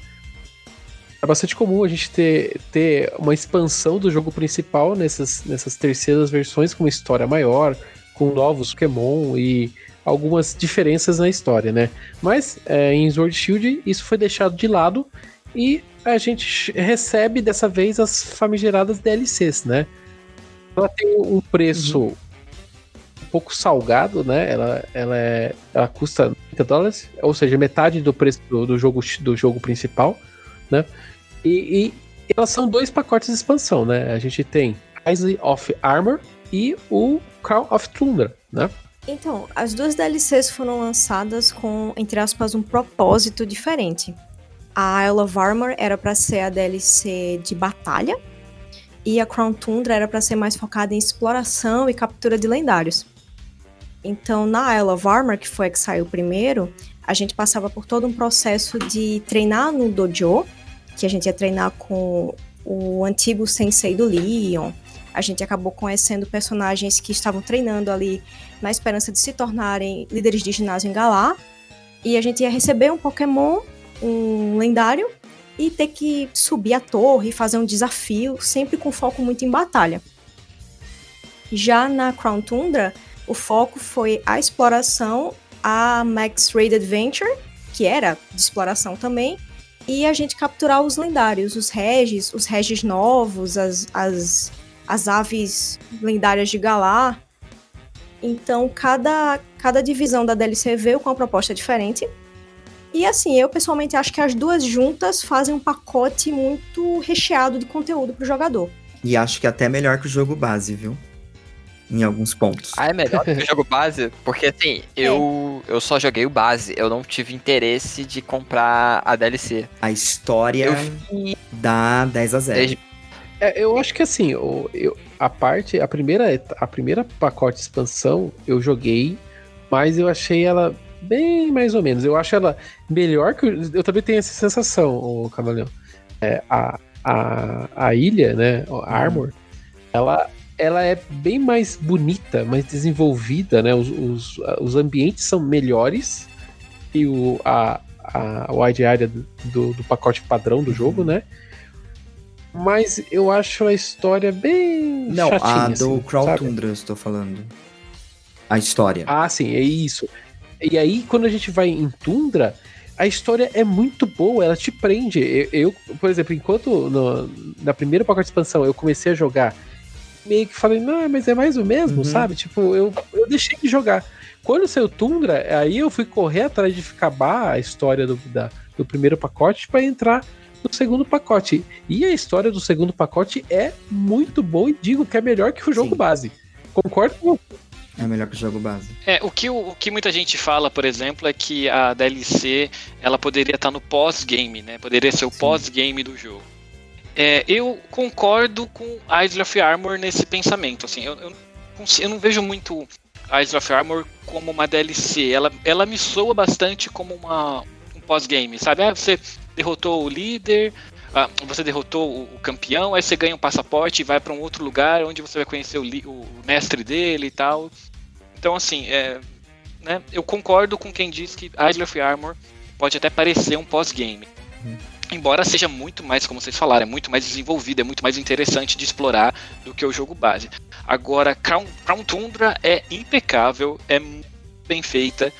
É 1.22 1.26
bastante 1.26 1.56
comum 1.56 1.82
a 1.82 1.88
gente 1.88 2.10
ter, 2.10 2.60
ter 2.70 3.12
uma 3.18 3.32
expansão 3.32 3.98
do 3.98 4.10
jogo 4.10 4.30
principal 4.30 4.94
nessas, 4.94 5.42
nessas 5.44 5.74
terceiras 5.76 6.30
versões 6.30 6.74
com 6.74 6.84
uma 6.84 6.88
história 6.88 7.26
maior, 7.26 7.74
com 8.14 8.32
novos 8.32 8.72
Pokémon 8.72 9.36
e 9.36 9.72
algumas 10.04 10.54
diferenças 10.56 11.18
na 11.18 11.28
história, 11.28 11.72
né? 11.72 11.90
Mas 12.22 12.58
é, 12.66 12.92
em 12.92 13.10
Sword 13.10 13.34
Shield 13.34 13.82
isso 13.86 14.04
foi 14.04 14.18
deixado 14.18 14.54
de 14.54 14.68
lado 14.68 15.06
e 15.54 15.82
a 16.04 16.18
gente 16.18 16.70
recebe 16.72 17.40
dessa 17.40 17.68
vez 17.68 17.98
as 17.98 18.22
famigeradas 18.22 18.98
DLCs, 18.98 19.64
né? 19.64 19.86
Ela 20.76 20.88
tem 20.90 21.16
um 21.18 21.40
preço 21.40 22.00
Uhum. 22.00 22.16
Pouco 23.26 23.54
salgado, 23.54 24.24
né? 24.24 24.50
Ela, 24.50 24.84
ela, 24.94 25.16
é, 25.16 25.54
ela 25.74 25.88
custa 25.88 26.32
30 26.50 26.64
dólares, 26.64 27.10
ou 27.22 27.34
seja, 27.34 27.58
metade 27.58 28.00
do 28.00 28.12
preço 28.12 28.40
do, 28.48 28.66
do 28.66 28.78
jogo, 28.78 29.00
do 29.20 29.36
jogo 29.36 29.60
principal, 29.60 30.18
né? 30.70 30.84
E, 31.44 31.92
e 32.28 32.32
elas 32.36 32.50
são 32.50 32.68
dois 32.68 32.90
pacotes 32.90 33.28
de 33.28 33.34
expansão, 33.34 33.84
né? 33.84 34.12
A 34.12 34.18
gente 34.18 34.42
tem 34.42 34.76
Isle 35.06 35.38
of 35.42 35.74
Armor 35.82 36.20
e 36.52 36.76
o 36.90 37.20
Crown 37.42 37.66
of 37.70 37.88
Tundra, 37.90 38.34
né? 38.52 38.70
Então, 39.06 39.46
as 39.54 39.72
duas 39.72 39.94
DLCs 39.94 40.50
foram 40.50 40.80
lançadas 40.80 41.52
com, 41.52 41.92
entre 41.96 42.18
aspas, 42.18 42.54
um 42.54 42.62
propósito 42.62 43.46
diferente. 43.46 44.12
A 44.74 45.06
Isle 45.06 45.20
of 45.20 45.38
Armor 45.38 45.74
era 45.78 45.96
para 45.96 46.14
ser 46.14 46.40
a 46.40 46.50
DLC 46.50 47.40
de 47.42 47.54
batalha 47.54 48.18
e 49.04 49.20
a 49.20 49.24
Crown 49.24 49.52
Tundra 49.52 49.94
era 49.94 50.08
para 50.08 50.20
ser 50.20 50.34
mais 50.34 50.56
focada 50.56 50.92
em 50.92 50.98
exploração 50.98 51.88
e 51.88 51.94
captura 51.94 52.36
de 52.36 52.48
lendários. 52.48 53.06
Então, 54.06 54.46
na 54.46 54.78
Isle 54.78 54.90
of 54.90 55.06
Armor, 55.06 55.36
que 55.38 55.48
foi 55.48 55.66
a 55.66 55.70
que 55.70 55.78
saiu 55.78 56.06
primeiro, 56.06 56.72
a 57.02 57.14
gente 57.14 57.34
passava 57.34 57.68
por 57.70 57.86
todo 57.86 58.06
um 58.06 58.12
processo 58.12 58.78
de 58.78 59.22
treinar 59.26 59.72
no 59.72 59.88
dojo, 59.88 60.44
que 60.96 61.06
a 61.06 61.10
gente 61.10 61.26
ia 61.26 61.32
treinar 61.32 61.70
com 61.72 62.34
o 62.64 63.04
antigo 63.04 63.46
sensei 63.46 63.94
do 63.94 64.04
Leon. 64.04 64.72
A 65.14 65.20
gente 65.20 65.42
acabou 65.42 65.72
conhecendo 65.72 66.26
personagens 66.26 67.00
que 67.00 67.12
estavam 67.12 67.40
treinando 67.40 67.90
ali 67.90 68.22
na 68.60 68.70
esperança 68.70 69.10
de 69.12 69.18
se 69.18 69.32
tornarem 69.32 70.06
líderes 70.10 70.42
de 70.42 70.52
ginásio 70.52 70.90
em 70.90 70.92
Galar. 70.92 71.36
E 72.04 72.16
a 72.16 72.20
gente 72.20 72.42
ia 72.42 72.50
receber 72.50 72.92
um 72.92 72.98
Pokémon, 72.98 73.60
um 74.02 74.58
lendário, 74.58 75.08
e 75.58 75.70
ter 75.70 75.88
que 75.88 76.28
subir 76.34 76.74
a 76.74 76.80
torre, 76.80 77.32
fazer 77.32 77.56
um 77.56 77.64
desafio, 77.64 78.36
sempre 78.40 78.76
com 78.76 78.92
foco 78.92 79.22
muito 79.22 79.44
em 79.44 79.50
batalha. 79.50 80.02
Já 81.50 81.88
na 81.88 82.12
Crown 82.12 82.42
Tundra, 82.42 82.92
o 83.26 83.34
foco 83.34 83.78
foi 83.78 84.22
a 84.24 84.38
exploração, 84.38 85.34
a 85.62 86.04
Max 86.04 86.50
Raid 86.54 86.74
Adventure, 86.74 87.30
que 87.72 87.84
era 87.84 88.16
de 88.32 88.40
exploração 88.40 88.96
também, 88.96 89.36
e 89.86 90.04
a 90.06 90.12
gente 90.12 90.36
capturar 90.36 90.82
os 90.82 90.96
lendários, 90.96 91.56
os 91.56 91.70
regis, 91.70 92.32
os 92.32 92.46
regis 92.46 92.82
novos, 92.82 93.56
as, 93.56 93.86
as, 93.92 94.52
as 94.86 95.08
aves 95.08 95.78
lendárias 96.00 96.48
de 96.48 96.58
Galar. 96.58 97.20
Então, 98.22 98.68
cada, 98.68 99.38
cada 99.58 99.82
divisão 99.82 100.24
da 100.24 100.34
DLC 100.34 100.76
veio 100.76 100.98
com 100.98 101.08
uma 101.08 101.14
proposta 101.14 101.54
diferente. 101.54 102.08
E 102.92 103.04
assim, 103.04 103.38
eu 103.38 103.48
pessoalmente 103.48 103.94
acho 103.94 104.12
que 104.12 104.20
as 104.20 104.34
duas 104.34 104.64
juntas 104.64 105.22
fazem 105.22 105.54
um 105.54 105.60
pacote 105.60 106.32
muito 106.32 106.98
recheado 107.00 107.58
de 107.58 107.66
conteúdo 107.66 108.12
pro 108.12 108.24
jogador. 108.24 108.70
E 109.04 109.16
acho 109.16 109.40
que 109.40 109.46
até 109.46 109.68
melhor 109.68 110.00
que 110.00 110.06
o 110.06 110.10
jogo 110.10 110.34
base, 110.34 110.74
viu? 110.74 110.96
Em 111.90 112.02
alguns 112.02 112.34
pontos. 112.34 112.72
Ah, 112.76 112.88
é 112.88 112.92
melhor 112.92 113.22
que 113.24 113.30
o 113.32 113.46
jogo 113.46 113.64
base? 113.64 114.10
Porque 114.24 114.46
assim, 114.46 114.82
eu, 114.96 115.62
eu 115.68 115.80
só 115.80 115.98
joguei 116.00 116.26
o 116.26 116.30
base, 116.30 116.74
eu 116.76 116.88
não 116.90 117.02
tive 117.02 117.34
interesse 117.34 118.04
de 118.04 118.20
comprar 118.20 119.02
a 119.04 119.14
DLC. 119.14 119.68
A 119.80 119.90
história 119.92 120.64
Eu 120.64 120.74
vi 120.76 121.36
dá 121.52 122.04
10 122.06 122.34
a 122.34 122.40
0. 122.40 122.58
desde 122.58 122.78
É, 123.40 123.62
eu 123.62 123.78
acho 123.78 123.94
que 123.94 124.02
assim, 124.02 124.34
o- 124.34 124.68
eu, 124.74 124.96
a 125.18 125.28
parte, 125.28 125.80
a 125.80 125.86
primeira, 125.86 126.42
a 126.58 126.66
primeira 126.66 127.04
pacote 127.20 127.56
de 127.58 127.62
expansão 127.62 128.32
eu 128.46 128.60
joguei, 128.60 129.16
mas 129.70 129.96
eu 129.98 130.08
achei 130.08 130.44
ela 130.44 130.74
bem 131.02 131.52
mais 131.52 131.74
ou 131.74 131.82
menos. 131.82 132.04
Eu 132.04 132.16
acho 132.16 132.34
ela 132.34 132.56
melhor 132.90 133.34
que. 133.34 133.46
o- 133.46 133.70
Eu 133.76 133.84
também 133.84 134.02
tenho 134.02 134.18
essa 134.18 134.32
sensação, 134.32 134.96
o 134.96 135.30
Camaleão. 135.30 135.68
É, 136.20 136.42
a, 136.50 136.78
a, 137.04 137.68
a 137.76 137.94
ilha, 137.94 138.32
né? 138.34 138.64
o 138.68 138.78
Armor, 138.80 139.32
ela, 139.92 140.28
ela 140.58 140.82
é 140.82 140.98
bem 141.10 141.38
mais 141.38 141.76
bonita, 141.76 142.44
mais 142.44 142.64
desenvolvida, 142.64 143.62
né? 143.62 143.74
Os, 143.74 143.88
os, 143.88 144.40
os 144.60 144.76
ambientes 144.76 145.24
são 145.24 145.40
melhores 145.40 146.26
e 146.94 147.06
o, 147.06 147.40
a, 147.44 147.80
a 148.02 148.52
wide 148.52 148.84
area 148.84 149.08
do, 149.44 149.72
do, 149.72 149.84
pacote 149.84 150.22
padrão 150.22 150.62
do 150.62 150.72
jogo, 150.72 151.04
né? 151.04 151.22
Mas 152.54 153.02
eu 153.12 153.30
acho 153.30 153.66
a 153.66 153.74
história 153.74 154.32
bem. 154.32 155.08
Não, 155.10 155.28
chatinha, 155.28 155.50
a 155.52 155.66
assim, 155.66 155.84
do 155.84 156.00
Crawl 156.02 156.24
sabe? 156.24 156.38
Tundra 156.38 156.66
eu 156.68 156.72
estou 156.72 156.96
falando. 156.96 157.44
A 158.48 158.56
história. 158.58 159.04
Ah, 159.06 159.28
sim, 159.28 159.54
é 159.54 159.60
isso. 159.60 160.08
E 160.60 160.78
aí, 160.78 161.04
quando 161.06 161.26
a 161.26 161.28
gente 161.28 161.50
vai 161.50 161.68
em 161.68 161.90
Tundra, 162.02 162.54
a 162.96 163.06
história 163.06 163.50
é 163.52 163.62
muito 163.62 164.06
boa, 164.06 164.42
ela 164.42 164.56
te 164.56 164.70
prende. 164.70 165.20
Eu, 165.20 165.48
eu, 165.52 165.74
por 166.00 166.08
exemplo, 166.08 166.32
enquanto 166.34 166.88
no- 166.88 167.28
na 167.62 167.74
primeira 167.74 168.04
pacote 168.04 168.24
de 168.24 168.30
expansão 168.30 168.64
eu 168.64 168.72
comecei 168.72 169.12
a 169.12 169.14
jogar, 169.14 169.54
meio 170.26 170.46
que 170.46 170.54
falei, 170.54 170.80
não, 170.80 171.08
mas 171.08 171.26
é 171.28 171.34
mais 171.34 171.56
o 171.56 171.64
mesmo, 171.64 171.98
Uhum. 171.98 172.04
sabe? 172.04 172.34
Tipo, 172.34 172.74
eu, 172.74 172.92
eu 173.12 173.28
deixei 173.28 173.58
de 173.62 173.68
jogar. 173.68 174.04
Quando 174.44 174.68
saiu 174.68 174.88
Tundra, 174.88 175.58
aí 175.60 175.78
eu 175.78 175.90
fui 175.90 176.04
correr 176.04 176.42
atrás 176.42 176.74
de 176.74 176.80
acabar 176.80 177.52
a 177.52 177.58
história 177.58 178.06
do, 178.06 178.16
da- 178.26 178.50
do 178.76 178.84
primeiro 178.84 179.16
pacote 179.16 179.66
pra 179.68 179.82
entrar 179.82 180.24
no 180.62 180.72
segundo 180.72 181.04
pacote. 181.04 181.64
E 181.88 182.04
a 182.04 182.12
história 182.12 182.50
do 182.50 182.60
segundo 182.60 182.92
pacote 182.92 183.44
é 183.50 183.72
muito 183.90 184.42
boa 184.42 184.70
e 184.70 184.76
digo 184.80 185.04
que 185.06 185.16
é 185.16 185.20
melhor 185.20 185.52
que 185.52 185.68
o 185.68 185.72
jogo 185.72 185.90
Sim. 185.90 185.96
base. 185.96 186.32
Concordo 186.74 187.14
com 187.16 187.38
É 187.98 188.02
melhor 188.02 188.26
que 188.28 188.34
o 188.34 188.38
jogo 188.38 188.58
base. 188.60 188.88
É, 189.06 189.18
o 189.22 189.30
que, 189.30 189.48
o, 189.48 189.70
o 189.70 189.74
que 189.74 189.90
muita 189.90 190.12
gente 190.12 190.36
fala, 190.36 190.70
por 190.70 190.84
exemplo, 190.84 191.26
é 191.26 191.32
que 191.32 191.68
a 191.70 191.94
DLC 191.94 192.70
ela 193.00 193.18
poderia 193.18 193.54
estar 193.54 193.70
no 193.70 193.80
pós-game, 193.80 194.60
né? 194.62 194.76
Poderia 194.78 195.10
ser 195.10 195.24
o 195.24 195.30
pós-game 195.30 196.02
do 196.04 196.16
jogo. 196.16 196.42
É, 197.16 197.44
eu 197.48 197.80
concordo 197.90 198.66
com 198.66 198.84
Isle 199.24 199.40
of 199.40 199.60
Armor 199.60 199.98
nesse 199.98 200.26
pensamento. 200.26 200.84
Assim, 200.84 201.02
eu, 201.02 201.14
eu, 201.14 201.32
eu 202.00 202.08
não 202.10 202.18
vejo 202.18 202.42
muito 202.42 202.86
Isle 203.42 203.56
of 203.56 203.72
Armor 203.72 204.06
como 204.26 204.50
uma 204.50 204.68
DLC. 204.68 205.30
Ela, 205.30 205.50
ela 205.64 205.86
me 205.86 205.96
soa 205.96 206.34
bastante 206.34 206.90
como 206.90 207.14
uma, 207.14 207.62
um 207.94 208.00
pós-game, 208.00 208.58
sabe? 208.58 208.82
Ah, 208.82 208.94
você 208.94 209.18
derrotou 209.54 210.04
o 210.04 210.08
líder, 210.10 210.74
ah, 211.14 211.30
você 211.46 211.64
derrotou 211.64 212.24
o, 212.24 212.38
campeão, 212.40 212.94
aí 212.94 213.02
você 213.02 213.16
ganha 213.16 213.34
um 213.34 213.38
passaporte 213.38 214.02
e 214.02 214.04
vai 214.04 214.20
para 214.20 214.34
um 214.34 214.40
outro 214.40 214.62
lugar 214.62 215.02
onde 215.02 215.22
você 215.22 215.38
vai 215.38 215.46
conhecer 215.46 215.78
o, 215.78 215.82
o 215.82 216.26
mestre 216.44 216.84
dele 216.84 217.28
e 217.28 217.30
tal. 217.30 217.70
Então, 218.38 218.54
assim, 218.54 218.86
é, 218.88 219.18
né, 219.80 220.02
eu 220.12 220.22
concordo 220.22 220.76
com 220.76 220.92
quem 220.92 221.08
diz 221.08 221.34
que 221.34 221.50
Isle 221.70 221.82
of 221.82 221.98
Armor 221.98 222.36
pode 222.76 222.98
até 222.98 223.08
parecer 223.08 223.56
um 223.56 223.64
pós-game. 223.64 224.28
Embora 225.10 225.44
seja 225.44 225.68
muito 225.68 226.02
mais, 226.02 226.26
como 226.26 226.40
vocês 226.40 226.56
falaram, 226.56 226.82
é 226.82 226.88
muito 226.88 227.10
mais 227.10 227.24
desenvolvido, 227.24 227.80
é 227.80 227.84
muito 227.84 228.02
mais 228.02 228.18
interessante 228.18 228.76
de 228.76 228.84
explorar 228.84 229.34
do 229.64 229.74
que 229.74 229.86
o 229.86 229.92
jogo 229.92 230.14
base. 230.14 230.50
Agora, 230.86 231.34
Crown, 231.34 231.64
Crown 231.84 232.04
Tundra 232.04 232.56
é 232.62 232.82
impecável, 232.90 233.78
é 233.88 233.98
muito 233.98 234.26
bem 234.66 234.82
feita. 234.82 235.32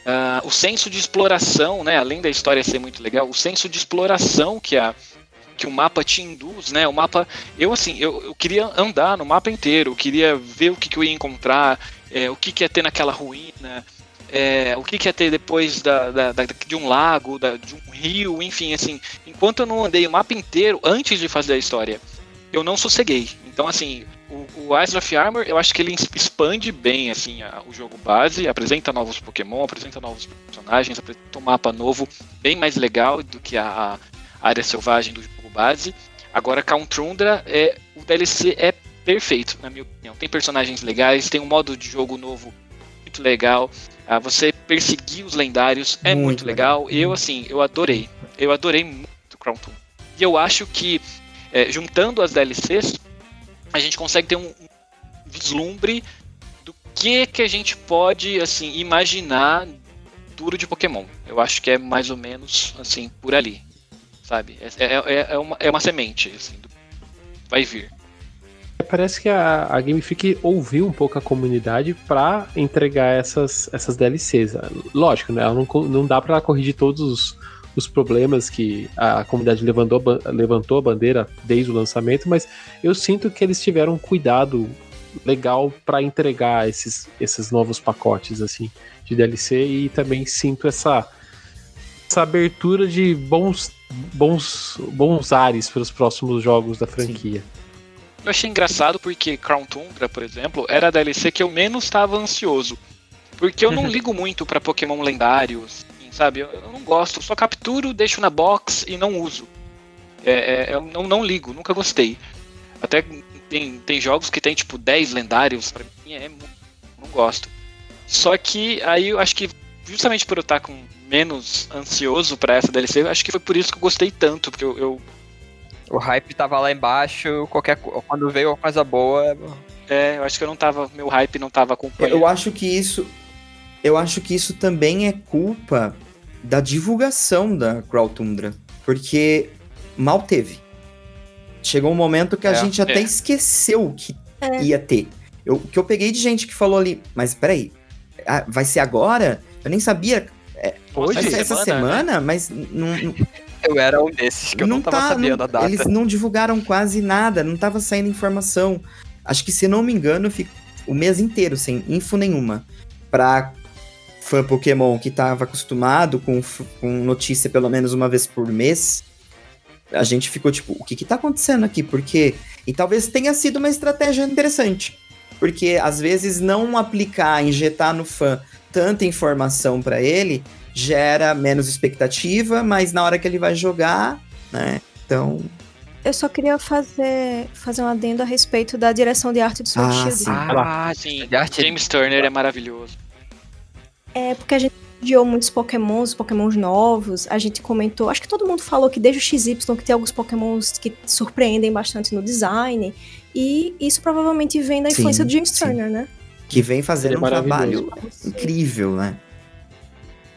Uh, 0.00 0.46
o 0.46 0.50
senso 0.50 0.88
de 0.88 0.98
exploração, 0.98 1.84
né, 1.84 1.98
além 1.98 2.22
da 2.22 2.30
história 2.30 2.64
ser 2.64 2.78
muito 2.78 3.02
legal, 3.02 3.28
o 3.28 3.34
senso 3.34 3.68
de 3.68 3.76
exploração 3.76 4.58
que 4.58 4.76
a 4.76 4.94
que 5.60 5.66
o 5.66 5.70
mapa 5.70 6.02
te 6.02 6.22
induz, 6.22 6.72
né? 6.72 6.88
O 6.88 6.92
mapa, 6.92 7.28
eu 7.58 7.70
assim, 7.70 7.98
eu, 7.98 8.22
eu 8.24 8.34
queria 8.34 8.70
andar 8.78 9.18
no 9.18 9.26
mapa 9.26 9.50
inteiro, 9.50 9.90
eu 9.90 9.96
queria 9.96 10.34
ver 10.34 10.70
o 10.70 10.76
que, 10.76 10.88
que 10.88 10.96
eu 10.96 11.04
ia 11.04 11.12
encontrar, 11.12 11.78
é, 12.10 12.30
o 12.30 12.34
que, 12.34 12.50
que 12.50 12.64
ia 12.64 12.68
ter 12.68 12.82
naquela 12.82 13.12
ruína, 13.12 13.84
é, 14.32 14.76
o 14.76 14.82
que, 14.82 14.98
que 14.98 15.08
ia 15.08 15.12
ter 15.12 15.30
depois 15.30 15.82
da, 15.82 16.10
da, 16.10 16.32
da 16.32 16.44
de 16.44 16.76
um 16.76 16.88
lago, 16.88 17.38
da, 17.38 17.56
de 17.56 17.74
um 17.74 17.90
rio, 17.90 18.42
enfim, 18.42 18.72
assim. 18.72 19.00
Enquanto 19.26 19.60
eu 19.60 19.66
não 19.66 19.84
andei 19.84 20.06
o 20.06 20.10
mapa 20.10 20.34
inteiro 20.34 20.80
antes 20.82 21.18
de 21.18 21.28
fazer 21.28 21.54
a 21.54 21.58
história, 21.58 22.00
eu 22.52 22.62
não 22.62 22.76
sosseguei. 22.76 23.28
Então, 23.46 23.66
assim, 23.66 24.04
o, 24.28 24.46
o 24.56 24.78
Eyes 24.78 24.94
of 24.94 25.16
Armor, 25.16 25.44
eu 25.46 25.58
acho 25.58 25.74
que 25.74 25.82
ele 25.82 25.94
expande 26.14 26.70
bem 26.72 27.10
assim 27.10 27.42
a, 27.42 27.62
o 27.66 27.72
jogo 27.72 27.98
base, 27.98 28.48
apresenta 28.48 28.92
novos 28.92 29.20
Pokémon, 29.20 29.64
apresenta 29.64 30.00
novos 30.00 30.26
personagens, 30.46 30.98
apresenta 30.98 31.38
um 31.38 31.42
mapa 31.42 31.72
novo, 31.72 32.08
bem 32.40 32.56
mais 32.56 32.76
legal 32.76 33.22
do 33.22 33.40
que 33.40 33.56
a, 33.56 33.98
a 34.40 34.48
área 34.48 34.62
selvagem 34.62 35.12
do 35.12 35.22
jogo 35.22 35.50
base. 35.52 35.94
Agora, 36.32 36.62
Countrundra, 36.62 37.42
é, 37.46 37.76
o 37.96 38.04
DLC 38.04 38.54
é 38.56 38.72
perfeito, 39.04 39.58
na 39.60 39.68
minha 39.68 39.82
opinião. 39.82 40.14
Tem 40.14 40.28
personagens 40.28 40.82
legais, 40.82 41.28
tem 41.28 41.40
um 41.40 41.46
modo 41.46 41.76
de 41.76 41.88
jogo 41.88 42.16
novo 42.16 42.54
muito 43.02 43.22
legal. 43.22 43.70
Ah, 44.10 44.18
você 44.18 44.52
perseguir 44.52 45.24
os 45.24 45.34
lendários 45.34 45.96
é 46.02 46.16
muito, 46.16 46.24
muito 46.26 46.44
legal. 46.44 46.86
legal. 46.86 47.00
Eu, 47.00 47.12
assim, 47.12 47.46
eu 47.48 47.62
adorei. 47.62 48.08
Eu 48.36 48.50
adorei 48.50 48.82
muito 48.82 49.38
Crown 49.38 49.54
Tundra. 49.54 49.78
E 50.18 50.22
eu 50.24 50.36
acho 50.36 50.66
que, 50.66 51.00
é, 51.52 51.70
juntando 51.70 52.20
as 52.20 52.32
DLCs, 52.32 52.98
a 53.72 53.78
gente 53.78 53.96
consegue 53.96 54.26
ter 54.26 54.34
um, 54.34 54.52
vislumbre 55.24 56.02
do 56.64 56.74
que 56.92 57.24
que 57.24 57.40
a 57.40 57.46
gente 57.46 57.76
pode 57.76 58.40
assim 58.40 58.76
imaginar 58.80 59.68
duro 60.36 60.58
de 60.58 60.66
Pokémon. 60.66 61.04
Eu 61.24 61.38
acho 61.38 61.62
que 61.62 61.70
é 61.70 61.78
mais 61.78 62.10
ou 62.10 62.16
menos 62.16 62.74
assim 62.80 63.08
por 63.20 63.32
ali, 63.32 63.62
sabe? 64.24 64.58
É, 64.60 64.84
é, 64.86 64.94
é, 64.96 65.26
é 65.34 65.38
uma, 65.38 65.56
é 65.60 65.70
uma 65.70 65.80
semente, 65.80 66.32
assim, 66.34 66.56
do, 66.56 66.68
vai 67.48 67.62
vir. 67.62 67.92
Parece 68.82 69.20
que 69.20 69.28
a, 69.28 69.66
a 69.70 69.80
Game 69.80 70.00
Freak 70.00 70.38
ouviu 70.42 70.86
um 70.86 70.92
pouco 70.92 71.18
a 71.18 71.22
comunidade 71.22 71.94
para 71.94 72.46
entregar 72.56 73.18
essas, 73.18 73.68
essas 73.72 73.96
DLCs. 73.96 74.56
Lógico, 74.94 75.32
né? 75.32 75.42
Ela 75.42 75.54
não, 75.54 75.82
não 75.84 76.06
dá 76.06 76.20
para 76.20 76.40
corrigir 76.40 76.74
todos 76.74 77.00
os, 77.00 77.38
os 77.76 77.86
problemas 77.86 78.50
que 78.50 78.88
a 78.96 79.24
comunidade 79.24 79.64
levantou, 79.64 80.02
levantou 80.26 80.78
a 80.78 80.82
bandeira 80.82 81.28
desde 81.44 81.70
o 81.70 81.74
lançamento, 81.74 82.28
mas 82.28 82.48
eu 82.82 82.94
sinto 82.94 83.30
que 83.30 83.44
eles 83.44 83.62
tiveram 83.62 83.94
um 83.94 83.98
cuidado 83.98 84.68
legal 85.24 85.72
para 85.84 86.02
entregar 86.02 86.68
esses, 86.68 87.08
esses 87.20 87.50
novos 87.50 87.80
pacotes 87.80 88.40
assim 88.40 88.70
de 89.04 89.16
DLC 89.16 89.64
e 89.64 89.88
também 89.88 90.24
sinto 90.24 90.68
essa, 90.68 91.08
essa 92.08 92.22
abertura 92.22 92.86
de 92.86 93.14
bons 93.14 93.72
bons 94.12 94.78
bons 94.92 95.32
ares 95.32 95.68
para 95.68 95.82
os 95.82 95.90
próximos 95.90 96.44
jogos 96.44 96.78
da 96.78 96.86
franquia. 96.86 97.40
Sim. 97.40 97.59
Eu 98.24 98.30
achei 98.30 98.50
engraçado 98.50 98.98
porque 98.98 99.36
Crown 99.36 99.64
Tundra, 99.64 100.08
por 100.08 100.22
exemplo, 100.22 100.66
era 100.68 100.88
a 100.88 100.90
DLC 100.90 101.30
que 101.30 101.42
eu 101.42 101.50
menos 101.50 101.84
estava 101.84 102.16
ansioso. 102.16 102.78
Porque 103.36 103.64
eu 103.64 103.72
não 103.72 103.86
ligo 103.88 104.12
muito 104.12 104.44
para 104.44 104.60
Pokémon 104.60 105.00
lendários, 105.02 105.86
sabe? 106.10 106.40
Eu, 106.40 106.48
eu 106.48 106.72
não 106.72 106.80
gosto, 106.80 107.22
só 107.22 107.34
capturo, 107.34 107.94
deixo 107.94 108.20
na 108.20 108.28
box 108.28 108.84
e 108.86 108.96
não 108.96 109.18
uso. 109.18 109.48
É, 110.24 110.32
é, 110.70 110.74
eu 110.74 110.82
não, 110.82 111.04
não 111.04 111.24
ligo, 111.24 111.52
nunca 111.52 111.72
gostei. 111.72 112.18
Até 112.82 113.04
tem, 113.48 113.80
tem 113.80 114.00
jogos 114.00 114.30
que 114.30 114.40
tem 114.40 114.54
tipo 114.54 114.76
10 114.76 115.12
lendários, 115.12 115.72
pra 115.72 115.84
mim 116.04 116.12
é 116.12 116.28
não 116.98 117.08
gosto. 117.08 117.48
Só 118.06 118.36
que 118.36 118.82
aí 118.82 119.08
eu 119.08 119.18
acho 119.18 119.34
que 119.34 119.48
justamente 119.86 120.26
por 120.26 120.38
eu 120.38 120.42
estar 120.42 120.60
com 120.60 120.76
menos 121.08 121.68
ansioso 121.74 122.36
para 122.36 122.54
essa 122.54 122.70
DLC, 122.70 123.00
acho 123.00 123.24
que 123.24 123.32
foi 123.32 123.40
por 123.40 123.56
isso 123.56 123.72
que 123.72 123.78
eu 123.78 123.82
gostei 123.82 124.10
tanto, 124.10 124.50
porque 124.50 124.64
eu, 124.64 124.78
eu... 124.78 125.00
o 125.90 125.98
hype 125.98 126.32
tava 126.34 126.58
lá 126.58 126.70
embaixo, 126.70 127.46
qualquer 127.50 127.76
quando 127.76 128.30
veio 128.30 128.50
uma 128.50 128.56
coisa 128.56 128.84
boa, 128.84 129.36
é, 129.88 130.18
eu 130.18 130.24
acho 130.24 130.38
que 130.38 130.44
eu 130.44 130.48
não 130.48 130.56
tava, 130.56 130.88
meu 130.94 131.08
hype 131.08 131.38
não 131.38 131.50
tava 131.50 131.74
acompanhando. 131.74 132.12
Eu 132.12 132.26
acho 132.26 132.52
que 132.52 132.66
isso 132.66 133.06
eu 133.82 133.96
acho 133.96 134.20
que 134.20 134.34
isso 134.34 134.54
também 134.54 135.08
é 135.08 135.12
culpa 135.12 135.96
da 136.42 136.60
divulgação 136.60 137.56
da 137.56 137.82
Crawl 137.82 138.08
Tundra, 138.08 138.54
porque 138.84 139.50
mal 139.96 140.22
teve. 140.22 140.58
Chegou 141.62 141.90
um 141.90 141.94
momento 141.94 142.36
que 142.36 142.46
a 142.46 142.52
é, 142.52 142.54
gente 142.54 142.80
até 142.80 143.00
é. 143.00 143.02
esqueceu 143.02 143.92
que 143.96 144.16
é. 144.40 144.62
ia 144.62 144.78
ter. 144.78 145.08
Eu, 145.44 145.58
que 145.58 145.78
eu 145.78 145.84
peguei 145.84 146.12
de 146.12 146.18
gente 146.18 146.46
que 146.46 146.54
falou 146.54 146.78
ali, 146.78 147.02
mas 147.14 147.34
peraí, 147.34 147.72
vai 148.46 148.64
ser 148.64 148.80
agora? 148.80 149.42
Eu 149.64 149.70
nem 149.70 149.80
sabia. 149.80 150.26
É, 150.56 150.74
hoje, 150.94 151.18
essa 151.18 151.30
semana, 151.30 151.40
essa 151.40 151.64
semana 151.64 152.12
né? 152.12 152.20
mas 152.20 152.48
não, 152.50 152.96
não, 152.98 153.14
Eu 153.62 153.78
era 153.78 154.02
um 154.02 154.10
desses 154.10 154.54
que 154.54 154.62
eu 154.62 154.66
não, 154.66 154.76
não 154.76 154.82
tava 154.82 154.96
tá, 154.96 155.08
sabendo 155.08 155.36
não, 155.36 155.44
a 155.44 155.46
data. 155.46 155.66
Eles 155.66 155.86
não 155.86 156.06
divulgaram 156.06 156.60
quase 156.60 157.00
nada, 157.00 157.44
não 157.44 157.56
tava 157.56 157.80
saindo 157.80 158.08
informação. 158.08 158.80
Acho 159.24 159.44
que, 159.44 159.52
se 159.52 159.68
não 159.68 159.82
me 159.82 159.92
engano, 159.92 160.26
eu 160.26 160.30
fico 160.30 160.50
o 160.86 160.94
mês 160.94 161.20
inteiro 161.20 161.56
sem 161.56 161.84
info 161.88 162.16
nenhuma. 162.16 162.64
Pra 163.10 163.52
fã 164.20 164.44
Pokémon 164.44 164.98
que 164.98 165.08
estava 165.08 165.44
acostumado 165.44 166.18
com, 166.20 166.40
com 166.80 167.04
notícia 167.04 167.50
pelo 167.50 167.68
menos 167.68 167.92
uma 167.92 168.08
vez 168.08 168.26
por 168.26 168.46
mês, 168.46 169.02
a 169.92 170.04
gente 170.04 170.30
ficou 170.30 170.52
tipo, 170.52 170.76
o 170.78 170.84
que 170.84 170.94
que 170.94 171.04
tá 171.04 171.16
acontecendo 171.16 171.64
aqui? 171.64 171.82
Porque 171.82 172.34
e 172.66 172.72
talvez 172.72 173.08
tenha 173.08 173.34
sido 173.34 173.56
uma 173.56 173.68
estratégia 173.68 174.22
interessante, 174.24 174.96
porque 175.40 175.78
às 175.82 175.98
vezes 175.98 176.40
não 176.40 176.76
aplicar, 176.76 177.42
injetar 177.44 177.92
no 177.92 178.04
fã 178.04 178.40
tanta 178.70 179.04
informação 179.04 179.82
para 179.82 180.00
ele 180.00 180.44
gera 180.80 181.34
menos 181.34 181.68
expectativa, 181.68 182.62
mas 182.62 182.92
na 182.92 183.04
hora 183.04 183.18
que 183.18 183.26
ele 183.26 183.38
vai 183.38 183.54
jogar, 183.54 184.20
né? 184.52 184.80
Então, 185.04 185.40
eu 186.04 186.14
só 186.14 186.28
queria 186.28 186.58
fazer, 186.58 187.46
fazer 187.52 187.82
um 187.82 187.86
adendo 187.86 188.22
a 188.22 188.24
respeito 188.24 188.78
da 188.78 188.90
direção 188.90 189.32
de 189.32 189.40
arte 189.40 189.62
do 189.62 189.68
Sword 189.68 189.90
ah, 189.90 190.02
Shield. 190.02 190.16
Sim. 190.16 190.30
Ah, 190.30 190.92
sim. 190.94 191.28
James 191.62 191.86
Turner 191.88 192.24
é 192.24 192.30
maravilhoso. 192.30 192.96
É 194.14 194.34
porque 194.34 194.54
a 194.54 194.58
gente 194.58 194.74
viu 195.02 195.24
muitos 195.24 195.50
pokémons, 195.50 196.14
pokémons 196.14 196.56
novos, 196.56 197.26
a 197.30 197.38
gente 197.38 197.62
comentou, 197.62 198.10
acho 198.10 198.20
que 198.20 198.28
todo 198.28 198.46
mundo 198.46 198.62
falou 198.62 198.90
que 198.90 199.00
desde 199.00 199.18
o 199.18 199.22
XY 199.22 199.56
que 199.56 199.84
tem 199.84 199.94
alguns 199.94 200.12
pokémons 200.12 200.72
que 200.72 200.92
surpreendem 201.06 201.72
bastante 201.72 202.14
no 202.14 202.22
design, 202.22 202.94
e 203.34 203.74
isso 203.80 204.02
provavelmente 204.02 204.60
vem 204.60 204.82
da 204.82 204.90
influência 204.90 205.22
sim, 205.22 205.28
do 205.28 205.32
James 205.32 205.50
sim. 205.50 205.64
Turner, 205.64 205.90
né? 205.90 206.08
Que 206.48 206.60
vem 206.60 206.82
fazendo 206.82 207.14
é 207.14 207.18
um 207.18 207.22
trabalho 207.22 207.90
incrível, 208.26 208.96
né? 208.96 209.16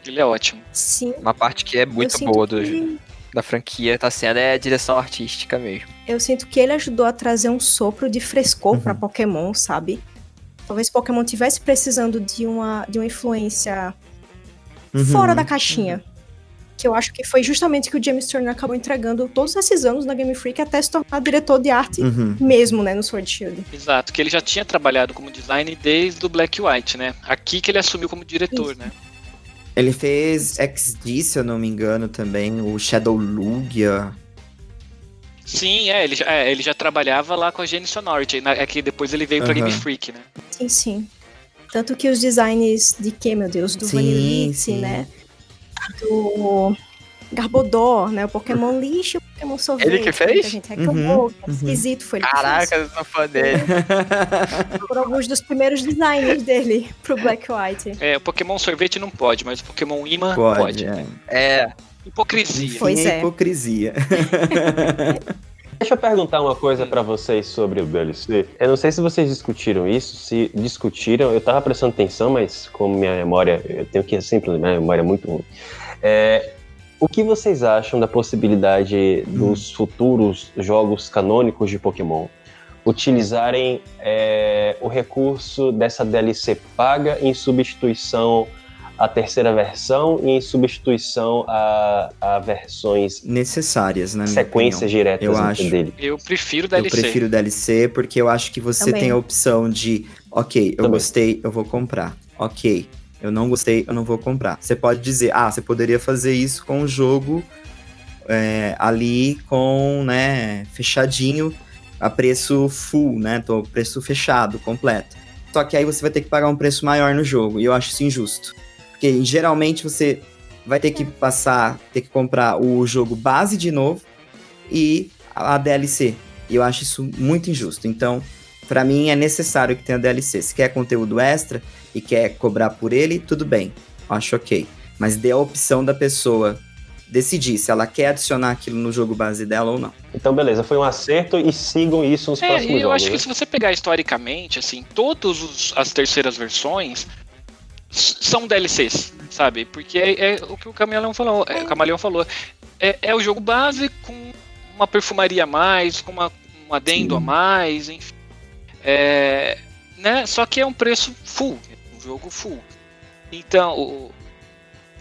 Ele 0.06 0.20
é 0.20 0.26
ótimo. 0.26 0.62
Sim. 0.72 1.14
Uma 1.18 1.34
parte 1.34 1.64
que 1.66 1.78
é 1.78 1.86
muito 1.86 2.18
boa 2.20 2.46
do, 2.46 2.62
que... 2.62 3.00
da 3.34 3.42
franquia 3.42 3.98
tá 3.98 4.12
sendo 4.12 4.38
é 4.38 4.54
a 4.54 4.58
direção 4.58 4.98
artística 4.98 5.58
mesmo. 5.58 5.88
Eu 6.08 6.20
sinto 6.20 6.48
que 6.48 6.60
ele 6.60 6.74
ajudou 6.74 7.06
a 7.06 7.14
trazer 7.14 7.50
um 7.50 7.60
sopro 7.60 8.10
de 8.10 8.20
frescor 8.20 8.76
uhum. 8.76 8.82
para 8.82 8.96
Pokémon, 8.96 9.54
sabe? 9.54 10.02
Talvez 10.68 10.90
Pokémon 10.90 11.24
tivesse 11.24 11.60
precisando 11.60 12.20
de 12.20 12.46
uma, 12.46 12.86
de 12.88 13.00
uma 13.00 13.06
influência 13.06 13.94
uhum. 14.94 15.06
fora 15.06 15.36
da 15.36 15.44
caixinha. 15.44 16.04
Que 16.78 16.88
eu 16.88 16.96
acho 16.96 17.14
que 17.14 17.24
foi 17.24 17.44
justamente 17.44 17.90
que 17.90 17.98
o 17.98 18.04
James 18.04 18.28
Turner 18.28 18.52
acabou 18.52 18.76
entregando 18.76 19.30
todos 19.30 19.56
esses 19.56 19.86
anos 19.86 20.06
na 20.06 20.14
Game 20.14 20.34
Freak 20.34 20.62
até 20.62 20.82
se 20.82 20.90
tornar 20.90 21.22
diretor 21.22 21.60
de 21.60 21.70
arte 21.70 22.02
uhum. 22.02 22.36
mesmo, 22.40 22.82
né, 22.82 22.94
no 22.94 23.04
Sword 23.04 23.30
Shield. 23.30 23.64
Exato, 23.72 24.12
que 24.12 24.22
ele 24.22 24.30
já 24.30 24.42
tinha 24.42 24.66
trabalhado 24.66 25.14
como 25.14 25.30
design 25.30 25.78
desde 25.82 26.26
o 26.26 26.30
Black 26.30 26.62
White, 26.62 26.98
né? 26.98 27.14
Aqui 27.24 27.62
que 27.62 27.72
ele 27.72 27.78
assumiu 27.78 28.10
como 28.10 28.26
diretor, 28.26 28.72
Isso. 28.72 28.80
né? 28.80 28.92
Ele 29.76 29.92
fez 29.92 30.58
XD, 30.58 31.24
se 31.24 31.40
eu 31.40 31.44
não 31.44 31.58
me 31.58 31.68
engano, 31.68 32.08
também, 32.08 32.62
o 32.62 32.78
Shadow 32.78 33.16
Lugia. 33.16 34.12
Sim, 35.46 35.90
é 35.90 36.04
ele, 36.04 36.16
já, 36.16 36.26
é, 36.26 36.52
ele 36.52 36.62
já 36.62 36.74
trabalhava 36.74 37.36
lá 37.36 37.52
com 37.52 37.62
a 37.62 37.66
Gene 37.66 37.86
Sonority, 37.86 38.40
né, 38.40 38.56
é 38.58 38.66
que 38.66 38.82
depois 38.82 39.14
ele 39.14 39.26
veio 39.26 39.42
uhum. 39.42 39.46
pra 39.46 39.54
Game 39.54 39.72
Freak, 39.72 40.12
né? 40.12 40.22
Sim, 40.52 40.70
sim. 40.70 41.08
Tanto 41.72 41.96
que 41.96 42.08
os 42.08 42.20
designs 42.20 42.96
de 43.00 43.12
que, 43.12 43.36
meu 43.36 43.50
Deus? 43.50 43.76
Do 43.76 43.88
Vanillite, 43.88 44.74
né? 44.74 45.08
Do 46.00 46.78
Garbodor, 47.34 48.12
né? 48.12 48.26
O 48.26 48.30
Pokémon 48.30 48.80
lixo, 48.80 49.18
o 49.18 49.22
Pokémon 49.22 49.58
sorvete. 49.58 49.88
Ele 49.88 50.00
que 50.00 50.12
fez? 50.12 50.46
A 50.46 50.50
gente 50.50 50.70
reclamou, 50.70 51.26
uhum, 51.26 51.34
uhum. 51.48 51.54
esquisito 51.54 52.04
foi 52.04 52.20
ele 52.20 52.28
Caraca, 52.28 52.76
eu 52.76 52.90
sou 52.90 53.04
fã 53.04 53.28
dele. 53.28 53.64
Por 54.88 54.98
alguns 54.98 55.28
dos 55.28 55.42
primeiros 55.42 55.82
designs 55.82 56.44
dele 56.44 56.90
pro 57.04 57.16
Black 57.16 57.48
White. 57.52 57.98
É, 58.00 58.18
o 58.18 58.22
Pokémon 58.22 58.58
sorvete 58.58 59.00
não 59.00 59.10
pode, 59.10 59.46
mas 59.46 59.60
o 59.60 59.66
Pokémon 59.66 60.06
imã 60.08 60.36
pode. 60.36 60.60
pode. 60.60 60.86
É. 60.86 61.06
é. 61.28 61.74
Hipocrisia. 62.06 62.80
Pois 62.80 63.06
é. 63.06 63.20
hipocrisia. 63.20 63.94
Deixa 65.80 65.96
eu 65.96 65.98
perguntar 65.98 66.42
uma 66.42 66.56
coisa 66.56 66.86
para 66.86 67.02
vocês 67.02 67.46
sobre 67.46 67.82
o 67.82 67.86
DLC. 67.86 68.46
Eu 68.58 68.70
não 68.70 68.78
sei 68.78 68.90
se 68.90 69.02
vocês 69.02 69.30
discutiram 69.30 69.86
isso, 69.86 70.16
se 70.16 70.50
discutiram, 70.54 71.34
eu 71.34 71.42
tava 71.42 71.62
prestando 71.62 71.92
atenção, 71.92 72.30
mas 72.30 72.70
como 72.72 72.98
minha 72.98 73.16
memória, 73.18 73.62
eu 73.68 73.86
tenho 73.86 74.04
que 74.04 74.22
sempre 74.22 74.50
minha 74.52 74.80
memória 74.80 75.02
é 75.02 75.04
muito 75.04 75.30
ruim. 75.30 75.44
É, 76.02 76.54
o 77.04 77.08
que 77.10 77.22
vocês 77.22 77.64
acham 77.64 78.00
da 78.00 78.08
possibilidade 78.08 79.26
hum. 79.28 79.32
dos 79.38 79.74
futuros 79.74 80.54
jogos 80.56 81.10
canônicos 81.10 81.70
de 81.70 81.78
Pokémon 81.78 82.28
utilizarem 82.86 83.82
é, 84.00 84.78
o 84.80 84.88
recurso 84.88 85.74
dessa 85.74 86.06
DLC 86.06 86.56
paga 86.78 87.18
em 87.22 87.34
substituição 87.34 88.48
a 88.98 89.06
terceira 89.10 89.54
versão 89.54 90.22
e 90.24 90.30
em 90.30 90.40
substituição 90.40 91.44
a, 91.46 92.10
a 92.22 92.40
versões 92.40 93.22
Necessárias, 93.22 94.16
né? 94.16 94.26
sequências 94.26 94.90
diretas 94.90 95.28
Eu 95.28 95.36
acho. 95.36 95.70
dele. 95.70 95.94
Eu 96.00 96.18
prefiro 96.18 96.68
Eu 96.68 96.70
DLC. 96.70 97.02
prefiro 97.02 97.28
DLC 97.28 97.88
porque 97.90 98.22
eu 98.22 98.30
acho 98.30 98.50
que 98.50 98.62
você 98.62 98.86
Também. 98.86 99.02
tem 99.02 99.12
a 99.12 99.18
opção 99.18 99.70
de, 99.70 100.06
ok, 100.32 100.70
eu 100.70 100.76
Também. 100.78 100.92
gostei, 100.92 101.42
eu 101.44 101.52
vou 101.52 101.66
comprar. 101.66 102.16
Ok, 102.40 102.88
eu 103.24 103.32
não 103.32 103.48
gostei, 103.48 103.86
eu 103.88 103.94
não 103.94 104.04
vou 104.04 104.18
comprar. 104.18 104.58
Você 104.60 104.76
pode 104.76 105.00
dizer, 105.00 105.32
ah, 105.34 105.50
você 105.50 105.62
poderia 105.62 105.98
fazer 105.98 106.34
isso 106.34 106.66
com 106.66 106.82
o 106.82 106.88
jogo 106.88 107.42
é, 108.28 108.76
ali 108.78 109.40
com, 109.48 110.04
né, 110.06 110.66
fechadinho 110.74 111.56
a 112.02 112.10
preço 112.10 112.68
full, 112.68 113.18
né, 113.18 113.40
tô, 113.40 113.64
preço 113.64 114.02
fechado, 114.02 114.60
completo. 114.60 115.16
Só 115.54 115.64
que 115.64 115.78
aí 115.78 115.86
você 115.86 116.02
vai 116.02 116.12
ter 116.12 116.20
que 116.20 116.28
pagar 116.28 116.50
um 116.50 116.56
preço 116.56 116.86
maior 116.86 117.16
no 117.16 117.24
jogo, 117.24 117.62
e 117.62 117.64
eu 117.64 117.72
acho 117.72 117.92
isso 117.92 118.04
injusto. 118.04 118.54
Porque 118.92 119.24
geralmente 119.24 119.86
você 119.86 120.22
vai 120.66 120.82
ter 120.82 120.92
que 120.92 121.06
passar, 121.06 121.80
ter 121.94 122.02
que 122.02 122.10
comprar 122.10 122.62
o 122.62 122.86
jogo 122.86 123.16
base 123.16 123.56
de 123.56 123.72
novo 123.72 124.02
e 124.70 125.10
a 125.34 125.58
DLC. 125.58 126.14
E 126.50 126.56
eu 126.56 126.64
acho 126.64 126.84
isso 126.84 127.10
muito 127.18 127.50
injusto. 127.50 127.88
Então, 127.88 128.22
pra 128.68 128.84
mim 128.84 129.10
é 129.10 129.16
necessário 129.16 129.76
que 129.78 129.84
tenha 129.84 129.98
DLC. 129.98 130.42
Se 130.42 130.54
quer 130.54 130.70
conteúdo 130.70 131.20
extra 131.20 131.62
e 131.94 132.02
quer 132.02 132.30
cobrar 132.38 132.72
por 132.72 132.94
ele, 132.94 133.20
tudo 133.20 133.46
bem. 133.46 133.74
Acho 134.10 134.36
ok. 134.36 134.68
Mas 135.00 135.16
dê 135.18 135.32
a 135.32 135.38
opção 135.38 135.84
da 135.84 135.94
pessoa 135.94 136.60
decidir 137.08 137.58
se 137.60 137.70
ela 137.70 137.86
quer 137.86 138.08
adicionar 138.08 138.52
aquilo 138.52 138.78
no 138.78 138.92
jogo 138.92 139.14
base 139.14 139.46
dela 139.46 139.72
ou 139.72 139.78
não. 139.80 139.94
Então, 140.16 140.34
beleza, 140.34 140.64
foi 140.64 140.78
um 140.78 140.84
acerto 140.84 141.38
e 141.38 141.54
sigam 141.54 142.04
isso 142.04 142.32
nos 142.32 142.42
É, 142.42 142.48
próximos 142.48 142.72
e 142.72 142.74
eu 142.76 142.82
jogos. 142.82 142.96
acho 142.96 143.06
que 143.06 143.12
né? 143.12 143.18
se 143.20 143.28
você 143.28 143.46
pegar 143.46 143.72
historicamente, 143.72 144.58
assim, 144.58 144.84
todas 144.96 145.74
as 145.76 145.92
terceiras 145.94 146.36
versões 146.36 147.06
são 147.92 148.48
DLCs, 148.48 149.14
sabe? 149.30 149.66
Porque 149.66 150.00
é, 150.00 150.34
é 150.34 150.40
o 150.50 150.58
que 150.58 150.68
o 150.68 150.74
Camaleão 150.74 151.14
falou. 151.14 151.46
É, 151.48 151.62
o 151.62 151.66
Camaleão 151.66 151.98
falou. 151.98 152.26
É, 152.80 152.98
é 153.02 153.16
o 153.16 153.20
jogo 153.20 153.40
base 153.40 153.90
com 154.02 154.32
uma 154.76 154.88
perfumaria 154.88 155.44
a 155.44 155.48
mais, 155.48 156.02
com 156.02 156.12
uma, 156.12 156.32
um 156.68 156.74
adendo 156.74 157.16
a 157.16 157.20
mais, 157.20 157.90
enfim. 157.90 158.14
É, 158.84 159.60
né? 159.98 160.26
Só 160.26 160.46
que 160.48 160.60
é 160.60 160.66
um 160.66 160.74
preço 160.74 161.14
full, 161.24 161.60
jogo 162.04 162.30
full. 162.30 162.60
Então, 163.32 163.78
o- 163.80 164.12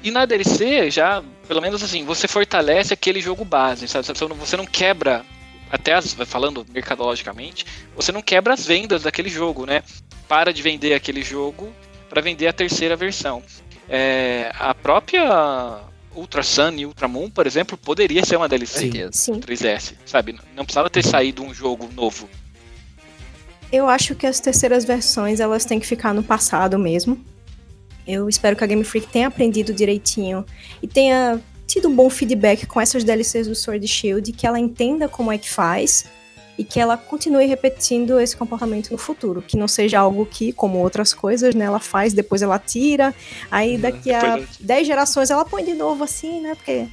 e 0.02 0.10
na 0.10 0.24
DLC 0.24 0.90
já, 0.90 1.22
pelo 1.46 1.60
menos 1.60 1.82
assim, 1.82 2.04
você 2.04 2.26
fortalece 2.26 2.92
aquele 2.94 3.20
jogo 3.20 3.44
base, 3.44 3.86
sabe? 3.88 4.06
Você 4.06 4.26
não- 4.28 4.36
Você 4.36 4.56
não 4.56 4.66
quebra, 4.66 5.24
até 5.70 5.94
as, 5.94 6.12
falando 6.26 6.66
mercadologicamente, 6.72 7.64
você 7.94 8.10
não 8.12 8.22
quebra 8.22 8.54
as 8.54 8.66
vendas 8.66 9.02
daquele 9.02 9.28
jogo, 9.28 9.66
né? 9.66 9.82
Para 10.28 10.52
de 10.52 10.62
vender 10.62 10.94
aquele 10.94 11.22
jogo 11.22 11.72
para 12.08 12.20
vender 12.22 12.46
a 12.46 12.52
terceira 12.52 12.96
versão. 12.96 13.42
É, 13.88 14.50
a 14.58 14.74
própria 14.74 15.80
Ultra 16.14 16.42
Sun 16.42 16.72
e 16.76 16.86
Ultra 16.86 17.08
Moon, 17.08 17.30
por 17.30 17.46
exemplo, 17.46 17.76
poderia 17.76 18.24
ser 18.24 18.36
uma 18.36 18.48
DLC. 18.48 18.80
Sim. 19.12 19.40
3DS, 19.40 19.94
sabe? 20.06 20.38
Não 20.54 20.64
precisava 20.64 20.88
ter 20.90 21.02
saído 21.04 21.42
um 21.42 21.52
jogo 21.54 21.88
novo. 21.94 22.28
Eu 23.72 23.88
acho 23.88 24.14
que 24.14 24.26
as 24.26 24.38
terceiras 24.38 24.84
versões 24.84 25.40
elas 25.40 25.64
têm 25.64 25.80
que 25.80 25.86
ficar 25.86 26.12
no 26.12 26.22
passado 26.22 26.78
mesmo. 26.78 27.18
Eu 28.06 28.28
espero 28.28 28.54
que 28.54 28.62
a 28.62 28.66
Game 28.66 28.84
Freak 28.84 29.06
tenha 29.08 29.28
aprendido 29.28 29.72
direitinho 29.72 30.44
e 30.82 30.86
tenha 30.88 31.40
tido 31.66 31.88
um 31.88 31.94
bom 31.94 32.10
feedback 32.10 32.66
com 32.66 32.80
essas 32.80 33.02
DLCs 33.02 33.46
do 33.46 33.54
Sword 33.54 33.86
Shield, 33.88 34.30
que 34.32 34.46
ela 34.46 34.58
entenda 34.58 35.08
como 35.08 35.32
é 35.32 35.38
que 35.38 35.48
faz 35.48 36.04
e 36.58 36.64
que 36.64 36.78
ela 36.78 36.98
continue 36.98 37.46
repetindo 37.46 38.20
esse 38.20 38.36
comportamento 38.36 38.90
no 38.90 38.98
futuro, 38.98 39.40
que 39.40 39.56
não 39.56 39.66
seja 39.66 39.98
algo 40.00 40.26
que, 40.26 40.52
como 40.52 40.78
outras 40.78 41.14
coisas, 41.14 41.54
né, 41.54 41.64
ela 41.64 41.80
faz, 41.80 42.12
depois 42.12 42.42
ela 42.42 42.58
tira, 42.58 43.14
aí 43.50 43.78
daqui 43.78 44.12
a 44.12 44.20
depois 44.20 44.38
ela- 44.42 44.48
10 44.60 44.86
gerações 44.86 45.30
ela 45.30 45.46
põe 45.46 45.64
de 45.64 45.72
novo 45.72 46.04
assim, 46.04 46.42
né, 46.42 46.54
porque 46.54 46.88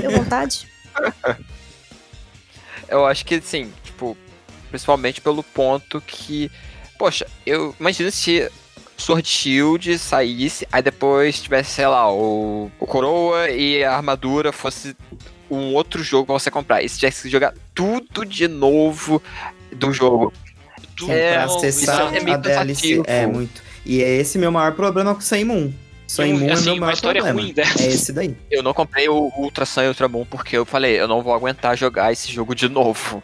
deu 0.00 0.12
vontade. 0.12 0.66
Eu 2.88 3.06
acho 3.06 3.24
que, 3.24 3.36
assim, 3.36 3.64
tipo, 3.81 3.81
principalmente 4.72 5.20
pelo 5.20 5.42
ponto 5.42 6.00
que, 6.00 6.50
poxa, 6.98 7.26
eu 7.44 7.76
imagino 7.78 8.10
se 8.10 8.50
Sword 8.96 9.28
Shield 9.28 9.98
saísse, 9.98 10.66
aí 10.72 10.80
depois 10.82 11.42
tivesse, 11.42 11.72
sei 11.72 11.86
lá, 11.86 12.10
o, 12.10 12.70
o 12.80 12.86
coroa 12.86 13.50
e 13.50 13.84
a 13.84 13.94
armadura 13.94 14.50
fosse 14.50 14.96
um 15.50 15.74
outro 15.74 16.02
jogo 16.02 16.26
pra 16.26 16.38
você 16.38 16.50
comprar. 16.50 16.82
E 16.82 16.88
você 16.88 16.98
tivesse 16.98 17.22
que 17.22 17.28
jogar 17.28 17.52
tudo 17.74 18.24
de 18.24 18.48
novo 18.48 19.22
do 19.72 19.92
jogo. 19.92 20.32
Tudo 20.96 21.12
É, 21.12 21.34
pra 21.34 21.44
acessar 21.44 22.14
é 22.14 22.20
meio 22.20 22.36
a 22.36 22.40
DLC. 22.40 23.02
É 23.04 23.26
muito. 23.26 23.62
E 23.84 24.02
é 24.02 24.16
esse 24.16 24.38
meu 24.38 24.50
maior 24.50 24.72
problema 24.72 25.14
com 25.14 25.20
o 25.20 25.22
Sun 25.22 25.72
Moon. 26.22 26.28
Sun 26.28 26.34
um- 26.34 26.38
Moon 26.38 26.48
é 26.48 26.52
assim, 26.52 26.64
meu 26.64 26.74
uma 26.74 26.80
maior 26.80 26.92
história 26.94 27.22
problema. 27.22 27.42
ruim 27.42 27.54
dessa. 27.54 27.82
É 27.82 27.86
esse 27.86 28.12
daí. 28.12 28.36
Eu 28.50 28.62
não 28.62 28.72
comprei 28.74 29.08
o 29.08 29.32
Ultra 29.36 29.64
Sun 29.66 29.82
e 29.82 29.88
Ultra 29.88 30.08
Moon 30.08 30.24
porque 30.26 30.56
eu 30.56 30.64
falei, 30.66 31.00
eu 31.00 31.08
não 31.08 31.22
vou 31.22 31.34
aguentar 31.34 31.76
jogar 31.76 32.12
esse 32.12 32.30
jogo 32.30 32.54
de 32.54 32.68
novo. 32.68 33.22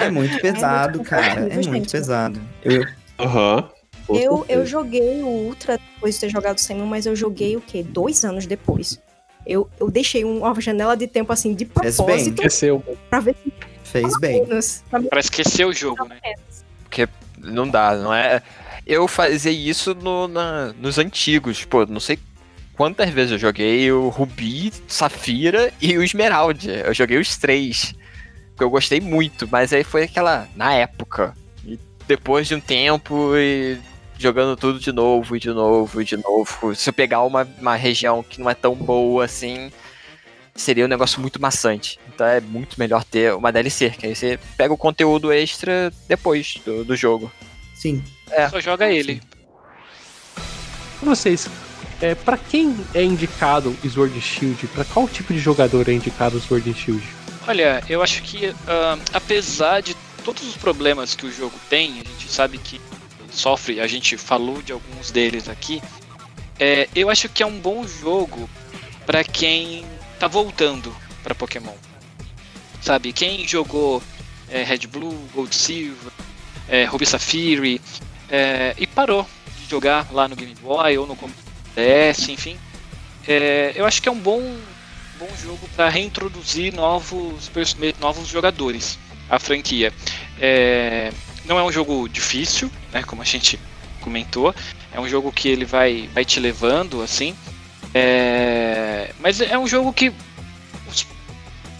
É 0.00 0.10
muito 0.10 0.40
pesado, 0.40 0.98
muito 0.98 1.10
cara. 1.10 1.48
É 1.48 1.56
muito 1.66 1.90
pesado. 1.90 2.40
Eu, 2.62 2.84
Aham. 3.18 3.68
Eu, 4.08 4.38
certeza. 4.38 4.44
eu 4.60 4.66
joguei 4.66 5.22
o 5.22 5.26
Ultra 5.26 5.78
depois 5.94 6.14
de 6.16 6.20
ter 6.22 6.28
jogado 6.28 6.58
o 6.58 6.60
Senmu, 6.60 6.84
mas 6.86 7.06
eu 7.06 7.14
joguei 7.14 7.56
o 7.56 7.60
quê? 7.60 7.82
Dois 7.82 8.24
anos 8.24 8.46
depois. 8.46 8.98
Eu, 9.46 9.68
eu 9.80 9.90
deixei 9.90 10.24
um- 10.24 10.38
uma 10.38 10.60
janela 10.60 10.96
de 10.96 11.06
tempo 11.06 11.32
assim 11.32 11.54
de 11.54 11.64
Fez 11.64 11.96
bem. 11.96 12.06
propósito 12.06 12.34
Esqueceu. 12.42 12.84
pra 13.10 13.20
ver 13.20 13.36
se 13.44 13.52
fez 13.84 14.12
bem. 14.20 14.42
menos. 14.46 14.82
Pra 14.90 15.00
Pra 15.02 15.20
esquecer 15.20 15.64
o 15.66 15.72
jogo, 15.72 16.04
né? 16.06 16.16
Não 17.38 17.66
dá, 17.68 17.96
não 17.96 18.14
é. 18.14 18.40
Eu 18.86 19.06
fazia 19.06 19.52
isso 19.52 19.94
no, 19.94 20.26
na- 20.28 20.72
nos 20.78 20.98
antigos, 20.98 21.64
pô, 21.64 21.86
não 21.86 22.00
sei 22.00 22.18
quantas 22.76 23.10
vezes 23.10 23.32
eu 23.32 23.38
joguei 23.38 23.90
o 23.92 24.08
Rubi, 24.08 24.72
Safira 24.88 25.72
e 25.80 25.96
o 25.96 26.02
Esmeralda. 26.02 26.70
Eu 26.86 26.94
joguei 26.94 27.18
os 27.18 27.36
três. 27.36 27.94
Porque 28.50 28.64
eu 28.64 28.70
gostei 28.70 29.00
muito, 29.00 29.48
mas 29.50 29.72
aí 29.72 29.84
foi 29.84 30.02
aquela. 30.04 30.48
na 30.56 30.74
época. 30.74 31.34
E 31.64 31.78
depois 32.06 32.48
de 32.48 32.54
um 32.54 32.60
tempo 32.60 33.32
e 33.36 33.78
jogando 34.18 34.56
tudo 34.56 34.78
de 34.78 34.92
novo 34.92 35.36
e 35.36 35.40
de 35.40 35.48
novo 35.50 36.00
e 36.02 36.04
de 36.04 36.16
novo. 36.16 36.74
Se 36.74 36.90
eu 36.90 36.92
pegar 36.92 37.22
uma, 37.22 37.48
uma 37.60 37.76
região 37.76 38.22
que 38.22 38.40
não 38.40 38.50
é 38.50 38.54
tão 38.54 38.74
boa 38.74 39.24
assim, 39.24 39.70
seria 40.54 40.84
um 40.84 40.88
negócio 40.88 41.20
muito 41.20 41.40
maçante. 41.40 41.98
Então 42.12 42.26
é 42.26 42.40
muito 42.40 42.78
melhor 42.78 43.04
ter 43.04 43.34
uma 43.34 43.50
DLC, 43.52 43.90
que 43.90 44.06
aí 44.06 44.14
você 44.14 44.38
pega 44.56 44.72
o 44.74 44.76
conteúdo 44.78 45.32
extra 45.32 45.92
depois 46.08 46.54
do, 46.64 46.84
do 46.84 46.94
jogo. 46.96 47.32
Sim. 47.74 48.02
É. 48.32 48.48
Só 48.48 48.60
joga 48.60 48.90
ele. 48.90 49.22
Pra 51.00 51.08
vocês, 51.10 51.48
é, 52.00 52.14
para 52.14 52.36
quem 52.36 52.76
é 52.94 53.02
indicado 53.02 53.76
o 53.84 53.90
Sword 53.90 54.20
Shield? 54.20 54.66
Pra 54.68 54.84
qual 54.84 55.08
tipo 55.08 55.32
de 55.32 55.38
jogador 55.38 55.88
é 55.88 55.92
indicado 55.92 56.36
o 56.36 56.40
Sword 56.40 56.72
Shield? 56.74 57.06
Olha, 57.46 57.82
eu 57.88 58.02
acho 58.02 58.22
que 58.22 58.54
ah, 58.66 58.98
apesar 59.12 59.80
de 59.82 59.94
todos 60.24 60.46
os 60.46 60.56
problemas 60.56 61.14
que 61.14 61.26
o 61.26 61.32
jogo 61.32 61.58
tem, 61.68 62.00
a 62.00 62.04
gente 62.04 62.30
sabe 62.30 62.58
que 62.58 62.80
sofre, 63.30 63.80
a 63.80 63.86
gente 63.86 64.16
falou 64.16 64.62
de 64.62 64.72
alguns 64.72 65.10
deles 65.10 65.48
aqui. 65.48 65.82
é, 66.58 66.88
eu 66.94 67.10
acho 67.10 67.28
que 67.28 67.42
é 67.42 67.46
um 67.46 67.58
bom 67.58 67.86
jogo 67.86 68.48
pra 69.04 69.24
quem 69.24 69.84
tá 70.18 70.28
voltando 70.28 70.94
pra 71.22 71.34
Pokémon. 71.34 71.74
Sabe, 72.80 73.12
quem 73.12 73.46
jogou 73.46 74.02
é, 74.48 74.62
Red 74.62 74.86
Blue, 74.86 75.16
Gold 75.34 75.54
Silver, 75.54 76.12
é, 76.68 76.84
Ruby 76.84 77.06
Sapphire 77.06 77.80
é, 78.32 78.74
e 78.78 78.86
parou 78.86 79.28
de 79.58 79.70
jogar 79.70 80.10
lá 80.10 80.26
no 80.26 80.34
Game 80.34 80.54
Boy 80.54 80.96
ou 80.98 81.06
no 81.06 81.16
DS, 81.76 82.32
enfim. 82.32 82.58
é, 83.28 83.72
eu 83.76 83.84
acho 83.86 84.00
que 84.02 84.08
é 84.08 84.12
um 84.12 84.18
bom 84.18 84.58
bom 85.18 85.28
jogo 85.36 85.68
para 85.76 85.88
reintroduzir 85.88 86.74
novos, 86.74 87.50
novos 88.00 88.26
jogadores 88.26 88.98
à 89.28 89.38
franquia. 89.38 89.92
É, 90.40 91.12
não 91.44 91.58
é 91.58 91.62
um 91.62 91.70
jogo 91.70 92.08
difícil, 92.08 92.70
né, 92.92 93.02
como 93.02 93.22
a 93.22 93.24
gente 93.24 93.60
comentou. 94.00 94.54
É 94.90 94.98
um 95.00 95.08
jogo 95.08 95.30
que 95.30 95.48
ele 95.48 95.64
vai, 95.64 96.08
vai 96.12 96.24
te 96.24 96.40
levando, 96.40 97.02
assim. 97.02 97.36
É, 97.94 99.12
mas 99.20 99.40
é 99.40 99.56
um 99.58 99.66
jogo 99.68 99.92
que 99.92 100.12
os- 100.88 101.06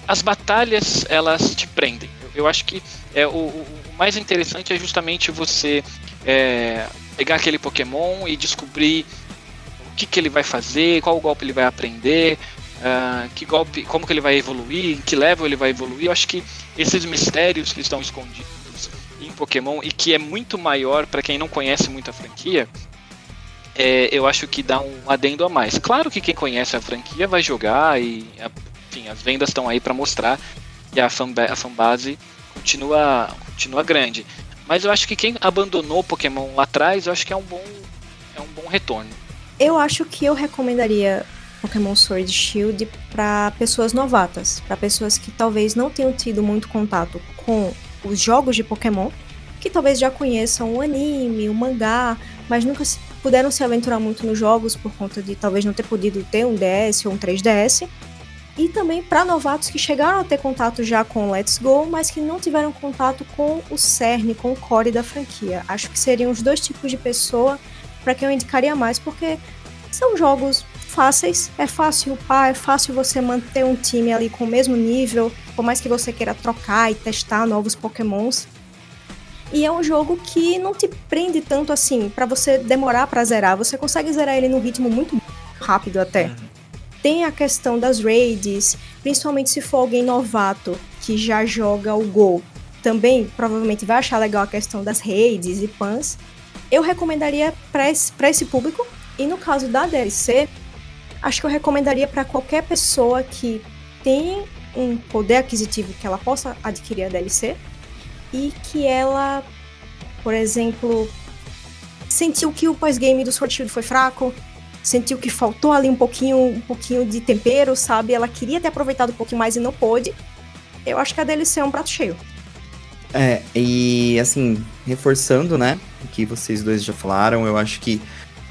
as 0.06 0.22
batalhas 0.22 1.04
elas 1.08 1.54
te 1.54 1.66
prendem. 1.66 2.10
Eu, 2.22 2.30
eu 2.34 2.46
acho 2.46 2.64
que 2.64 2.82
é, 3.14 3.26
o- 3.26 3.30
o 3.30 3.66
mais 3.98 4.16
interessante 4.16 4.72
é 4.72 4.78
justamente 4.78 5.30
você 5.30 5.82
é, 6.24 6.86
pegar 7.16 7.36
aquele 7.36 7.58
Pokémon 7.58 8.26
e 8.26 8.36
descobrir 8.36 9.06
o 9.86 9.94
que, 9.94 10.06
que 10.06 10.18
ele 10.18 10.28
vai 10.28 10.42
fazer, 10.42 11.02
qual 11.02 11.18
golpe 11.20 11.44
ele 11.44 11.52
vai 11.52 11.64
aprender, 11.64 12.38
ah, 12.82 13.28
que 13.34 13.44
golpe, 13.44 13.82
como 13.84 14.06
que 14.06 14.12
ele 14.12 14.20
vai 14.20 14.36
evoluir, 14.36 14.96
em 14.96 15.00
que 15.00 15.14
level 15.14 15.46
ele 15.46 15.56
vai 15.56 15.70
evoluir. 15.70 16.06
Eu 16.06 16.12
acho 16.12 16.26
que 16.26 16.42
esses 16.76 17.04
mistérios 17.04 17.72
que 17.72 17.80
estão 17.80 18.00
escondidos 18.00 18.90
em 19.20 19.30
Pokémon 19.32 19.80
e 19.82 19.92
que 19.92 20.12
é 20.14 20.18
muito 20.18 20.58
maior 20.58 21.06
para 21.06 21.22
quem 21.22 21.38
não 21.38 21.48
conhece 21.48 21.88
muito 21.88 22.10
a 22.10 22.12
franquia, 22.12 22.68
é, 23.74 24.08
eu 24.10 24.26
acho 24.26 24.46
que 24.48 24.62
dá 24.62 24.80
um 24.80 25.02
adendo 25.06 25.44
a 25.44 25.48
mais. 25.48 25.78
Claro 25.78 26.10
que 26.10 26.20
quem 26.20 26.34
conhece 26.34 26.76
a 26.76 26.80
franquia 26.80 27.28
vai 27.28 27.42
jogar 27.42 28.00
e, 28.00 28.26
enfim, 28.90 29.08
as 29.08 29.22
vendas 29.22 29.48
estão 29.48 29.68
aí 29.68 29.80
para 29.80 29.94
mostrar 29.94 30.38
e 30.94 31.00
a 31.00 31.08
fanbase 31.08 32.18
continua, 32.52 33.30
continua 33.46 33.82
grande. 33.82 34.26
Mas 34.72 34.86
eu 34.86 34.90
acho 34.90 35.06
que 35.06 35.14
quem 35.14 35.36
abandonou 35.38 36.02
Pokémon 36.02 36.54
lá 36.54 36.62
atrás, 36.62 37.06
eu 37.06 37.12
acho 37.12 37.26
que 37.26 37.32
é 37.34 37.36
um 37.36 37.42
bom, 37.42 37.62
é 38.34 38.40
um 38.40 38.46
bom 38.56 38.66
retorno. 38.66 39.10
Eu 39.60 39.76
acho 39.76 40.02
que 40.06 40.24
eu 40.24 40.32
recomendaria 40.32 41.26
Pokémon 41.60 41.94
Sword 41.94 42.32
Shield 42.32 42.88
para 43.10 43.52
pessoas 43.58 43.92
novatas, 43.92 44.62
para 44.66 44.74
pessoas 44.74 45.18
que 45.18 45.30
talvez 45.30 45.74
não 45.74 45.90
tenham 45.90 46.10
tido 46.10 46.42
muito 46.42 46.70
contato 46.70 47.20
com 47.44 47.70
os 48.02 48.18
jogos 48.18 48.56
de 48.56 48.64
Pokémon, 48.64 49.10
que 49.60 49.68
talvez 49.68 49.98
já 49.98 50.10
conheçam 50.10 50.74
o 50.74 50.80
anime, 50.80 51.50
o 51.50 51.54
mangá, 51.54 52.16
mas 52.48 52.64
nunca 52.64 52.82
puderam 53.22 53.50
se 53.50 53.62
aventurar 53.62 54.00
muito 54.00 54.26
nos 54.26 54.38
jogos 54.38 54.74
por 54.74 54.90
conta 54.92 55.20
de 55.20 55.34
talvez 55.36 55.66
não 55.66 55.74
ter 55.74 55.82
podido 55.82 56.24
ter 56.30 56.46
um 56.46 56.54
DS 56.54 57.04
ou 57.04 57.12
um 57.12 57.18
3DS. 57.18 57.86
E 58.56 58.68
também 58.68 59.02
para 59.02 59.24
novatos 59.24 59.70
que 59.70 59.78
chegaram 59.78 60.20
a 60.20 60.24
ter 60.24 60.38
contato 60.38 60.84
já 60.84 61.04
com 61.04 61.30
Let's 61.30 61.58
Go, 61.58 61.86
mas 61.86 62.10
que 62.10 62.20
não 62.20 62.38
tiveram 62.38 62.70
contato 62.70 63.24
com 63.34 63.62
o 63.70 63.78
cerne, 63.78 64.34
com 64.34 64.52
o 64.52 64.56
core 64.56 64.90
da 64.90 65.02
franquia. 65.02 65.64
Acho 65.66 65.88
que 65.88 65.98
seriam 65.98 66.30
os 66.30 66.42
dois 66.42 66.60
tipos 66.60 66.90
de 66.90 66.96
pessoa 66.96 67.58
para 68.04 68.14
quem 68.14 68.28
eu 68.28 68.34
indicaria 68.34 68.76
mais, 68.76 68.98
porque 68.98 69.38
são 69.90 70.16
jogos 70.16 70.66
fáceis, 70.88 71.50
é 71.56 71.66
fácil 71.66 72.12
upar, 72.14 72.50
é 72.50 72.54
fácil 72.54 72.94
você 72.94 73.20
manter 73.20 73.64
um 73.64 73.74
time 73.74 74.12
ali 74.12 74.28
com 74.28 74.44
o 74.44 74.46
mesmo 74.46 74.76
nível, 74.76 75.32
por 75.56 75.64
mais 75.64 75.80
que 75.80 75.88
você 75.88 76.12
queira 76.12 76.34
trocar 76.34 76.92
e 76.92 76.94
testar 76.94 77.46
novos 77.46 77.74
pokémons. 77.74 78.46
E 79.52 79.64
é 79.64 79.72
um 79.72 79.82
jogo 79.82 80.16
que 80.16 80.58
não 80.58 80.74
te 80.74 80.88
prende 81.08 81.40
tanto 81.40 81.72
assim, 81.72 82.10
para 82.10 82.26
você 82.26 82.58
demorar 82.58 83.06
pra 83.06 83.24
zerar. 83.24 83.56
Você 83.56 83.76
consegue 83.76 84.12
zerar 84.12 84.36
ele 84.36 84.48
num 84.48 84.60
ritmo 84.60 84.90
muito 84.90 85.20
rápido 85.60 85.98
até. 85.98 86.30
Tem 87.02 87.24
a 87.24 87.32
questão 87.32 87.78
das 87.78 88.00
raids, 88.00 88.76
principalmente 89.02 89.50
se 89.50 89.60
for 89.60 89.78
alguém 89.78 90.04
novato 90.04 90.78
que 91.00 91.16
já 91.16 91.44
joga 91.44 91.94
o 91.94 92.06
Go. 92.06 92.42
Também 92.80 93.30
provavelmente 93.36 93.84
vai 93.84 93.98
achar 93.98 94.18
legal 94.18 94.44
a 94.44 94.46
questão 94.46 94.84
das 94.84 95.00
raids 95.00 95.60
e 95.60 95.66
pans. 95.66 96.16
Eu 96.70 96.80
recomendaria 96.80 97.52
para 97.72 97.90
esse, 97.90 98.12
pra 98.12 98.30
esse 98.30 98.44
público. 98.44 98.86
E 99.18 99.26
no 99.26 99.36
caso 99.36 99.68
da 99.68 99.86
DLC, 99.86 100.48
acho 101.20 101.40
que 101.40 101.46
eu 101.46 101.50
recomendaria 101.50 102.06
para 102.06 102.24
qualquer 102.24 102.62
pessoa 102.62 103.22
que 103.22 103.60
tem 104.02 104.44
um 104.76 104.96
poder 104.96 105.36
aquisitivo 105.36 105.92
que 105.94 106.06
ela 106.06 106.18
possa 106.18 106.56
adquirir 106.62 107.04
a 107.04 107.08
DLC 107.08 107.56
e 108.32 108.52
que 108.64 108.86
ela, 108.86 109.44
por 110.22 110.32
exemplo, 110.32 111.08
sentiu 112.08 112.52
que 112.52 112.68
o 112.68 112.74
pós-game 112.74 113.24
do 113.24 113.32
Sword 113.32 113.54
Shield 113.54 113.72
foi 113.72 113.82
fraco, 113.82 114.32
sentiu 114.82 115.18
que 115.18 115.30
faltou 115.30 115.72
ali 115.72 115.88
um 115.88 115.94
pouquinho, 115.94 116.38
um 116.38 116.60
pouquinho 116.60 117.04
de 117.04 117.20
tempero, 117.20 117.76
sabe? 117.76 118.12
Ela 118.12 118.28
queria 118.28 118.60
ter 118.60 118.68
aproveitado 118.68 119.10
um 119.10 119.14
pouquinho 119.14 119.38
mais 119.38 119.56
e 119.56 119.60
não 119.60 119.72
pôde. 119.72 120.12
Eu 120.84 120.98
acho 120.98 121.14
que 121.14 121.20
a 121.20 121.24
DLC 121.24 121.60
é 121.60 121.64
um 121.64 121.70
prato 121.70 121.88
cheio. 121.88 122.16
É, 123.14 123.42
e 123.54 124.18
assim, 124.18 124.64
reforçando, 124.86 125.58
né, 125.58 125.78
o 126.02 126.08
que 126.08 126.24
vocês 126.24 126.62
dois 126.62 126.82
já 126.82 126.92
falaram, 126.92 127.46
eu 127.46 127.56
acho 127.58 127.78
que 127.78 128.00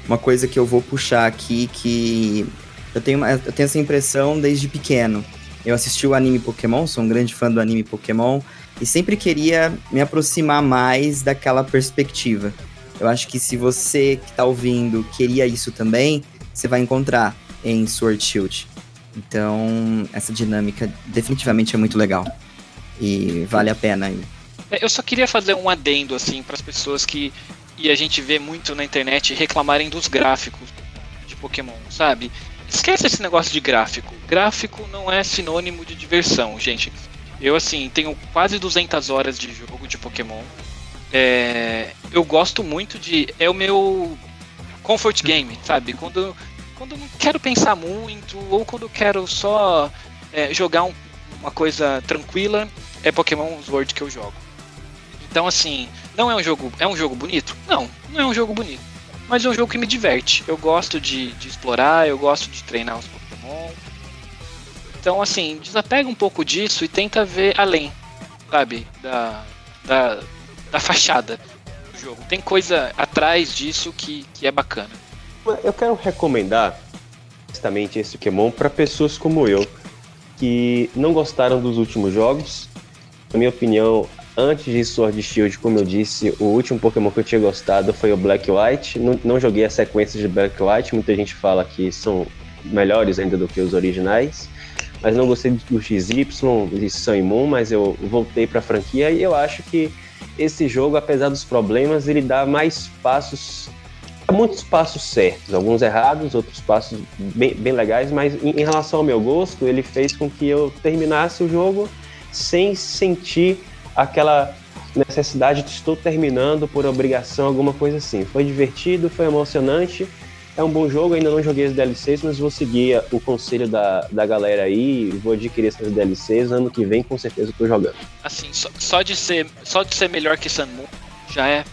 uma 0.06 0.16
coisa 0.16 0.46
que 0.46 0.58
eu 0.58 0.64
vou 0.64 0.80
puxar 0.80 1.26
aqui 1.26 1.68
que 1.72 2.46
eu 2.94 3.00
tenho, 3.00 3.24
eu 3.24 3.52
tenho 3.52 3.66
essa 3.66 3.78
impressão 3.78 4.40
desde 4.40 4.68
pequeno. 4.68 5.24
Eu 5.64 5.74
assisti 5.74 6.06
o 6.06 6.14
anime 6.14 6.38
Pokémon, 6.38 6.86
sou 6.86 7.04
um 7.04 7.08
grande 7.08 7.34
fã 7.34 7.50
do 7.50 7.60
anime 7.60 7.84
Pokémon 7.84 8.40
e 8.80 8.86
sempre 8.86 9.16
queria 9.16 9.72
me 9.90 10.00
aproximar 10.00 10.62
mais 10.62 11.22
daquela 11.22 11.62
perspectiva. 11.62 12.52
Eu 13.00 13.08
acho 13.08 13.28
que 13.28 13.38
se 13.38 13.56
você 13.56 14.16
que 14.16 14.32
tá 14.32 14.44
ouvindo 14.44 15.04
queria 15.16 15.46
isso 15.46 15.72
também, 15.72 16.22
você 16.52 16.68
vai 16.68 16.80
encontrar 16.80 17.34
em 17.64 17.86
Sword 17.86 18.22
Shield. 18.22 18.68
Então, 19.16 20.08
essa 20.12 20.32
dinâmica 20.32 20.92
definitivamente 21.06 21.74
é 21.74 21.78
muito 21.78 21.98
legal. 21.98 22.26
E 23.00 23.46
vale 23.48 23.70
a 23.70 23.74
pena 23.74 24.06
aí. 24.06 24.20
É, 24.70 24.84
Eu 24.84 24.88
só 24.88 25.02
queria 25.02 25.26
fazer 25.26 25.54
um 25.54 25.68
adendo 25.68 26.14
assim 26.14 26.42
para 26.42 26.54
as 26.54 26.62
pessoas 26.62 27.04
que 27.04 27.32
e 27.78 27.90
a 27.90 27.94
gente 27.94 28.20
vê 28.20 28.38
muito 28.38 28.74
na 28.74 28.84
internet 28.84 29.34
reclamarem 29.34 29.88
dos 29.88 30.06
gráficos 30.06 30.68
de 31.26 31.34
Pokémon, 31.34 31.72
sabe? 31.90 32.30
Esquece 32.68 33.06
esse 33.06 33.20
negócio 33.20 33.52
de 33.52 33.60
gráfico. 33.60 34.14
Gráfico 34.26 34.86
não 34.92 35.10
é 35.10 35.24
sinônimo 35.24 35.84
de 35.84 35.94
diversão, 35.94 36.60
gente. 36.60 36.92
Eu 37.40 37.56
assim 37.56 37.90
tenho 37.92 38.16
quase 38.32 38.58
200 38.58 39.10
horas 39.10 39.38
de 39.38 39.52
jogo 39.52 39.88
de 39.88 39.98
Pokémon. 39.98 40.42
É, 41.12 41.92
eu 42.10 42.24
gosto 42.24 42.62
muito 42.64 42.98
de 42.98 43.28
é 43.38 43.48
o 43.50 43.54
meu 43.54 44.16
comfort 44.82 45.22
game, 45.22 45.58
sabe? 45.64 45.92
Quando 45.92 46.34
quando 46.76 46.92
eu 46.92 46.98
não 46.98 47.08
quero 47.18 47.38
pensar 47.38 47.76
muito 47.76 48.38
ou 48.50 48.64
quando 48.64 48.82
eu 48.82 48.88
quero 48.90 49.26
só 49.26 49.90
é, 50.32 50.52
jogar 50.52 50.84
um- 50.84 50.94
uma 51.40 51.50
coisa 51.50 52.02
tranquila, 52.06 52.68
é 53.02 53.12
Pokémon 53.12 53.60
Sword 53.62 53.94
que 53.94 54.00
eu 54.00 54.10
jogo. 54.10 54.32
Então 55.30 55.46
assim, 55.46 55.88
não 56.16 56.30
é 56.30 56.34
um 56.34 56.42
jogo. 56.42 56.72
É 56.78 56.86
um 56.86 56.96
jogo 56.96 57.14
bonito? 57.14 57.56
Não, 57.68 57.88
não 58.10 58.20
é 58.20 58.26
um 58.26 58.34
jogo 58.34 58.54
bonito. 58.54 58.80
Mas 59.28 59.44
é 59.44 59.48
um 59.48 59.54
jogo 59.54 59.70
que 59.70 59.78
me 59.78 59.86
diverte. 59.86 60.42
Eu 60.46 60.56
gosto 60.56 61.00
de, 61.00 61.32
de 61.32 61.48
explorar, 61.48 62.08
eu 62.08 62.18
gosto 62.18 62.50
de 62.50 62.62
treinar 62.64 62.98
os 62.98 63.06
Pokémon. 63.06 63.70
Então 64.98 65.20
assim, 65.22 65.58
desapega 65.62 66.08
um 66.08 66.14
pouco 66.14 66.44
disso 66.44 66.84
e 66.84 66.88
tenta 66.88 67.24
ver 67.24 67.54
além, 67.58 67.92
sabe? 68.50 68.86
Da, 69.02 69.44
da, 69.84 70.20
da 70.72 70.80
fachada 70.80 71.38
do 71.92 72.00
jogo. 72.00 72.18
Tem 72.28 72.40
coisa 72.40 72.90
atrás 72.96 73.54
disso 73.54 73.92
que, 73.96 74.24
que 74.34 74.46
é 74.46 74.50
bacana. 74.50 74.90
Eu 75.62 75.72
quero 75.72 75.94
recomendar 75.94 76.80
justamente 77.50 77.98
esse 77.98 78.16
Pokémon 78.16 78.50
para 78.50 78.70
pessoas 78.70 79.18
como 79.18 79.46
eu, 79.46 79.66
que 80.38 80.88
não 80.96 81.12
gostaram 81.12 81.60
dos 81.60 81.76
últimos 81.76 82.14
jogos. 82.14 82.68
Na 83.32 83.38
minha 83.38 83.50
opinião, 83.50 84.08
antes 84.36 84.64
de 84.64 84.84
Sword 84.84 85.22
Shield, 85.22 85.58
como 85.58 85.78
eu 85.78 85.84
disse, 85.84 86.34
o 86.40 86.44
último 86.44 86.80
Pokémon 86.80 87.10
que 87.10 87.20
eu 87.20 87.24
tinha 87.24 87.40
gostado 87.40 87.92
foi 87.92 88.12
o 88.12 88.16
Black 88.16 88.50
White. 88.50 88.98
Não, 88.98 89.20
não 89.22 89.38
joguei 89.38 89.64
a 89.64 89.70
sequência 89.70 90.18
de 90.18 90.26
Black 90.26 90.56
White, 90.62 90.94
muita 90.94 91.14
gente 91.14 91.34
fala 91.34 91.64
que 91.64 91.92
são 91.92 92.26
melhores 92.64 93.18
ainda 93.18 93.36
do 93.36 93.46
que 93.46 93.60
os 93.60 93.74
originais. 93.74 94.48
Mas 95.02 95.16
não 95.16 95.26
gostei 95.26 95.50
do 95.68 95.82
XY, 95.82 96.24
de 96.72 96.88
Sun 96.88 97.14
e 97.16 97.22
Moon, 97.22 97.46
mas 97.46 97.72
eu 97.72 97.96
voltei 98.00 98.46
para 98.46 98.60
a 98.60 98.62
franquia 98.62 99.10
e 99.10 99.20
eu 99.20 99.34
acho 99.34 99.62
que 99.64 99.92
esse 100.38 100.68
jogo, 100.68 100.96
apesar 100.96 101.28
dos 101.28 101.44
problemas, 101.44 102.08
ele 102.08 102.22
dá 102.22 102.46
mais 102.46 102.88
passos 103.02 103.68
muitos 104.30 104.62
passos 104.62 105.02
certos, 105.02 105.52
alguns 105.52 105.82
errados, 105.82 106.34
outros 106.34 106.58
passos 106.60 106.98
bem, 107.18 107.54
bem 107.54 107.72
legais, 107.72 108.10
mas 108.10 108.34
em, 108.42 108.50
em 108.50 108.64
relação 108.64 109.00
ao 109.00 109.04
meu 109.04 109.20
gosto, 109.20 109.66
ele 109.66 109.82
fez 109.82 110.16
com 110.16 110.30
que 110.30 110.48
eu 110.48 110.72
terminasse 110.82 111.42
o 111.42 111.48
jogo 111.48 111.88
sem 112.30 112.74
sentir 112.74 113.58
aquela 113.94 114.56
necessidade 114.94 115.62
de 115.62 115.70
estou 115.70 115.96
terminando 115.96 116.66
por 116.66 116.86
obrigação, 116.86 117.46
alguma 117.46 117.72
coisa 117.72 117.98
assim. 117.98 118.24
Foi 118.24 118.44
divertido, 118.44 119.10
foi 119.10 119.26
emocionante, 119.26 120.06
é 120.56 120.62
um 120.62 120.70
bom 120.70 120.88
jogo, 120.88 121.14
ainda 121.14 121.30
não 121.30 121.42
joguei 121.42 121.66
as 121.66 121.72
DLCs, 121.72 122.22
mas 122.22 122.38
vou 122.38 122.50
seguir 122.50 123.02
o 123.10 123.18
conselho 123.18 123.66
da, 123.66 124.06
da 124.10 124.26
galera 124.26 124.64
aí, 124.64 125.10
vou 125.22 125.32
adquirir 125.32 125.68
essas 125.68 125.90
DLCs, 125.90 126.52
ano 126.52 126.70
que 126.70 126.84
vem 126.84 127.02
com 127.02 127.16
certeza 127.16 127.50
eu 127.50 127.54
tô 127.54 127.66
jogando. 127.66 127.96
Assim, 128.22 128.52
só, 128.52 128.68
só 128.78 129.02
de 129.02 129.16
ser 129.16 129.46
só 129.64 129.82
de 129.82 129.94
ser 129.94 130.08
melhor 130.08 130.36
que 130.36 130.48
Sun 130.48 130.66
Moon 130.66 130.86
já 131.30 131.48
é 131.48 131.64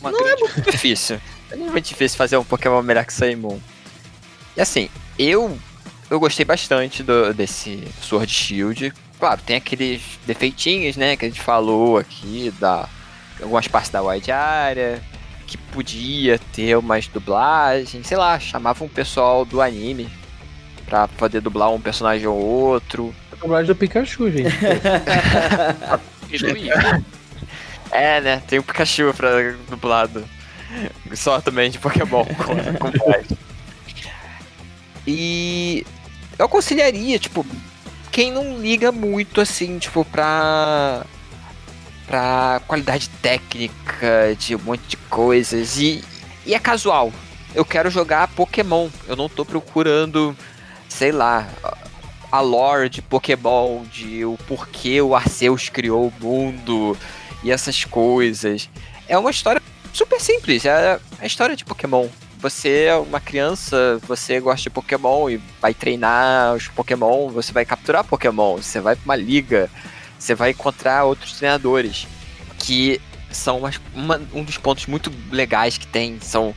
uma 0.00 0.10
Não 0.10 0.20
é 0.20 0.24
grande 0.24 0.42
muito 0.42 0.70
difícil. 0.70 1.20
É 1.48 1.54
muito 1.54 1.86
difícil 1.86 2.18
fazer 2.18 2.36
um 2.36 2.42
Pokémon 2.42 2.82
melhor 2.82 3.04
que 3.04 3.12
Saimon. 3.12 3.60
E 4.56 4.60
assim, 4.60 4.88
eu 5.16 5.56
eu 6.10 6.18
gostei 6.18 6.44
bastante 6.44 7.04
do, 7.04 7.32
desse 7.32 7.84
Sword 8.02 8.32
Shield. 8.32 8.92
Claro, 9.16 9.40
tem 9.46 9.54
aqueles 9.54 10.02
defeitinhos, 10.26 10.96
né, 10.96 11.16
que 11.16 11.24
a 11.24 11.28
gente 11.28 11.40
falou 11.40 11.98
aqui, 11.98 12.52
da 12.58 12.88
algumas 13.40 13.68
partes 13.68 13.90
da 13.90 14.02
wide 14.02 14.32
area, 14.32 15.00
que 15.46 15.56
podia 15.56 16.38
ter 16.52 16.76
umas 16.76 17.06
dublagens, 17.06 18.06
sei 18.06 18.16
lá, 18.16 18.38
chamava 18.38 18.84
um 18.84 18.88
pessoal 18.88 19.44
do 19.44 19.62
anime 19.62 20.08
pra 20.86 21.08
poder 21.08 21.40
dublar 21.40 21.70
um 21.70 21.80
personagem 21.80 22.26
ou 22.26 22.38
outro. 22.38 23.14
A 23.32 23.36
dublagem 23.36 23.66
do 23.66 23.76
Pikachu, 23.76 24.30
gente. 24.30 24.54
e. 26.30 27.06
É, 27.90 28.20
né? 28.20 28.42
Tem 28.46 28.58
o 28.58 28.62
Pikachu 28.62 29.14
pra 29.14 29.30
dublado. 29.70 30.24
Só 31.14 31.40
também 31.40 31.70
de 31.70 31.78
Pokémon 31.78 32.24
com, 32.34 32.56
com. 32.90 33.36
E 35.06 35.86
eu 36.36 36.46
aconselharia, 36.46 37.18
tipo, 37.18 37.46
quem 38.10 38.32
não 38.32 38.58
liga 38.58 38.90
muito 38.90 39.40
assim, 39.40 39.78
tipo, 39.78 40.04
pra. 40.04 41.06
Pra 42.06 42.60
qualidade 42.66 43.08
técnica 43.20 44.36
de 44.38 44.54
um 44.54 44.60
monte 44.60 44.82
de 44.88 44.96
coisas. 44.96 45.78
E, 45.78 46.02
e 46.44 46.54
é 46.54 46.58
casual. 46.58 47.12
Eu 47.54 47.64
quero 47.64 47.90
jogar 47.90 48.28
Pokémon. 48.28 48.88
Eu 49.06 49.16
não 49.16 49.28
tô 49.28 49.44
procurando, 49.44 50.36
sei 50.88 51.12
lá, 51.12 51.48
a 52.30 52.40
lore 52.40 52.88
de 52.88 53.02
Pokémon, 53.02 53.82
de 53.84 54.24
o 54.24 54.38
porquê 54.46 55.00
o 55.00 55.14
Arceus 55.14 55.68
criou 55.68 56.08
o 56.08 56.24
mundo 56.24 56.96
e 57.42 57.50
essas 57.50 57.84
coisas. 57.84 58.68
É 59.08 59.16
uma 59.16 59.30
história 59.30 59.62
super 59.92 60.20
simples, 60.20 60.64
é 60.64 61.00
a 61.18 61.26
história 61.26 61.56
de 61.56 61.64
Pokémon. 61.64 62.08
Você 62.38 62.84
é 62.84 62.94
uma 62.94 63.18
criança, 63.18 63.98
você 64.06 64.38
gosta 64.40 64.64
de 64.64 64.70
Pokémon 64.70 65.30
e 65.30 65.40
vai 65.60 65.72
treinar 65.72 66.54
os 66.54 66.68
Pokémon, 66.68 67.28
você 67.30 67.52
vai 67.52 67.64
capturar 67.64 68.04
Pokémon, 68.04 68.56
você 68.56 68.78
vai 68.78 68.94
pra 68.94 69.04
uma 69.04 69.16
liga, 69.16 69.70
você 70.18 70.34
vai 70.34 70.50
encontrar 70.50 71.04
outros 71.04 71.32
treinadores. 71.32 72.06
Que 72.58 73.00
são 73.30 73.58
umas- 73.58 73.80
uma- 73.94 74.20
um 74.32 74.42
dos 74.42 74.56
pontos 74.58 74.86
muito 74.86 75.12
legais 75.30 75.76
que 75.76 75.86
tem, 75.86 76.18
são 76.20 76.54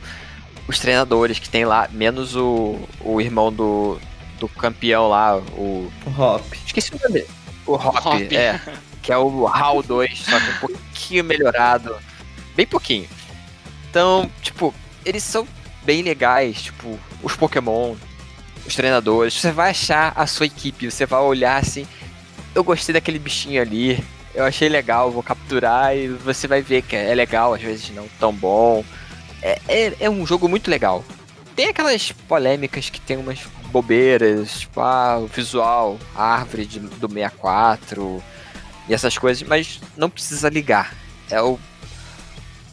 os 0.66 0.78
treinadores 0.78 1.38
que 1.38 1.48
tem 1.48 1.64
lá, 1.64 1.88
menos 1.92 2.34
o, 2.36 2.78
o 3.00 3.20
irmão 3.20 3.52
do, 3.52 3.98
do 4.38 4.48
campeão 4.48 5.08
lá, 5.08 5.36
o. 5.36 5.90
O 6.06 6.20
Hop. 6.22 6.42
Esqueci 6.66 6.92
o 6.94 6.98
nome 6.98 7.12
dele. 7.12 7.28
O 7.66 7.74
Hop, 7.74 8.06
Hop. 8.06 8.32
é. 8.32 8.60
Que 9.02 9.12
é 9.12 9.18
o 9.18 9.46
HAL 9.46 9.82
2, 9.82 10.18
só 10.18 10.38
que 10.38 10.50
um 10.50 10.58
pouquinho 10.58 11.24
melhorado. 11.24 11.96
Bem 12.54 12.66
pouquinho. 12.66 13.08
Então, 13.88 14.30
tipo, 14.42 14.74
eles 15.04 15.22
são 15.24 15.46
bem 15.82 16.02
legais, 16.02 16.62
tipo, 16.62 16.98
os 17.22 17.34
Pokémon, 17.34 17.94
os 18.66 18.74
treinadores. 18.74 19.34
Você 19.34 19.50
vai 19.52 19.70
achar 19.70 20.12
a 20.14 20.26
sua 20.26 20.46
equipe, 20.46 20.90
você 20.90 21.06
vai 21.06 21.20
olhar 21.20 21.56
assim. 21.60 21.86
Eu 22.54 22.64
gostei 22.64 22.92
daquele 22.92 23.18
bichinho 23.18 23.62
ali, 23.62 24.02
eu 24.34 24.44
achei 24.44 24.68
legal, 24.68 25.10
vou 25.10 25.22
capturar 25.22 25.96
e 25.96 26.08
você 26.08 26.46
vai 26.48 26.60
ver 26.62 26.82
que 26.82 26.96
é 26.96 27.14
legal, 27.14 27.54
às 27.54 27.62
vezes 27.62 27.90
não 27.94 28.06
tão 28.18 28.32
bom. 28.32 28.84
É, 29.42 29.58
é, 29.68 29.96
é 30.00 30.10
um 30.10 30.26
jogo 30.26 30.48
muito 30.48 30.70
legal. 30.70 31.04
Tem 31.56 31.68
aquelas 31.68 32.12
polêmicas 32.12 32.90
que 32.90 33.00
tem 33.00 33.16
umas 33.16 33.40
bobeiras, 33.70 34.60
tipo, 34.60 34.80
ah, 34.80 35.18
o 35.18 35.26
visual, 35.26 35.98
a 36.14 36.24
árvore 36.34 36.66
de- 36.66 36.80
do 36.80 37.08
64 37.08 38.22
e 38.88 38.94
essas 38.94 39.16
coisas, 39.16 39.46
mas 39.46 39.80
não 39.96 40.10
precisa 40.10 40.48
ligar. 40.48 40.94
É 41.30 41.40
o. 41.40 41.58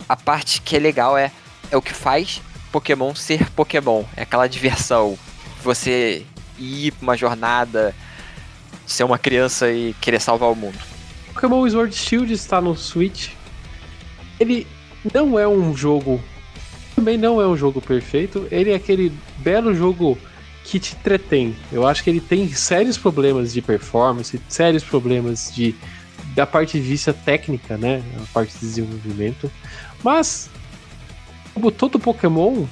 A 0.10 0.16
parte 0.16 0.62
que 0.62 0.76
é 0.76 0.80
legal 0.80 1.18
é, 1.18 1.32
é 1.70 1.78
o 1.78 1.82
que 1.82 1.94
faz 1.94 2.42
Pokémon 2.72 3.14
ser 3.14 3.50
Pokémon. 3.52 4.04
É 4.16 4.24
aquela 4.24 4.48
diversão. 4.48 5.18
Você 5.64 6.26
ir 6.58 6.92
pra 6.94 7.04
uma 7.04 7.18
jornada, 7.18 7.94
ser 8.88 9.04
uma 9.04 9.20
criança 9.20 9.70
e 9.70 9.94
querer 10.02 10.20
salvar 10.20 10.50
o 10.50 10.56
mundo. 10.56 10.78
Pokémon 11.34 11.70
Sword 11.70 11.94
Shield 11.94 12.34
está 12.34 12.60
no 12.60 12.76
Switch. 12.76 13.34
Ele 14.40 14.66
não 15.14 15.38
é 15.38 15.48
um 15.48 15.76
jogo. 15.76 16.20
Também 16.96 17.18
não 17.18 17.40
é 17.40 17.48
um 17.48 17.56
jogo 17.56 17.80
perfeito. 17.80 18.48
Ele 18.50 18.72
é 18.72 18.76
aquele 18.76 19.12
belo 19.38 19.76
jogo 19.76 20.18
que 20.64 20.80
te 20.80 20.96
entretém. 20.96 21.56
Eu 21.72 21.86
acho 21.86 22.04
que 22.04 22.10
ele 22.10 22.22
tem 22.22 22.52
sérios 22.54 22.98
problemas 22.98 23.54
de 23.54 23.62
performance, 23.62 24.42
sérios 24.50 24.84
problemas 24.84 25.52
de 25.54 25.76
da 26.34 26.46
parte 26.46 26.80
de 26.80 26.88
vista 26.88 27.14
técnica, 27.14 27.78
né? 27.78 28.04
A 28.22 28.34
parte 28.34 28.54
de 28.54 28.60
desenvolvimento. 28.60 29.52
Mas, 30.04 30.50
como 31.54 31.72
todo 31.72 32.00
Pokémon, 32.00 32.66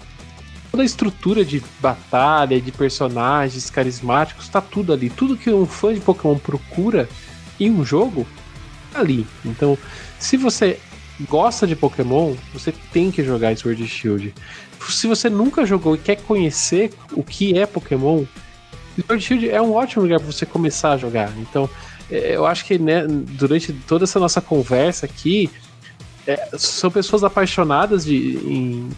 toda 0.76 0.84
a 0.84 0.86
estrutura 0.86 1.46
de 1.46 1.64
batalha, 1.80 2.60
de 2.60 2.70
personagens 2.70 3.70
carismáticos, 3.70 4.50
tá 4.50 4.60
tudo 4.60 4.92
ali. 4.92 5.10
Tudo 5.10 5.38
que 5.38 5.50
um 5.50 5.66
fã 5.66 5.94
de 5.94 6.02
Pokémon 6.02 6.38
procura 6.38 7.08
em 7.58 7.72
um 7.72 7.86
jogo, 7.86 8.28
tá 8.92 9.00
ali. 9.00 9.26
Então, 9.46 9.78
se 10.20 10.36
você 10.36 10.78
gosta 11.30 11.66
de 11.66 11.78
Pokémon, 11.78 12.36
você 12.52 12.74
tem 12.92 13.10
que 13.10 13.24
jogar 13.24 13.56
Sword 13.56 13.88
Shield. 13.88 14.34
Se 14.90 15.08
você 15.08 15.30
nunca 15.30 15.66
jogou 15.66 15.96
e 15.96 15.98
quer 15.98 16.18
conhecer 16.18 16.92
o 17.14 17.24
que 17.24 17.58
é 17.58 17.66
Pokémon, 17.66 18.26
Sword 19.08 19.24
Shield 19.24 19.50
é 19.50 19.62
um 19.62 19.72
ótimo 19.72 20.04
lugar 20.04 20.20
para 20.20 20.30
você 20.30 20.46
começar 20.46 20.92
a 20.92 20.98
jogar. 20.98 21.32
Então, 21.38 21.70
é, 22.12 22.36
eu 22.36 22.46
acho 22.46 22.66
que 22.66 22.78
né, 22.78 23.08
durante 23.08 23.72
toda 23.72 24.04
essa 24.04 24.20
nossa 24.20 24.42
conversa 24.42 25.06
aqui, 25.06 25.50
é, 26.28 26.50
são 26.58 26.92
pessoas 26.92 27.24
apaixonadas 27.24 28.04
de, 28.04 28.16
em- 28.46 28.90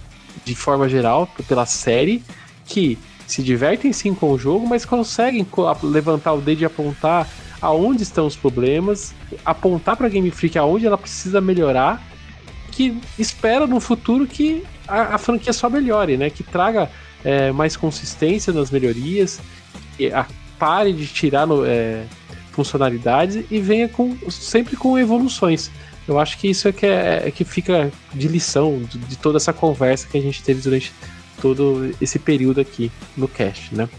de 0.48 0.56
forma 0.56 0.88
geral 0.90 1.30
pela 1.48 1.66
série 1.66 2.24
que 2.66 2.98
se 3.28 3.44
divertem 3.44 3.92
sim 3.92 4.14
com 4.14 4.32
o 4.32 4.40
jogo, 4.40 4.66
mas 4.68 4.86
conseguem 4.86 5.44
co- 5.44 5.70
levantar 5.84 6.34
o 6.34 6.42
dedo 6.42 6.62
e 6.62 6.66
apontar 6.66 7.28
aonde 7.62 8.04
estão 8.04 8.26
os 8.26 8.36
problemas, 8.36 9.14
apontar 9.46 9.98
para 9.98 10.08
Game 10.08 10.30
Freak 10.32 10.58
aonde 10.58 10.86
ela 10.86 10.98
precisa 10.98 11.42
melhorar, 11.42 12.02
que 12.72 12.98
espera 13.20 13.68
no 13.68 13.80
futuro 13.80 14.26
que 14.28 14.64
a, 14.88 15.16
a 15.16 15.18
franquia 15.18 15.52
só 15.52 15.70
melhore, 15.70 16.16
né? 16.16 16.30
Que 16.30 16.44
traga 16.44 16.90
é, 17.26 17.52
mais 17.52 17.76
consistência 17.76 18.54
nas 18.54 18.72
melhorias, 18.72 19.40
a, 20.14 20.26
pare 20.58 20.94
de 20.94 21.06
tirar 21.08 21.46
no- 21.46 21.66
é, 21.66 22.06
funcionalidades 22.52 23.44
e 23.52 23.60
venha 23.60 23.90
com 23.90 24.16
sempre 24.30 24.76
com 24.78 24.98
evoluções. 24.98 25.70
Eu 26.08 26.20
acho 26.20 26.38
que 26.38 26.48
isso 26.48 26.68
é 26.68 26.72
que, 26.72 26.86
é, 26.86 27.24
é 27.28 27.32
que 27.32 27.44
fica 27.44 27.92
de 28.14 28.28
lição 28.28 28.80
de, 28.80 28.98
de 28.98 29.18
toda 29.18 29.38
essa 29.38 29.52
conversa 29.52 30.08
que 30.08 30.18
a 30.18 30.22
gente 30.22 30.42
teve 30.42 30.62
durante 30.62 30.94
todo 31.42 31.94
esse 32.00 32.18
período 32.18 32.62
aqui 32.62 32.92
no 33.16 33.28
cast, 33.28 33.76
né? 33.76 33.90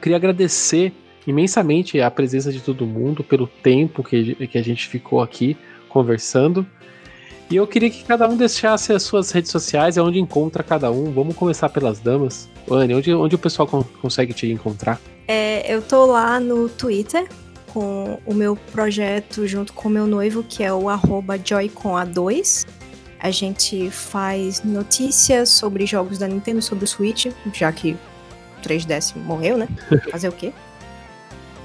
Queria 0.00 0.16
agradecer 0.16 0.92
imensamente 1.26 2.00
a 2.00 2.10
presença 2.10 2.52
de 2.52 2.60
todo 2.60 2.86
mundo 2.86 3.22
pelo 3.22 3.46
tempo 3.46 4.02
que, 4.02 4.46
que 4.46 4.58
a 4.58 4.62
gente 4.62 4.88
ficou 4.88 5.20
aqui 5.22 5.56
conversando. 5.88 6.66
E 7.50 7.56
eu 7.56 7.66
queria 7.66 7.90
que 7.90 8.02
cada 8.04 8.26
um 8.28 8.36
deixasse 8.36 8.92
as 8.92 9.02
suas 9.02 9.30
redes 9.30 9.50
sociais, 9.50 9.98
onde 9.98 10.18
encontra 10.18 10.62
cada 10.62 10.90
um. 10.90 11.12
Vamos 11.12 11.36
começar 11.36 11.68
pelas 11.68 12.00
damas. 12.00 12.48
Anne, 12.70 12.94
onde, 12.94 13.12
onde 13.14 13.34
o 13.34 13.38
pessoal 13.38 13.68
con- 13.68 13.84
consegue 14.00 14.32
te 14.32 14.50
encontrar? 14.50 14.98
É, 15.28 15.72
eu 15.72 15.80
tô 15.82 16.06
lá 16.06 16.40
no 16.40 16.68
Twitter 16.68 17.28
com 17.74 18.20
o 18.24 18.32
meu 18.32 18.54
projeto 18.54 19.46
junto 19.48 19.72
com 19.72 19.88
o 19.88 19.90
meu 19.90 20.06
noivo, 20.06 20.44
que 20.44 20.62
é 20.62 20.72
o 20.72 20.88
arroba 20.88 21.36
joycona2. 21.36 22.64
A 23.18 23.30
gente 23.32 23.90
faz 23.90 24.62
notícias 24.62 25.48
sobre 25.48 25.84
jogos 25.84 26.18
da 26.18 26.28
Nintendo, 26.28 26.62
sobre 26.62 26.84
o 26.84 26.88
Switch, 26.88 27.26
já 27.52 27.72
que 27.72 27.92
o 27.92 28.62
3DS 28.62 29.16
morreu, 29.16 29.58
né? 29.58 29.68
Fazer 30.12 30.28
o 30.28 30.32
quê? 30.32 30.52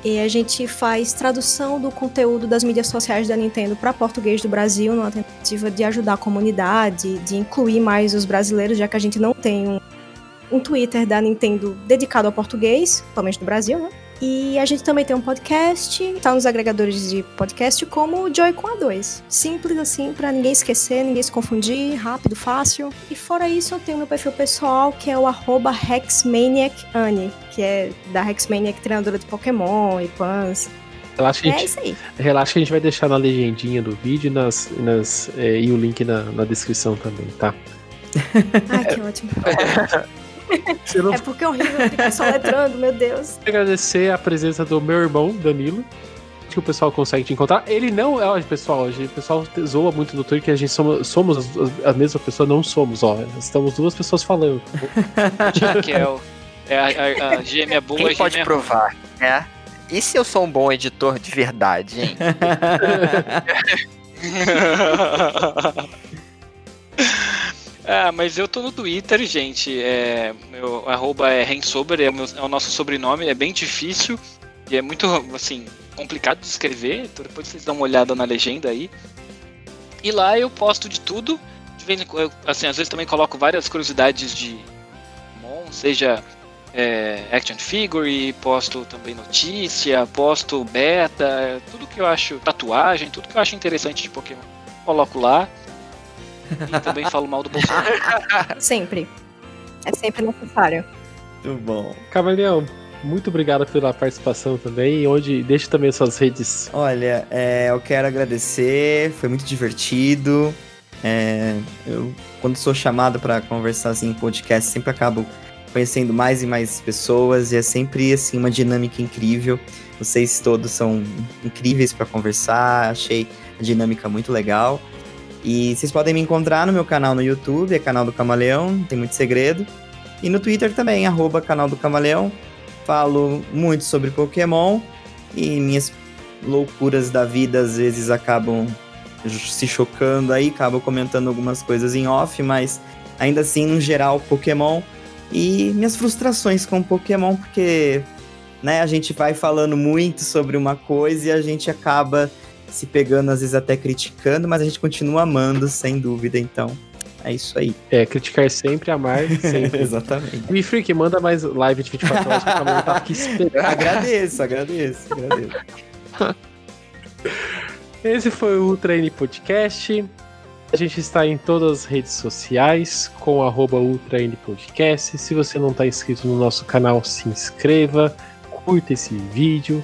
E 0.03 0.17
a 0.19 0.27
gente 0.27 0.65
faz 0.67 1.13
tradução 1.13 1.79
do 1.79 1.91
conteúdo 1.91 2.47
das 2.47 2.63
mídias 2.63 2.87
sociais 2.87 3.27
da 3.27 3.35
Nintendo 3.35 3.75
para 3.75 3.93
português 3.93 4.41
do 4.41 4.47
Brasil, 4.47 4.95
numa 4.95 5.11
tentativa 5.11 5.69
de 5.69 5.83
ajudar 5.83 6.13
a 6.13 6.17
comunidade, 6.17 7.19
de 7.19 7.35
incluir 7.35 7.81
mais 7.81 8.13
os 8.15 8.25
brasileiros, 8.25 8.77
já 8.77 8.87
que 8.87 8.95
a 8.95 8.99
gente 8.99 9.19
não 9.19 9.33
tem 9.33 9.67
um 9.67 9.79
um 10.51 10.59
Twitter 10.59 11.05
da 11.05 11.21
Nintendo 11.21 11.77
dedicado 11.85 12.27
ao 12.27 12.31
português, 12.31 13.01
principalmente 13.01 13.39
do 13.39 13.45
Brasil, 13.45 13.79
né? 13.79 13.89
E 14.21 14.59
a 14.59 14.65
gente 14.65 14.83
também 14.83 15.05
tem 15.05 15.15
um 15.15 15.21
podcast, 15.21 16.03
tá 16.21 16.33
nos 16.33 16.45
agregadores 16.45 17.09
de 17.09 17.23
podcast 17.37 17.85
como 17.85 18.23
o 18.23 18.33
Joy 18.33 18.51
com 18.51 18.67
A2. 18.67 19.21
Simples 19.29 19.77
assim, 19.77 20.11
pra 20.11 20.29
ninguém 20.29 20.51
esquecer, 20.51 21.05
ninguém 21.05 21.23
se 21.23 21.31
confundir, 21.31 21.95
rápido, 21.95 22.35
fácil. 22.35 22.89
E 23.09 23.15
fora 23.15 23.47
isso, 23.47 23.73
eu 23.75 23.79
tenho 23.79 23.97
meu 23.97 24.07
perfil 24.07 24.33
pessoal, 24.33 24.91
que 24.91 25.09
é 25.09 25.17
o 25.17 25.25
arroba 25.25 25.71
HexManiacAnne, 25.71 27.31
que 27.51 27.61
é 27.61 27.91
da 28.11 28.21
HexManiac, 28.29 28.81
treinadora 28.81 29.17
de 29.17 29.25
Pokémon 29.25 30.01
e 30.01 30.07
Pans. 30.09 30.69
Relaxa, 31.15 31.47
É 31.47 31.51
gente. 31.51 31.65
isso 31.65 31.79
aí. 31.79 31.95
Relaxa 32.17 32.53
que 32.53 32.59
a 32.59 32.61
gente 32.61 32.71
vai 32.71 32.79
deixar 32.81 33.07
na 33.07 33.17
legendinha 33.17 33.81
do 33.81 33.91
vídeo 34.03 34.27
e, 34.27 34.29
nas, 34.33 34.69
nas, 34.79 35.29
é, 35.37 35.59
e 35.61 35.71
o 35.71 35.77
link 35.77 36.03
na, 36.03 36.23
na 36.23 36.43
descrição 36.43 36.95
também, 36.97 37.27
tá? 37.37 37.53
Ai, 38.69 38.85
que 38.85 38.99
ótimo. 39.01 39.31
Você 40.85 41.01
não 41.01 41.13
É 41.13 41.17
porque 41.19 41.43
é 41.43 41.47
horrível 41.47 41.89
ficar 41.89 42.11
só 42.11 42.23
letrando, 42.23 42.77
meu 42.77 42.91
Deus. 42.93 43.37
Quero 43.43 43.57
agradecer 43.57 44.11
a 44.11 44.17
presença 44.17 44.65
do 44.65 44.79
meu 44.81 44.99
irmão, 45.01 45.35
Danilo. 45.35 45.83
Que 46.49 46.57
o 46.57 46.61
pessoal 46.63 46.91
consegue 46.91 47.23
te 47.23 47.33
encontrar. 47.33 47.63
Ele 47.67 47.91
não 47.91 48.19
é, 48.19 48.41
pessoal, 48.41 48.85
a 48.85 48.89
o 49.05 49.09
pessoal 49.09 49.45
zoa 49.67 49.91
muito 49.91 50.15
no 50.15 50.23
Twitter 50.23 50.45
que 50.45 50.51
a 50.51 50.55
gente 50.55 50.71
somos, 50.71 51.07
somos 51.07 51.37
as- 51.37 51.85
a 51.85 51.93
mesma 51.93 52.19
pessoa, 52.19 52.47
não 52.47 52.63
somos, 52.63 53.03
ó. 53.03 53.19
Estamos 53.37 53.75
duas 53.75 53.93
pessoas 53.93 54.23
falando. 54.23 54.59
Raquel. 55.61 56.19
É 56.67 56.79
a, 56.79 56.85
a, 56.85 57.29
a 57.37 57.41
gêmea 57.43 57.79
boa, 57.81 58.01
a 58.01 58.05
Quem 58.07 58.15
pode 58.15 58.33
gêmea 58.33 58.45
provar, 58.45 58.95
né? 59.19 59.45
E 59.91 60.01
se 60.01 60.17
eu 60.17 60.23
sou 60.23 60.43
um 60.43 60.51
bom 60.51 60.71
editor 60.71 61.19
de 61.19 61.29
verdade, 61.31 62.01
hein? 62.01 62.17
Ah, 67.91 68.11
mas 68.11 68.37
eu 68.37 68.47
tô 68.47 68.61
no 68.61 68.71
Twitter, 68.71 69.25
gente. 69.25 69.81
É, 69.81 70.31
meu 70.51 70.87
arroba 70.87 71.31
é 71.31 71.43
Rensober, 71.43 71.99
é, 71.99 72.11
o 72.11 72.37
é 72.37 72.41
o 72.43 72.47
nosso 72.47 72.69
sobrenome, 72.69 73.27
é 73.27 73.33
bem 73.33 73.51
difícil 73.51 74.19
e 74.69 74.77
é 74.77 74.81
muito, 74.81 75.07
assim, 75.33 75.65
complicado 75.95 76.39
de 76.39 76.45
escrever. 76.45 77.05
Então 77.05 77.25
depois 77.25 77.47
vocês 77.47 77.65
dão 77.65 77.73
uma 77.73 77.83
olhada 77.85 78.13
na 78.13 78.25
legenda 78.25 78.69
aí. 78.69 78.91
E 80.03 80.11
lá 80.11 80.37
eu 80.37 80.51
posto 80.51 80.87
de 80.87 80.99
tudo. 80.99 81.39
De 81.79 81.83
vez 81.83 81.99
em 81.99 82.05
eu, 82.13 82.31
assim, 82.45 82.67
às 82.67 82.77
vezes 82.77 82.89
também 82.89 83.07
coloco 83.07 83.39
várias 83.39 83.67
curiosidades 83.67 84.35
de 84.35 84.55
Pokémon, 85.41 85.71
seja 85.71 86.23
é, 86.75 87.23
action 87.31 87.57
figure, 87.57 88.33
posto 88.33 88.85
também 88.85 89.15
notícia, 89.15 90.05
posto 90.05 90.63
beta, 90.63 91.59
tudo 91.71 91.87
que 91.87 91.99
eu 91.99 92.05
acho, 92.05 92.37
tatuagem, 92.37 93.09
tudo 93.09 93.27
que 93.27 93.35
eu 93.35 93.41
acho 93.41 93.55
interessante 93.55 94.03
de 94.03 94.11
Pokémon, 94.11 94.41
coloco 94.85 95.17
lá. 95.19 95.49
E 96.51 96.79
também 96.79 97.09
falo 97.09 97.27
mal 97.27 97.43
do 97.43 97.49
Bolsonaro. 97.49 97.87
Sempre. 98.59 99.07
É 99.85 99.95
sempre 99.95 100.25
necessário. 100.25 100.83
Muito 101.43 101.61
bom. 101.61 101.95
Cavalião, 102.11 102.65
muito 103.03 103.29
obrigado 103.29 103.65
pela 103.65 103.93
participação 103.93 104.57
também. 104.57 105.03
E 105.03 105.07
onde 105.07 105.41
deixa 105.43 105.69
também 105.69 105.91
suas 105.91 106.17
redes. 106.17 106.69
Olha, 106.73 107.25
é, 107.31 107.67
eu 107.69 107.79
quero 107.79 108.07
agradecer, 108.07 109.11
foi 109.11 109.29
muito 109.29 109.45
divertido. 109.45 110.53
É, 111.03 111.57
eu, 111.87 112.13
quando 112.41 112.57
sou 112.57 112.73
chamado 112.73 113.19
para 113.19 113.39
conversar 113.41 113.91
assim, 113.91 114.09
em 114.09 114.13
podcast, 114.13 114.69
sempre 114.69 114.89
acabo 114.89 115.25
conhecendo 115.71 116.11
mais 116.11 116.43
e 116.43 116.47
mais 116.47 116.81
pessoas 116.81 117.51
e 117.51 117.57
é 117.57 117.61
sempre 117.61 118.11
assim 118.11 118.37
uma 118.37 118.51
dinâmica 118.51 119.01
incrível. 119.01 119.59
Vocês 119.97 120.39
todos 120.39 120.71
são 120.71 121.03
incríveis 121.43 121.93
para 121.93 122.05
conversar, 122.05 122.89
achei 122.91 123.27
a 123.59 123.63
dinâmica 123.63 124.09
muito 124.09 124.31
legal. 124.31 124.81
E 125.43 125.75
vocês 125.75 125.91
podem 125.91 126.13
me 126.13 126.19
encontrar 126.19 126.67
no 126.67 126.73
meu 126.73 126.83
canal 126.83 127.15
no 127.15 127.21
YouTube, 127.21 127.73
é 127.73 127.79
canal 127.79 128.05
do 128.05 128.11
Camaleão, 128.11 128.83
tem 128.83 128.97
muito 128.97 129.15
segredo. 129.15 129.65
E 130.21 130.29
no 130.29 130.39
Twitter 130.39 130.73
também, 130.73 131.07
arroba 131.07 131.41
canal 131.41 131.69
do 131.69 131.77
Camaleão. 131.77 132.31
Falo 132.85 133.41
muito 133.53 133.83
sobre 133.83 134.11
Pokémon 134.11 134.79
e 135.35 135.59
minhas 135.59 135.91
loucuras 136.43 137.09
da 137.09 137.23
vida 137.23 137.59
às 137.61 137.77
vezes 137.77 138.09
acabam 138.09 138.67
se 139.27 139.67
chocando 139.67 140.33
aí, 140.33 140.47
acabo 140.47 140.79
comentando 140.79 141.27
algumas 141.27 141.61
coisas 141.61 141.93
em 141.93 142.07
off, 142.07 142.41
mas 142.41 142.79
ainda 143.19 143.41
assim, 143.41 143.65
no 143.65 143.79
geral, 143.79 144.19
Pokémon. 144.19 144.81
E 145.31 145.71
minhas 145.75 145.95
frustrações 145.95 146.65
com 146.65 146.81
Pokémon, 146.81 147.35
porque 147.35 148.01
né, 148.63 148.81
a 148.81 148.87
gente 148.87 149.13
vai 149.13 149.33
falando 149.33 149.77
muito 149.77 150.23
sobre 150.23 150.57
uma 150.57 150.75
coisa 150.75 151.27
e 151.27 151.31
a 151.31 151.41
gente 151.41 151.69
acaba 151.69 152.31
se 152.71 152.85
pegando, 152.85 153.31
às 153.31 153.41
vezes 153.41 153.55
até 153.55 153.75
criticando, 153.75 154.47
mas 154.47 154.61
a 154.61 154.65
gente 154.65 154.79
continua 154.79 155.23
amando, 155.23 155.67
sem 155.67 155.99
dúvida, 155.99 156.37
então. 156.37 156.75
É 157.23 157.33
isso 157.33 157.57
aí. 157.59 157.75
É, 157.91 158.05
criticar 158.05 158.49
sempre, 158.49 158.91
amar 158.91 159.27
sempre. 159.41 159.81
Exatamente. 159.81 160.51
Me 160.51 160.63
Freak, 160.63 160.93
manda 160.93 161.19
mais 161.19 161.43
live 161.43 161.83
de 161.83 161.91
24 161.91 162.29
horas 162.29 162.43
que 162.43 162.49
a 162.49 162.53
Camila 162.53 162.81
tá 162.81 162.95
aqui 162.95 163.13
esperando. 163.13 163.57
agradeço, 163.65 164.43
agradeço, 164.43 165.13
agradeço. 165.13 165.55
Esse 168.03 168.31
foi 168.31 168.57
o 168.57 168.63
Ultra 168.63 168.95
N 168.95 169.09
Podcast. 169.11 170.05
A 170.71 170.77
gente 170.77 170.99
está 170.99 171.25
em 171.25 171.37
todas 171.37 171.79
as 171.79 171.85
redes 171.85 172.11
sociais 172.13 173.11
com 173.19 173.43
arroba 173.43 173.77
Ultra 173.77 174.21
N 174.21 174.37
Podcast. 174.37 175.17
Se 175.17 175.33
você 175.33 175.59
não 175.59 175.71
está 175.71 175.85
inscrito 175.85 176.27
no 176.27 176.37
nosso 176.37 176.63
canal, 176.63 177.03
se 177.03 177.27
inscreva, 177.27 178.15
curta 178.49 178.93
esse 178.93 179.15
vídeo. 179.15 179.83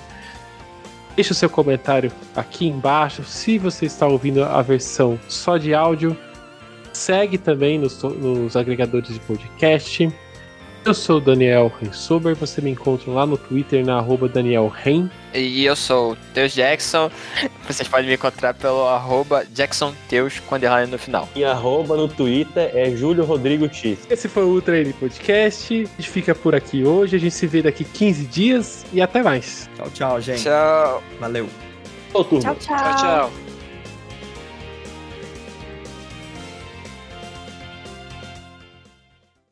Deixe 1.15 1.31
o 1.31 1.35
seu 1.35 1.49
comentário 1.49 2.11
aqui 2.35 2.67
embaixo. 2.67 3.23
Se 3.23 3.57
você 3.57 3.85
está 3.85 4.05
ouvindo 4.05 4.43
a 4.43 4.61
versão 4.61 5.17
só 5.29 5.57
de 5.57 5.73
áudio, 5.73 6.17
segue 6.91 7.37
também 7.37 7.79
nos, 7.79 8.01
nos 8.03 8.55
agregadores 8.55 9.13
de 9.13 9.19
podcast. 9.21 10.11
Eu 10.85 10.93
sou 10.93 11.17
o 11.17 11.19
Daniel 11.19 11.71
Rensober, 11.81 12.35
você 12.35 12.61
me 12.61 12.69
encontra 12.69 13.11
lá 13.11 13.25
no 13.25 13.39
Twitter 13.39 13.83
na 13.83 13.97
arroba 13.97 14.29
Daniel 14.29 14.67
Ren. 14.67 15.09
E 15.33 15.65
eu 15.65 15.75
sou 15.75 16.11
o 16.11 16.15
Teus 16.31 16.53
Jackson. 16.53 17.09
Vocês 17.65 17.89
podem 17.89 18.05
me 18.05 18.13
encontrar 18.13 18.53
pelo 18.53 18.87
arroba 18.87 19.43
Jackson 19.51 19.95
Teus 20.07 20.39
com 20.41 20.53
underline 20.53 20.91
no 20.91 20.99
final. 20.99 21.27
E 21.35 21.43
arroba 21.43 21.97
no 21.97 22.07
Twitter 22.07 22.69
é 22.71 22.91
Júlio 22.91 23.25
Rodrigo 23.25 23.67
X. 23.73 23.97
Esse 24.07 24.29
foi 24.29 24.43
o 24.43 24.49
Ultra 24.49 24.79
N 24.79 24.93
Podcast. 24.93 25.73
A 25.73 26.01
gente 26.01 26.09
fica 26.11 26.35
por 26.35 26.53
aqui 26.53 26.83
hoje. 26.83 27.15
A 27.15 27.19
gente 27.19 27.33
se 27.33 27.47
vê 27.47 27.63
daqui 27.63 27.83
15 27.83 28.25
dias 28.27 28.85
e 28.93 29.01
até 29.01 29.23
mais. 29.23 29.67
Tchau, 29.75 29.89
tchau, 29.91 30.21
gente. 30.21 30.43
Tchau. 30.43 31.01
Valeu. 31.19 31.49
Ô, 32.13 32.23
turma. 32.23 32.53
Tchau, 32.53 32.55
tchau. 32.55 32.77
Tchau, 32.77 32.95
tchau. 32.95 33.44